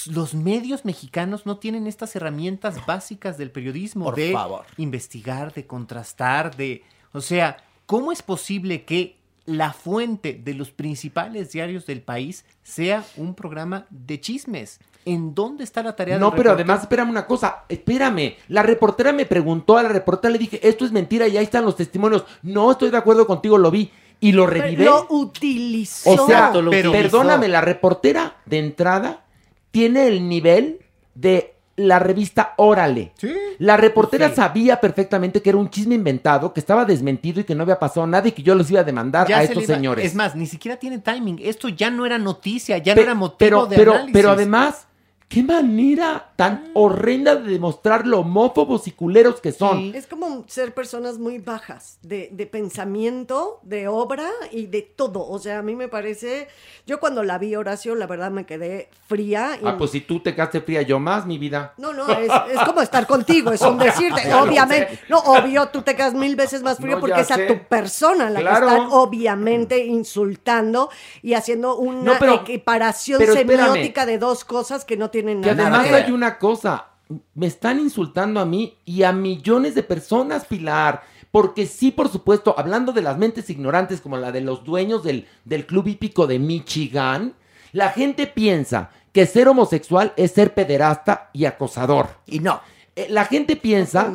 los 0.07 0.35
medios 0.35 0.85
mexicanos 0.85 1.47
no 1.47 1.59
tienen 1.59 1.87
estas 1.87 2.15
herramientas 2.17 2.85
básicas 2.87 3.39
del 3.39 3.51
periodismo 3.51 4.07
Por 4.07 4.17
de 4.17 4.33
favor. 4.33 4.65
investigar, 4.77 5.53
de 5.55 5.67
contrastar, 5.67 6.57
de, 6.57 6.83
o 7.13 7.21
sea, 7.21 7.57
¿cómo 7.87 8.13
es 8.13 8.23
posible 8.23 8.85
que 8.85 9.17
la 9.47 9.73
fuente 9.73 10.41
de 10.43 10.55
los 10.55 10.71
principales 10.71 11.53
diarios 11.53 11.87
del 11.87 12.03
país 12.03 12.45
sea 12.63 13.05
un 13.17 13.35
programa 13.35 13.87
de 13.91 14.21
chismes? 14.21 14.81
¿En 15.05 15.37
dónde 15.37 15.63
está 15.63 15.85
la 15.85 15.95
tarea 15.95 16.19
No, 16.19 16.31
del 16.31 16.37
pero 16.37 16.51
reportero? 16.51 16.65
además, 16.73 16.83
espérame 16.83 17.11
una 17.11 17.27
cosa, 17.27 17.65
espérame. 17.69 18.35
La 18.49 18.65
reportera 18.65 19.13
me 19.13 19.25
preguntó, 19.25 19.79
a 19.79 19.85
la 19.85 19.89
reportera 19.89 20.33
le 20.33 20.39
dije, 20.39 20.67
esto 20.69 20.85
es 20.85 20.91
mentira 20.91 21.29
y 21.29 21.37
ahí 21.37 21.45
están 21.45 21.65
los 21.65 21.77
testimonios. 21.77 22.25
No 22.43 22.73
estoy 22.73 22.91
de 22.91 22.97
acuerdo 22.97 23.25
contigo, 23.27 23.57
lo 23.57 23.71
vi. 23.71 23.91
Y 24.19 24.33
lo 24.33 24.47
revivé. 24.47 24.85
Lo 24.87 25.07
utilizó. 25.11 26.11
o 26.11 26.27
sea, 26.27 26.51
lo 26.55 26.71
pero, 26.71 26.91
utilizó. 26.91 26.93
perdóname, 27.19 27.49
la 27.49 27.61
reportera 27.61 28.37
de 28.47 28.59
entrada 28.59 29.26
tiene 29.71 30.07
el 30.09 30.29
nivel 30.29 30.81
de 31.15 31.55
la 31.77 31.99
revista 31.99 32.55
Órale. 32.57 33.13
La 33.59 33.77
reportera 33.77 34.31
Sí. 34.31 34.37
sabía 34.37 34.81
perfectamente 34.81 35.43
que 35.43 35.51
era 35.51 35.59
un 35.59 35.69
chisme 35.69 35.95
inventado, 35.95 36.55
que 36.55 36.61
estaba 36.61 36.87
desmentido 36.87 37.41
y 37.41 37.45
que 37.45 37.55
no 37.55 37.65
había 37.65 37.79
pasado 37.79 38.07
nada 38.07 38.27
y 38.29 38.33
que 38.33 38.43
yo 38.43 38.55
los 38.55 38.71
iba 38.71 38.81
a 38.81 38.85
demandar 38.85 39.29
Ya 39.29 39.37
a 39.37 39.41
se 39.41 39.49
estos 39.49 39.65
iba- 39.65 39.75
señores. 39.75 40.07
Es 40.07 40.15
más, 40.15 40.35
ni 40.35 40.47
siquiera 40.47 40.79
tiene 40.79 40.99
timing. 41.01 41.39
Esto 41.43 41.69
ya 41.69 41.91
no 41.91 42.07
era 42.07 42.17
noticia, 42.19 42.79
ya 42.79 42.95
Pe- 42.95 43.01
no 43.03 43.05
era 43.05 43.15
motivo 43.15 43.37
pero, 43.39 43.67
de 43.67 43.77
pero, 43.77 43.93
análisis. 43.93 44.13
pero 44.15 44.31
además, 44.31 44.87
qué 45.29 45.43
manera 45.43 46.33
tan 46.37 46.71
horrenda 46.75 47.35
de 47.37 47.51
demostrar 47.51 48.07
lo 48.07 48.21
homófobos 48.21 48.87
y 48.87 48.91
culeros 48.93 49.41
que 49.41 49.53
son. 49.53 49.95
Es 49.95 50.07
como 50.07 50.45
ser 50.47 50.75
personas 50.75 51.19
muy 51.19 51.39
bajas 51.39 51.99
de, 52.03 52.29
de 52.31 52.47
pensamiento, 52.47 53.59
de 53.63 53.89
obra 53.89 54.29
y 54.53 54.67
de 54.67 54.83
todo. 54.83 55.27
O 55.27 55.39
sea, 55.39 55.59
a 55.59 55.63
mí 55.63 55.75
me 55.75 55.89
parece, 55.89 56.49
yo 56.87 57.01
cuando 57.01 57.23
la 57.23 57.39
vi 57.39 57.55
Horacio, 57.57 57.95
la 57.95 58.07
verdad 58.07 58.31
me 58.31 58.45
quedé 58.47 58.89
fría. 59.09 59.59
y- 59.63 59.67
Ah, 59.67 59.77
pues 59.79 59.91
si 59.93 60.01
tú 60.03 60.21
te 60.21 60.35
quedaste 60.35 60.61
fría, 60.61 60.83
yo 60.83 60.99
más, 60.99 61.25
mi 61.27 61.39
vida. 61.39 61.73
No, 61.79 61.93
no, 61.93 62.07
es, 62.11 62.31
es 62.53 62.61
como 62.67 62.83
estar 62.83 63.07
contigo, 63.07 63.51
es 63.53 63.63
un 63.63 63.79
decirte. 63.79 64.33
Obviamente, 64.35 64.99
no, 65.09 65.19
obvio, 65.19 65.69
tú 65.69 65.83
te 65.83 65.97
quedas 65.97 66.15
mil 66.15 66.37
veces 66.37 66.63
más 66.63 66.77
frío 66.79 66.97
No, 66.97 67.01
porque 67.01 67.21
es 67.23 67.31
a 67.31 67.47
tu 67.47 67.59
persona 67.69 68.29
la 68.31 68.41
Claro. 68.41 68.67
que 68.67 68.73
están 68.75 68.89
obviamente 68.91 69.85
insultando 69.87 70.91
y 71.23 71.35
haciendo 71.35 71.77
una 71.77 72.03
No, 72.13 72.19
pero- 72.19 72.35
equiparación 72.35 73.19
pero 73.19 73.33
espérame. 73.35 73.67
semiótica 73.69 74.07
de 74.07 74.19
dos 74.19 74.45
cosas 74.45 74.85
que 74.85 74.97
no 74.97 75.11
tienen 75.11 75.41
nada 75.41 75.63
además 75.63 75.85
que 75.87 75.93
ver. 75.93 76.05
hay 76.05 76.13
una 76.13 76.26
cosa, 76.39 76.87
me 77.35 77.47
están 77.47 77.79
insultando 77.81 78.41
a 78.41 78.47
mí 78.47 78.77
y 78.85 79.03
a 79.05 79.13
millones 79.13 79.75
de 79.75 79.83
personas, 79.83 80.45
Pilar. 80.45 81.03
Porque 81.31 81.67
sí, 81.67 81.91
por 81.91 82.09
supuesto, 82.09 82.55
hablando 82.57 82.93
de 82.93 83.03
las 83.03 83.19
mentes 83.19 83.51
ignorantes 83.51 84.01
como 84.01 84.17
la 84.17 84.33
de 84.33 84.41
los 84.41 84.65
dueños 84.65 85.03
del, 85.05 85.27
del 85.45 85.67
club 85.67 85.87
hípico 85.89 86.27
de 86.27 86.39
Michigan, 86.39 87.35
la 87.73 87.91
gente 87.91 88.27
piensa 88.27 88.91
que 89.13 89.27
ser 89.27 89.49
homosexual 89.49 90.13
es 90.17 90.33
ser 90.33 90.55
pederasta 90.55 91.31
y 91.33 91.45
acosador. 91.45 92.09
Y 92.27 92.39
no. 92.41 92.61
Eh, 92.95 93.07
la 93.11 93.25
gente 93.27 93.57
piensa, 93.57 94.11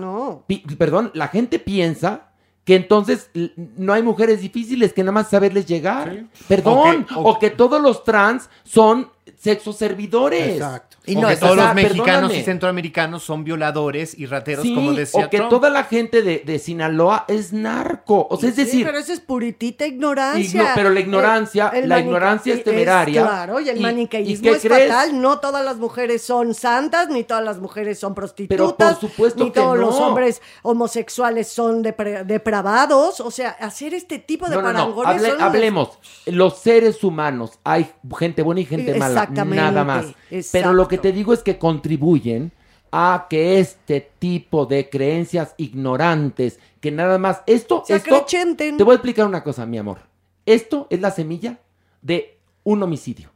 pi- 0.48 0.64
perdón, 0.78 1.12
la 1.14 1.28
gente 1.28 1.60
piensa 1.60 2.30
que 2.64 2.76
entonces 2.76 3.30
no 3.56 3.94
hay 3.94 4.04
mujeres 4.04 4.42
difíciles, 4.42 4.94
que 4.94 5.04
nada 5.04 5.12
más 5.12 5.30
saberles 5.30 5.66
llegar. 5.66 6.26
Perdón, 6.48 7.06
o 7.16 7.40
que 7.40 7.50
todos 7.52 7.82
los 7.82 8.04
trans 8.04 8.50
son 8.64 9.10
sexos 9.40 9.78
servidores. 9.78 10.56
Exacto. 10.56 10.98
Y 11.06 11.16
o 11.16 11.22
no 11.22 11.28
que 11.30 11.34
es 11.34 11.40
todos 11.40 11.56
los 11.56 11.74
mexicanos 11.74 12.06
perdóname. 12.06 12.38
y 12.38 12.44
centroamericanos 12.44 13.24
son 13.24 13.44
violadores 13.44 14.18
y 14.18 14.28
rateros, 14.28 14.64
Sí, 14.64 14.76
como 14.76 14.94
decía 14.94 15.26
o 15.26 15.30
que 15.32 15.38
Trump. 15.38 15.50
toda 15.50 15.70
la 15.72 15.84
gente 15.86 16.22
de, 16.22 16.40
de 16.46 16.60
Sinaloa 16.60 17.26
es 17.28 17.52
narco. 17.54 18.28
O 18.30 18.38
sea, 18.38 18.50
es 18.50 18.56
Sí, 18.56 18.64
decir, 18.66 18.86
pero 18.86 19.00
eso 19.00 19.12
es 19.14 19.20
puritita 19.20 19.86
ignorancia. 19.88 20.62
Igno- 20.62 20.72
pero 20.76 20.90
la 20.92 21.00
ignorancia- 21.00 21.70
El- 21.74 21.84
el 21.84 21.90
la 21.90 22.00
ignorancia 22.00 22.54
es 22.54 22.64
temeraria. 22.64 23.24
claro, 23.24 23.60
y 23.60 23.70
el 23.70 23.78
¿Y- 23.78 23.80
y 23.80 23.84
maniqueísmo 23.84 24.52
es 24.52 24.62
crees? 24.62 24.90
fatal. 24.92 25.20
No 25.22 25.40
todas 25.40 25.66
las 25.66 25.78
mujeres 25.78 26.22
son 26.22 26.54
santas, 26.54 27.10
ni 27.10 27.24
todas 27.24 27.44
las 27.44 27.58
mujeres 27.60 27.98
son 28.00 28.14
prostitutas. 28.14 28.58
Pero 28.58 28.76
por 28.78 29.00
supuesto 29.10 29.44
ni 29.44 29.50
que 29.52 29.60
todos 29.60 29.76
no. 29.78 29.86
los 29.88 29.96
hombres 29.96 30.42
homosexuales 30.62 31.48
son 31.48 31.84
depre- 31.84 32.24
depravados. 32.26 33.20
O 33.22 33.32
sea, 33.32 33.50
hacer 33.60 33.94
este 33.96 34.20
tipo 34.20 34.48
de 34.48 34.56
no, 34.56 34.62
no, 34.62 34.68
no, 34.68 34.74
parangones 34.96 35.16
hable- 35.22 35.30
son- 35.32 35.42
hablemos. 35.42 35.90
Los 36.28 36.60
seres 36.60 37.04
humanos, 37.04 37.60
hay 37.64 37.92
gente 38.20 38.42
buena 38.44 38.62
y 38.62 38.66
gente 38.66 38.94
mala, 38.96 39.11
Exactamente, 39.12 39.64
nada 39.64 39.84
más. 39.84 40.06
Pero 40.52 40.74
lo 40.74 40.88
que 40.88 40.98
te 40.98 41.12
digo 41.12 41.34
es 41.34 41.44
que 41.44 41.58
contribuyen 41.58 42.52
a 42.92 43.28
que 43.30 43.60
este 43.60 44.12
tipo 44.20 44.66
de 44.66 44.90
creencias 44.90 45.54
ignorantes, 45.58 46.60
que 46.82 46.92
nada 46.92 47.18
más, 47.18 47.42
esto, 47.46 47.84
Se 47.86 47.96
esto, 47.96 48.16
acrechenten. 48.16 48.78
te 48.78 48.84
voy 48.84 48.94
a 48.94 48.96
explicar 48.96 49.26
una 49.26 49.44
cosa, 49.44 49.66
mi 49.66 49.78
amor. 49.78 50.00
Esto 50.46 50.88
es 50.90 51.00
la 51.00 51.12
semilla 51.12 51.60
de 52.02 52.40
un 52.64 52.84
homicidio. 52.84 53.30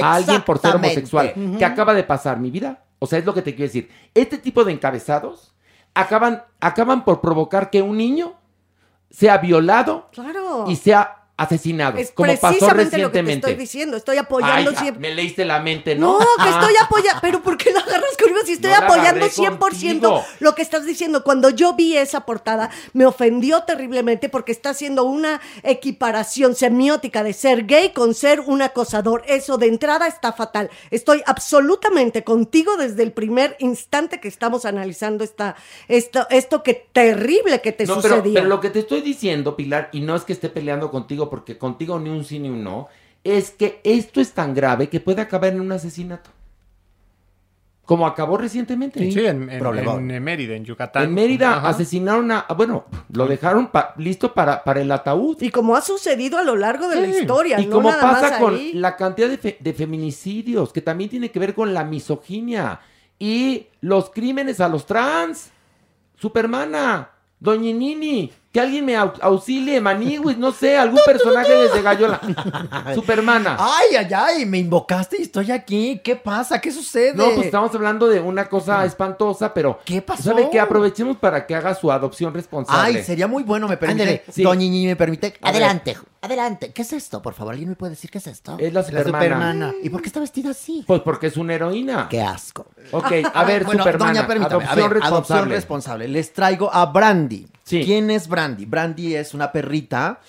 A 0.00 0.14
alguien 0.14 0.42
por 0.42 0.58
ser 0.58 0.76
homosexual, 0.76 1.34
que 1.58 1.64
acaba 1.64 1.94
de 1.94 2.04
pasar 2.04 2.38
mi 2.40 2.50
vida. 2.50 2.84
O 2.98 3.06
sea, 3.06 3.18
es 3.18 3.24
lo 3.24 3.34
que 3.34 3.42
te 3.42 3.54
quiero 3.54 3.68
decir. 3.68 3.90
Este 4.14 4.38
tipo 4.38 4.64
de 4.64 4.72
encabezados 4.72 5.54
acaban, 5.94 6.42
acaban 6.60 7.04
por 7.04 7.20
provocar 7.20 7.70
que 7.70 7.82
un 7.82 7.96
niño 7.96 8.34
sea 9.10 9.38
violado 9.38 10.08
Claro. 10.12 10.64
y 10.68 10.76
sea 10.76 11.23
asesinado, 11.36 11.98
Es 11.98 12.12
como 12.12 12.32
pasó 12.38 12.68
lo 12.68 12.76
que 13.10 13.22
te 13.22 13.32
estoy 13.32 13.54
diciendo. 13.54 13.96
Estoy 13.96 14.18
apoyando 14.18 14.70
Ay, 14.70 14.76
siempre. 14.76 15.00
me 15.08 15.14
leíste 15.14 15.44
la 15.44 15.58
mente, 15.60 15.96
¿no? 15.96 16.12
No, 16.12 16.18
que 16.18 16.48
Ah. 16.48 16.60
estoy 16.60 16.74
apoyando. 16.80 17.20
Pero 17.22 17.42
¿por 17.42 17.56
qué 17.56 17.72
la 17.72 17.80
agarras 17.80 18.16
con 18.16 18.28
amigos, 18.30 18.48
y 18.48 18.52
estoy 18.52 18.70
No 18.70 18.76
apoyando 18.76 19.08
agarré 19.24 19.30
100% 19.30 20.08
contigo. 20.10 20.24
lo 20.40 20.54
que 20.54 20.62
estás 20.62 20.84
diciendo. 20.86 21.24
Cuando 21.24 21.50
yo 21.50 21.74
vi 21.74 21.96
esa 21.96 22.20
portada, 22.24 22.70
me 22.92 23.04
ofendió 23.04 23.62
terriblemente 23.64 24.28
porque 24.28 24.52
está 24.52 24.70
haciendo 24.70 25.04
una 25.04 25.40
equiparación 25.62 26.54
semiótica 26.54 27.22
de 27.22 27.32
ser 27.32 27.66
gay 27.66 27.90
con 27.90 28.14
ser 28.14 28.40
un 28.40 28.62
acosador. 28.62 29.22
Eso 29.26 29.58
de 29.58 29.66
entrada 29.66 30.06
está 30.06 30.32
fatal. 30.32 30.70
Estoy 30.90 31.22
absolutamente 31.26 32.24
contigo 32.24 32.76
desde 32.76 33.02
el 33.02 33.12
primer 33.12 33.56
instante 33.58 34.20
que 34.20 34.28
estamos 34.28 34.64
analizando 34.64 35.24
esta, 35.24 35.56
esto, 35.88 36.26
esto 36.30 36.62
que 36.62 36.86
terrible 36.92 37.60
que 37.60 37.72
te 37.72 37.86
No, 37.86 38.00
pero, 38.00 38.16
sucedía. 38.16 38.34
pero 38.40 38.48
lo 38.48 38.60
que 38.60 38.70
te 38.70 38.78
estoy 38.80 39.00
diciendo, 39.02 39.56
Pilar, 39.56 39.88
y 39.92 40.00
no 40.00 40.14
es 40.16 40.22
que 40.22 40.32
esté 40.32 40.48
peleando 40.48 40.90
contigo, 40.90 41.23
porque 41.30 41.58
contigo 41.58 41.98
ni 41.98 42.10
un 42.10 42.24
sí 42.24 42.38
ni 42.38 42.48
un 42.48 42.62
no, 42.64 42.88
es 43.22 43.50
que 43.50 43.80
esto 43.84 44.20
es 44.20 44.32
tan 44.32 44.54
grave 44.54 44.88
que 44.88 45.00
puede 45.00 45.22
acabar 45.22 45.52
en 45.52 45.60
un 45.60 45.72
asesinato. 45.72 46.30
Como 47.84 48.06
acabó 48.06 48.38
recientemente. 48.38 48.98
Sí, 49.12 49.26
en, 49.26 49.50
en- 49.50 50.10
en 50.10 50.24
Mérida, 50.24 50.54
en 50.56 50.64
Yucatán. 50.64 51.02
En 51.04 51.12
Mérida 51.12 51.58
Ajá. 51.58 51.68
asesinaron 51.68 52.30
a. 52.32 52.46
Bueno, 52.56 52.86
lo 53.12 53.26
dejaron 53.26 53.66
pa- 53.66 53.92
listo 53.98 54.32
para, 54.32 54.64
para 54.64 54.80
el 54.80 54.90
ataúd. 54.90 55.36
Y 55.42 55.50
como 55.50 55.76
ha 55.76 55.82
sucedido 55.82 56.38
a 56.38 56.42
lo 56.42 56.56
largo 56.56 56.88
de 56.88 56.98
la 57.02 57.06
historia, 57.08 57.60
Y 57.60 57.66
no 57.66 57.72
como 57.76 57.90
nada 57.90 58.00
pasa 58.00 58.30
más 58.30 58.40
con 58.40 58.54
ahí. 58.54 58.72
la 58.72 58.96
cantidad 58.96 59.28
de, 59.28 59.36
fe- 59.36 59.58
de 59.60 59.74
feminicidios, 59.74 60.72
que 60.72 60.80
también 60.80 61.10
tiene 61.10 61.30
que 61.30 61.38
ver 61.38 61.54
con 61.54 61.74
la 61.74 61.84
misoginia 61.84 62.80
y 63.18 63.66
los 63.82 64.08
crímenes 64.08 64.60
a 64.60 64.68
los 64.70 64.86
trans. 64.86 65.50
Supermana, 66.18 67.10
Doñinini, 67.38 68.32
que 68.54 68.60
alguien 68.60 68.84
me 68.84 68.96
au- 68.96 69.12
auxilie, 69.20 69.80
Maniwis, 69.80 70.38
no 70.38 70.52
sé, 70.52 70.76
algún 70.78 71.00
personaje 71.04 71.52
desde 71.52 71.82
Gallola. 71.82 72.20
Supermana. 72.94 73.56
Ay, 73.58 73.96
ay, 73.96 74.08
ay, 74.14 74.46
me 74.46 74.58
invocaste 74.58 75.16
y 75.18 75.22
estoy 75.22 75.50
aquí. 75.50 76.00
¿Qué 76.04 76.14
pasa? 76.14 76.60
¿Qué 76.60 76.70
sucede? 76.70 77.14
No, 77.14 77.30
pues 77.34 77.46
estamos 77.46 77.74
hablando 77.74 78.06
de 78.06 78.20
una 78.20 78.48
cosa 78.48 78.84
espantosa, 78.84 79.52
pero. 79.52 79.80
¿Qué 79.84 80.00
pasó? 80.02 80.22
¿Sabe 80.22 80.48
qué? 80.52 80.60
Aprovechemos 80.60 81.16
para 81.16 81.46
que 81.46 81.56
haga 81.56 81.74
su 81.74 81.90
adopción 81.90 82.32
responsable. 82.32 82.98
Ay, 83.00 83.02
sería 83.04 83.26
muy 83.26 83.42
bueno, 83.42 83.66
me 83.66 83.76
permite. 83.76 84.02
Ándele. 84.02 84.24
Sí. 84.30 84.44
Doña 84.44 84.66
Ñi, 84.68 84.86
me 84.86 84.94
permite. 84.94 85.34
Adelante, 85.42 85.96
adelante. 86.22 86.72
¿Qué 86.72 86.82
es 86.82 86.92
esto? 86.92 87.20
Por 87.20 87.34
favor, 87.34 87.54
¿alguien 87.54 87.70
me 87.70 87.74
puede 87.74 87.90
decir 87.90 88.08
qué 88.08 88.18
es 88.18 88.26
esto? 88.28 88.56
Es 88.60 88.72
la 88.72 88.84
Supermana. 88.84 89.74
¿Y 89.82 89.90
por 89.90 90.00
qué 90.00 90.06
está 90.06 90.20
vestida 90.20 90.50
así? 90.50 90.84
Pues 90.86 91.00
porque 91.00 91.26
es 91.26 91.36
una 91.36 91.54
heroína. 91.54 92.06
Qué 92.08 92.22
asco. 92.22 92.66
Ok, 92.92 93.10
a 93.34 93.42
ver, 93.44 93.64
bueno, 93.66 93.82
Supermana. 93.82 94.12
doña, 94.12 94.26
permítame. 94.28 94.64
a 94.64 94.68
adopción 94.68 94.90
ver, 94.90 95.02
adopción 95.02 95.48
responsable. 95.50 95.54
responsable. 95.56 96.08
Les 96.08 96.32
traigo 96.32 96.72
a 96.72 96.86
Brandy. 96.86 97.48
Sí. 97.64 97.82
¿Quién 97.84 98.10
es 98.10 98.28
Brandy? 98.28 98.66
Brandy 98.66 99.14
es 99.14 99.34
una 99.34 99.50
perrita 99.52 100.20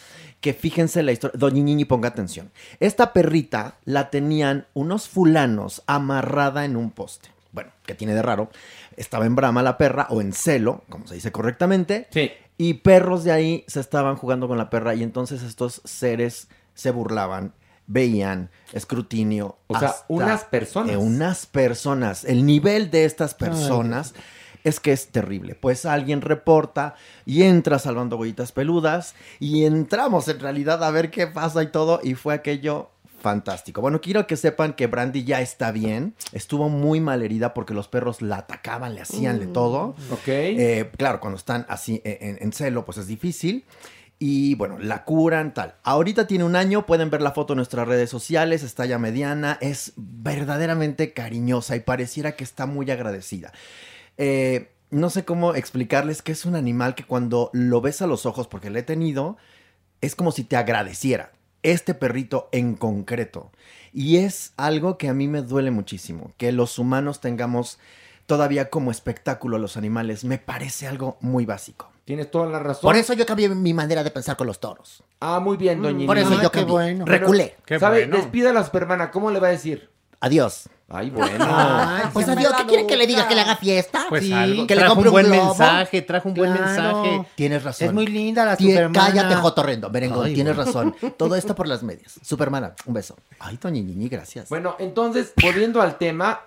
que 0.42 0.54
fíjense 0.54 1.04
la 1.04 1.12
historia. 1.12 1.38
Doña 1.38 1.62
Ñiñi, 1.62 1.86
ponga 1.86 2.10
atención. 2.10 2.52
Esta 2.80 3.14
perrita 3.14 3.78
la 3.86 4.10
tenían 4.10 4.68
unos 4.74 5.08
fulanos 5.08 5.84
amarrada 5.88 6.66
en 6.66 6.76
un 6.76 6.92
poste. 6.92 7.30
Bueno, 7.52 7.72
¿qué 7.86 7.96
tiene 7.96 8.14
de 8.14 8.22
raro? 8.22 8.50
Estaba 8.96 9.26
en 9.26 9.36
brama 9.36 9.64
la 9.64 9.78
perra, 9.78 10.08
o 10.10 10.22
en 10.22 10.34
celo, 10.34 10.84
como 10.90 11.08
se 11.08 11.16
dice 11.16 11.32
correctamente. 11.32 12.08
Sí. 12.12 12.32
Y 12.58 12.76
perros 12.76 13.24
de 13.24 13.32
ahí 13.32 13.64
se 13.68 13.80
estaban 13.80 14.18
jugando 14.18 14.48
con 14.48 14.58
la 14.58 14.70
perra 14.70 14.94
y 14.94 15.04
entonces 15.04 15.42
estos 15.42 15.82
seres 15.84 16.48
se 16.74 16.92
burlaban, 16.92 17.54
veían, 17.88 18.50
escrutinio. 18.72 19.58
O 19.68 19.80
sea, 19.80 19.96
unas 20.08 20.44
personas. 20.44 20.92
eh, 20.94 20.98
unas 20.98 21.46
personas. 21.48 22.24
El 22.24 22.46
nivel 22.46 22.92
de 22.92 23.06
estas 23.06 23.34
personas 23.34 24.14
es 24.66 24.80
que 24.82 24.92
es 24.92 25.08
terrible. 25.08 25.56
Pues 25.56 25.86
alguien 25.86 26.22
reporta 26.22 26.96
y 27.26 27.44
entra 27.44 27.80
salvando 27.80 28.18
huellitas 28.18 28.52
peludas 28.52 29.16
y 29.40 29.64
entramos 29.64 30.28
en 30.28 30.40
realidad 30.40 30.84
a 30.84 30.92
ver 30.92 31.12
qué 31.12 31.28
pasa 31.28 31.64
y 31.64 31.68
todo 31.68 32.02
y 32.04 32.16
fue 32.16 32.34
aquello 32.34 32.90
fantástico. 33.22 33.82
Bueno, 33.82 34.02
quiero 34.02 34.28
que 34.28 34.38
sepan 34.38 34.74
que 34.74 34.88
Brandy 34.88 35.24
ya 35.24 35.40
está 35.42 35.72
bien. 35.72 36.16
Estuvo 36.32 36.68
muy 36.68 37.00
mal 37.00 37.22
herida 37.22 37.54
porque 37.54 37.74
los 37.74 37.88
perros 37.88 38.22
la 38.22 38.38
atacaban, 38.38 38.96
le 38.96 39.02
hacían 39.02 39.40
de 39.40 39.48
todo. 39.48 39.96
Ok. 40.12 40.28
Eh, 40.28 40.92
claro, 40.98 41.20
cuando 41.20 41.38
están 41.38 41.66
así 41.70 42.02
eh, 42.04 42.18
en, 42.22 42.38
en 42.42 42.52
celo, 42.52 42.86
pues 42.86 42.98
es 42.98 43.08
difícil. 43.08 43.66
Y 44.18 44.56
bueno, 44.56 44.80
la 44.80 45.04
curan, 45.04 45.54
tal. 45.54 45.76
Ahorita 45.84 46.26
tiene 46.26 46.44
un 46.44 46.56
año, 46.56 46.86
pueden 46.86 47.10
ver 47.10 47.22
la 47.22 47.32
foto 47.32 47.54
en 47.54 47.58
nuestras 47.58 47.88
redes 47.88 48.10
sociales, 48.10 48.64
está 48.64 48.86
ya 48.86 48.98
mediana, 48.98 49.58
es 49.60 49.94
verdaderamente 49.98 51.14
cariñosa 51.14 51.76
y 51.76 51.82
pareciera 51.82 52.36
que 52.36 52.44
está 52.44 52.66
muy 52.66 52.90
agradecida. 52.90 53.52
Eh, 54.18 54.72
no 54.92 55.10
sé 55.10 55.26
cómo 55.26 55.56
explicarles 55.56 56.22
que 56.22 56.32
es 56.32 56.46
un 56.46 56.56
animal 56.56 56.96
que 56.96 57.04
cuando 57.04 57.50
lo 57.54 57.82
ves 57.82 58.02
a 58.02 58.08
los 58.08 58.26
ojos, 58.26 58.48
porque 58.48 58.70
lo 58.70 58.80
he 58.80 58.84
tenido, 58.84 59.38
es 60.02 60.16
como 60.16 60.32
si 60.32 60.44
te 60.44 60.56
agradeciera. 60.56 61.32
Este 61.64 61.94
perrito 61.96 62.48
en 62.52 62.76
concreto. 62.76 63.52
Y 63.92 64.18
es 64.18 64.54
algo 64.56 64.98
que 64.98 65.10
a 65.10 65.14
mí 65.14 65.28
me 65.28 65.42
duele 65.42 65.72
muchísimo, 65.72 66.32
que 66.38 66.52
los 66.52 66.78
humanos 66.78 67.22
tengamos 67.22 67.80
todavía 68.26 68.70
como 68.70 68.92
espectáculo 68.92 69.58
a 69.58 69.60
los 69.60 69.78
animales. 69.78 70.24
Me 70.24 70.38
parece 70.38 70.88
algo 70.88 71.18
muy 71.22 71.46
básico. 71.46 71.90
Tienes 72.06 72.30
toda 72.30 72.46
la 72.46 72.60
razón. 72.60 72.84
Por 72.84 72.96
eso 72.96 73.14
yo 73.14 73.26
cambié 73.26 73.50
mi 73.50 73.74
manera 73.74 74.04
de 74.04 74.12
pensar 74.12 74.38
con 74.38 74.46
los 74.46 74.60
toros. 74.60 75.04
Ah, 75.20 75.40
muy 75.40 75.58
bien, 75.58 75.82
doña 75.82 76.06
Por 76.06 76.20
eso 76.20 76.40
yo 76.40 76.52
cambié. 76.52 77.04
Reculé. 77.04 77.56
Qué 77.66 77.80
¿Sabe? 77.80 78.02
bueno. 78.02 78.18
Despida 78.18 78.52
a 78.52 78.54
la 78.54 78.64
Supermana. 78.64 79.10
¿Cómo 79.10 79.32
le 79.32 79.40
va 79.40 79.48
a 79.48 79.52
decir? 79.52 79.90
Adiós. 80.20 80.70
Ay, 80.88 81.10
bueno. 81.10 81.46
Ay, 81.50 82.04
pues 82.14 82.30
adiós. 82.30 82.54
¿Qué 82.58 82.66
quieren 82.66 82.86
que 82.86 82.96
le 82.96 83.08
diga? 83.08 83.28
¿Que 83.28 83.34
le 83.34 83.42
haga 83.42 83.56
fiesta? 83.56 84.06
Pues 84.08 84.24
Sí, 84.24 84.32
algo. 84.32 84.68
que 84.68 84.76
le 84.76 84.82
trajo 84.82 84.94
compre 84.96 85.10
un 85.10 85.14
buen 85.14 85.26
globo. 85.26 85.46
mensaje, 85.48 86.02
trajo 86.04 86.30
un 86.30 86.36
buen 86.36 86.54
Claro. 86.54 86.66
mensaje. 87.02 87.28
Tienes 87.36 87.64
razón. 87.64 87.88
Es 87.88 87.94
muy 87.94 88.06
linda 88.06 88.46
la 88.46 88.56
Tie- 88.56 88.70
Supermana. 88.70 89.08
Cállate, 89.08 89.36
Jotorrendo. 89.36 89.90
Merengón, 89.90 90.26
Ay, 90.28 90.34
tienes 90.36 90.56
bueno. 90.56 90.72
razón. 90.72 90.96
Todo 91.18 91.36
esto 91.36 91.56
por 91.56 91.68
las 91.68 91.82
medias. 91.82 92.20
Supermana, 92.24 92.76
un 92.86 92.94
beso. 92.94 93.16
Ay, 93.40 93.58
Doña 93.60 93.82
Ñiñi, 93.82 94.08
gracias. 94.10 94.48
Bueno, 94.50 94.76
entonces, 94.78 95.34
volviendo 95.42 95.82
al 95.82 95.98
tema, 95.98 96.42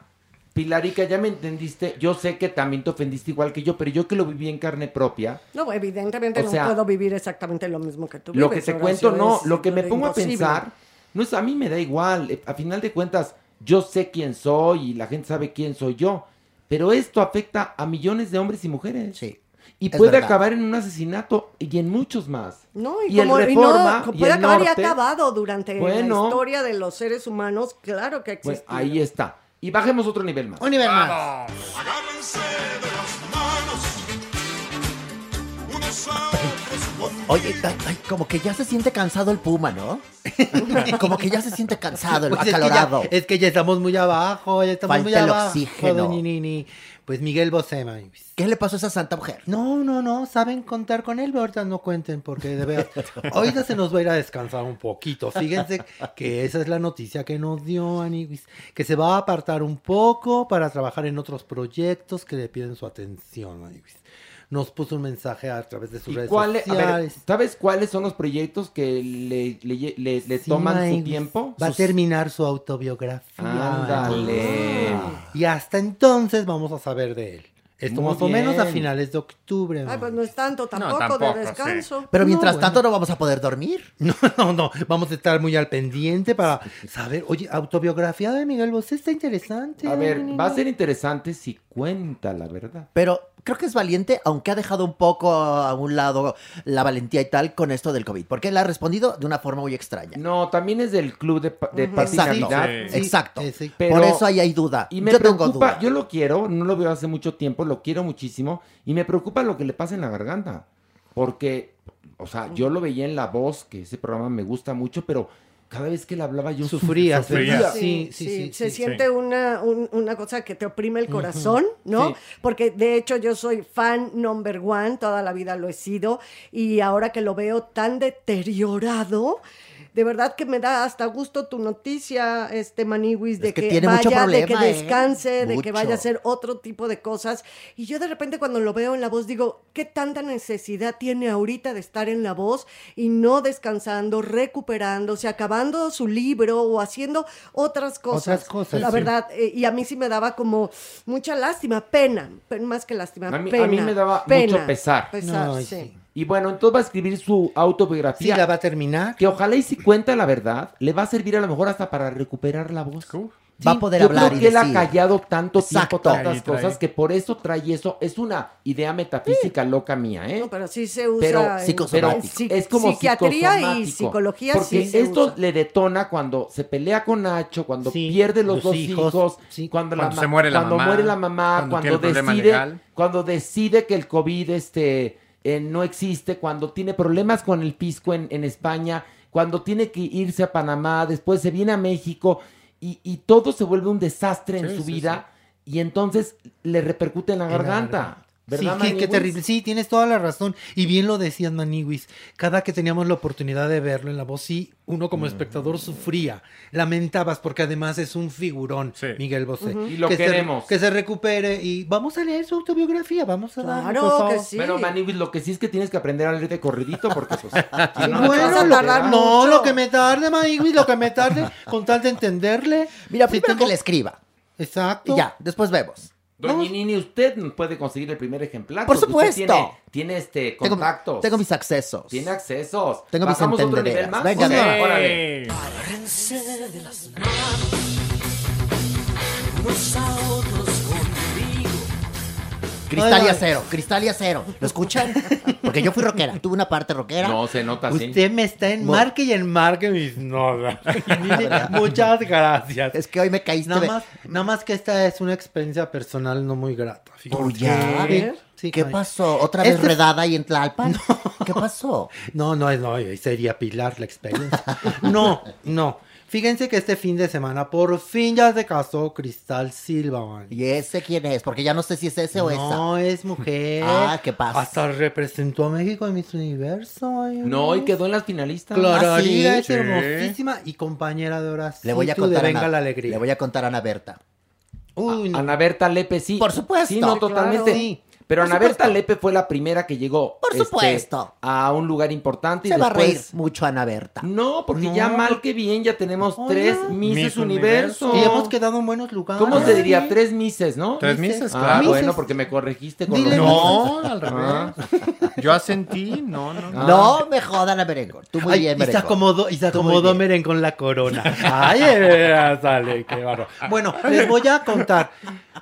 Pilarica, 0.55 1.02
ya 1.05 1.19
me 1.19 1.28
entendiste. 1.28 1.97
Yo 2.01 2.15
sé 2.15 2.39
que 2.39 2.48
también 2.48 2.82
te 2.85 2.90
ofendiste 2.90 3.32
igual 3.32 3.52
que 3.52 3.62
yo, 3.65 3.77
pero 3.77 3.90
yo 3.90 4.06
que 4.09 4.15
lo 4.16 4.24
viví 4.24 4.48
en 4.48 4.59
carne 4.59 4.86
propia. 4.89 5.40
No, 5.55 5.73
evidentemente 5.73 6.40
O 6.40 6.44
no 6.52 6.65
puedo 6.66 6.85
vivir 6.85 7.12
exactamente 7.15 7.69
lo 7.69 7.78
mismo 7.81 8.09
que 8.09 8.19
tú 8.20 8.32
Lo 8.35 8.51
que 8.51 8.60
te 8.62 8.74
cuento, 8.74 9.10
no, 9.12 9.40
lo 9.44 9.60
que 9.62 9.70
me 9.73 9.82
pongo 9.85 10.06
imposible. 10.06 10.35
a 10.35 10.39
pensar, 10.39 10.73
no 11.15 11.23
es, 11.24 11.32
a 11.35 11.43
mí 11.43 11.55
me 11.55 11.69
da 11.69 11.78
igual, 11.78 12.31
eh, 12.31 12.43
a 12.47 12.55
final 12.55 12.81
de 12.81 12.90
cuentas, 12.93 13.35
yo 13.60 13.82
sé 13.82 14.10
quién 14.10 14.35
soy 14.35 14.90
y 14.90 14.94
la 14.94 15.06
gente 15.06 15.28
sabe 15.28 15.52
quién 15.52 15.74
soy 15.74 15.94
yo, 15.97 16.26
pero 16.68 16.93
esto 16.93 17.20
afecta 17.20 17.74
a 17.76 17.86
millones 17.86 18.30
de 18.30 18.39
hombres 18.39 18.64
y 18.64 18.68
mujeres. 18.68 19.16
Sí. 19.16 19.40
Y 19.80 19.90
puede 19.90 20.10
verdad. 20.12 20.26
acabar 20.26 20.52
en 20.52 20.62
un 20.64 20.74
asesinato 20.74 21.52
y 21.59 21.78
en 21.78 21.89
muchos 21.89 22.26
más. 22.28 22.62
No, 22.74 22.97
y, 23.06 23.14
Y 23.14 23.20
el 23.20 23.28
como, 23.28 23.40
y 23.40 23.55
no, 23.55 23.62
Reforma 23.62 24.05
y 24.12 24.18
puede 24.18 24.32
el 24.32 24.39
acabar 24.39 24.62
y 24.62 24.66
ha 24.66 24.72
acabado 24.72 25.30
durante 25.32 25.78
bueno. 25.78 26.22
la 26.22 26.28
historia 26.28 26.62
de 26.64 26.74
los 26.74 26.94
seres 26.97 27.26
humanos, 27.26 27.76
claro 27.80 28.24
que 28.24 28.39
Pues 28.43 28.59
existe. 28.59 28.74
ahí 28.74 28.98
está. 29.01 29.36
Y 29.60 29.70
bajemos 29.70 30.06
otro 30.06 30.22
nivel 30.24 30.48
más. 30.48 30.60
Un 30.60 30.70
nivel 30.70 30.89
más. 30.89 31.48
Oye, 37.29 37.55
ay, 37.62 37.75
ay, 37.87 37.99
como 38.09 38.27
que 38.27 38.39
ya 38.41 38.55
se 38.55 38.65
siente 38.65 38.91
cansado 38.93 39.31
el 39.31 39.39
puma, 39.39 39.70
¿no? 39.70 40.01
como 40.99 41.16
que 41.16 41.31
ya 41.31 41.41
se 41.41 41.51
siente 41.51 41.79
cansado, 41.79 42.27
el 42.27 42.35
Pues 42.35 42.47
es, 42.47 42.51
que 42.51 42.57
acalorado. 42.57 43.03
ya, 43.03 43.09
es 43.11 43.27
que 43.27 43.39
ya 43.39 43.49
estamos 43.49 43.81
muy 43.81 43.97
abajo, 43.97 44.65
ya 44.65 44.73
estamos 44.73 44.97
Falta 44.97 45.03
muy 45.11 45.12
el 45.15 45.31
abajo. 45.31 45.49
oxígeno. 45.49 45.95
doña 45.95 46.23
Nini. 46.23 46.66
Pues 47.05 47.23
Miguel 47.23 47.51
Bosé. 47.51 47.87
¿Qué 48.35 48.47
le 48.47 48.57
pasó 48.59 48.77
a 48.77 48.79
esa 48.79 48.91
santa 48.91 49.16
mujer? 49.16 49.41
No, 49.47 49.83
no, 49.83 50.03
no, 50.03 50.27
saben 50.27 50.62
contar 50.62 51.03
con 51.03 51.19
él, 51.19 51.31
pero 51.31 51.41
ahorita 51.41 51.65
no 51.65 51.79
cuenten 51.79 52.20
porque 52.20 52.49
de 52.49 52.66
verdad, 52.66 52.87
ahorita 53.33 53.65
se 53.65 53.75
nos 53.75 53.95
va 53.95 54.01
a 54.01 54.03
ir 54.03 54.09
a 54.11 54.12
descansar 54.12 54.62
un 54.62 54.77
poquito. 54.77 55.31
Fíjense 55.31 55.83
que 56.15 56.45
esa 56.45 56.61
es 56.61 56.69
la 56.69 56.79
noticia 56.79 57.25
que 57.25 57.39
nos 57.39 57.65
dio 57.65 58.03
Aniwis, 58.03 58.45
que 58.75 58.85
se 58.85 58.95
va 58.95 59.15
a 59.15 59.19
apartar 59.20 59.62
un 59.62 59.79
poco 59.79 60.49
para 60.49 60.69
trabajar 60.69 61.07
en 61.07 61.19
otros 61.19 61.45
proyectos 61.45 62.27
que 62.27 62.37
le 62.37 62.49
piden 62.51 62.77
su 62.77 62.85
atención, 62.85 63.65
Aniwis. 63.65 63.97
Nos 64.51 64.70
puso 64.70 64.97
un 64.97 65.03
mensaje 65.03 65.51
a 65.51 65.62
través 65.69 65.91
de 65.91 65.99
sus 65.99 66.09
¿Y 66.15 66.16
redes 66.16 66.31
ver, 66.31 66.62
sociales. 66.65 67.16
¿Sabes 67.27 67.55
cuáles 67.55 67.91
son 67.91 68.03
los 68.03 68.15
proyectos 68.15 68.70
que 68.70 69.03
le, 69.03 69.59
le- 69.62 69.95
le- 69.99 70.23
le 70.27 70.39
Sí, 70.39 70.49
toman 70.49 70.89
su 70.91 71.05
tiempo? 71.05 71.55
Va 71.62 71.66
a 71.66 71.73
terminar 71.73 72.31
su 72.31 72.47
autobiografía. 72.47 73.45
Ándale. 73.45 74.93
Y 75.35 75.45
hasta 75.45 75.79
entonces 75.79 76.47
vamos 76.47 76.73
a 76.73 76.79
saber 76.79 77.15
de 77.15 77.37
él. 77.37 77.47
Esto 77.81 78.01
Muy 78.01 78.12
más 78.12 78.23
o 78.23 78.29
menos 78.29 78.59
a 78.59 78.66
finales 78.66 79.12
de 79.12 79.19
octubre. 79.19 79.85
Ay, 79.87 79.99
pues 79.99 80.12
no 80.12 80.20
es 80.23 80.35
tanto 80.35 80.66
tampoco, 80.66 80.99
tampoco, 80.99 81.33
de 81.35 81.41
descanso. 81.45 82.07
Pero 82.11 82.25
No, 82.25 82.29
mientras 82.29 82.55
bueno. 82.55 82.66
tanto 82.66 82.83
no 82.83 82.91
vamos 82.91 83.09
a 83.11 83.16
poder 83.16 83.41
dormir. 83.41 83.85
No, 84.01 84.15
no, 84.37 84.53
no. 84.53 84.70
Vamos 84.89 85.12
a 85.12 85.15
estar 85.15 85.41
muy 85.41 85.55
al 85.55 85.69
pendiente 85.69 86.35
para 86.35 86.61
saber. 86.89 87.25
Oye, 87.29 87.49
autobiografía 87.53 88.33
de 88.33 88.47
Miguel 88.47 88.73
Bosé 88.73 88.97
está 88.97 89.12
interesante. 89.12 89.87
A 89.87 89.95
ver, 89.95 90.19
va 90.39 90.47
a 90.47 90.55
ser 90.55 90.66
interesante 90.66 91.33
si 91.35 91.61
cuenta 91.69 92.33
la 92.33 92.49
verdad. 92.49 92.89
Pero 92.95 93.20
creo 93.49 93.59
que 93.59 93.66
es 93.66 93.73
valiente, 93.73 94.20
aunque 94.27 94.51
ha 94.51 94.55
dejado 94.55 94.85
un 94.85 94.93
poco 94.93 95.33
a 95.33 95.73
un 95.73 95.97
lado 95.97 96.37
la 96.65 96.83
valentía 96.83 97.23
y 97.23 97.31
tal 97.31 97.55
con 97.55 97.70
esto 97.70 97.95
del 97.95 98.05
COVID. 98.05 98.27
Porque 98.27 98.49
él 98.49 98.57
ha 98.59 98.65
respondido 98.65 99.16
de 99.19 99.25
una 99.25 99.39
forma 99.39 99.62
muy 99.62 99.75
extraña. 99.75 100.19
No, 100.19 100.49
también 100.51 100.83
es 100.83 100.93
del 100.93 101.16
club 101.16 101.41
de, 101.41 101.51
pa- 101.53 101.70
de. 101.75 101.89
Sí. 102.93 102.99
Exacto. 102.99 103.41
sí. 103.53 103.73
Pero- 103.79 103.95
Por 103.97 104.05
eso 104.05 104.27
ahí 104.27 104.39
hay 104.41 104.53
duda. 104.53 104.87
Y 104.91 105.01
me 105.01 105.12
Yo 105.12 105.19
tengo 105.20 105.49
duda. 105.49 105.79
yo 105.81 105.89
lo 105.89 106.09
quiero, 106.09 106.47
no 106.49 106.66
lo 106.66 106.77
veo 106.77 106.91
hace 106.91 107.07
mucho 107.07 107.35
tiempo, 107.35 107.65
lo 107.65 107.83
quiero 107.83 108.05
muchísimo, 108.05 108.61
y 108.85 108.93
me 108.93 109.07
preocupa 109.07 109.43
lo 109.43 109.57
que 109.57 109.65
le 109.65 109.73
pasa 109.73 109.95
en 109.95 110.03
la 110.03 110.11
garganta. 110.11 110.66
Porque, 111.15 111.75
o 112.19 112.27
sea, 112.27 112.53
yo 112.55 112.69
lo 112.70 112.81
veía 112.81 113.05
en 113.07 113.16
La 113.16 113.29
Voz, 113.29 113.65
que 113.65 113.83
ese 113.83 113.99
programa 113.99 114.29
me 114.29 114.43
gusta 114.43 114.75
mucho, 114.75 115.05
pero 115.07 115.29
cada 115.69 115.89
vez 115.89 116.07
que 116.07 116.16
le 116.16 116.23
hablaba 116.23 116.51
yo 116.53 116.66
Sufría, 116.66 117.23
sufría. 117.23 117.70
Sí, 117.73 118.09
sí, 118.12 118.24
sí, 118.27 118.53
se 118.53 118.70
sí. 118.70 118.77
siente 118.77 119.11
Una, 119.11 119.61
un- 119.62 119.89
una 119.93 120.16
cosa 120.16 120.43
que 120.43 120.55
te 120.55 120.65
oprime 120.66 121.01
el 121.01 121.09
corazón, 121.09 121.66
¿no? 121.85 122.09
Sí. 122.09 122.15
Porque 122.40 122.70
de 122.70 122.95
hecho 122.97 123.16
yo 123.16 123.35
soy 123.35 123.62
fan 123.62 124.11
number 124.15 124.59
one, 124.65 124.97
toda 124.97 125.23
la 125.23 125.32
vida 125.32 125.57
lo 125.57 125.69
he 125.69 125.73
sido, 125.74 126.20
y 126.53 126.81
ahora 126.81 127.11
que 127.11 127.20
lo 127.20 127.35
veo 127.35 127.62
tan 127.65 127.99
deteriorado, 127.99 129.40
de 129.99 130.05
verdad 130.05 130.37
que 130.37 130.47
me 130.47 130.61
da 130.61 130.85
hasta 130.85 131.07
gusto 131.07 131.49
tu 131.49 131.59
noticia, 131.59 132.47
este 132.53 132.85
Maniwis, 132.85 133.41
de 133.41 133.53
que 133.53 133.62
que, 133.62 133.69
tiene 133.69 133.89
mucho 133.89 134.11
vaya, 134.11 134.27
de 134.29 134.45
que 134.47 134.55
¿eh? 134.55 134.59
descanse, 134.59 135.45
de 135.45 135.59
que 135.59 135.73
vaya 135.73 135.91
a 135.91 135.95
hacer 135.95 136.20
otro 136.23 136.59
tipo 136.59 136.87
de 136.87 137.01
cosas. 137.01 137.45
Y 137.75 137.87
yo 137.87 137.99
de 137.99 138.07
repente 138.07 138.39
cuando 138.39 138.61
lo 138.61 138.73
veo 138.73 138.95
en 138.95 139.01
la 139.01 139.09
voz 139.09 139.27
digo, 139.27 139.61
¿qué 139.73 139.85
tanta 139.85 140.23
necesidad 140.23 140.95
tiene 141.01 141.29
ahorita 141.29 141.75
de 141.75 141.81
estar 141.81 142.09
en 142.09 142.23
la 142.23 142.33
voz 142.33 142.69
y 142.95 143.09
no 143.09 143.41
descansando, 143.41 144.23
recuperándose, 144.23 145.27
acabando 145.27 145.91
su 145.91 146.07
libro 146.07 146.62
o 146.62 146.81
haciendo 146.81 147.27
otras 147.53 147.99
cosas? 147.99 148.43
Otras 148.43 148.49
cosas, 148.49 148.81
La 148.81 148.91
sí. 148.91 148.95
verdad, 148.95 149.27
eh, 149.33 149.51
y 149.53 149.65
a 149.65 149.73
mí 149.73 149.85
sí 149.85 149.97
me 149.97 150.09
daba 150.09 150.37
como 150.37 150.70
mucha 151.07 151.35
lástima, 151.35 151.81
pena, 151.87 152.31
pe- 152.47 152.61
más 152.61 152.87
que 152.87 152.95
lástima, 152.95 153.27
A 153.31 153.39
mí, 153.41 153.51
pena. 153.51 153.65
a 153.65 153.66
mí 153.66 153.81
me 153.81 153.95
daba 153.95 154.25
pena, 154.27 154.53
mucho 154.53 154.65
pesar. 154.65 155.11
pesar, 155.11 155.61
sí. 155.65 155.98
Y 156.19 156.24
bueno, 156.24 156.51
entonces 156.51 156.74
va 156.74 156.78
a 156.81 156.82
escribir 156.82 157.16
su 157.16 157.53
autobiografía. 157.55 158.35
Sí, 158.35 158.39
la 158.40 158.47
va 158.47 158.55
a 158.55 158.59
terminar. 158.59 159.15
Que 159.15 159.27
ojalá 159.28 159.55
y 159.55 159.62
si 159.62 159.77
cuenta 159.77 160.16
la 160.16 160.27
verdad, 160.27 160.74
le 160.81 160.93
va 160.93 161.03
a 161.03 161.07
servir 161.07 161.36
a 161.36 161.40
lo 161.40 161.47
mejor 161.47 161.69
hasta 161.69 161.89
para 161.90 162.11
recuperar 162.11 162.73
la 162.73 162.82
voz. 162.82 163.07
Va 163.66 163.73
a 163.73 163.78
poder 163.78 164.01
Yo 164.01 164.07
hablar 164.09 164.27
creo 164.28 164.39
y 164.39 164.40
que 164.43 164.49
él 164.49 164.57
ha 164.57 164.73
callado 164.73 165.20
tanto 165.20 165.62
tiempo 165.62 166.01
tantas 166.01 166.43
trae. 166.43 166.57
cosas 166.57 166.77
que 166.78 166.89
por 166.89 167.12
eso 167.12 167.36
trae 167.36 167.73
eso. 167.73 167.99
Es 168.01 168.19
una 168.19 168.51
idea 168.65 168.93
metafísica 168.93 169.65
loca 169.65 169.95
mía, 169.95 170.28
¿eh? 170.28 170.40
No, 170.40 170.49
pero 170.51 170.66
sí 170.66 170.86
se 170.89 171.09
usa 171.09 171.20
pero, 171.20 171.40
en- 171.40 171.47
pero 171.47 171.65
psicosomático. 171.66 172.55
es 172.55 172.69
como 172.69 172.90
psiquiatría 172.93 173.78
y 173.78 173.86
psicología 173.86 174.55
Porque 174.55 174.85
sí 174.85 174.89
se 174.90 175.01
esto 175.01 175.24
usa. 175.27 175.35
le 175.36 175.53
detona 175.53 176.09
cuando 176.09 176.49
se 176.51 176.65
pelea 176.65 177.05
con 177.05 177.23
Nacho, 177.23 177.65
cuando 177.65 177.90
Sí, 177.93 178.09
pierde 178.12 178.43
los, 178.43 178.57
los 178.57 178.65
dos 178.65 178.74
hijos, 178.77 179.15
hijos, 179.15 179.39
sí. 179.49 179.69
cuando, 179.69 179.95
la 179.97 180.11
se 180.11 180.27
muere 180.27 180.51
la 180.51 180.61
cuando 180.61 180.77
mamá, 180.77 180.86
muere 180.89 181.03
la 181.05 181.16
mamá, 181.16 181.66
cuando 181.70 181.99
decide, 181.99 182.43
legal. 182.43 182.81
cuando 182.95 183.23
decide 183.24 183.86
que 183.86 183.95
el 183.97 184.07
COVID 184.09 184.51
este, 184.51 185.19
eh, 185.49 185.61
no 185.61 185.83
existe, 185.83 186.37
cuando 186.39 186.73
tiene 186.73 186.93
problemas 186.95 187.43
con 187.43 187.62
el 187.62 187.75
pisco 187.75 188.12
en, 188.12 188.27
en 188.31 188.45
España, 188.45 189.05
cuando 189.31 189.62
tiene 189.62 189.91
que 189.91 190.01
irse 190.01 190.43
a 190.43 190.53
Panamá, 190.53 191.07
después 191.07 191.41
se 191.41 191.51
viene 191.51 191.73
a 191.73 191.77
México 191.77 192.41
y, 192.81 193.01
y 193.03 193.19
todo 193.19 193.53
se 193.53 193.65
vuelve 193.65 193.89
un 193.89 193.99
desastre 193.99 194.59
en 194.59 194.77
su 194.77 194.83
sí, 194.83 194.93
vida 194.93 195.31
y 195.65 195.81
entonces 195.81 196.37
le 196.62 196.81
repercute 196.81 197.33
en 197.33 197.41
la 197.41 197.47
En 197.47 197.51
la 197.53 197.59
garganta. 197.59 198.23
Garganta. 198.49 198.75
¿Verdad, 198.85 198.87
sí, 198.91 198.97
qué, 198.97 199.09
terrible. 199.09 199.43
Sí, 199.43 199.62
tienes 199.62 199.89
toda 199.89 200.07
la 200.07 200.19
razón. 200.19 200.57
Y 200.75 200.87
bien 200.87 201.07
lo 201.07 201.19
decías, 201.19 201.53
Maniwis. 201.53 202.09
Cada 202.37 202.62
que 202.62 202.73
teníamos 202.73 203.07
la 203.07 203.15
oportunidad 203.15 203.69
de 203.69 203.81
verlo 203.81 204.11
en 204.11 204.16
la 204.16 204.25
voz, 204.25 204.43
sí, 204.43 204.73
uno 204.87 205.11
como 205.11 205.27
espectador 205.27 205.79
sufría. 205.79 206.43
Lamentabas 206.70 207.39
porque 207.41 207.62
además 207.62 207.99
es 207.99 208.16
un 208.16 208.31
figurón, 208.31 208.93
Sí. 208.97 209.09
Miguel 209.19 209.45
Bosé. 209.47 209.73
Y 209.73 209.97
lo 209.99 210.09
que 210.09 210.16
queremos. 210.16 210.65
Se, 210.65 210.69
que 210.69 210.79
se 210.79 210.91
recupere 210.91 211.62
y 211.62 211.85
vamos 211.85 212.16
a 212.19 212.25
leer 212.25 212.45
su 212.47 212.55
autobiografía. 212.55 213.25
Vamos 213.25 213.57
a 213.59 213.62
dar. 213.62 213.93
Claro 213.93 214.29
que 214.31 214.39
sí. 214.39 214.57
Pero 214.57 214.79
Maniwis, 214.79 215.16
lo 215.16 215.31
que 215.31 215.41
sí 215.41 215.51
es 215.53 215.59
que 215.59 215.69
tienes 215.69 215.91
que 215.91 215.97
aprender 215.99 216.27
a 216.27 216.33
leer 216.33 216.49
de 216.49 216.61
corridito 216.61 217.09
porque 217.11 217.37
pues, 217.37 217.53
si 217.97 218.11
no, 218.11 218.27
Bueno, 218.27 218.65
lo- 218.65 218.77
tardar 218.77 219.05
no, 219.11 219.41
mucho. 219.41 219.49
lo 219.49 219.62
que 219.62 219.73
me 219.73 219.89
tarde, 219.89 220.31
Maniwis, 220.31 220.75
lo 220.75 220.87
que 220.87 220.97
me 220.97 221.11
tarde, 221.11 221.49
con 221.66 221.85
tal 221.85 222.01
de 222.03 222.09
entenderle. 222.11 222.89
Mira, 223.11 223.27
primero 223.29 223.49
tengo- 223.55 223.59
que 223.61 223.66
le 223.66 223.75
escriba. 223.75 224.19
Exacto. 224.59 225.12
Y 225.15 225.16
ya, 225.19 225.37
después 225.39 225.70
vemos. 225.70 226.12
Doña 226.39 226.70
Nini, 226.70 226.97
usted 226.97 227.35
puede 227.56 227.77
conseguir 227.77 228.10
el 228.12 228.16
primer 228.16 228.40
ejemplar. 228.44 228.86
Por 228.86 228.97
supuesto. 228.97 229.35
Tiene, 229.35 229.70
tiene, 229.90 230.16
este 230.19 230.52
Tengo, 230.52 230.70
contactos. 230.77 231.20
tengo 231.20 231.36
mis 231.36 231.51
accesos. 231.51 232.06
Tiene 232.06 232.31
accesos. 232.31 233.05
Tengo 233.10 233.27
mis 233.27 233.35
¿Bajamos 233.35 233.60
otro 233.60 233.82
nivel 233.82 234.05
entendederas. 234.05 234.10
más? 234.10 234.23
Venga, 234.23 234.47
Sí. 234.48 234.55
venga. 234.55 234.82
Órale. 234.85 235.43
¡Eh! 235.44 235.48
Cristal 242.89 243.24
y 243.24 243.28
acero, 243.28 243.62
cristal 243.70 244.05
y 244.05 244.09
acero. 244.09 244.44
¿Lo 244.60 244.66
escuchan? 244.66 245.12
Porque 245.62 245.82
yo 245.82 245.93
fui 245.93 246.02
rockera. 246.02 246.39
Tuve 246.39 246.55
una 246.55 246.69
parte 246.69 246.94
rockera. 246.94 247.28
No, 247.28 247.47
se 247.47 247.62
nota 247.65 247.89
así. 247.89 248.06
Usted 248.09 248.31
me 248.31 248.44
está 248.44 248.69
en 248.70 248.85
marque 248.86 249.23
y 249.23 249.32
en 249.32 249.47
marque 249.51 249.90
mis 249.90 250.16
notas. 250.16 250.78
Muchas 251.70 252.20
gracias. 252.20 252.94
Es 252.94 253.06
que 253.06 253.20
hoy 253.20 253.31
me 253.31 253.43
caíste. 253.43 253.69
Nada 253.69 253.81
de- 253.82 253.86
más, 253.89 254.05
nada 254.24 254.44
más 254.44 254.65
que 254.65 254.73
esta 254.73 255.06
es 255.06 255.20
una 255.20 255.32
experiencia 255.35 255.90
personal 255.90 256.47
no 256.47 256.56
muy 256.56 256.74
grata. 256.74 257.12
fíjate. 257.16 257.43
Oh, 257.43 257.51
ya. 257.51 258.32
Sí, 258.56 258.73
¿Qué 258.73 258.85
pasó? 258.85 259.39
¿Otra 259.40 259.62
vez 259.62 259.74
Este 259.74 259.86
es- 259.86 259.93
redada 259.93 260.27
y 260.27 260.35
en 260.35 260.44
Tlalpan? 260.44 260.97
¿Qué 261.47 261.55
pasó? 261.55 262.10
No, 262.32 262.56
no, 262.56 262.73
no, 262.77 262.97
sería 263.20 263.56
Pilar 263.59 263.98
la 264.01 264.05
experiencia. 264.05 264.65
No, 265.02 265.43
no. 265.65 266.01
Fíjense 266.28 266.68
que 266.68 266.76
este 266.76 266.94
fin 266.96 267.16
de 267.16 267.26
semana 267.26 267.70
por 267.70 267.98
fin 267.98 268.36
ya 268.36 268.52
se 268.52 268.66
casó 268.66 269.14
Cristal 269.14 269.72
Silva, 269.72 270.26
man. 270.26 270.46
¿Y 270.50 270.64
ese 270.66 271.00
quién 271.00 271.24
es? 271.24 271.42
Porque 271.42 271.62
ya 271.62 271.72
no 271.72 271.82
sé 271.82 271.96
si 271.96 272.09
es 272.09 272.18
ese 272.18 272.42
o 272.42 272.50
esa. 272.50 272.60
No, 272.60 272.98
es 272.98 273.24
mujer. 273.24 273.82
Ah, 273.86 274.20
¿qué 274.22 274.34
pasa? 274.34 274.60
Hasta 274.60 274.92
representó 274.92 275.64
a 275.64 275.70
México 275.70 276.06
en 276.06 276.12
Miss 276.12 276.34
Universo. 276.34 277.22
ay, 277.22 277.38
No, 277.38 277.74
y 277.74 277.80
quedó 277.80 278.05
en 278.05 278.12
las 278.12 278.24
finalistas. 278.24 278.76
Claro, 278.78 279.14
¿Ah, 279.14 279.22
sí? 279.22 279.46
es 279.46 279.64
Sí. 279.66 279.72
hermosísima 279.72 280.60
y 280.66 280.74
compañera 280.74 281.40
de 281.40 281.48
Horacio. 281.48 281.88
Le 281.88 281.94
voy 281.94 282.10
a 282.10 282.14
contar 282.14 282.42
Venga 282.42 282.59
Ana, 282.60 282.68
la 282.68 282.78
Alegría. 282.78 283.10
Le 283.12 283.18
voy 283.18 283.30
a 283.30 283.38
contar 283.38 283.64
a 283.64 283.68
Ana 283.68 283.80
Berta. 283.80 284.20
Uy, 284.96 285.30
no. 285.30 285.38
Ana 285.38 285.56
Berta 285.56 285.88
Lepe, 285.88 286.20
sí. 286.20 286.36
Por 286.36 286.52
supuesto. 286.52 286.88
Sí, 286.92 287.00
no, 287.00 287.16
totalmente. 287.16 287.72
Sí. 287.72 288.02
Pero 288.28 288.42
Por 288.42 288.50
Ana 288.50 288.59
Berta. 288.60 288.86
Lepe 288.86 289.16
fue 289.16 289.32
la 289.32 289.48
primera 289.48 289.86
que 289.86 289.96
llegó. 289.98 290.38
Por 290.40 290.52
este, 290.52 290.64
supuesto. 290.66 291.34
a 291.40 291.72
un 291.72 291.88
lugar 291.88 292.12
importante 292.12 292.68
y 292.68 292.70
Se 292.70 292.76
va 292.76 292.86
a 292.86 292.90
reír 292.90 293.14
después. 293.14 293.34
mucho 293.34 293.64
Ana 293.66 293.84
Berta. 293.86 294.20
No, 294.22 294.64
porque 294.66 294.86
No, 294.88 294.94
ya 294.94 295.09
mal 295.09 295.40
que 295.40 295.52
bien 295.55 295.82
ya 295.82 295.96
tenemos 295.96 296.36
tres 296.46 296.76
Misses 296.90 297.24
Miss 297.24 297.36
Universo. 297.38 298.12
Y 298.14 298.18
hemos 298.22 298.48
quedado 298.48 298.78
en 298.78 298.86
buenos 298.86 299.10
lugares. 299.12 299.42
¿Cómo 299.42 299.59
se 299.64 299.74
diría? 299.74 300.06
Tres 300.09 300.30
Misses, 300.32 300.76
¿no? 300.76 300.98
Tres 300.98 301.18
Mises. 301.18 301.55
Ah, 301.55 301.59
claro. 301.60 301.88
bueno, 301.88 302.14
porque 302.14 302.34
me 302.34 302.48
corregiste 302.48 303.06
con 303.06 303.16
Dile 303.16 303.36
los 303.38 303.46
No, 303.46 303.98
al 304.00 304.20
Ah. 304.22 304.74
revés. 304.76 305.00
Yo 305.38 305.52
asentí, 305.52 306.22
no, 306.26 306.52
no. 306.52 306.70
no. 306.70 306.86
No 306.86 307.26
me 307.30 307.40
jodan 307.40 307.80
a 307.80 307.84
Merengón. 307.84 308.24
Tú 308.30 308.40
muy 308.42 308.52
Ay, 308.55 308.60
bien, 308.60 308.76
y 308.76 308.80
se 308.80 308.86
Merengón. 308.88 309.02
acomodó, 309.06 309.48
y 309.48 309.56
se 309.56 309.66
acomodó 309.68 310.02
bien. 310.02 310.18
Meren 310.18 310.42
con 310.42 310.60
la 310.60 310.72
corona. 310.76 311.22
Ay, 311.44 311.80
eh, 311.82 312.59
sale, 312.60 313.06
qué 313.06 313.24
barro. 313.24 313.46
Bueno, 313.70 313.94
les 314.10 314.28
voy 314.28 314.46
a 314.48 314.62
contar. 314.64 315.10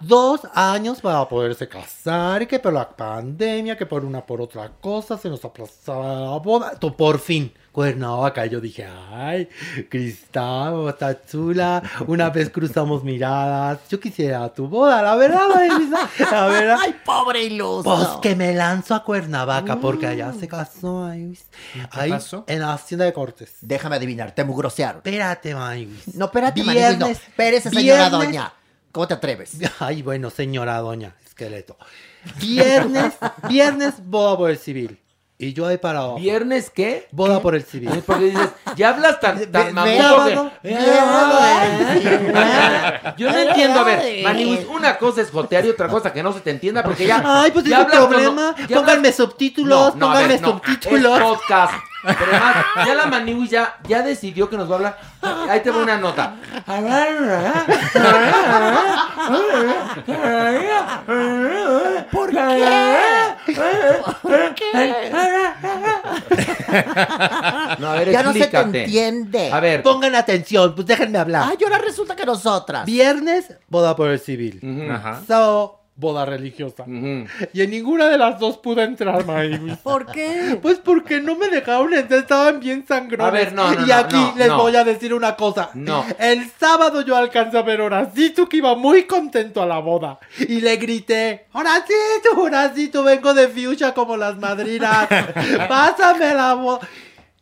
Dos 0.01 0.41
años 0.55 1.01
para 1.01 1.29
poderse 1.29 1.69
casar, 1.69 2.43
y 2.43 2.47
que 2.47 2.59
por 2.59 2.73
la 2.73 2.89
pandemia, 2.89 3.77
que 3.77 3.87
por 3.87 4.05
una 4.05 4.25
por 4.25 4.41
otra 4.41 4.71
cosa, 4.81 5.17
se 5.19 5.29
nos 5.29 5.45
aplazaba 5.45 6.21
la 6.33 6.39
boda. 6.39 6.73
Por 6.97 7.19
fin, 7.19 7.53
Cuernavaca. 7.73 8.47
Yo 8.47 8.61
dije, 8.61 8.87
ay, 9.13 9.49
Cristal, 9.89 10.89
está 10.89 11.21
chula. 11.25 11.83
Una 12.07 12.31
vez 12.31 12.49
cruzamos 12.51 13.03
miradas. 13.03 13.81
Yo 13.89 13.99
quisiera 14.01 14.49
tu 14.53 14.69
boda, 14.69 15.03
la 15.03 15.17
verdad, 15.17 15.49
Marisa, 15.55 16.09
La 16.31 16.47
verdad. 16.47 16.79
Ay, 16.81 16.95
pobre 17.05 17.43
iluso. 17.45 17.83
Pues 17.85 18.09
que 18.23 18.37
me 18.37 18.55
lanzo 18.55 18.95
a 18.95 19.03
Cuernavaca, 19.05 19.77
porque 19.77 20.07
allá 20.07 20.33
se 20.33 20.47
casó 20.49 21.05
ahí. 21.05 21.37
ahí 21.91 22.11
pasó? 22.11 22.45
En 22.47 22.61
la 22.61 22.73
hacienda 22.75 23.05
de 23.05 23.13
Cortes. 23.13 23.57
Déjame 23.61 23.97
adivinar, 23.97 24.33
te 24.33 24.45
mugrosearon. 24.45 24.99
Espérate, 24.99 25.55
Maywis. 25.55 26.15
No, 26.15 26.27
espérate, 26.27 26.63
Maniguis, 26.63 26.99
no. 26.99 27.07
Espérese, 27.07 27.71
señora 27.71 28.09
viernes- 28.09 28.27
doña. 28.27 28.53
¿Cómo 28.97 29.07
te 29.07 29.13
atreves? 29.13 29.59
Ay, 29.79 30.01
bueno, 30.01 30.31
señora 30.31 30.79
doña 30.79 31.15
esqueleto. 31.27 31.77
Viernes, 32.41 33.13
viernes, 33.47 33.97
boda 34.03 34.39
por 34.39 34.49
el 34.51 34.57
civil. 34.57 34.99
Y 35.37 35.53
yo 35.53 35.67
ahí 35.67 35.77
para 35.77 35.99
abajo. 35.99 36.17
¿Viernes 36.17 36.71
qué? 36.71 37.07
Boda 37.13 37.43
por 37.43 37.55
el 37.55 37.63
civil. 37.63 37.91
Es 37.91 38.03
porque 38.03 38.25
dices, 38.25 38.49
ya 38.75 38.89
hablas 38.89 39.21
tan, 39.21 39.53
tan 39.53 39.75
sábado, 39.75 40.51
sábado, 40.65 41.73
Yo 43.19 43.31
no 43.31 43.39
entiendo, 43.39 43.81
a 43.81 43.85
ver, 43.85 44.25
Maniwis, 44.25 44.65
una 44.67 44.97
cosa 44.97 45.21
es 45.21 45.31
jotear 45.31 45.67
y 45.67 45.69
otra 45.69 45.89
cosa 45.89 46.11
que 46.11 46.23
no 46.23 46.33
se 46.33 46.41
te 46.41 46.49
entienda 46.49 46.83
porque 46.83 47.07
ya. 47.07 47.23
Ay, 47.23 47.51
pues 47.51 47.67
ya 47.67 47.83
es 47.83 47.85
un 47.85 47.91
hablas 47.91 48.07
problema. 48.09 48.57
ya 48.67 48.79
Pónganme 48.79 49.13
subtítulos, 49.13 49.95
No, 49.95 50.01
no, 50.01 50.07
a 50.07 50.15
pónganme 50.15 50.29
ver, 50.29 50.41
no, 50.41 50.53
subtítulos. 50.53 51.19
Es 51.19 51.23
podcast. 51.23 51.75
Pero 52.07 52.31
además, 52.33 52.57
ya 52.87 52.95
la 52.95 53.07
Maniwis 53.07 53.51
ya, 53.51 53.77
ya 53.89 54.03
decidió 54.03 54.49
que 54.49 54.57
nos 54.57 54.69
va 54.71 54.75
a 54.75 54.77
hablar. 54.77 54.99
Ahí 55.51 55.61
te 55.61 55.71
va 55.71 55.79
una 55.83 55.99
nota. 55.99 56.35
¿Por 62.11 62.31
qué? 64.55 64.65
No, 67.79 67.89
a 67.89 67.95
ver, 67.97 68.11
Ya 68.11 68.23
no 68.23 68.33
se 68.33 68.39
te 68.41 68.45
explícate. 68.45 68.85
entiende. 68.85 69.53
A 69.53 69.61
ver. 69.61 69.83
Pongan 69.83 70.15
atención, 70.15 70.75
pues 70.75 70.87
déjenme 70.87 71.19
hablar. 71.19 71.49
Ay, 71.51 71.59
ahora 71.65 71.79
resulta 71.79 72.15
que 72.17 72.25
nosotras. 72.27 72.85
Viernes, 72.87 73.53
boda 73.69 73.95
por 73.97 74.09
el 74.11 74.19
civil. 74.21 74.61
Ujú. 74.63 74.93
Ajá. 74.93 75.21
Sábado, 75.27 75.81
boda 75.97 76.27
religiosa. 76.27 76.83
Ujú. 76.83 77.27
Y 77.53 77.63
en 77.63 77.71
ninguna 77.71 78.09
de 78.09 78.19
las 78.19 78.39
dos 78.39 78.59
pude 78.59 78.83
entrar, 78.83 79.25
Maywis. 79.25 79.77
¿Por 79.83 80.07
qué? 80.07 80.59
Pues 80.61 80.79
porque 80.79 81.21
no 81.21 81.37
me 81.37 81.49
dejaron 81.49 81.93
entrar, 81.95 82.21
estaban 82.21 82.61
bien 82.61 82.85
sangrones. 82.87 83.27
A 83.27 83.31
ver, 83.31 83.53
no, 83.55 83.73
no, 83.73 83.83
Y 83.85 83.89
no, 83.89 83.95
aquí 83.95 84.17
no, 84.17 84.35
les 84.37 84.49
no. 84.49 84.59
voy 84.59 84.77
a 84.77 84.85
decir 84.85 85.15
una 85.15 85.35
cosa. 85.37 85.71
No. 85.75 86.05
El 86.19 86.51
sábado 86.61 87.01
yo 87.01 87.17
alcancé 87.17 87.57
a 87.59 87.63
ver 87.63 87.81
a 87.81 87.85
Horacito 87.85 88.49
que 88.49 88.59
iba 88.59 88.75
muy 88.75 89.05
contento 89.05 89.63
a 89.63 89.67
la 89.67 89.79
boda. 89.79 90.19
Y 90.41 90.61
le 90.61 90.77
grité, 90.77 91.47
Horacito, 91.53 92.39
Horacito, 92.39 93.03
vengo 93.03 93.33
de 93.33 93.49
fuchsia 93.49 93.95
como 93.95 94.17
las 94.17 94.37
madrinas. 94.37 95.09
Pásame 95.69 96.35
la 96.35 96.55
boda. 96.55 96.81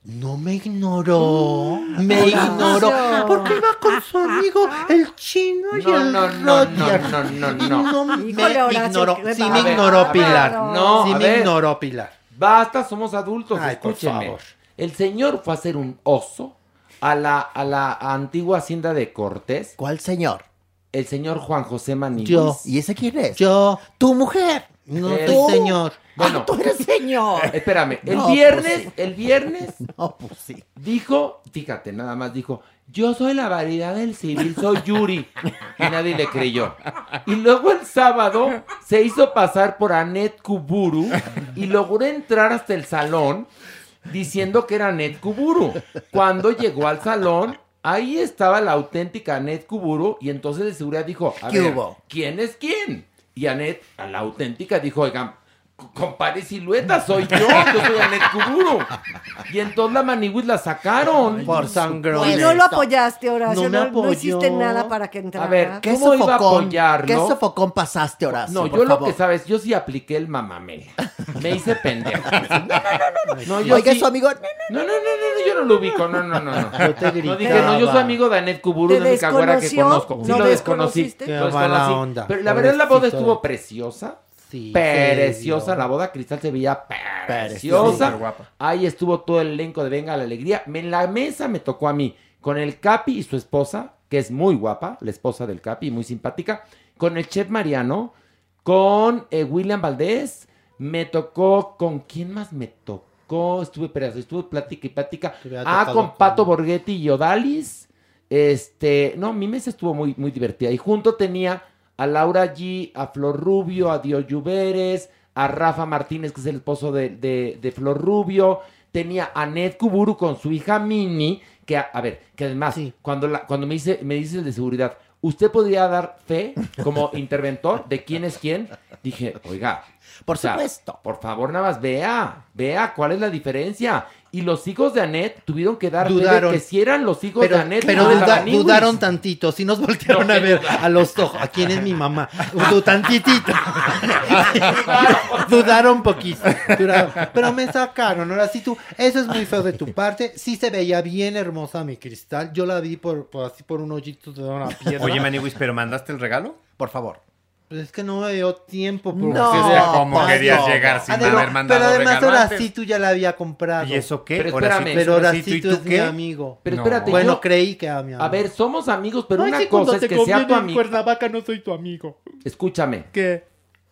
No 0.04 0.36
me 0.36 0.54
ignoró. 0.56 1.80
Me 1.98 2.22
Horacio. 2.22 2.42
ignoró. 2.42 2.92
Porque 3.26 3.56
iba 3.56 3.74
con 3.80 4.02
su 4.02 4.18
amigo 4.18 4.68
el 4.90 5.14
chino 5.14 5.68
y 5.78 5.82
No, 5.82 5.96
el 6.00 6.12
no, 6.12 6.28
no, 6.28 6.64
no, 6.66 6.98
no, 7.30 7.52
no, 7.52 8.04
no. 8.04 8.16
me 8.16 8.24
ignoró. 8.30 9.16
Sí 9.34 9.42
me 9.44 9.60
ignoró 9.60 10.12
Pilar. 10.12 10.52
No, 10.52 11.04
sí 11.06 11.12
me 11.14 11.18
ver. 11.18 11.38
ignoró 11.38 11.78
Pilar. 11.80 12.12
Basta, 12.36 12.84
somos 12.86 13.14
adultos, 13.14 13.58
Ay, 13.62 13.76
por 13.76 13.92
escúchenme. 13.92 14.26
favor. 14.26 14.40
El 14.76 14.92
señor 14.92 15.40
fue 15.42 15.54
a 15.54 15.56
hacer 15.56 15.76
un 15.76 15.98
oso 16.02 16.54
a 17.00 17.14
la, 17.14 17.40
a 17.40 17.64
la 17.64 17.92
antigua 17.94 18.58
hacienda 18.58 18.92
de 18.92 19.12
Cortés. 19.12 19.72
¿Cuál 19.76 20.00
señor? 20.00 20.44
El 20.92 21.06
señor 21.06 21.38
Juan 21.38 21.64
José 21.64 21.94
Maniguis. 21.94 22.28
Yo. 22.28 22.56
¿Y 22.64 22.78
ese 22.78 22.94
quién 22.94 23.18
es? 23.18 23.36
Yo. 23.36 23.78
Tu 23.98 24.14
mujer. 24.14 24.66
No 24.86 25.08
El- 25.16 25.26
soy 25.32 25.50
señor. 25.52 25.92
Bueno, 26.16 26.40
Ah, 26.40 26.46
tú 26.46 26.54
eres 26.54 26.76
señor. 26.78 27.40
espérame, 27.52 27.98
el 28.04 28.16
No, 28.16 28.22
pues 28.24 28.34
viernes, 28.34 28.82
sí. 28.82 28.88
el 28.96 29.14
viernes 29.14 29.74
No, 29.98 30.16
pues 30.18 30.38
sí. 30.38 30.62
dijo, 30.76 31.42
fíjate, 31.52 31.92
nada 31.92 32.14
más 32.16 32.32
dijo, 32.32 32.62
yo 32.88 33.14
soy 33.14 33.34
la 33.34 33.48
variedad 33.48 33.94
del 33.94 34.14
civil, 34.14 34.54
soy 34.60 34.78
Yuri. 34.84 35.26
Y 35.78 35.82
nadie 35.82 36.14
le 36.16 36.26
creyó. 36.26 36.76
Y 37.26 37.34
luego 37.36 37.72
el 37.72 37.84
sábado 37.86 38.62
se 38.86 39.02
hizo 39.02 39.32
pasar 39.32 39.78
por 39.78 39.92
Anet 39.92 40.40
Kuburu 40.42 41.08
y 41.56 41.66
logró 41.66 42.04
entrar 42.04 42.52
hasta 42.52 42.74
el 42.74 42.84
salón 42.84 43.46
diciendo 44.12 44.66
que 44.66 44.74
era 44.74 44.88
Anet 44.88 45.18
Kuburu. 45.18 45.72
Cuando 46.10 46.50
llegó 46.50 46.86
al 46.86 47.00
salón, 47.02 47.58
ahí 47.82 48.18
estaba 48.18 48.60
la 48.60 48.72
auténtica 48.72 49.36
Anet 49.36 49.66
Kuburu 49.66 50.18
y 50.20 50.28
entonces 50.30 50.64
de 50.66 50.74
seguridad 50.74 51.06
dijo, 51.06 51.34
a 51.42 51.48
¿Qué 51.48 51.60
ver, 51.60 51.72
hubo? 51.74 51.96
¿quién 52.08 52.38
es 52.38 52.56
quién? 52.56 53.06
Y 53.34 53.46
Anet, 53.46 53.82
a 53.96 54.06
la 54.06 54.18
auténtica, 54.18 54.78
dijo, 54.78 55.00
oigan, 55.00 55.34
compare 55.92 56.40
silueta, 56.42 57.04
soy 57.04 57.26
yo, 57.26 57.36
yo 57.38 57.46
soy 57.86 57.98
Anet 58.00 58.22
Kuburu. 58.32 58.78
Y 59.52 59.58
entonces 59.58 59.92
la 59.94 60.02
Maniwis 60.02 60.46
la 60.46 60.56
sacaron. 60.58 61.44
Por 61.44 61.68
sangrón. 61.68 62.28
Y 62.30 62.36
no 62.36 62.54
lo 62.54 62.64
apoyaste, 62.64 63.28
Horacio. 63.28 63.68
No 63.68 63.84
me 63.84 63.90
No, 63.90 64.02
no 64.04 64.12
hiciste 64.12 64.50
nada 64.50 64.88
para 64.88 65.08
que 65.08 65.18
entrara. 65.18 65.46
A 65.46 65.48
ver, 65.50 65.80
¿Qué 65.80 65.92
¿Cómo 65.94 66.14
iba 66.14 66.32
a 66.32 66.36
apoyarlo? 66.36 67.06
¿Qué 67.06 67.14
sofocón 67.14 67.72
pasaste, 67.72 68.26
Horacio? 68.26 68.54
No, 68.54 68.70
por 68.70 68.78
yo 68.78 68.84
lo 68.84 68.90
favor? 68.94 69.08
que 69.10 69.14
sabes, 69.16 69.44
yo 69.46 69.58
sí 69.58 69.74
apliqué 69.74 70.16
el 70.16 70.28
mamamé. 70.28 70.90
Me 71.42 71.50
hice 71.50 71.74
pendejo. 71.76 72.22
No, 72.30 72.38
no, 72.38 73.34
no, 73.36 73.44
no. 73.46 73.60
yo 73.62 73.74
Oiga, 73.74 73.92
sí- 73.92 73.98
su 73.98 74.06
amigo. 74.06 74.28
No, 74.70 74.78
no, 74.80 74.84
no, 74.86 74.92
no, 74.92 74.92
no, 74.92 75.46
yo 75.46 75.54
no 75.56 75.62
lo 75.62 75.78
ubico, 75.78 76.08
no, 76.08 76.22
no, 76.22 76.40
no, 76.40 76.52
no. 76.52 76.78
Yo 76.78 76.94
te 76.94 77.22
No 77.22 77.36
dije, 77.36 77.52
no, 77.62 77.78
yo 77.80 77.90
soy 77.90 78.00
amigo 78.00 78.28
de 78.28 78.38
Anet 78.38 78.60
Kuburu, 78.60 78.94
¿Te 78.94 79.00
la 79.00 79.08
única 79.10 79.30
güera 79.30 79.60
que 79.60 79.74
conozco. 79.74 80.20
Sí 80.24 80.30
¿No 80.30 80.38
lo 80.38 80.44
desconocí. 80.46 81.02
desconociste? 81.02 81.24
Qué 81.26 81.36
lo 81.36 81.50
mala 81.50 81.68
desconocí. 81.78 81.92
onda. 81.94 82.26
Pero 82.28 82.42
la 82.42 82.52
verdad 82.52 82.74
la 82.76 82.84
boda 82.86 83.08
estuvo 83.08 83.34
de- 83.34 83.40
preciosa. 83.42 84.18
Sí, 84.54 84.70
Preciosa, 84.72 85.74
la 85.74 85.86
boda 85.86 86.12
Cristal 86.12 86.38
se 86.40 86.52
veía 86.52 86.84
Preciosa. 87.26 88.16
Ahí 88.56 88.86
estuvo 88.86 89.18
todo 89.22 89.40
el 89.40 89.48
elenco 89.48 89.82
de 89.82 89.90
Venga 89.90 90.16
la 90.16 90.22
Alegría. 90.22 90.62
En 90.72 90.92
la 90.92 91.08
mesa 91.08 91.48
me 91.48 91.58
tocó 91.58 91.88
a 91.88 91.92
mí 91.92 92.14
con 92.40 92.56
el 92.56 92.78
Capi 92.78 93.18
y 93.18 93.22
su 93.24 93.36
esposa, 93.36 93.94
que 94.08 94.18
es 94.18 94.30
muy 94.30 94.54
guapa, 94.54 94.96
la 95.00 95.10
esposa 95.10 95.44
del 95.48 95.60
Capi, 95.60 95.90
muy 95.90 96.04
simpática, 96.04 96.64
con 96.96 97.16
el 97.16 97.26
chef 97.26 97.48
Mariano, 97.48 98.14
con 98.62 99.26
eh, 99.32 99.42
William 99.42 99.82
Valdés, 99.82 100.46
me 100.78 101.04
tocó, 101.04 101.74
¿con 101.76 101.98
quién 102.00 102.32
más 102.32 102.52
me 102.52 102.68
tocó? 102.68 103.60
Estuve, 103.60 103.86
espera, 103.86 104.06
estuve 104.06 104.44
plática 104.44 104.86
y 104.86 104.90
plática. 104.90 105.34
Ah, 105.66 105.86
con 105.86 105.94
con- 105.94 106.16
Pato 106.16 106.44
Borghetti 106.44 106.94
y 106.94 107.10
Odalis. 107.10 107.88
Este, 108.30 109.14
no, 109.16 109.32
mi 109.32 109.48
mesa 109.48 109.70
estuvo 109.70 109.94
muy, 109.94 110.14
muy 110.16 110.30
divertida. 110.30 110.70
Y 110.70 110.76
junto 110.76 111.16
tenía 111.16 111.60
a 111.96 112.06
Laura 112.06 112.54
G, 112.54 112.90
a 112.94 113.08
Flor 113.08 113.38
Rubio, 113.40 113.90
a 113.90 113.98
Dio 113.98 114.20
Lluveres, 114.20 115.10
a 115.34 115.48
Rafa 115.48 115.86
Martínez, 115.86 116.32
que 116.32 116.40
es 116.40 116.46
el 116.46 116.56
esposo 116.56 116.92
de, 116.92 117.10
de- 117.10 117.58
de 117.60 117.72
Flor 117.72 118.00
Rubio. 118.00 118.60
Tenía 118.92 119.32
a 119.34 119.46
Ned 119.46 119.74
Kuburu 119.76 120.16
con 120.16 120.36
su 120.38 120.52
hija 120.52 120.78
Mini, 120.78 121.42
que, 121.66 121.76
a, 121.76 121.80
a 121.92 122.00
ver, 122.00 122.20
que 122.36 122.44
además, 122.44 122.78
cuando, 123.02 123.26
la, 123.26 123.44
cuando 123.46 123.66
me 123.66 123.74
dice, 123.74 123.98
me 124.02 124.14
dice 124.14 124.38
el 124.38 124.44
de 124.44 124.52
seguridad, 124.52 124.96
¿usted 125.20 125.50
podría 125.50 125.88
dar 125.88 126.16
fe 126.24 126.54
como 126.82 127.10
interventor 127.14 127.88
de 127.88 128.04
quién 128.04 128.24
es 128.24 128.38
quién? 128.38 128.68
Dije, 129.02 129.34
oiga. 129.48 129.84
Por 130.24 130.36
o 130.36 130.38
sea, 130.38 130.52
supuesto. 130.52 131.00
Por 131.02 131.20
favor, 131.20 131.52
nada 131.52 131.66
más 131.70 131.80
vea, 131.80 132.44
vea 132.54 132.94
cuál 132.94 133.12
es 133.12 133.20
la 133.20 133.30
diferencia. 133.30 134.06
Y 134.34 134.40
los 134.42 134.66
hijos 134.66 134.92
de 134.94 135.00
Anet 135.00 135.42
tuvieron 135.44 135.76
que 135.76 135.90
dar 135.90 136.08
de 136.08 136.14
Dudaron. 136.14 136.52
que 136.52 136.58
si 136.58 136.80
eran 136.80 137.04
los 137.04 137.22
hijos 137.22 137.40
Pero, 137.40 137.56
de 137.56 137.62
Anet. 137.62 137.86
pero 137.86 138.04
duda- 138.10 138.42
dudaron 138.44 138.98
tantito, 138.98 139.52
si 139.52 139.64
nos 139.64 139.78
voltearon 139.80 140.26
No, 140.26 140.34
a 140.34 140.38
ver 140.40 140.60
a 140.80 140.88
los 140.88 141.16
ojos. 141.18 141.40
¿A 141.40 141.46
quién 141.46 141.70
es 141.70 141.80
mi 141.80 141.94
mamá? 141.94 142.28
Tantitito. 142.84 143.52
dudaron 145.48 146.02
poquito. 146.02 146.42
Pero 147.32 147.52
me 147.52 147.70
sacaron. 147.70 148.30
Ahora 148.30 148.48
sí 148.48 148.60
tú, 148.60 148.76
eso 148.98 149.20
es 149.20 149.26
muy 149.26 149.46
feo 149.46 149.62
de 149.62 149.72
tu 149.72 149.92
parte. 149.92 150.32
Sí 150.36 150.56
se 150.56 150.70
veía 150.70 151.00
bien 151.00 151.36
hermosa 151.36 151.84
mi 151.84 151.96
cristal. 151.96 152.52
Yo 152.52 152.66
la 152.66 152.80
vi 152.80 152.96
por, 152.96 153.26
por 153.30 153.46
así 153.46 153.62
por 153.62 153.80
un 153.80 153.92
hoyito 153.92 154.32
de 154.32 154.42
una 154.42 154.66
piedra. 154.84 155.04
Oye, 155.04 155.20
Maniwis, 155.20 155.54
¿pero 155.56 155.72
mandaste 155.74 156.12
el 156.12 156.18
regalo? 156.20 156.56
Por 156.76 156.88
favor. 156.90 157.20
Pues 157.68 157.80
es 157.80 157.92
que 157.92 158.04
no 158.04 158.20
me 158.20 158.32
dio 158.34 158.54
tiempo. 158.54 159.12
Por 159.14 159.22
No, 159.34 159.50
O 159.50 159.68
sea, 159.70 159.86
¿cómo 159.92 160.26
querías 160.26 160.66
llegar 160.68 161.00
sin 161.04 161.16
Pero- 161.18 161.38
haber 161.38 161.50
mandado 161.50 161.80
Pero 161.80 161.90
además 161.94 162.22
ahora 162.22 162.48
sí 162.58 162.70
tú 162.70 162.84
ya 162.84 162.98
la 162.98 163.08
había 163.08 163.34
comprado. 163.36 163.86
¿Y 163.86 163.94
eso 163.94 164.24
qué? 164.24 164.36
Pero 164.36 164.50
Ahora 164.52 164.68
sí 164.68 164.74
espérame. 164.74 164.92
tú- 164.94 164.98
Pero 165.00 165.12
ahora 165.14 165.32
sí 165.32 165.42
tú- 165.42 165.50
sí 165.50 165.56
¿y 165.56 165.60
tú 165.62 165.68
tú 165.70 165.74
es 165.76 165.84
mi 165.84 165.96
amigo. 165.96 166.60
Pero 166.62 166.76
No. 166.76 166.82
espérate, 166.82 167.10
Bueno, 167.10 167.32
yo- 167.34 167.40
creí 167.40 167.74
que 167.76 167.86
era 167.86 167.96
mi 168.02 168.12
amigo. 168.12 168.22
A 168.22 168.28
ver, 168.28 168.48
somos 168.50 168.88
amigos, 168.88 169.24
pero 169.28 169.42
Ay, 169.44 169.48
una 169.48 169.58
sí, 169.60 169.66
cosa 169.66 169.94
es 169.94 170.00
te 170.00 170.08
que 170.08 170.24
sea 170.24 170.46
tu 170.46 170.54
amigo. 170.54 170.76
Cuernavaca 170.78 171.28
no 171.28 171.40
soy 171.40 171.60
tu 171.60 171.72
amigo. 171.72 172.20
Escúchame. 172.44 173.06
¿Qué? 173.12 173.44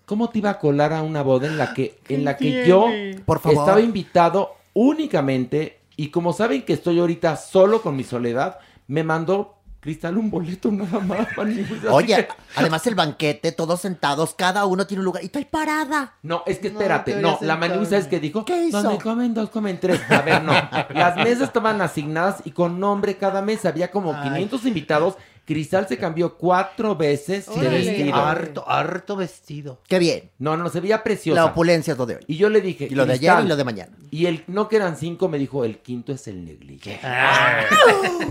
¿Cómo 0.05 0.28
te 0.28 0.39
iba 0.39 0.51
a 0.51 0.59
colar 0.59 0.93
a 0.93 1.03
una 1.03 1.23
boda 1.23 1.47
en 1.47 1.57
la 1.57 1.73
que, 1.73 1.99
en 2.09 2.24
la 2.24 2.36
que 2.36 2.66
yo 2.66 2.89
Por 3.24 3.40
favor. 3.40 3.59
estaba 3.61 3.81
invitado 3.81 4.55
únicamente 4.74 5.81
y 5.97 6.09
como 6.11 6.32
saben 6.32 6.62
que 6.62 6.74
estoy 6.74 6.99
ahorita 7.01 7.36
solo 7.36 7.81
con 7.82 7.97
mi 7.97 8.05
soledad, 8.05 8.59
me 8.86 9.03
mandó 9.05 9.57
Cristal 9.82 10.16
un 10.16 10.30
boleto 10.30 10.70
nada 10.70 11.00
más. 11.00 11.26
Maniwis, 11.36 11.68
así 11.72 11.88
Oye, 11.90 12.14
que- 12.14 12.28
además 12.54 12.86
el 12.86 12.94
banquete, 12.94 13.50
todos 13.50 13.80
sentados, 13.80 14.32
cada 14.32 14.64
uno 14.64 14.86
tiene 14.86 15.00
un 15.00 15.06
lugar. 15.06 15.24
Y 15.24 15.26
estoy 15.26 15.44
parada. 15.44 16.14
No, 16.22 16.44
es 16.46 16.60
que 16.60 16.68
espérate, 16.68 17.14
te 17.14 17.20
no, 17.20 17.36
la 17.40 17.59
sentar. 17.60 17.86
¿sabes 17.86 18.06
qué 18.06 18.20
dijo? 18.20 18.44
¿Qué 18.44 18.66
hizo? 18.66 18.80
Donde 18.80 19.02
comen 19.02 19.34
dos, 19.34 19.50
comen 19.50 19.80
tres. 19.80 20.00
A 20.09 20.22
ver, 20.22 20.40
no. 20.44 20.52
Las 20.94 21.16
mesas 21.16 21.48
estaban 21.48 21.82
asignadas 21.82 22.42
y 22.44 22.52
con 22.52 22.78
nombre 22.78 23.16
cada 23.16 23.42
mesa. 23.42 23.70
Había 23.70 23.90
como 23.90 24.14
Ay. 24.14 24.28
500 24.28 24.66
invitados. 24.66 25.16
Cristal 25.44 25.89
se 25.89 25.98
cambió 25.98 26.36
cuatro 26.36 26.94
veces 26.94 27.47
de 27.47 27.52
Órale. 27.52 27.78
vestido. 27.85 28.14
Harto, 28.14 28.69
harto 28.69 29.16
vestido. 29.16 29.81
Qué 29.89 29.98
bien. 29.98 30.31
No, 30.39 30.56
no, 30.56 30.69
se 30.69 30.81
veía 30.81 31.02
preciosa. 31.02 31.40
La 31.40 31.47
opulencia 31.47 31.93
es 31.93 31.98
lo 31.98 32.06
de 32.06 32.16
hoy. 32.16 32.24
Y 32.28 32.36
yo 32.36 32.48
le 32.48 32.60
dije. 32.60 32.86
Y 32.89 32.94
lo 32.94 33.05
de 33.05 33.14
ayer 33.14 33.31
"Cristal". 33.31 33.44
y 33.44 33.48
lo 33.48 33.56
de 33.56 33.64
mañana. 33.64 33.97
Y 34.10 34.27
el, 34.27 34.44
no 34.47 34.69
que 34.69 34.77
eran 34.77 34.97
cinco, 34.97 35.28
me 35.28 35.39
dijo, 35.39 35.64
el 35.64 35.78
quinto 35.78 36.12
es 36.12 36.28
el 36.28 36.44
negligé. 36.44 37.01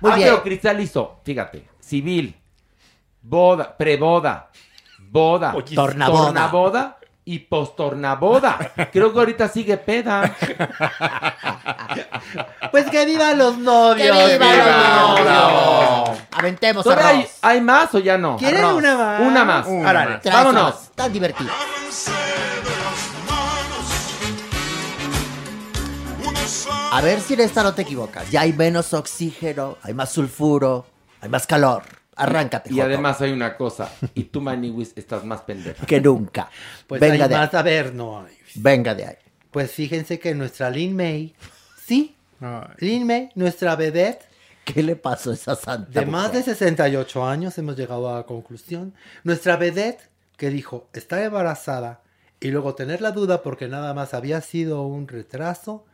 Muy 0.00 0.12
ah, 0.12 0.14
bien. 0.16 0.28
pero 0.28 0.42
Cristal 0.42 0.80
hizo, 0.80 1.20
fíjate, 1.24 1.64
civil, 1.80 2.36
boda, 3.22 3.76
preboda, 3.76 4.50
boda, 5.10 5.54
Oye, 5.54 5.74
tornaboda. 5.74 6.26
tornaboda 6.26 6.98
y 7.26 7.40
postornaboda. 7.40 8.72
Creo 8.92 9.12
que 9.12 9.18
ahorita 9.18 9.48
sigue 9.48 9.76
peda. 9.76 10.34
Pues 12.70 12.86
que 12.88 13.04
vivan 13.04 13.36
los 13.36 13.58
novios. 13.58 14.16
¡Que 14.16 14.32
viva 14.32 14.52
vivan 14.52 14.58
los 14.58 15.26
novios! 15.26 16.18
Aventemos 16.32 16.84
¿Todavía 16.84 17.08
hay, 17.08 17.16
arroz. 17.18 17.38
hay 17.42 17.60
más 17.60 17.94
o 17.94 17.98
ya 17.98 18.16
no? 18.16 18.36
¿Quieren 18.36 18.64
Arroz. 18.64 18.74
una 18.76 18.96
más? 18.96 19.20
Una 19.20 19.44
más. 19.44 19.66
Una 19.66 19.92
más. 19.92 20.22
Vámonos. 20.24 20.92
Tan 20.94 21.12
divertido. 21.12 21.50
A 26.92 27.00
ver 27.00 27.20
si 27.20 27.34
en 27.34 27.40
esta 27.40 27.62
no 27.64 27.74
te 27.74 27.82
equivocas. 27.82 28.30
Ya 28.30 28.42
hay 28.42 28.52
menos 28.52 28.94
oxígeno, 28.94 29.76
hay 29.82 29.94
más 29.94 30.12
sulfuro, 30.12 30.86
hay 31.20 31.28
más 31.28 31.46
calor. 31.46 31.82
Arráncate, 32.16 32.70
Y 32.70 32.74
Joto. 32.76 32.86
además 32.86 33.20
hay 33.20 33.32
una 33.32 33.56
cosa. 33.56 33.90
Y 34.14 34.24
tú, 34.24 34.40
Maniwis, 34.40 34.92
estás 34.96 35.24
más 35.24 35.42
pendeja. 35.42 35.84
Que 35.86 36.00
nunca. 36.00 36.48
Pues 36.86 37.00
Venga 37.00 37.24
hay 37.24 37.28
de 37.28 37.34
ahí. 37.36 37.40
más 37.42 37.54
a 37.54 37.62
ver, 37.62 37.94
no. 37.94 38.24
Venga 38.56 38.94
de 38.94 39.04
ahí. 39.06 39.16
Pues 39.50 39.70
fíjense 39.72 40.18
que 40.18 40.34
nuestra 40.34 40.70
Lin 40.70 40.96
May, 40.96 41.34
sí, 41.84 42.14
Ay. 42.40 42.62
Lin 42.78 43.06
May, 43.06 43.28
nuestra 43.34 43.76
vedette, 43.76 44.24
¿Qué 44.64 44.82
le 44.82 44.96
pasó 44.96 45.30
a 45.30 45.34
esa 45.34 45.54
santa 45.54 46.00
de 46.00 46.06
más 46.06 46.32
de 46.32 46.38
mujer? 46.40 46.54
68 46.56 47.24
años, 47.24 47.56
hemos 47.56 47.76
llegado 47.76 48.10
a 48.12 48.16
la 48.16 48.22
conclusión, 48.24 48.94
nuestra 49.22 49.56
vedette 49.56 50.00
que 50.36 50.50
dijo 50.50 50.88
estar 50.92 51.22
embarazada 51.22 52.00
y 52.40 52.48
luego 52.50 52.74
tener 52.74 53.00
la 53.00 53.12
duda 53.12 53.42
porque 53.42 53.68
nada 53.68 53.94
más 53.94 54.12
había 54.12 54.40
sido 54.40 54.82
un 54.82 55.06
retraso, 55.06 55.86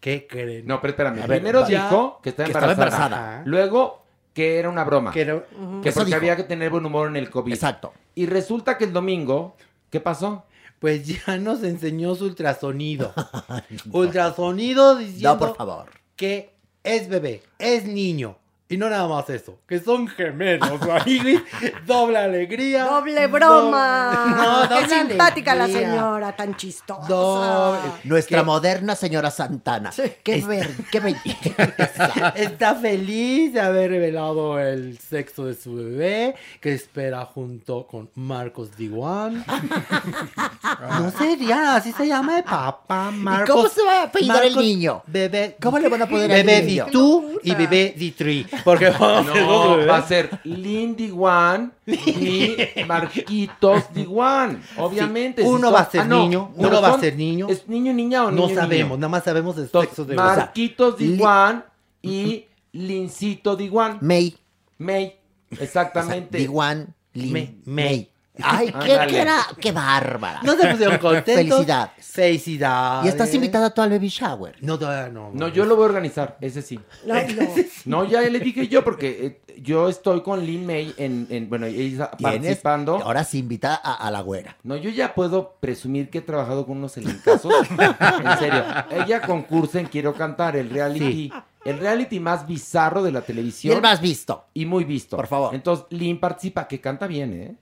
¿qué 0.00 0.26
creen? 0.26 0.66
No, 0.66 0.80
pero 0.80 0.90
espérame. 0.90 1.22
A 1.22 1.26
Primero 1.26 1.64
dijo 1.64 2.18
que 2.22 2.30
estaba 2.30 2.46
Que 2.46 2.52
estaba 2.52 2.72
embarazada. 2.72 3.04
embarazada. 3.06 3.42
Luego 3.46 4.05
que 4.36 4.58
era 4.58 4.68
una 4.68 4.84
broma. 4.84 5.12
Que 5.12 5.22
era- 5.22 5.42
Que 5.82 5.90
porque 5.92 6.04
dijo. 6.04 6.16
había 6.18 6.36
que 6.36 6.42
tener 6.44 6.68
buen 6.68 6.84
humor 6.84 7.08
en 7.08 7.16
el 7.16 7.30
COVID. 7.30 7.54
Exacto. 7.54 7.94
Y 8.14 8.26
resulta 8.26 8.76
que 8.76 8.84
el 8.84 8.92
domingo, 8.92 9.56
¿qué 9.88 9.98
pasó? 9.98 10.44
Pues 10.78 11.06
ya 11.06 11.38
nos 11.38 11.62
enseñó 11.62 12.14
su 12.14 12.26
ultrasonido. 12.26 13.14
ultrasonido 13.92 14.96
diciendo 14.96 15.32
No, 15.32 15.38
por 15.38 15.56
favor. 15.56 15.86
que 16.16 16.52
es 16.84 17.08
bebé, 17.08 17.42
es 17.58 17.86
niño. 17.86 18.36
Y 18.68 18.76
no 18.78 18.90
nada 18.90 19.06
más 19.06 19.30
eso, 19.30 19.60
que 19.68 19.78
son 19.78 20.08
gemelos, 20.08 20.80
Maniwis. 20.86 21.40
doble 21.86 22.18
alegría. 22.18 22.84
Doble 22.84 23.28
broma. 23.28 24.34
No, 24.36 24.66
doble 24.66 24.88
Qué 24.88 25.08
simpática 25.08 25.54
la 25.54 25.68
señora, 25.68 26.34
tan 26.34 26.56
chistosa. 26.56 27.06
Doble. 27.06 27.92
Nuestra 28.02 28.42
moderna 28.42 28.96
señora 28.96 29.30
Santana. 29.30 29.92
Qué, 30.24 30.44
ver, 30.44 30.68
qué 30.90 30.98
belleza. 30.98 32.30
Está 32.36 32.74
feliz 32.74 33.52
de 33.52 33.60
haber 33.60 33.92
revelado 33.92 34.58
el 34.58 34.98
sexo 34.98 35.44
de 35.44 35.54
su 35.54 35.76
bebé, 35.76 36.34
que 36.60 36.74
espera 36.74 37.24
junto 37.24 37.86
con 37.86 38.10
Marcos 38.16 38.76
Diwan. 38.76 39.44
no 40.90 41.10
sería, 41.12 41.76
así 41.76 41.92
se 41.92 42.08
llama 42.08 42.38
el 42.38 42.44
papá, 42.44 43.12
Marcos. 43.12 43.54
cómo 43.54 43.68
se 43.68 43.84
va 43.84 44.00
a 44.00 44.02
apellidar 44.04 44.44
el 44.44 44.56
niño? 44.56 45.04
Bebé. 45.06 45.56
¿Cómo 45.62 45.78
le 45.78 45.88
van 45.88 46.02
a 46.02 46.08
poner 46.08 46.32
al 46.32 46.42
Bebé 46.44 46.62
niño? 46.62 46.86
Di2 46.88 47.40
y 47.44 47.54
Bebé 47.54 47.94
Di3. 47.96 48.55
Porque 48.64 48.90
vamos 48.98 49.26
No, 49.26 49.70
bebés. 49.76 49.88
va 49.88 49.96
a 49.98 50.06
ser 50.06 50.40
Lindy 50.44 51.10
One 51.16 51.70
y 51.86 52.56
Marquitos 52.86 53.92
Diwan. 53.92 54.62
Obviamente. 54.76 55.42
Sí, 55.42 55.48
si 55.48 55.54
uno 55.54 55.68
son- 55.68 55.74
va 55.74 55.80
a 55.80 55.90
ser 55.90 56.00
ah, 56.02 56.04
niño, 56.04 56.50
no, 56.56 56.68
uno 56.68 56.82
va 56.82 56.88
a 56.94 57.00
ser 57.00 57.16
niño. 57.16 57.48
¿Es 57.48 57.68
niño, 57.68 57.92
niña 57.92 58.24
o 58.24 58.30
niño? 58.30 58.48
No 58.48 58.54
sabemos, 58.54 58.90
niño? 58.90 58.96
nada 58.98 59.08
más 59.08 59.24
sabemos 59.24 59.56
el 59.58 59.68
sexo 59.68 60.04
de 60.04 60.14
o 60.14 60.16
sea, 60.18 60.36
Marquitos 60.36 60.98
Diwan 60.98 61.64
y 62.02 62.46
Lincito 62.72 63.56
Diwan. 63.56 63.98
May. 64.00 64.36
May, 64.78 65.16
exactamente. 65.50 66.38
Diwan, 66.38 66.94
Lin, 67.14 67.32
May. 67.32 67.60
May. 67.64 68.10
Ay, 68.42 68.72
qué, 68.84 69.18
era, 69.20 69.46
qué 69.60 69.72
bárbara. 69.72 70.40
No 70.42 70.56
se 70.56 70.66
pusieron 70.68 70.98
contentos. 70.98 71.34
Felicidad. 71.34 71.90
Felicidades. 71.98 73.06
Y 73.06 73.08
estás 73.08 73.32
invitada 73.34 73.70
tú 73.70 73.82
al 73.82 73.90
baby 73.90 74.08
shower. 74.08 74.56
No, 74.60 74.78
todavía 74.78 75.12
no. 75.12 75.30
No, 75.32 75.48
yo 75.48 75.64
lo 75.64 75.76
voy 75.76 75.84
a 75.84 75.86
organizar, 75.86 76.36
ese 76.40 76.62
sí. 76.62 76.78
No, 77.06 77.14
no. 77.14 77.48
No, 77.84 78.04
ya 78.04 78.20
le 78.22 78.38
dije 78.40 78.68
yo, 78.68 78.82
porque 78.84 79.40
eh, 79.48 79.60
yo 79.62 79.88
estoy 79.88 80.22
con 80.22 80.44
Lin 80.44 80.66
May 80.66 80.94
en, 80.96 81.26
en- 81.30 81.48
bueno, 81.48 81.66
ella 81.66 82.10
Tienes- 82.16 82.20
participando. 82.20 82.96
Ahora 83.02 83.24
sí 83.24 83.38
invita 83.38 83.74
a, 83.82 83.94
a 83.94 84.10
la 84.10 84.20
güera. 84.20 84.56
No, 84.62 84.76
yo 84.76 84.90
ya 84.90 85.14
puedo 85.14 85.56
presumir 85.60 86.10
que 86.10 86.18
he 86.18 86.22
trabajado 86.22 86.66
con 86.66 86.78
unos 86.78 86.96
elencazos. 86.96 87.52
en 87.70 88.38
serio. 88.38 88.64
Ella 88.90 89.20
concursa 89.22 89.80
en 89.80 89.86
Quiero 89.86 90.14
Cantar, 90.14 90.56
el 90.56 90.70
reality. 90.70 91.32
El 91.64 91.78
reality 91.80 92.20
más 92.20 92.46
bizarro 92.46 93.02
de 93.02 93.10
la 93.10 93.18
Y 93.18 93.22
televisión. 93.22 93.74
el 93.76 93.82
más 93.82 94.00
visto. 94.00 94.44
Y 94.54 94.66
muy 94.66 94.84
visto. 94.84 95.16
Por 95.16 95.26
favor. 95.26 95.52
Entonces, 95.54 95.86
Lin 95.90 96.20
participa, 96.20 96.68
que 96.68 96.80
canta 96.80 97.06
bien, 97.08 97.32
¿eh? 97.34 97.56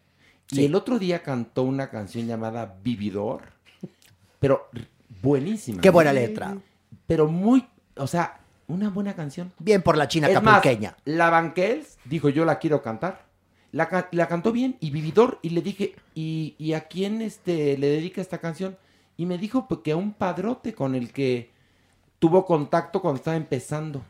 Y 0.50 0.64
el 0.64 0.74
otro 0.74 0.98
día 0.98 1.22
cantó 1.22 1.62
una 1.62 1.90
canción 1.90 2.26
llamada 2.26 2.76
Vividor. 2.82 3.42
Pero 4.38 4.68
buenísima. 5.22 5.80
Qué 5.80 5.90
buena 5.90 6.12
letra. 6.12 6.56
Pero 7.06 7.28
muy, 7.28 7.66
o 7.96 8.06
sea, 8.06 8.40
una 8.66 8.90
buena 8.90 9.14
canción. 9.14 9.52
Bien 9.58 9.82
por 9.82 9.96
la 9.96 10.08
china 10.08 10.28
capulqueña. 10.32 10.96
la 11.04 11.30
Banquels 11.30 11.98
dijo, 12.04 12.28
yo 12.28 12.44
la 12.44 12.58
quiero 12.58 12.82
cantar. 12.82 13.24
La, 13.72 14.08
la 14.12 14.28
cantó 14.28 14.52
bien 14.52 14.76
y 14.80 14.90
Vividor 14.90 15.40
y 15.42 15.50
le 15.50 15.60
dije, 15.60 15.96
¿y, 16.14 16.54
y 16.58 16.74
a 16.74 16.86
quién 16.86 17.22
este, 17.22 17.76
le 17.76 17.88
dedica 17.88 18.20
esta 18.20 18.38
canción? 18.38 18.76
Y 19.16 19.26
me 19.26 19.36
dijo 19.38 19.66
pues, 19.66 19.80
que 19.82 19.92
a 19.92 19.96
un 19.96 20.12
padrote 20.12 20.74
con 20.74 20.94
el 20.94 21.12
que 21.12 21.50
tuvo 22.18 22.46
contacto 22.46 23.00
cuando 23.00 23.16
estaba 23.16 23.36
empezando. 23.36 24.04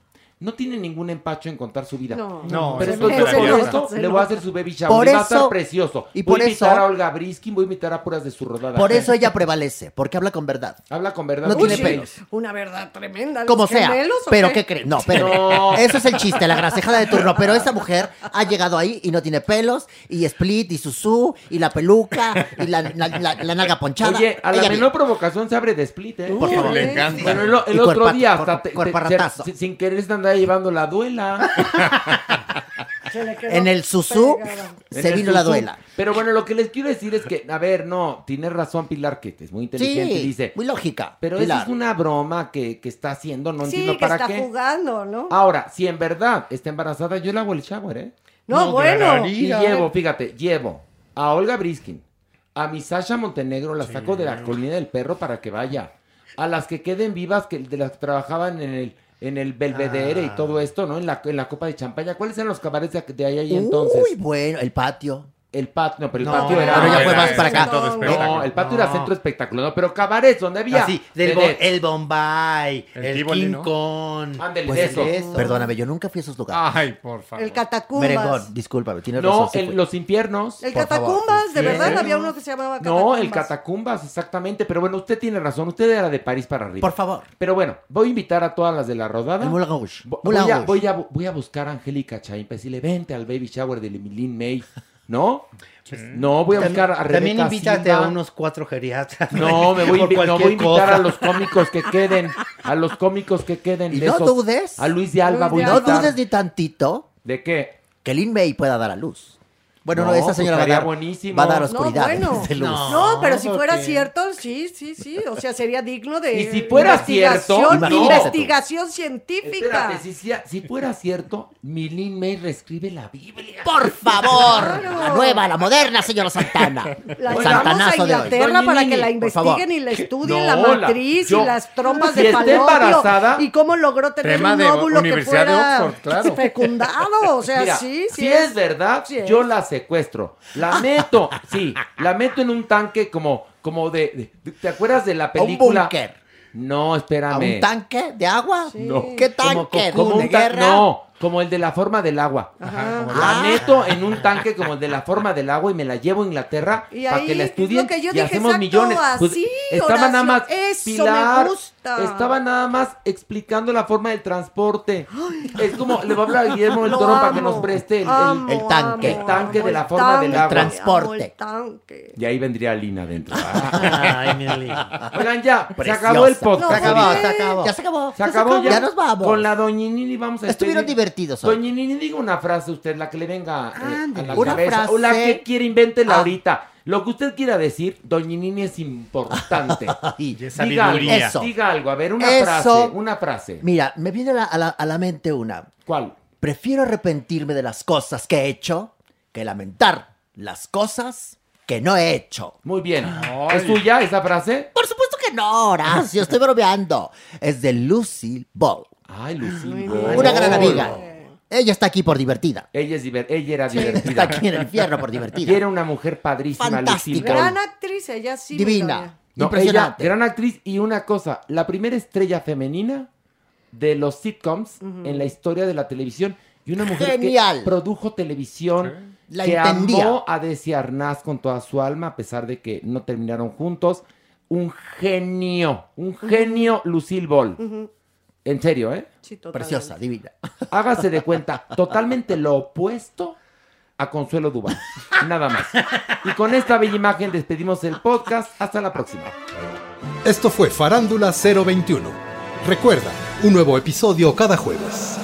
No 0.44 0.52
tiene 0.54 0.76
ningún 0.76 1.08
empacho 1.10 1.48
en 1.48 1.56
contar 1.56 1.86
su 1.86 1.96
vida. 1.96 2.16
No. 2.16 2.42
No, 2.50 2.76
Pero 2.78 2.92
entonces 2.92 3.18
por 3.18 3.28
esto 3.58 3.88
le 3.96 4.08
voy 4.08 4.20
a 4.20 4.22
hacer 4.24 4.40
su 4.40 4.52
baby 4.52 4.72
shower. 4.72 4.94
Por 4.96 5.08
y 5.08 5.12
va 5.12 5.18
a 5.18 5.22
estar 5.22 5.38
eso- 5.38 5.48
precioso. 5.48 6.06
y 6.12 6.22
voy 6.22 6.32
por 6.34 6.40
a 6.40 6.44
invitar 6.44 6.72
eso- 6.72 6.80
a 6.80 6.84
Olga 6.84 7.10
Briskin, 7.10 7.54
voy 7.54 7.62
a 7.62 7.64
invitar 7.64 7.92
a 7.94 8.04
puras 8.04 8.22
de 8.24 8.30
su 8.30 8.44
rodada. 8.44 8.78
Por 8.78 8.92
eso 8.92 9.12
ella 9.12 9.32
prevalece, 9.32 9.90
porque 9.90 10.16
habla 10.18 10.30
con 10.30 10.44
verdad. 10.46 10.76
Habla 10.90 11.14
con 11.14 11.26
verdad. 11.26 11.48
No 11.48 11.56
Uy, 11.56 11.66
tiene 11.68 11.82
pelos. 11.82 12.12
Una 12.30 12.52
verdad 12.52 12.90
tremenda. 12.92 13.40
¿los 13.40 13.48
Como 13.48 13.66
sea. 13.66 13.88
gemelos 13.88 14.18
o 14.26 14.30
Pero 14.30 14.48
qué? 14.48 14.54
¿qué 14.54 14.66
crees? 14.66 14.86
No, 14.86 14.98
pero 15.06 15.28
No. 15.28 15.74
eso 15.76 15.96
es 15.98 16.04
el 16.04 16.16
chiste, 16.18 16.46
la 16.46 16.56
grasejada 16.56 16.98
de 16.98 17.06
turno. 17.06 17.34
Pero 17.36 17.54
esa 17.54 17.72
mujer 17.72 18.10
ha 18.20 18.44
llegado 18.44 18.76
ahí 18.76 19.00
y 19.02 19.10
no 19.10 19.22
tiene 19.22 19.40
pelos, 19.40 19.86
y 20.08 20.24
split, 20.26 20.70
y 20.72 20.78
susú, 20.78 21.34
y 21.50 21.58
la 21.58 21.70
peluca, 21.70 22.46
y 22.58 22.66
la, 22.66 22.82
la, 22.82 23.08
la- 23.08 23.34
la 23.34 23.54
nalga 23.54 23.78
ponchada. 23.78 24.16
Oye, 24.18 24.38
a 24.42 24.52
la 24.52 24.58
Ella 24.58 24.68
menor 24.68 24.92
provocación 24.92 25.48
se 25.48 25.56
abre 25.56 25.74
de 25.74 25.82
split, 25.84 26.20
¿eh? 26.20 26.36
Por 26.38 26.52
favor. 26.52 26.72
Le 26.72 26.92
encanta. 26.92 27.22
Bueno, 27.22 27.42
el, 27.66 27.80
otro 27.80 28.02
cuerpa- 28.02 28.12
día 28.12 28.34
hasta 28.34 28.60
te- 28.62 28.70
te- 28.70 29.54
sin 29.54 29.76
querer 29.76 30.02
se 30.02 30.08
llevando 30.36 30.70
la 30.70 30.86
duela. 30.86 31.50
En 33.42 33.68
el 33.68 33.84
susú 33.84 34.38
pegada. 34.42 34.72
se 34.90 35.12
vino 35.12 35.30
la 35.30 35.44
duela. 35.44 35.78
Pero 35.94 36.12
bueno, 36.14 36.32
lo 36.32 36.44
que 36.44 36.54
les 36.56 36.70
quiero 36.70 36.88
decir 36.88 37.14
es 37.14 37.24
que, 37.24 37.46
a 37.48 37.58
ver, 37.58 37.86
no, 37.86 38.24
tiene 38.26 38.50
razón 38.50 38.88
Pilar, 38.88 39.20
que 39.20 39.36
es 39.38 39.52
muy 39.52 39.64
inteligente, 39.64 40.16
Sí, 40.16 40.26
dice. 40.26 40.52
muy 40.56 40.66
lógica. 40.66 41.16
Pero 41.20 41.38
Pilar. 41.38 41.58
esa 41.58 41.66
es 41.66 41.70
una 41.72 41.94
broma 41.94 42.50
que, 42.50 42.80
que 42.80 42.88
está 42.88 43.12
haciendo, 43.12 43.52
no 43.52 43.66
Sí, 43.66 43.76
entiendo 43.76 43.92
que 43.92 43.98
para 44.00 44.14
está 44.16 44.26
qué. 44.26 44.38
jugando, 44.40 45.04
¿no? 45.04 45.28
Ahora, 45.30 45.68
si 45.72 45.86
en 45.86 45.96
verdad 45.98 46.46
está 46.50 46.70
embarazada, 46.70 47.18
yo 47.18 47.32
le 47.32 47.38
hago 47.38 47.52
el 47.52 47.62
shower, 47.62 47.96
¿eh? 47.98 48.12
no, 48.48 48.66
no, 48.66 48.72
bueno. 48.72 49.24
Y 49.28 49.46
llevo, 49.46 49.90
fíjate, 49.90 50.34
llevo 50.36 50.82
a 51.14 51.34
Olga 51.34 51.56
Briskin, 51.56 52.02
a 52.54 52.66
mi 52.66 52.80
Sasha 52.80 53.16
Montenegro, 53.16 53.74
la 53.76 53.86
saco 53.86 54.16
de 54.16 54.24
la 54.24 54.42
colina 54.42 54.74
del 54.74 54.88
perro 54.88 55.18
para 55.18 55.40
que 55.40 55.50
vaya. 55.52 55.92
A 56.36 56.48
las 56.48 56.66
que 56.66 56.82
queden 56.82 57.14
vivas, 57.14 57.46
que 57.46 57.60
de 57.60 57.76
las 57.76 57.92
que 57.92 57.98
trabajaban 57.98 58.60
en 58.60 58.74
el, 58.74 58.96
en 59.26 59.38
el 59.38 59.52
Belvedere 59.52 60.22
y 60.22 60.26
Ah. 60.26 60.34
todo 60.36 60.60
esto, 60.60 60.86
¿no? 60.86 60.98
En 60.98 61.06
la, 61.06 61.20
en 61.24 61.36
la 61.36 61.48
Copa 61.48 61.66
de 61.66 61.74
Champaña. 61.74 62.14
¿Cuáles 62.14 62.36
eran 62.38 62.48
los 62.48 62.60
cabarets 62.60 62.92
de, 62.92 63.00
de 63.14 63.24
ahí, 63.26 63.38
ahí 63.38 63.56
entonces? 63.56 64.02
Uy, 64.10 64.16
bueno, 64.16 64.58
el 64.60 64.72
patio. 64.72 65.26
El 65.54 65.68
patio, 65.68 66.04
no, 66.06 66.12
pero 66.12 66.22
el 66.24 66.26
No, 66.30 66.32
patio 66.32 66.60
era. 66.60 66.74
pero 66.74 66.86
ya 66.88 66.94
fue 66.94 67.12
era 67.12 67.16
más 67.22 67.30
para 67.32 67.48
acá. 67.48 67.70
todo 67.70 67.96
No. 67.96 68.18
No, 68.18 68.42
el 68.42 68.52
patio 68.52 68.76
era 68.76 68.86
No. 68.86 68.92
centro 68.92 69.14
espectáculo, 69.14 69.62
no, 69.62 69.74
pero 69.74 69.94
cabarets 69.94 70.40
donde 70.40 70.60
había. 70.60 70.82
Así, 70.82 71.00
del 71.14 71.34
bo- 71.34 71.40
vedettes. 71.40 71.66
el 71.72 71.80
Bombay, 71.80 72.86
El 72.94 73.04
el, 73.04 73.26
King 73.26 73.50
¿no? 73.50 73.62
Kong. 73.62 74.30
Ándale, 74.40 74.66
Pues 74.66 74.80
eso. 74.80 75.02
eso. 75.02 75.32
Perdóname, 75.34 75.76
yo 75.76 75.86
nunca 75.86 76.08
fui 76.08 76.18
a 76.18 76.22
esos 76.22 76.36
lugares. 76.36 76.72
Ay, 76.74 76.92
por 77.00 77.22
favor. 77.22 77.42
El 77.44 77.52
catacumbas. 77.52 78.08
Merengón, 78.08 78.54
discúlpame, 78.54 79.00
tienes 79.00 79.22
No, 79.22 79.30
razón. 79.30 79.48
sí 79.52 79.64
fui. 79.66 79.74
los 79.74 79.94
infiernos. 79.94 80.62
El 80.62 80.72
favor. 80.72 80.88
catacumbas, 80.88 81.54
de 81.54 81.60
Sí. 81.60 81.66
verdad, 81.66 81.98
había 81.98 82.16
uno 82.18 82.34
que 82.34 82.40
se 82.40 82.50
llamaba 82.50 82.78
catacumbas. 82.78 83.04
No, 83.04 83.16
el 83.16 83.30
Catacumbas, 83.30 84.04
exactamente. 84.04 84.64
Pero 84.64 84.80
bueno, 84.80 84.96
usted 84.98 85.18
tiene 85.18 85.40
razón. 85.40 85.68
Usted 85.68 85.90
era 85.90 86.08
de 86.08 86.18
París 86.18 86.46
para 86.46 86.66
arriba. 86.66 86.80
Por 86.80 86.92
favor. 86.96 87.22
Pero 87.38 87.54
bueno, 87.54 87.76
voy 87.88 88.06
a 88.06 88.08
invitar 88.10 88.44
a 88.44 88.54
todas 88.54 88.74
las 88.74 88.86
de 88.86 88.94
la 88.94 89.08
rodada. 89.08 89.44
El 89.44 89.50
Voy 89.50 89.62
a, 90.36 90.60
voy, 90.60 90.86
a, 90.86 90.92
voy 91.10 91.26
a 91.26 91.30
buscar 91.30 91.68
a 91.68 91.72
Angélica 91.72 92.20
Chaín 92.20 92.46
para 92.46 92.56
decirle, 92.56 92.80
vente 92.80 93.14
al 93.14 93.26
baby 93.26 93.46
shower 93.46 93.80
de 93.80 93.90
Lin 93.90 94.36
May. 94.36 94.62
¿No? 95.08 95.46
No, 96.14 96.44
voy 96.46 96.56
a 96.56 96.60
buscar 96.60 96.90
a 96.90 96.94
Rebeca 97.02 97.12
También 97.12 97.38
invítate 97.40 97.90
Silva. 97.90 98.06
a 98.06 98.08
unos 98.08 98.30
cuatro 98.30 98.64
geriatras. 98.64 99.30
No, 99.32 99.74
me 99.74 99.84
voy, 99.84 100.00
no, 100.00 100.06
voy 100.06 100.18
a 100.18 100.50
invitar 100.52 100.56
cosa. 100.56 100.94
a 100.94 100.98
los 100.98 101.18
cómicos 101.18 101.68
que 101.70 101.82
queden. 101.82 102.30
A 102.62 102.74
los 102.74 102.96
cómicos 102.96 103.44
que 103.44 103.58
queden. 103.58 103.92
Y 103.92 104.00
de 104.00 104.06
no 104.06 104.14
esos. 104.14 104.26
dudes. 104.26 104.78
A 104.78 104.88
Luis 104.88 105.12
de 105.12 105.20
Alba 105.22 105.48
voy 105.48 105.62
a 105.62 105.66
No 105.66 105.74
invitar. 105.78 106.00
dudes 106.00 106.16
ni 106.16 106.24
tantito 106.26 107.10
¿De 107.22 107.42
qué? 107.42 107.80
que 108.02 108.14
Lin 108.14 108.32
May 108.32 108.54
pueda 108.54 108.78
dar 108.78 108.90
a 108.90 108.96
luz. 108.96 109.33
Bueno, 109.84 110.02
no, 110.06 110.12
No, 110.12 110.14
esa 110.14 110.24
pues 110.24 110.36
señora 110.38 110.56
va 110.56 110.62
a 110.62 110.66
dar, 110.66 110.84
buenísimo. 110.84 111.36
va 111.36 111.42
a 111.42 111.46
dar 111.46 111.58
No, 111.60 111.66
oscuridad. 111.66 112.04
bueno. 112.04 112.30
luz. 112.48 112.90
No, 112.90 113.18
pero 113.20 113.38
si 113.38 113.48
fuera 113.50 113.76
cierto, 113.78 114.22
sí, 114.32 114.68
sí, 114.74 114.94
sí. 114.94 115.18
O 115.30 115.38
sea, 115.38 115.52
sería 115.52 115.82
digno 115.82 116.20
de. 116.20 116.34
Y 116.40 116.46
si 116.46 116.62
fuera 116.62 116.98
cierto, 116.98 117.58
investigación- 117.90 118.90
científica. 118.90 119.56
Espérate, 119.90 119.98
si, 120.02 120.14
si- 120.14 120.32
si 120.46 120.60
fuera 120.62 120.94
cierto, 120.94 121.50
mi 121.62 121.88
Lin 121.88 122.18
May 122.18 122.36
reescribe 122.36 122.90
la 122.90 123.08
Biblia. 123.08 123.62
Por 123.64 123.90
favor, 123.90 124.80
Claro. 124.80 124.98
la 125.00 125.08
nueva, 125.10 125.48
la 125.48 125.56
moderna 125.58 126.00
señora 126.02 126.30
Santana. 126.30 126.84
La 127.18 127.32
El 127.32 127.38
llevamos 127.38 127.40
a 127.40 127.42
Santanazo 127.42 128.06
de 128.06 128.14
hoy. 128.14 128.22
Inglaterra 128.24 128.62
para 128.62 128.86
que 128.86 128.96
la 128.96 129.10
investiguen 129.10 129.72
y 129.72 129.80
la 129.80 129.90
estudien 129.90 130.46
No, 130.46 130.46
la 130.46 130.56
matriz 130.56 131.28
yo- 131.28 131.42
y 131.42 131.44
las 131.46 131.74
trompas 131.74 132.14
si 132.14 132.22
de 132.22 132.30
embarazada- 132.54 133.36
y 133.40 133.50
cómo 133.50 133.76
logró 133.76 134.12
tener 134.14 134.36
Tema 134.38 134.52
un 134.52 134.58
de 134.58 134.70
óvulo 134.70 135.02
que 135.02 135.12
de 135.16 135.22
fuera 135.24 135.84
Oxford, 135.84 136.02
claro. 136.02 136.34
fecundado. 136.34 137.36
O 137.36 137.42
sea, 137.42 137.60
Mira, 137.60 137.76
sí, 137.76 138.06
sí. 138.10 138.22
si 138.22 138.28
es, 138.28 138.54
verdad, 138.54 139.04
Sí 139.06 139.18
yo 139.26 139.42
la 139.42 139.62
secuestro. 139.78 140.36
La 140.54 140.78
meto, 140.80 141.28
sí, 141.50 141.74
la 141.98 142.14
meto 142.14 142.40
en 142.42 142.50
un 142.50 142.64
tanque 142.64 143.10
como, 143.10 143.46
como 143.60 143.90
de, 143.90 144.30
de- 144.44 144.52
¿te 144.52 144.68
acuerdas 144.68 145.04
de 145.04 145.14
la 145.14 145.24
A 145.24 145.26
un 145.28 145.32
película? 145.32 145.80
búnker. 145.82 146.14
No, 146.54 146.94
¿A 146.94 146.98
espérame. 146.98 147.54
un 147.56 147.60
tanque 147.60 148.12
de 148.14 148.26
agua? 148.26 148.66
No. 148.74 149.04
¿Qué 149.16 149.34
Como- 149.34 149.66
tanque? 149.66 149.92
como 149.92 150.16
¿De 150.18 150.24
un 150.24 150.30
ta- 150.30 150.38
guerra? 150.40 150.60
No, 150.68 151.06
como 151.24 151.40
el 151.40 151.48
de 151.48 151.58
la 151.58 151.72
forma 151.72 152.02
del 152.02 152.18
agua. 152.18 152.52
Ajá. 152.60 153.06
La 153.18 153.30
Ah. 153.38 153.42
meto 153.42 153.86
en 153.86 154.04
un 154.04 154.20
tanque 154.20 154.54
como 154.54 154.74
el 154.74 154.78
de 154.80 154.88
la 154.88 155.00
forma 155.00 155.32
del 155.32 155.48
agua 155.48 155.70
y 155.70 155.74
me 155.74 155.86
la 155.86 155.96
llevo 155.96 156.22
a 156.22 156.26
Inglaterra 156.26 156.86
para 156.90 157.24
que 157.24 157.34
la 157.34 157.44
es 157.44 157.50
estudien 157.50 157.82
lo 157.82 157.88
que 157.88 158.00
yo 158.02 158.10
y 158.10 158.12
dije, 158.12 158.26
hacemos 158.26 158.54
exacto, 158.54 158.58
millones. 158.58 158.98
Pues, 159.18 159.30
así, 159.32 159.48
estaba 159.70 160.08
nada 160.08 160.22
más 160.22 160.42
eso 160.50 160.82
me 160.90 160.96
Pilar, 160.98 161.48
gusta. 161.48 162.04
estaba 162.04 162.40
nada 162.40 162.68
más 162.68 162.88
explicando 163.06 163.72
la 163.72 163.84
forma 163.84 164.10
del 164.10 164.22
transporte. 164.22 165.06
Es 165.58 165.76
como 165.76 166.02
le 166.02 166.12
voy 166.14 166.24
a 166.24 166.26
hablar 166.26 166.46
a 166.46 166.54
Guillermo 166.54 166.82
del 166.82 166.92
Toro 166.92 167.14
para 167.14 167.32
que 167.32 167.40
nos 167.40 167.56
preste 167.56 167.96
el, 167.96 168.02
el- 168.02 168.08
amo, 168.10 168.52
el 168.52 168.68
tanque. 168.68 169.10
El 169.12 169.24
tanque 169.24 169.58
amo 169.60 169.66
de 169.68 169.72
la 169.72 169.80
el 169.80 169.86
forma 169.88 170.20
del 170.20 170.34
agua. 170.36 170.48
Transporte. 170.50 171.34
tanque. 171.38 172.12
y 172.16 172.24
ahí 172.26 172.38
vendría 172.38 172.74
Lina 172.74 173.02
adentro. 173.04 173.34
Ay, 173.72 174.34
mi 174.36 174.46
Lin. 174.46 174.72
Oigan, 175.18 175.42
ya, 175.42 175.68
se 175.82 175.90
acabó 175.90 176.26
el 176.26 176.36
podcast. 176.36 176.70
No, 176.70 176.74
Se 176.74 176.76
acabó, 176.76 177.12
se 177.14 177.26
acabó. 177.26 177.64
Ya 177.64 177.72
se 177.72 177.80
acabó. 177.80 178.12
Se 178.16 178.22
acabó 178.24 178.62
ya. 178.62 178.70
Ya 178.70 178.80
nos 178.80 178.94
vamos. 178.94 179.26
Con 179.26 179.42
la 179.42 179.56
Doñinini 179.56 180.16
vamos 180.16 180.42
a 180.42 180.48
Estuvieron 180.48 180.84
despedir. 181.14 181.28
divertidos 181.28 181.44
hoy. 181.44 181.56
Doñinini, 181.56 181.94
diga 181.94 182.16
una 182.16 182.38
frase 182.38 182.70
usted, 182.70 182.96
la 182.96 183.08
que 183.10 183.18
le 183.18 183.26
venga 183.26 183.68
eh, 183.70 184.20
a 184.20 184.22
la 184.22 184.34
Una 184.34 184.50
cabeza. 184.52 184.86
O 184.90 184.98
la 184.98 185.12
que 185.12 185.42
quiere, 185.44 185.64
invéntela 185.64 186.14
Ah. 186.14 186.18
ahorita. 186.18 186.70
Lo 186.86 187.02
que 187.02 187.10
usted 187.10 187.34
quiera 187.34 187.56
decir, 187.56 187.98
Doñinini 188.02 188.62
es 188.62 188.78
importante. 188.78 189.86
Y 190.18 190.34
diga, 190.34 190.48
algo, 190.88 190.98
sabiduría. 190.98 191.30
diga 191.40 191.70
algo, 191.70 191.90
a 191.90 191.94
ver, 191.94 192.12
una 192.12 192.30
Eso. 192.30 192.44
frase, 192.44 192.70
una 192.92 193.16
frase. 193.16 193.58
Mira, 193.62 193.92
me 193.96 194.10
viene 194.10 194.32
a 194.32 194.34
la, 194.34 194.44
a 194.44 194.58
la- 194.58 194.68
a 194.68 194.84
la 194.86 194.98
mente 194.98 195.32
una. 195.32 195.64
¿Cuál? 195.86 196.14
Prefiero 196.40 196.82
arrepentirme 196.82 197.54
de 197.54 197.62
las 197.62 197.84
cosas 197.84 198.26
que 198.26 198.36
he 198.42 198.48
hecho 198.48 198.94
que 199.32 199.44
lamentar 199.44 200.14
las 200.34 200.68
cosas 200.68 201.38
que 201.66 201.80
no 201.80 201.96
he 201.96 202.14
hecho. 202.14 202.56
Muy 202.64 202.82
bien. 202.82 203.06
¿Es 203.54 203.66
tuya 203.66 204.02
esa 204.02 204.20
frase? 204.20 204.70
Por 204.74 204.86
supuesto 204.86 205.16
que 205.26 205.32
no, 205.32 205.70
Horacio, 205.70 206.20
estoy 206.22 206.38
bromeando. 206.38 207.10
Es 207.40 207.62
de 207.62 207.72
Lucy 207.72 208.46
Ball. 208.52 208.84
Ay, 209.08 209.36
Lucy. 209.36 209.68
Una 209.68 210.32
gran 210.32 210.52
amiga. 210.52 210.96
Ella 211.50 211.72
está 211.72 211.86
aquí 211.86 212.02
por 212.02 212.18
divertida. 212.18 212.68
Ella, 212.72 212.96
es 212.96 213.04
diver- 213.04 213.26
ella 213.28 213.54
era 213.54 213.68
divertida. 213.68 214.10
está 214.10 214.22
aquí 214.24 214.48
en 214.48 214.54
el 214.54 214.62
infierno 214.62 214.98
por 214.98 215.10
divertida. 215.10 215.52
Y 215.52 215.54
era 215.54 215.68
una 215.68 215.84
mujer 215.84 216.20
padrísima, 216.20 216.68
Fantástica. 216.70 217.16
Lucille 217.18 217.28
Ball. 217.28 217.36
Gran 217.52 217.58
actriz, 217.58 218.08
ella 218.08 218.36
sí. 218.36 218.56
Divina. 218.56 219.18
No, 219.36 219.44
Impresionante. 219.46 220.02
ella, 220.02 220.14
gran 220.14 220.22
actriz 220.22 220.60
y 220.64 220.78
una 220.78 221.04
cosa, 221.04 221.40
la 221.48 221.66
primera 221.66 221.96
estrella 221.96 222.40
femenina 222.40 223.08
de 223.72 223.96
los 223.96 224.16
sitcoms 224.20 224.78
en 224.80 225.18
la 225.18 225.24
historia 225.24 225.66
de 225.66 225.74
la 225.74 225.88
televisión 225.88 226.36
y 226.64 226.72
una 226.72 226.84
mujer 226.84 227.10
Genial. 227.20 227.58
que 227.58 227.64
produjo 227.64 228.12
televisión, 228.14 229.16
La 229.28 229.44
que 229.44 229.56
entendía. 229.56 230.04
amó 230.04 230.24
a 230.28 230.38
Desi 230.38 230.72
Arnaz 230.72 231.22
con 231.24 231.40
toda 231.40 231.60
su 231.60 231.82
alma 231.82 232.08
a 232.08 232.16
pesar 232.16 232.46
de 232.46 232.60
que 232.60 232.80
no 232.84 233.02
terminaron 233.02 233.50
juntos. 233.50 234.04
Un 234.48 234.70
genio, 234.70 235.86
un 235.96 236.16
genio 236.16 236.80
Lucille 236.84 237.26
Ball. 237.26 237.56
En 238.44 238.60
serio, 238.60 238.92
¿eh? 238.92 239.06
Sí. 239.22 239.36
Preciosa, 239.36 239.96
divina. 239.96 240.30
Hágase 240.70 241.10
de 241.10 241.22
cuenta, 241.22 241.66
totalmente 241.74 242.36
lo 242.36 242.54
opuesto 242.56 243.36
a 243.96 244.10
Consuelo 244.10 244.50
Duval. 244.50 244.78
Nada 245.26 245.48
más. 245.48 245.66
Y 246.24 246.32
con 246.32 246.54
esta 246.54 246.78
bella 246.78 246.96
imagen 246.96 247.32
despedimos 247.32 247.82
el 247.84 248.00
podcast. 248.00 248.60
Hasta 248.60 248.80
la 248.80 248.92
próxima. 248.92 249.24
Esto 250.24 250.50
fue 250.50 250.70
Farándula 250.70 251.32
021. 251.32 252.10
Recuerda, 252.66 253.10
un 253.42 253.52
nuevo 253.52 253.78
episodio 253.78 254.34
cada 254.34 254.56
jueves. 254.56 255.23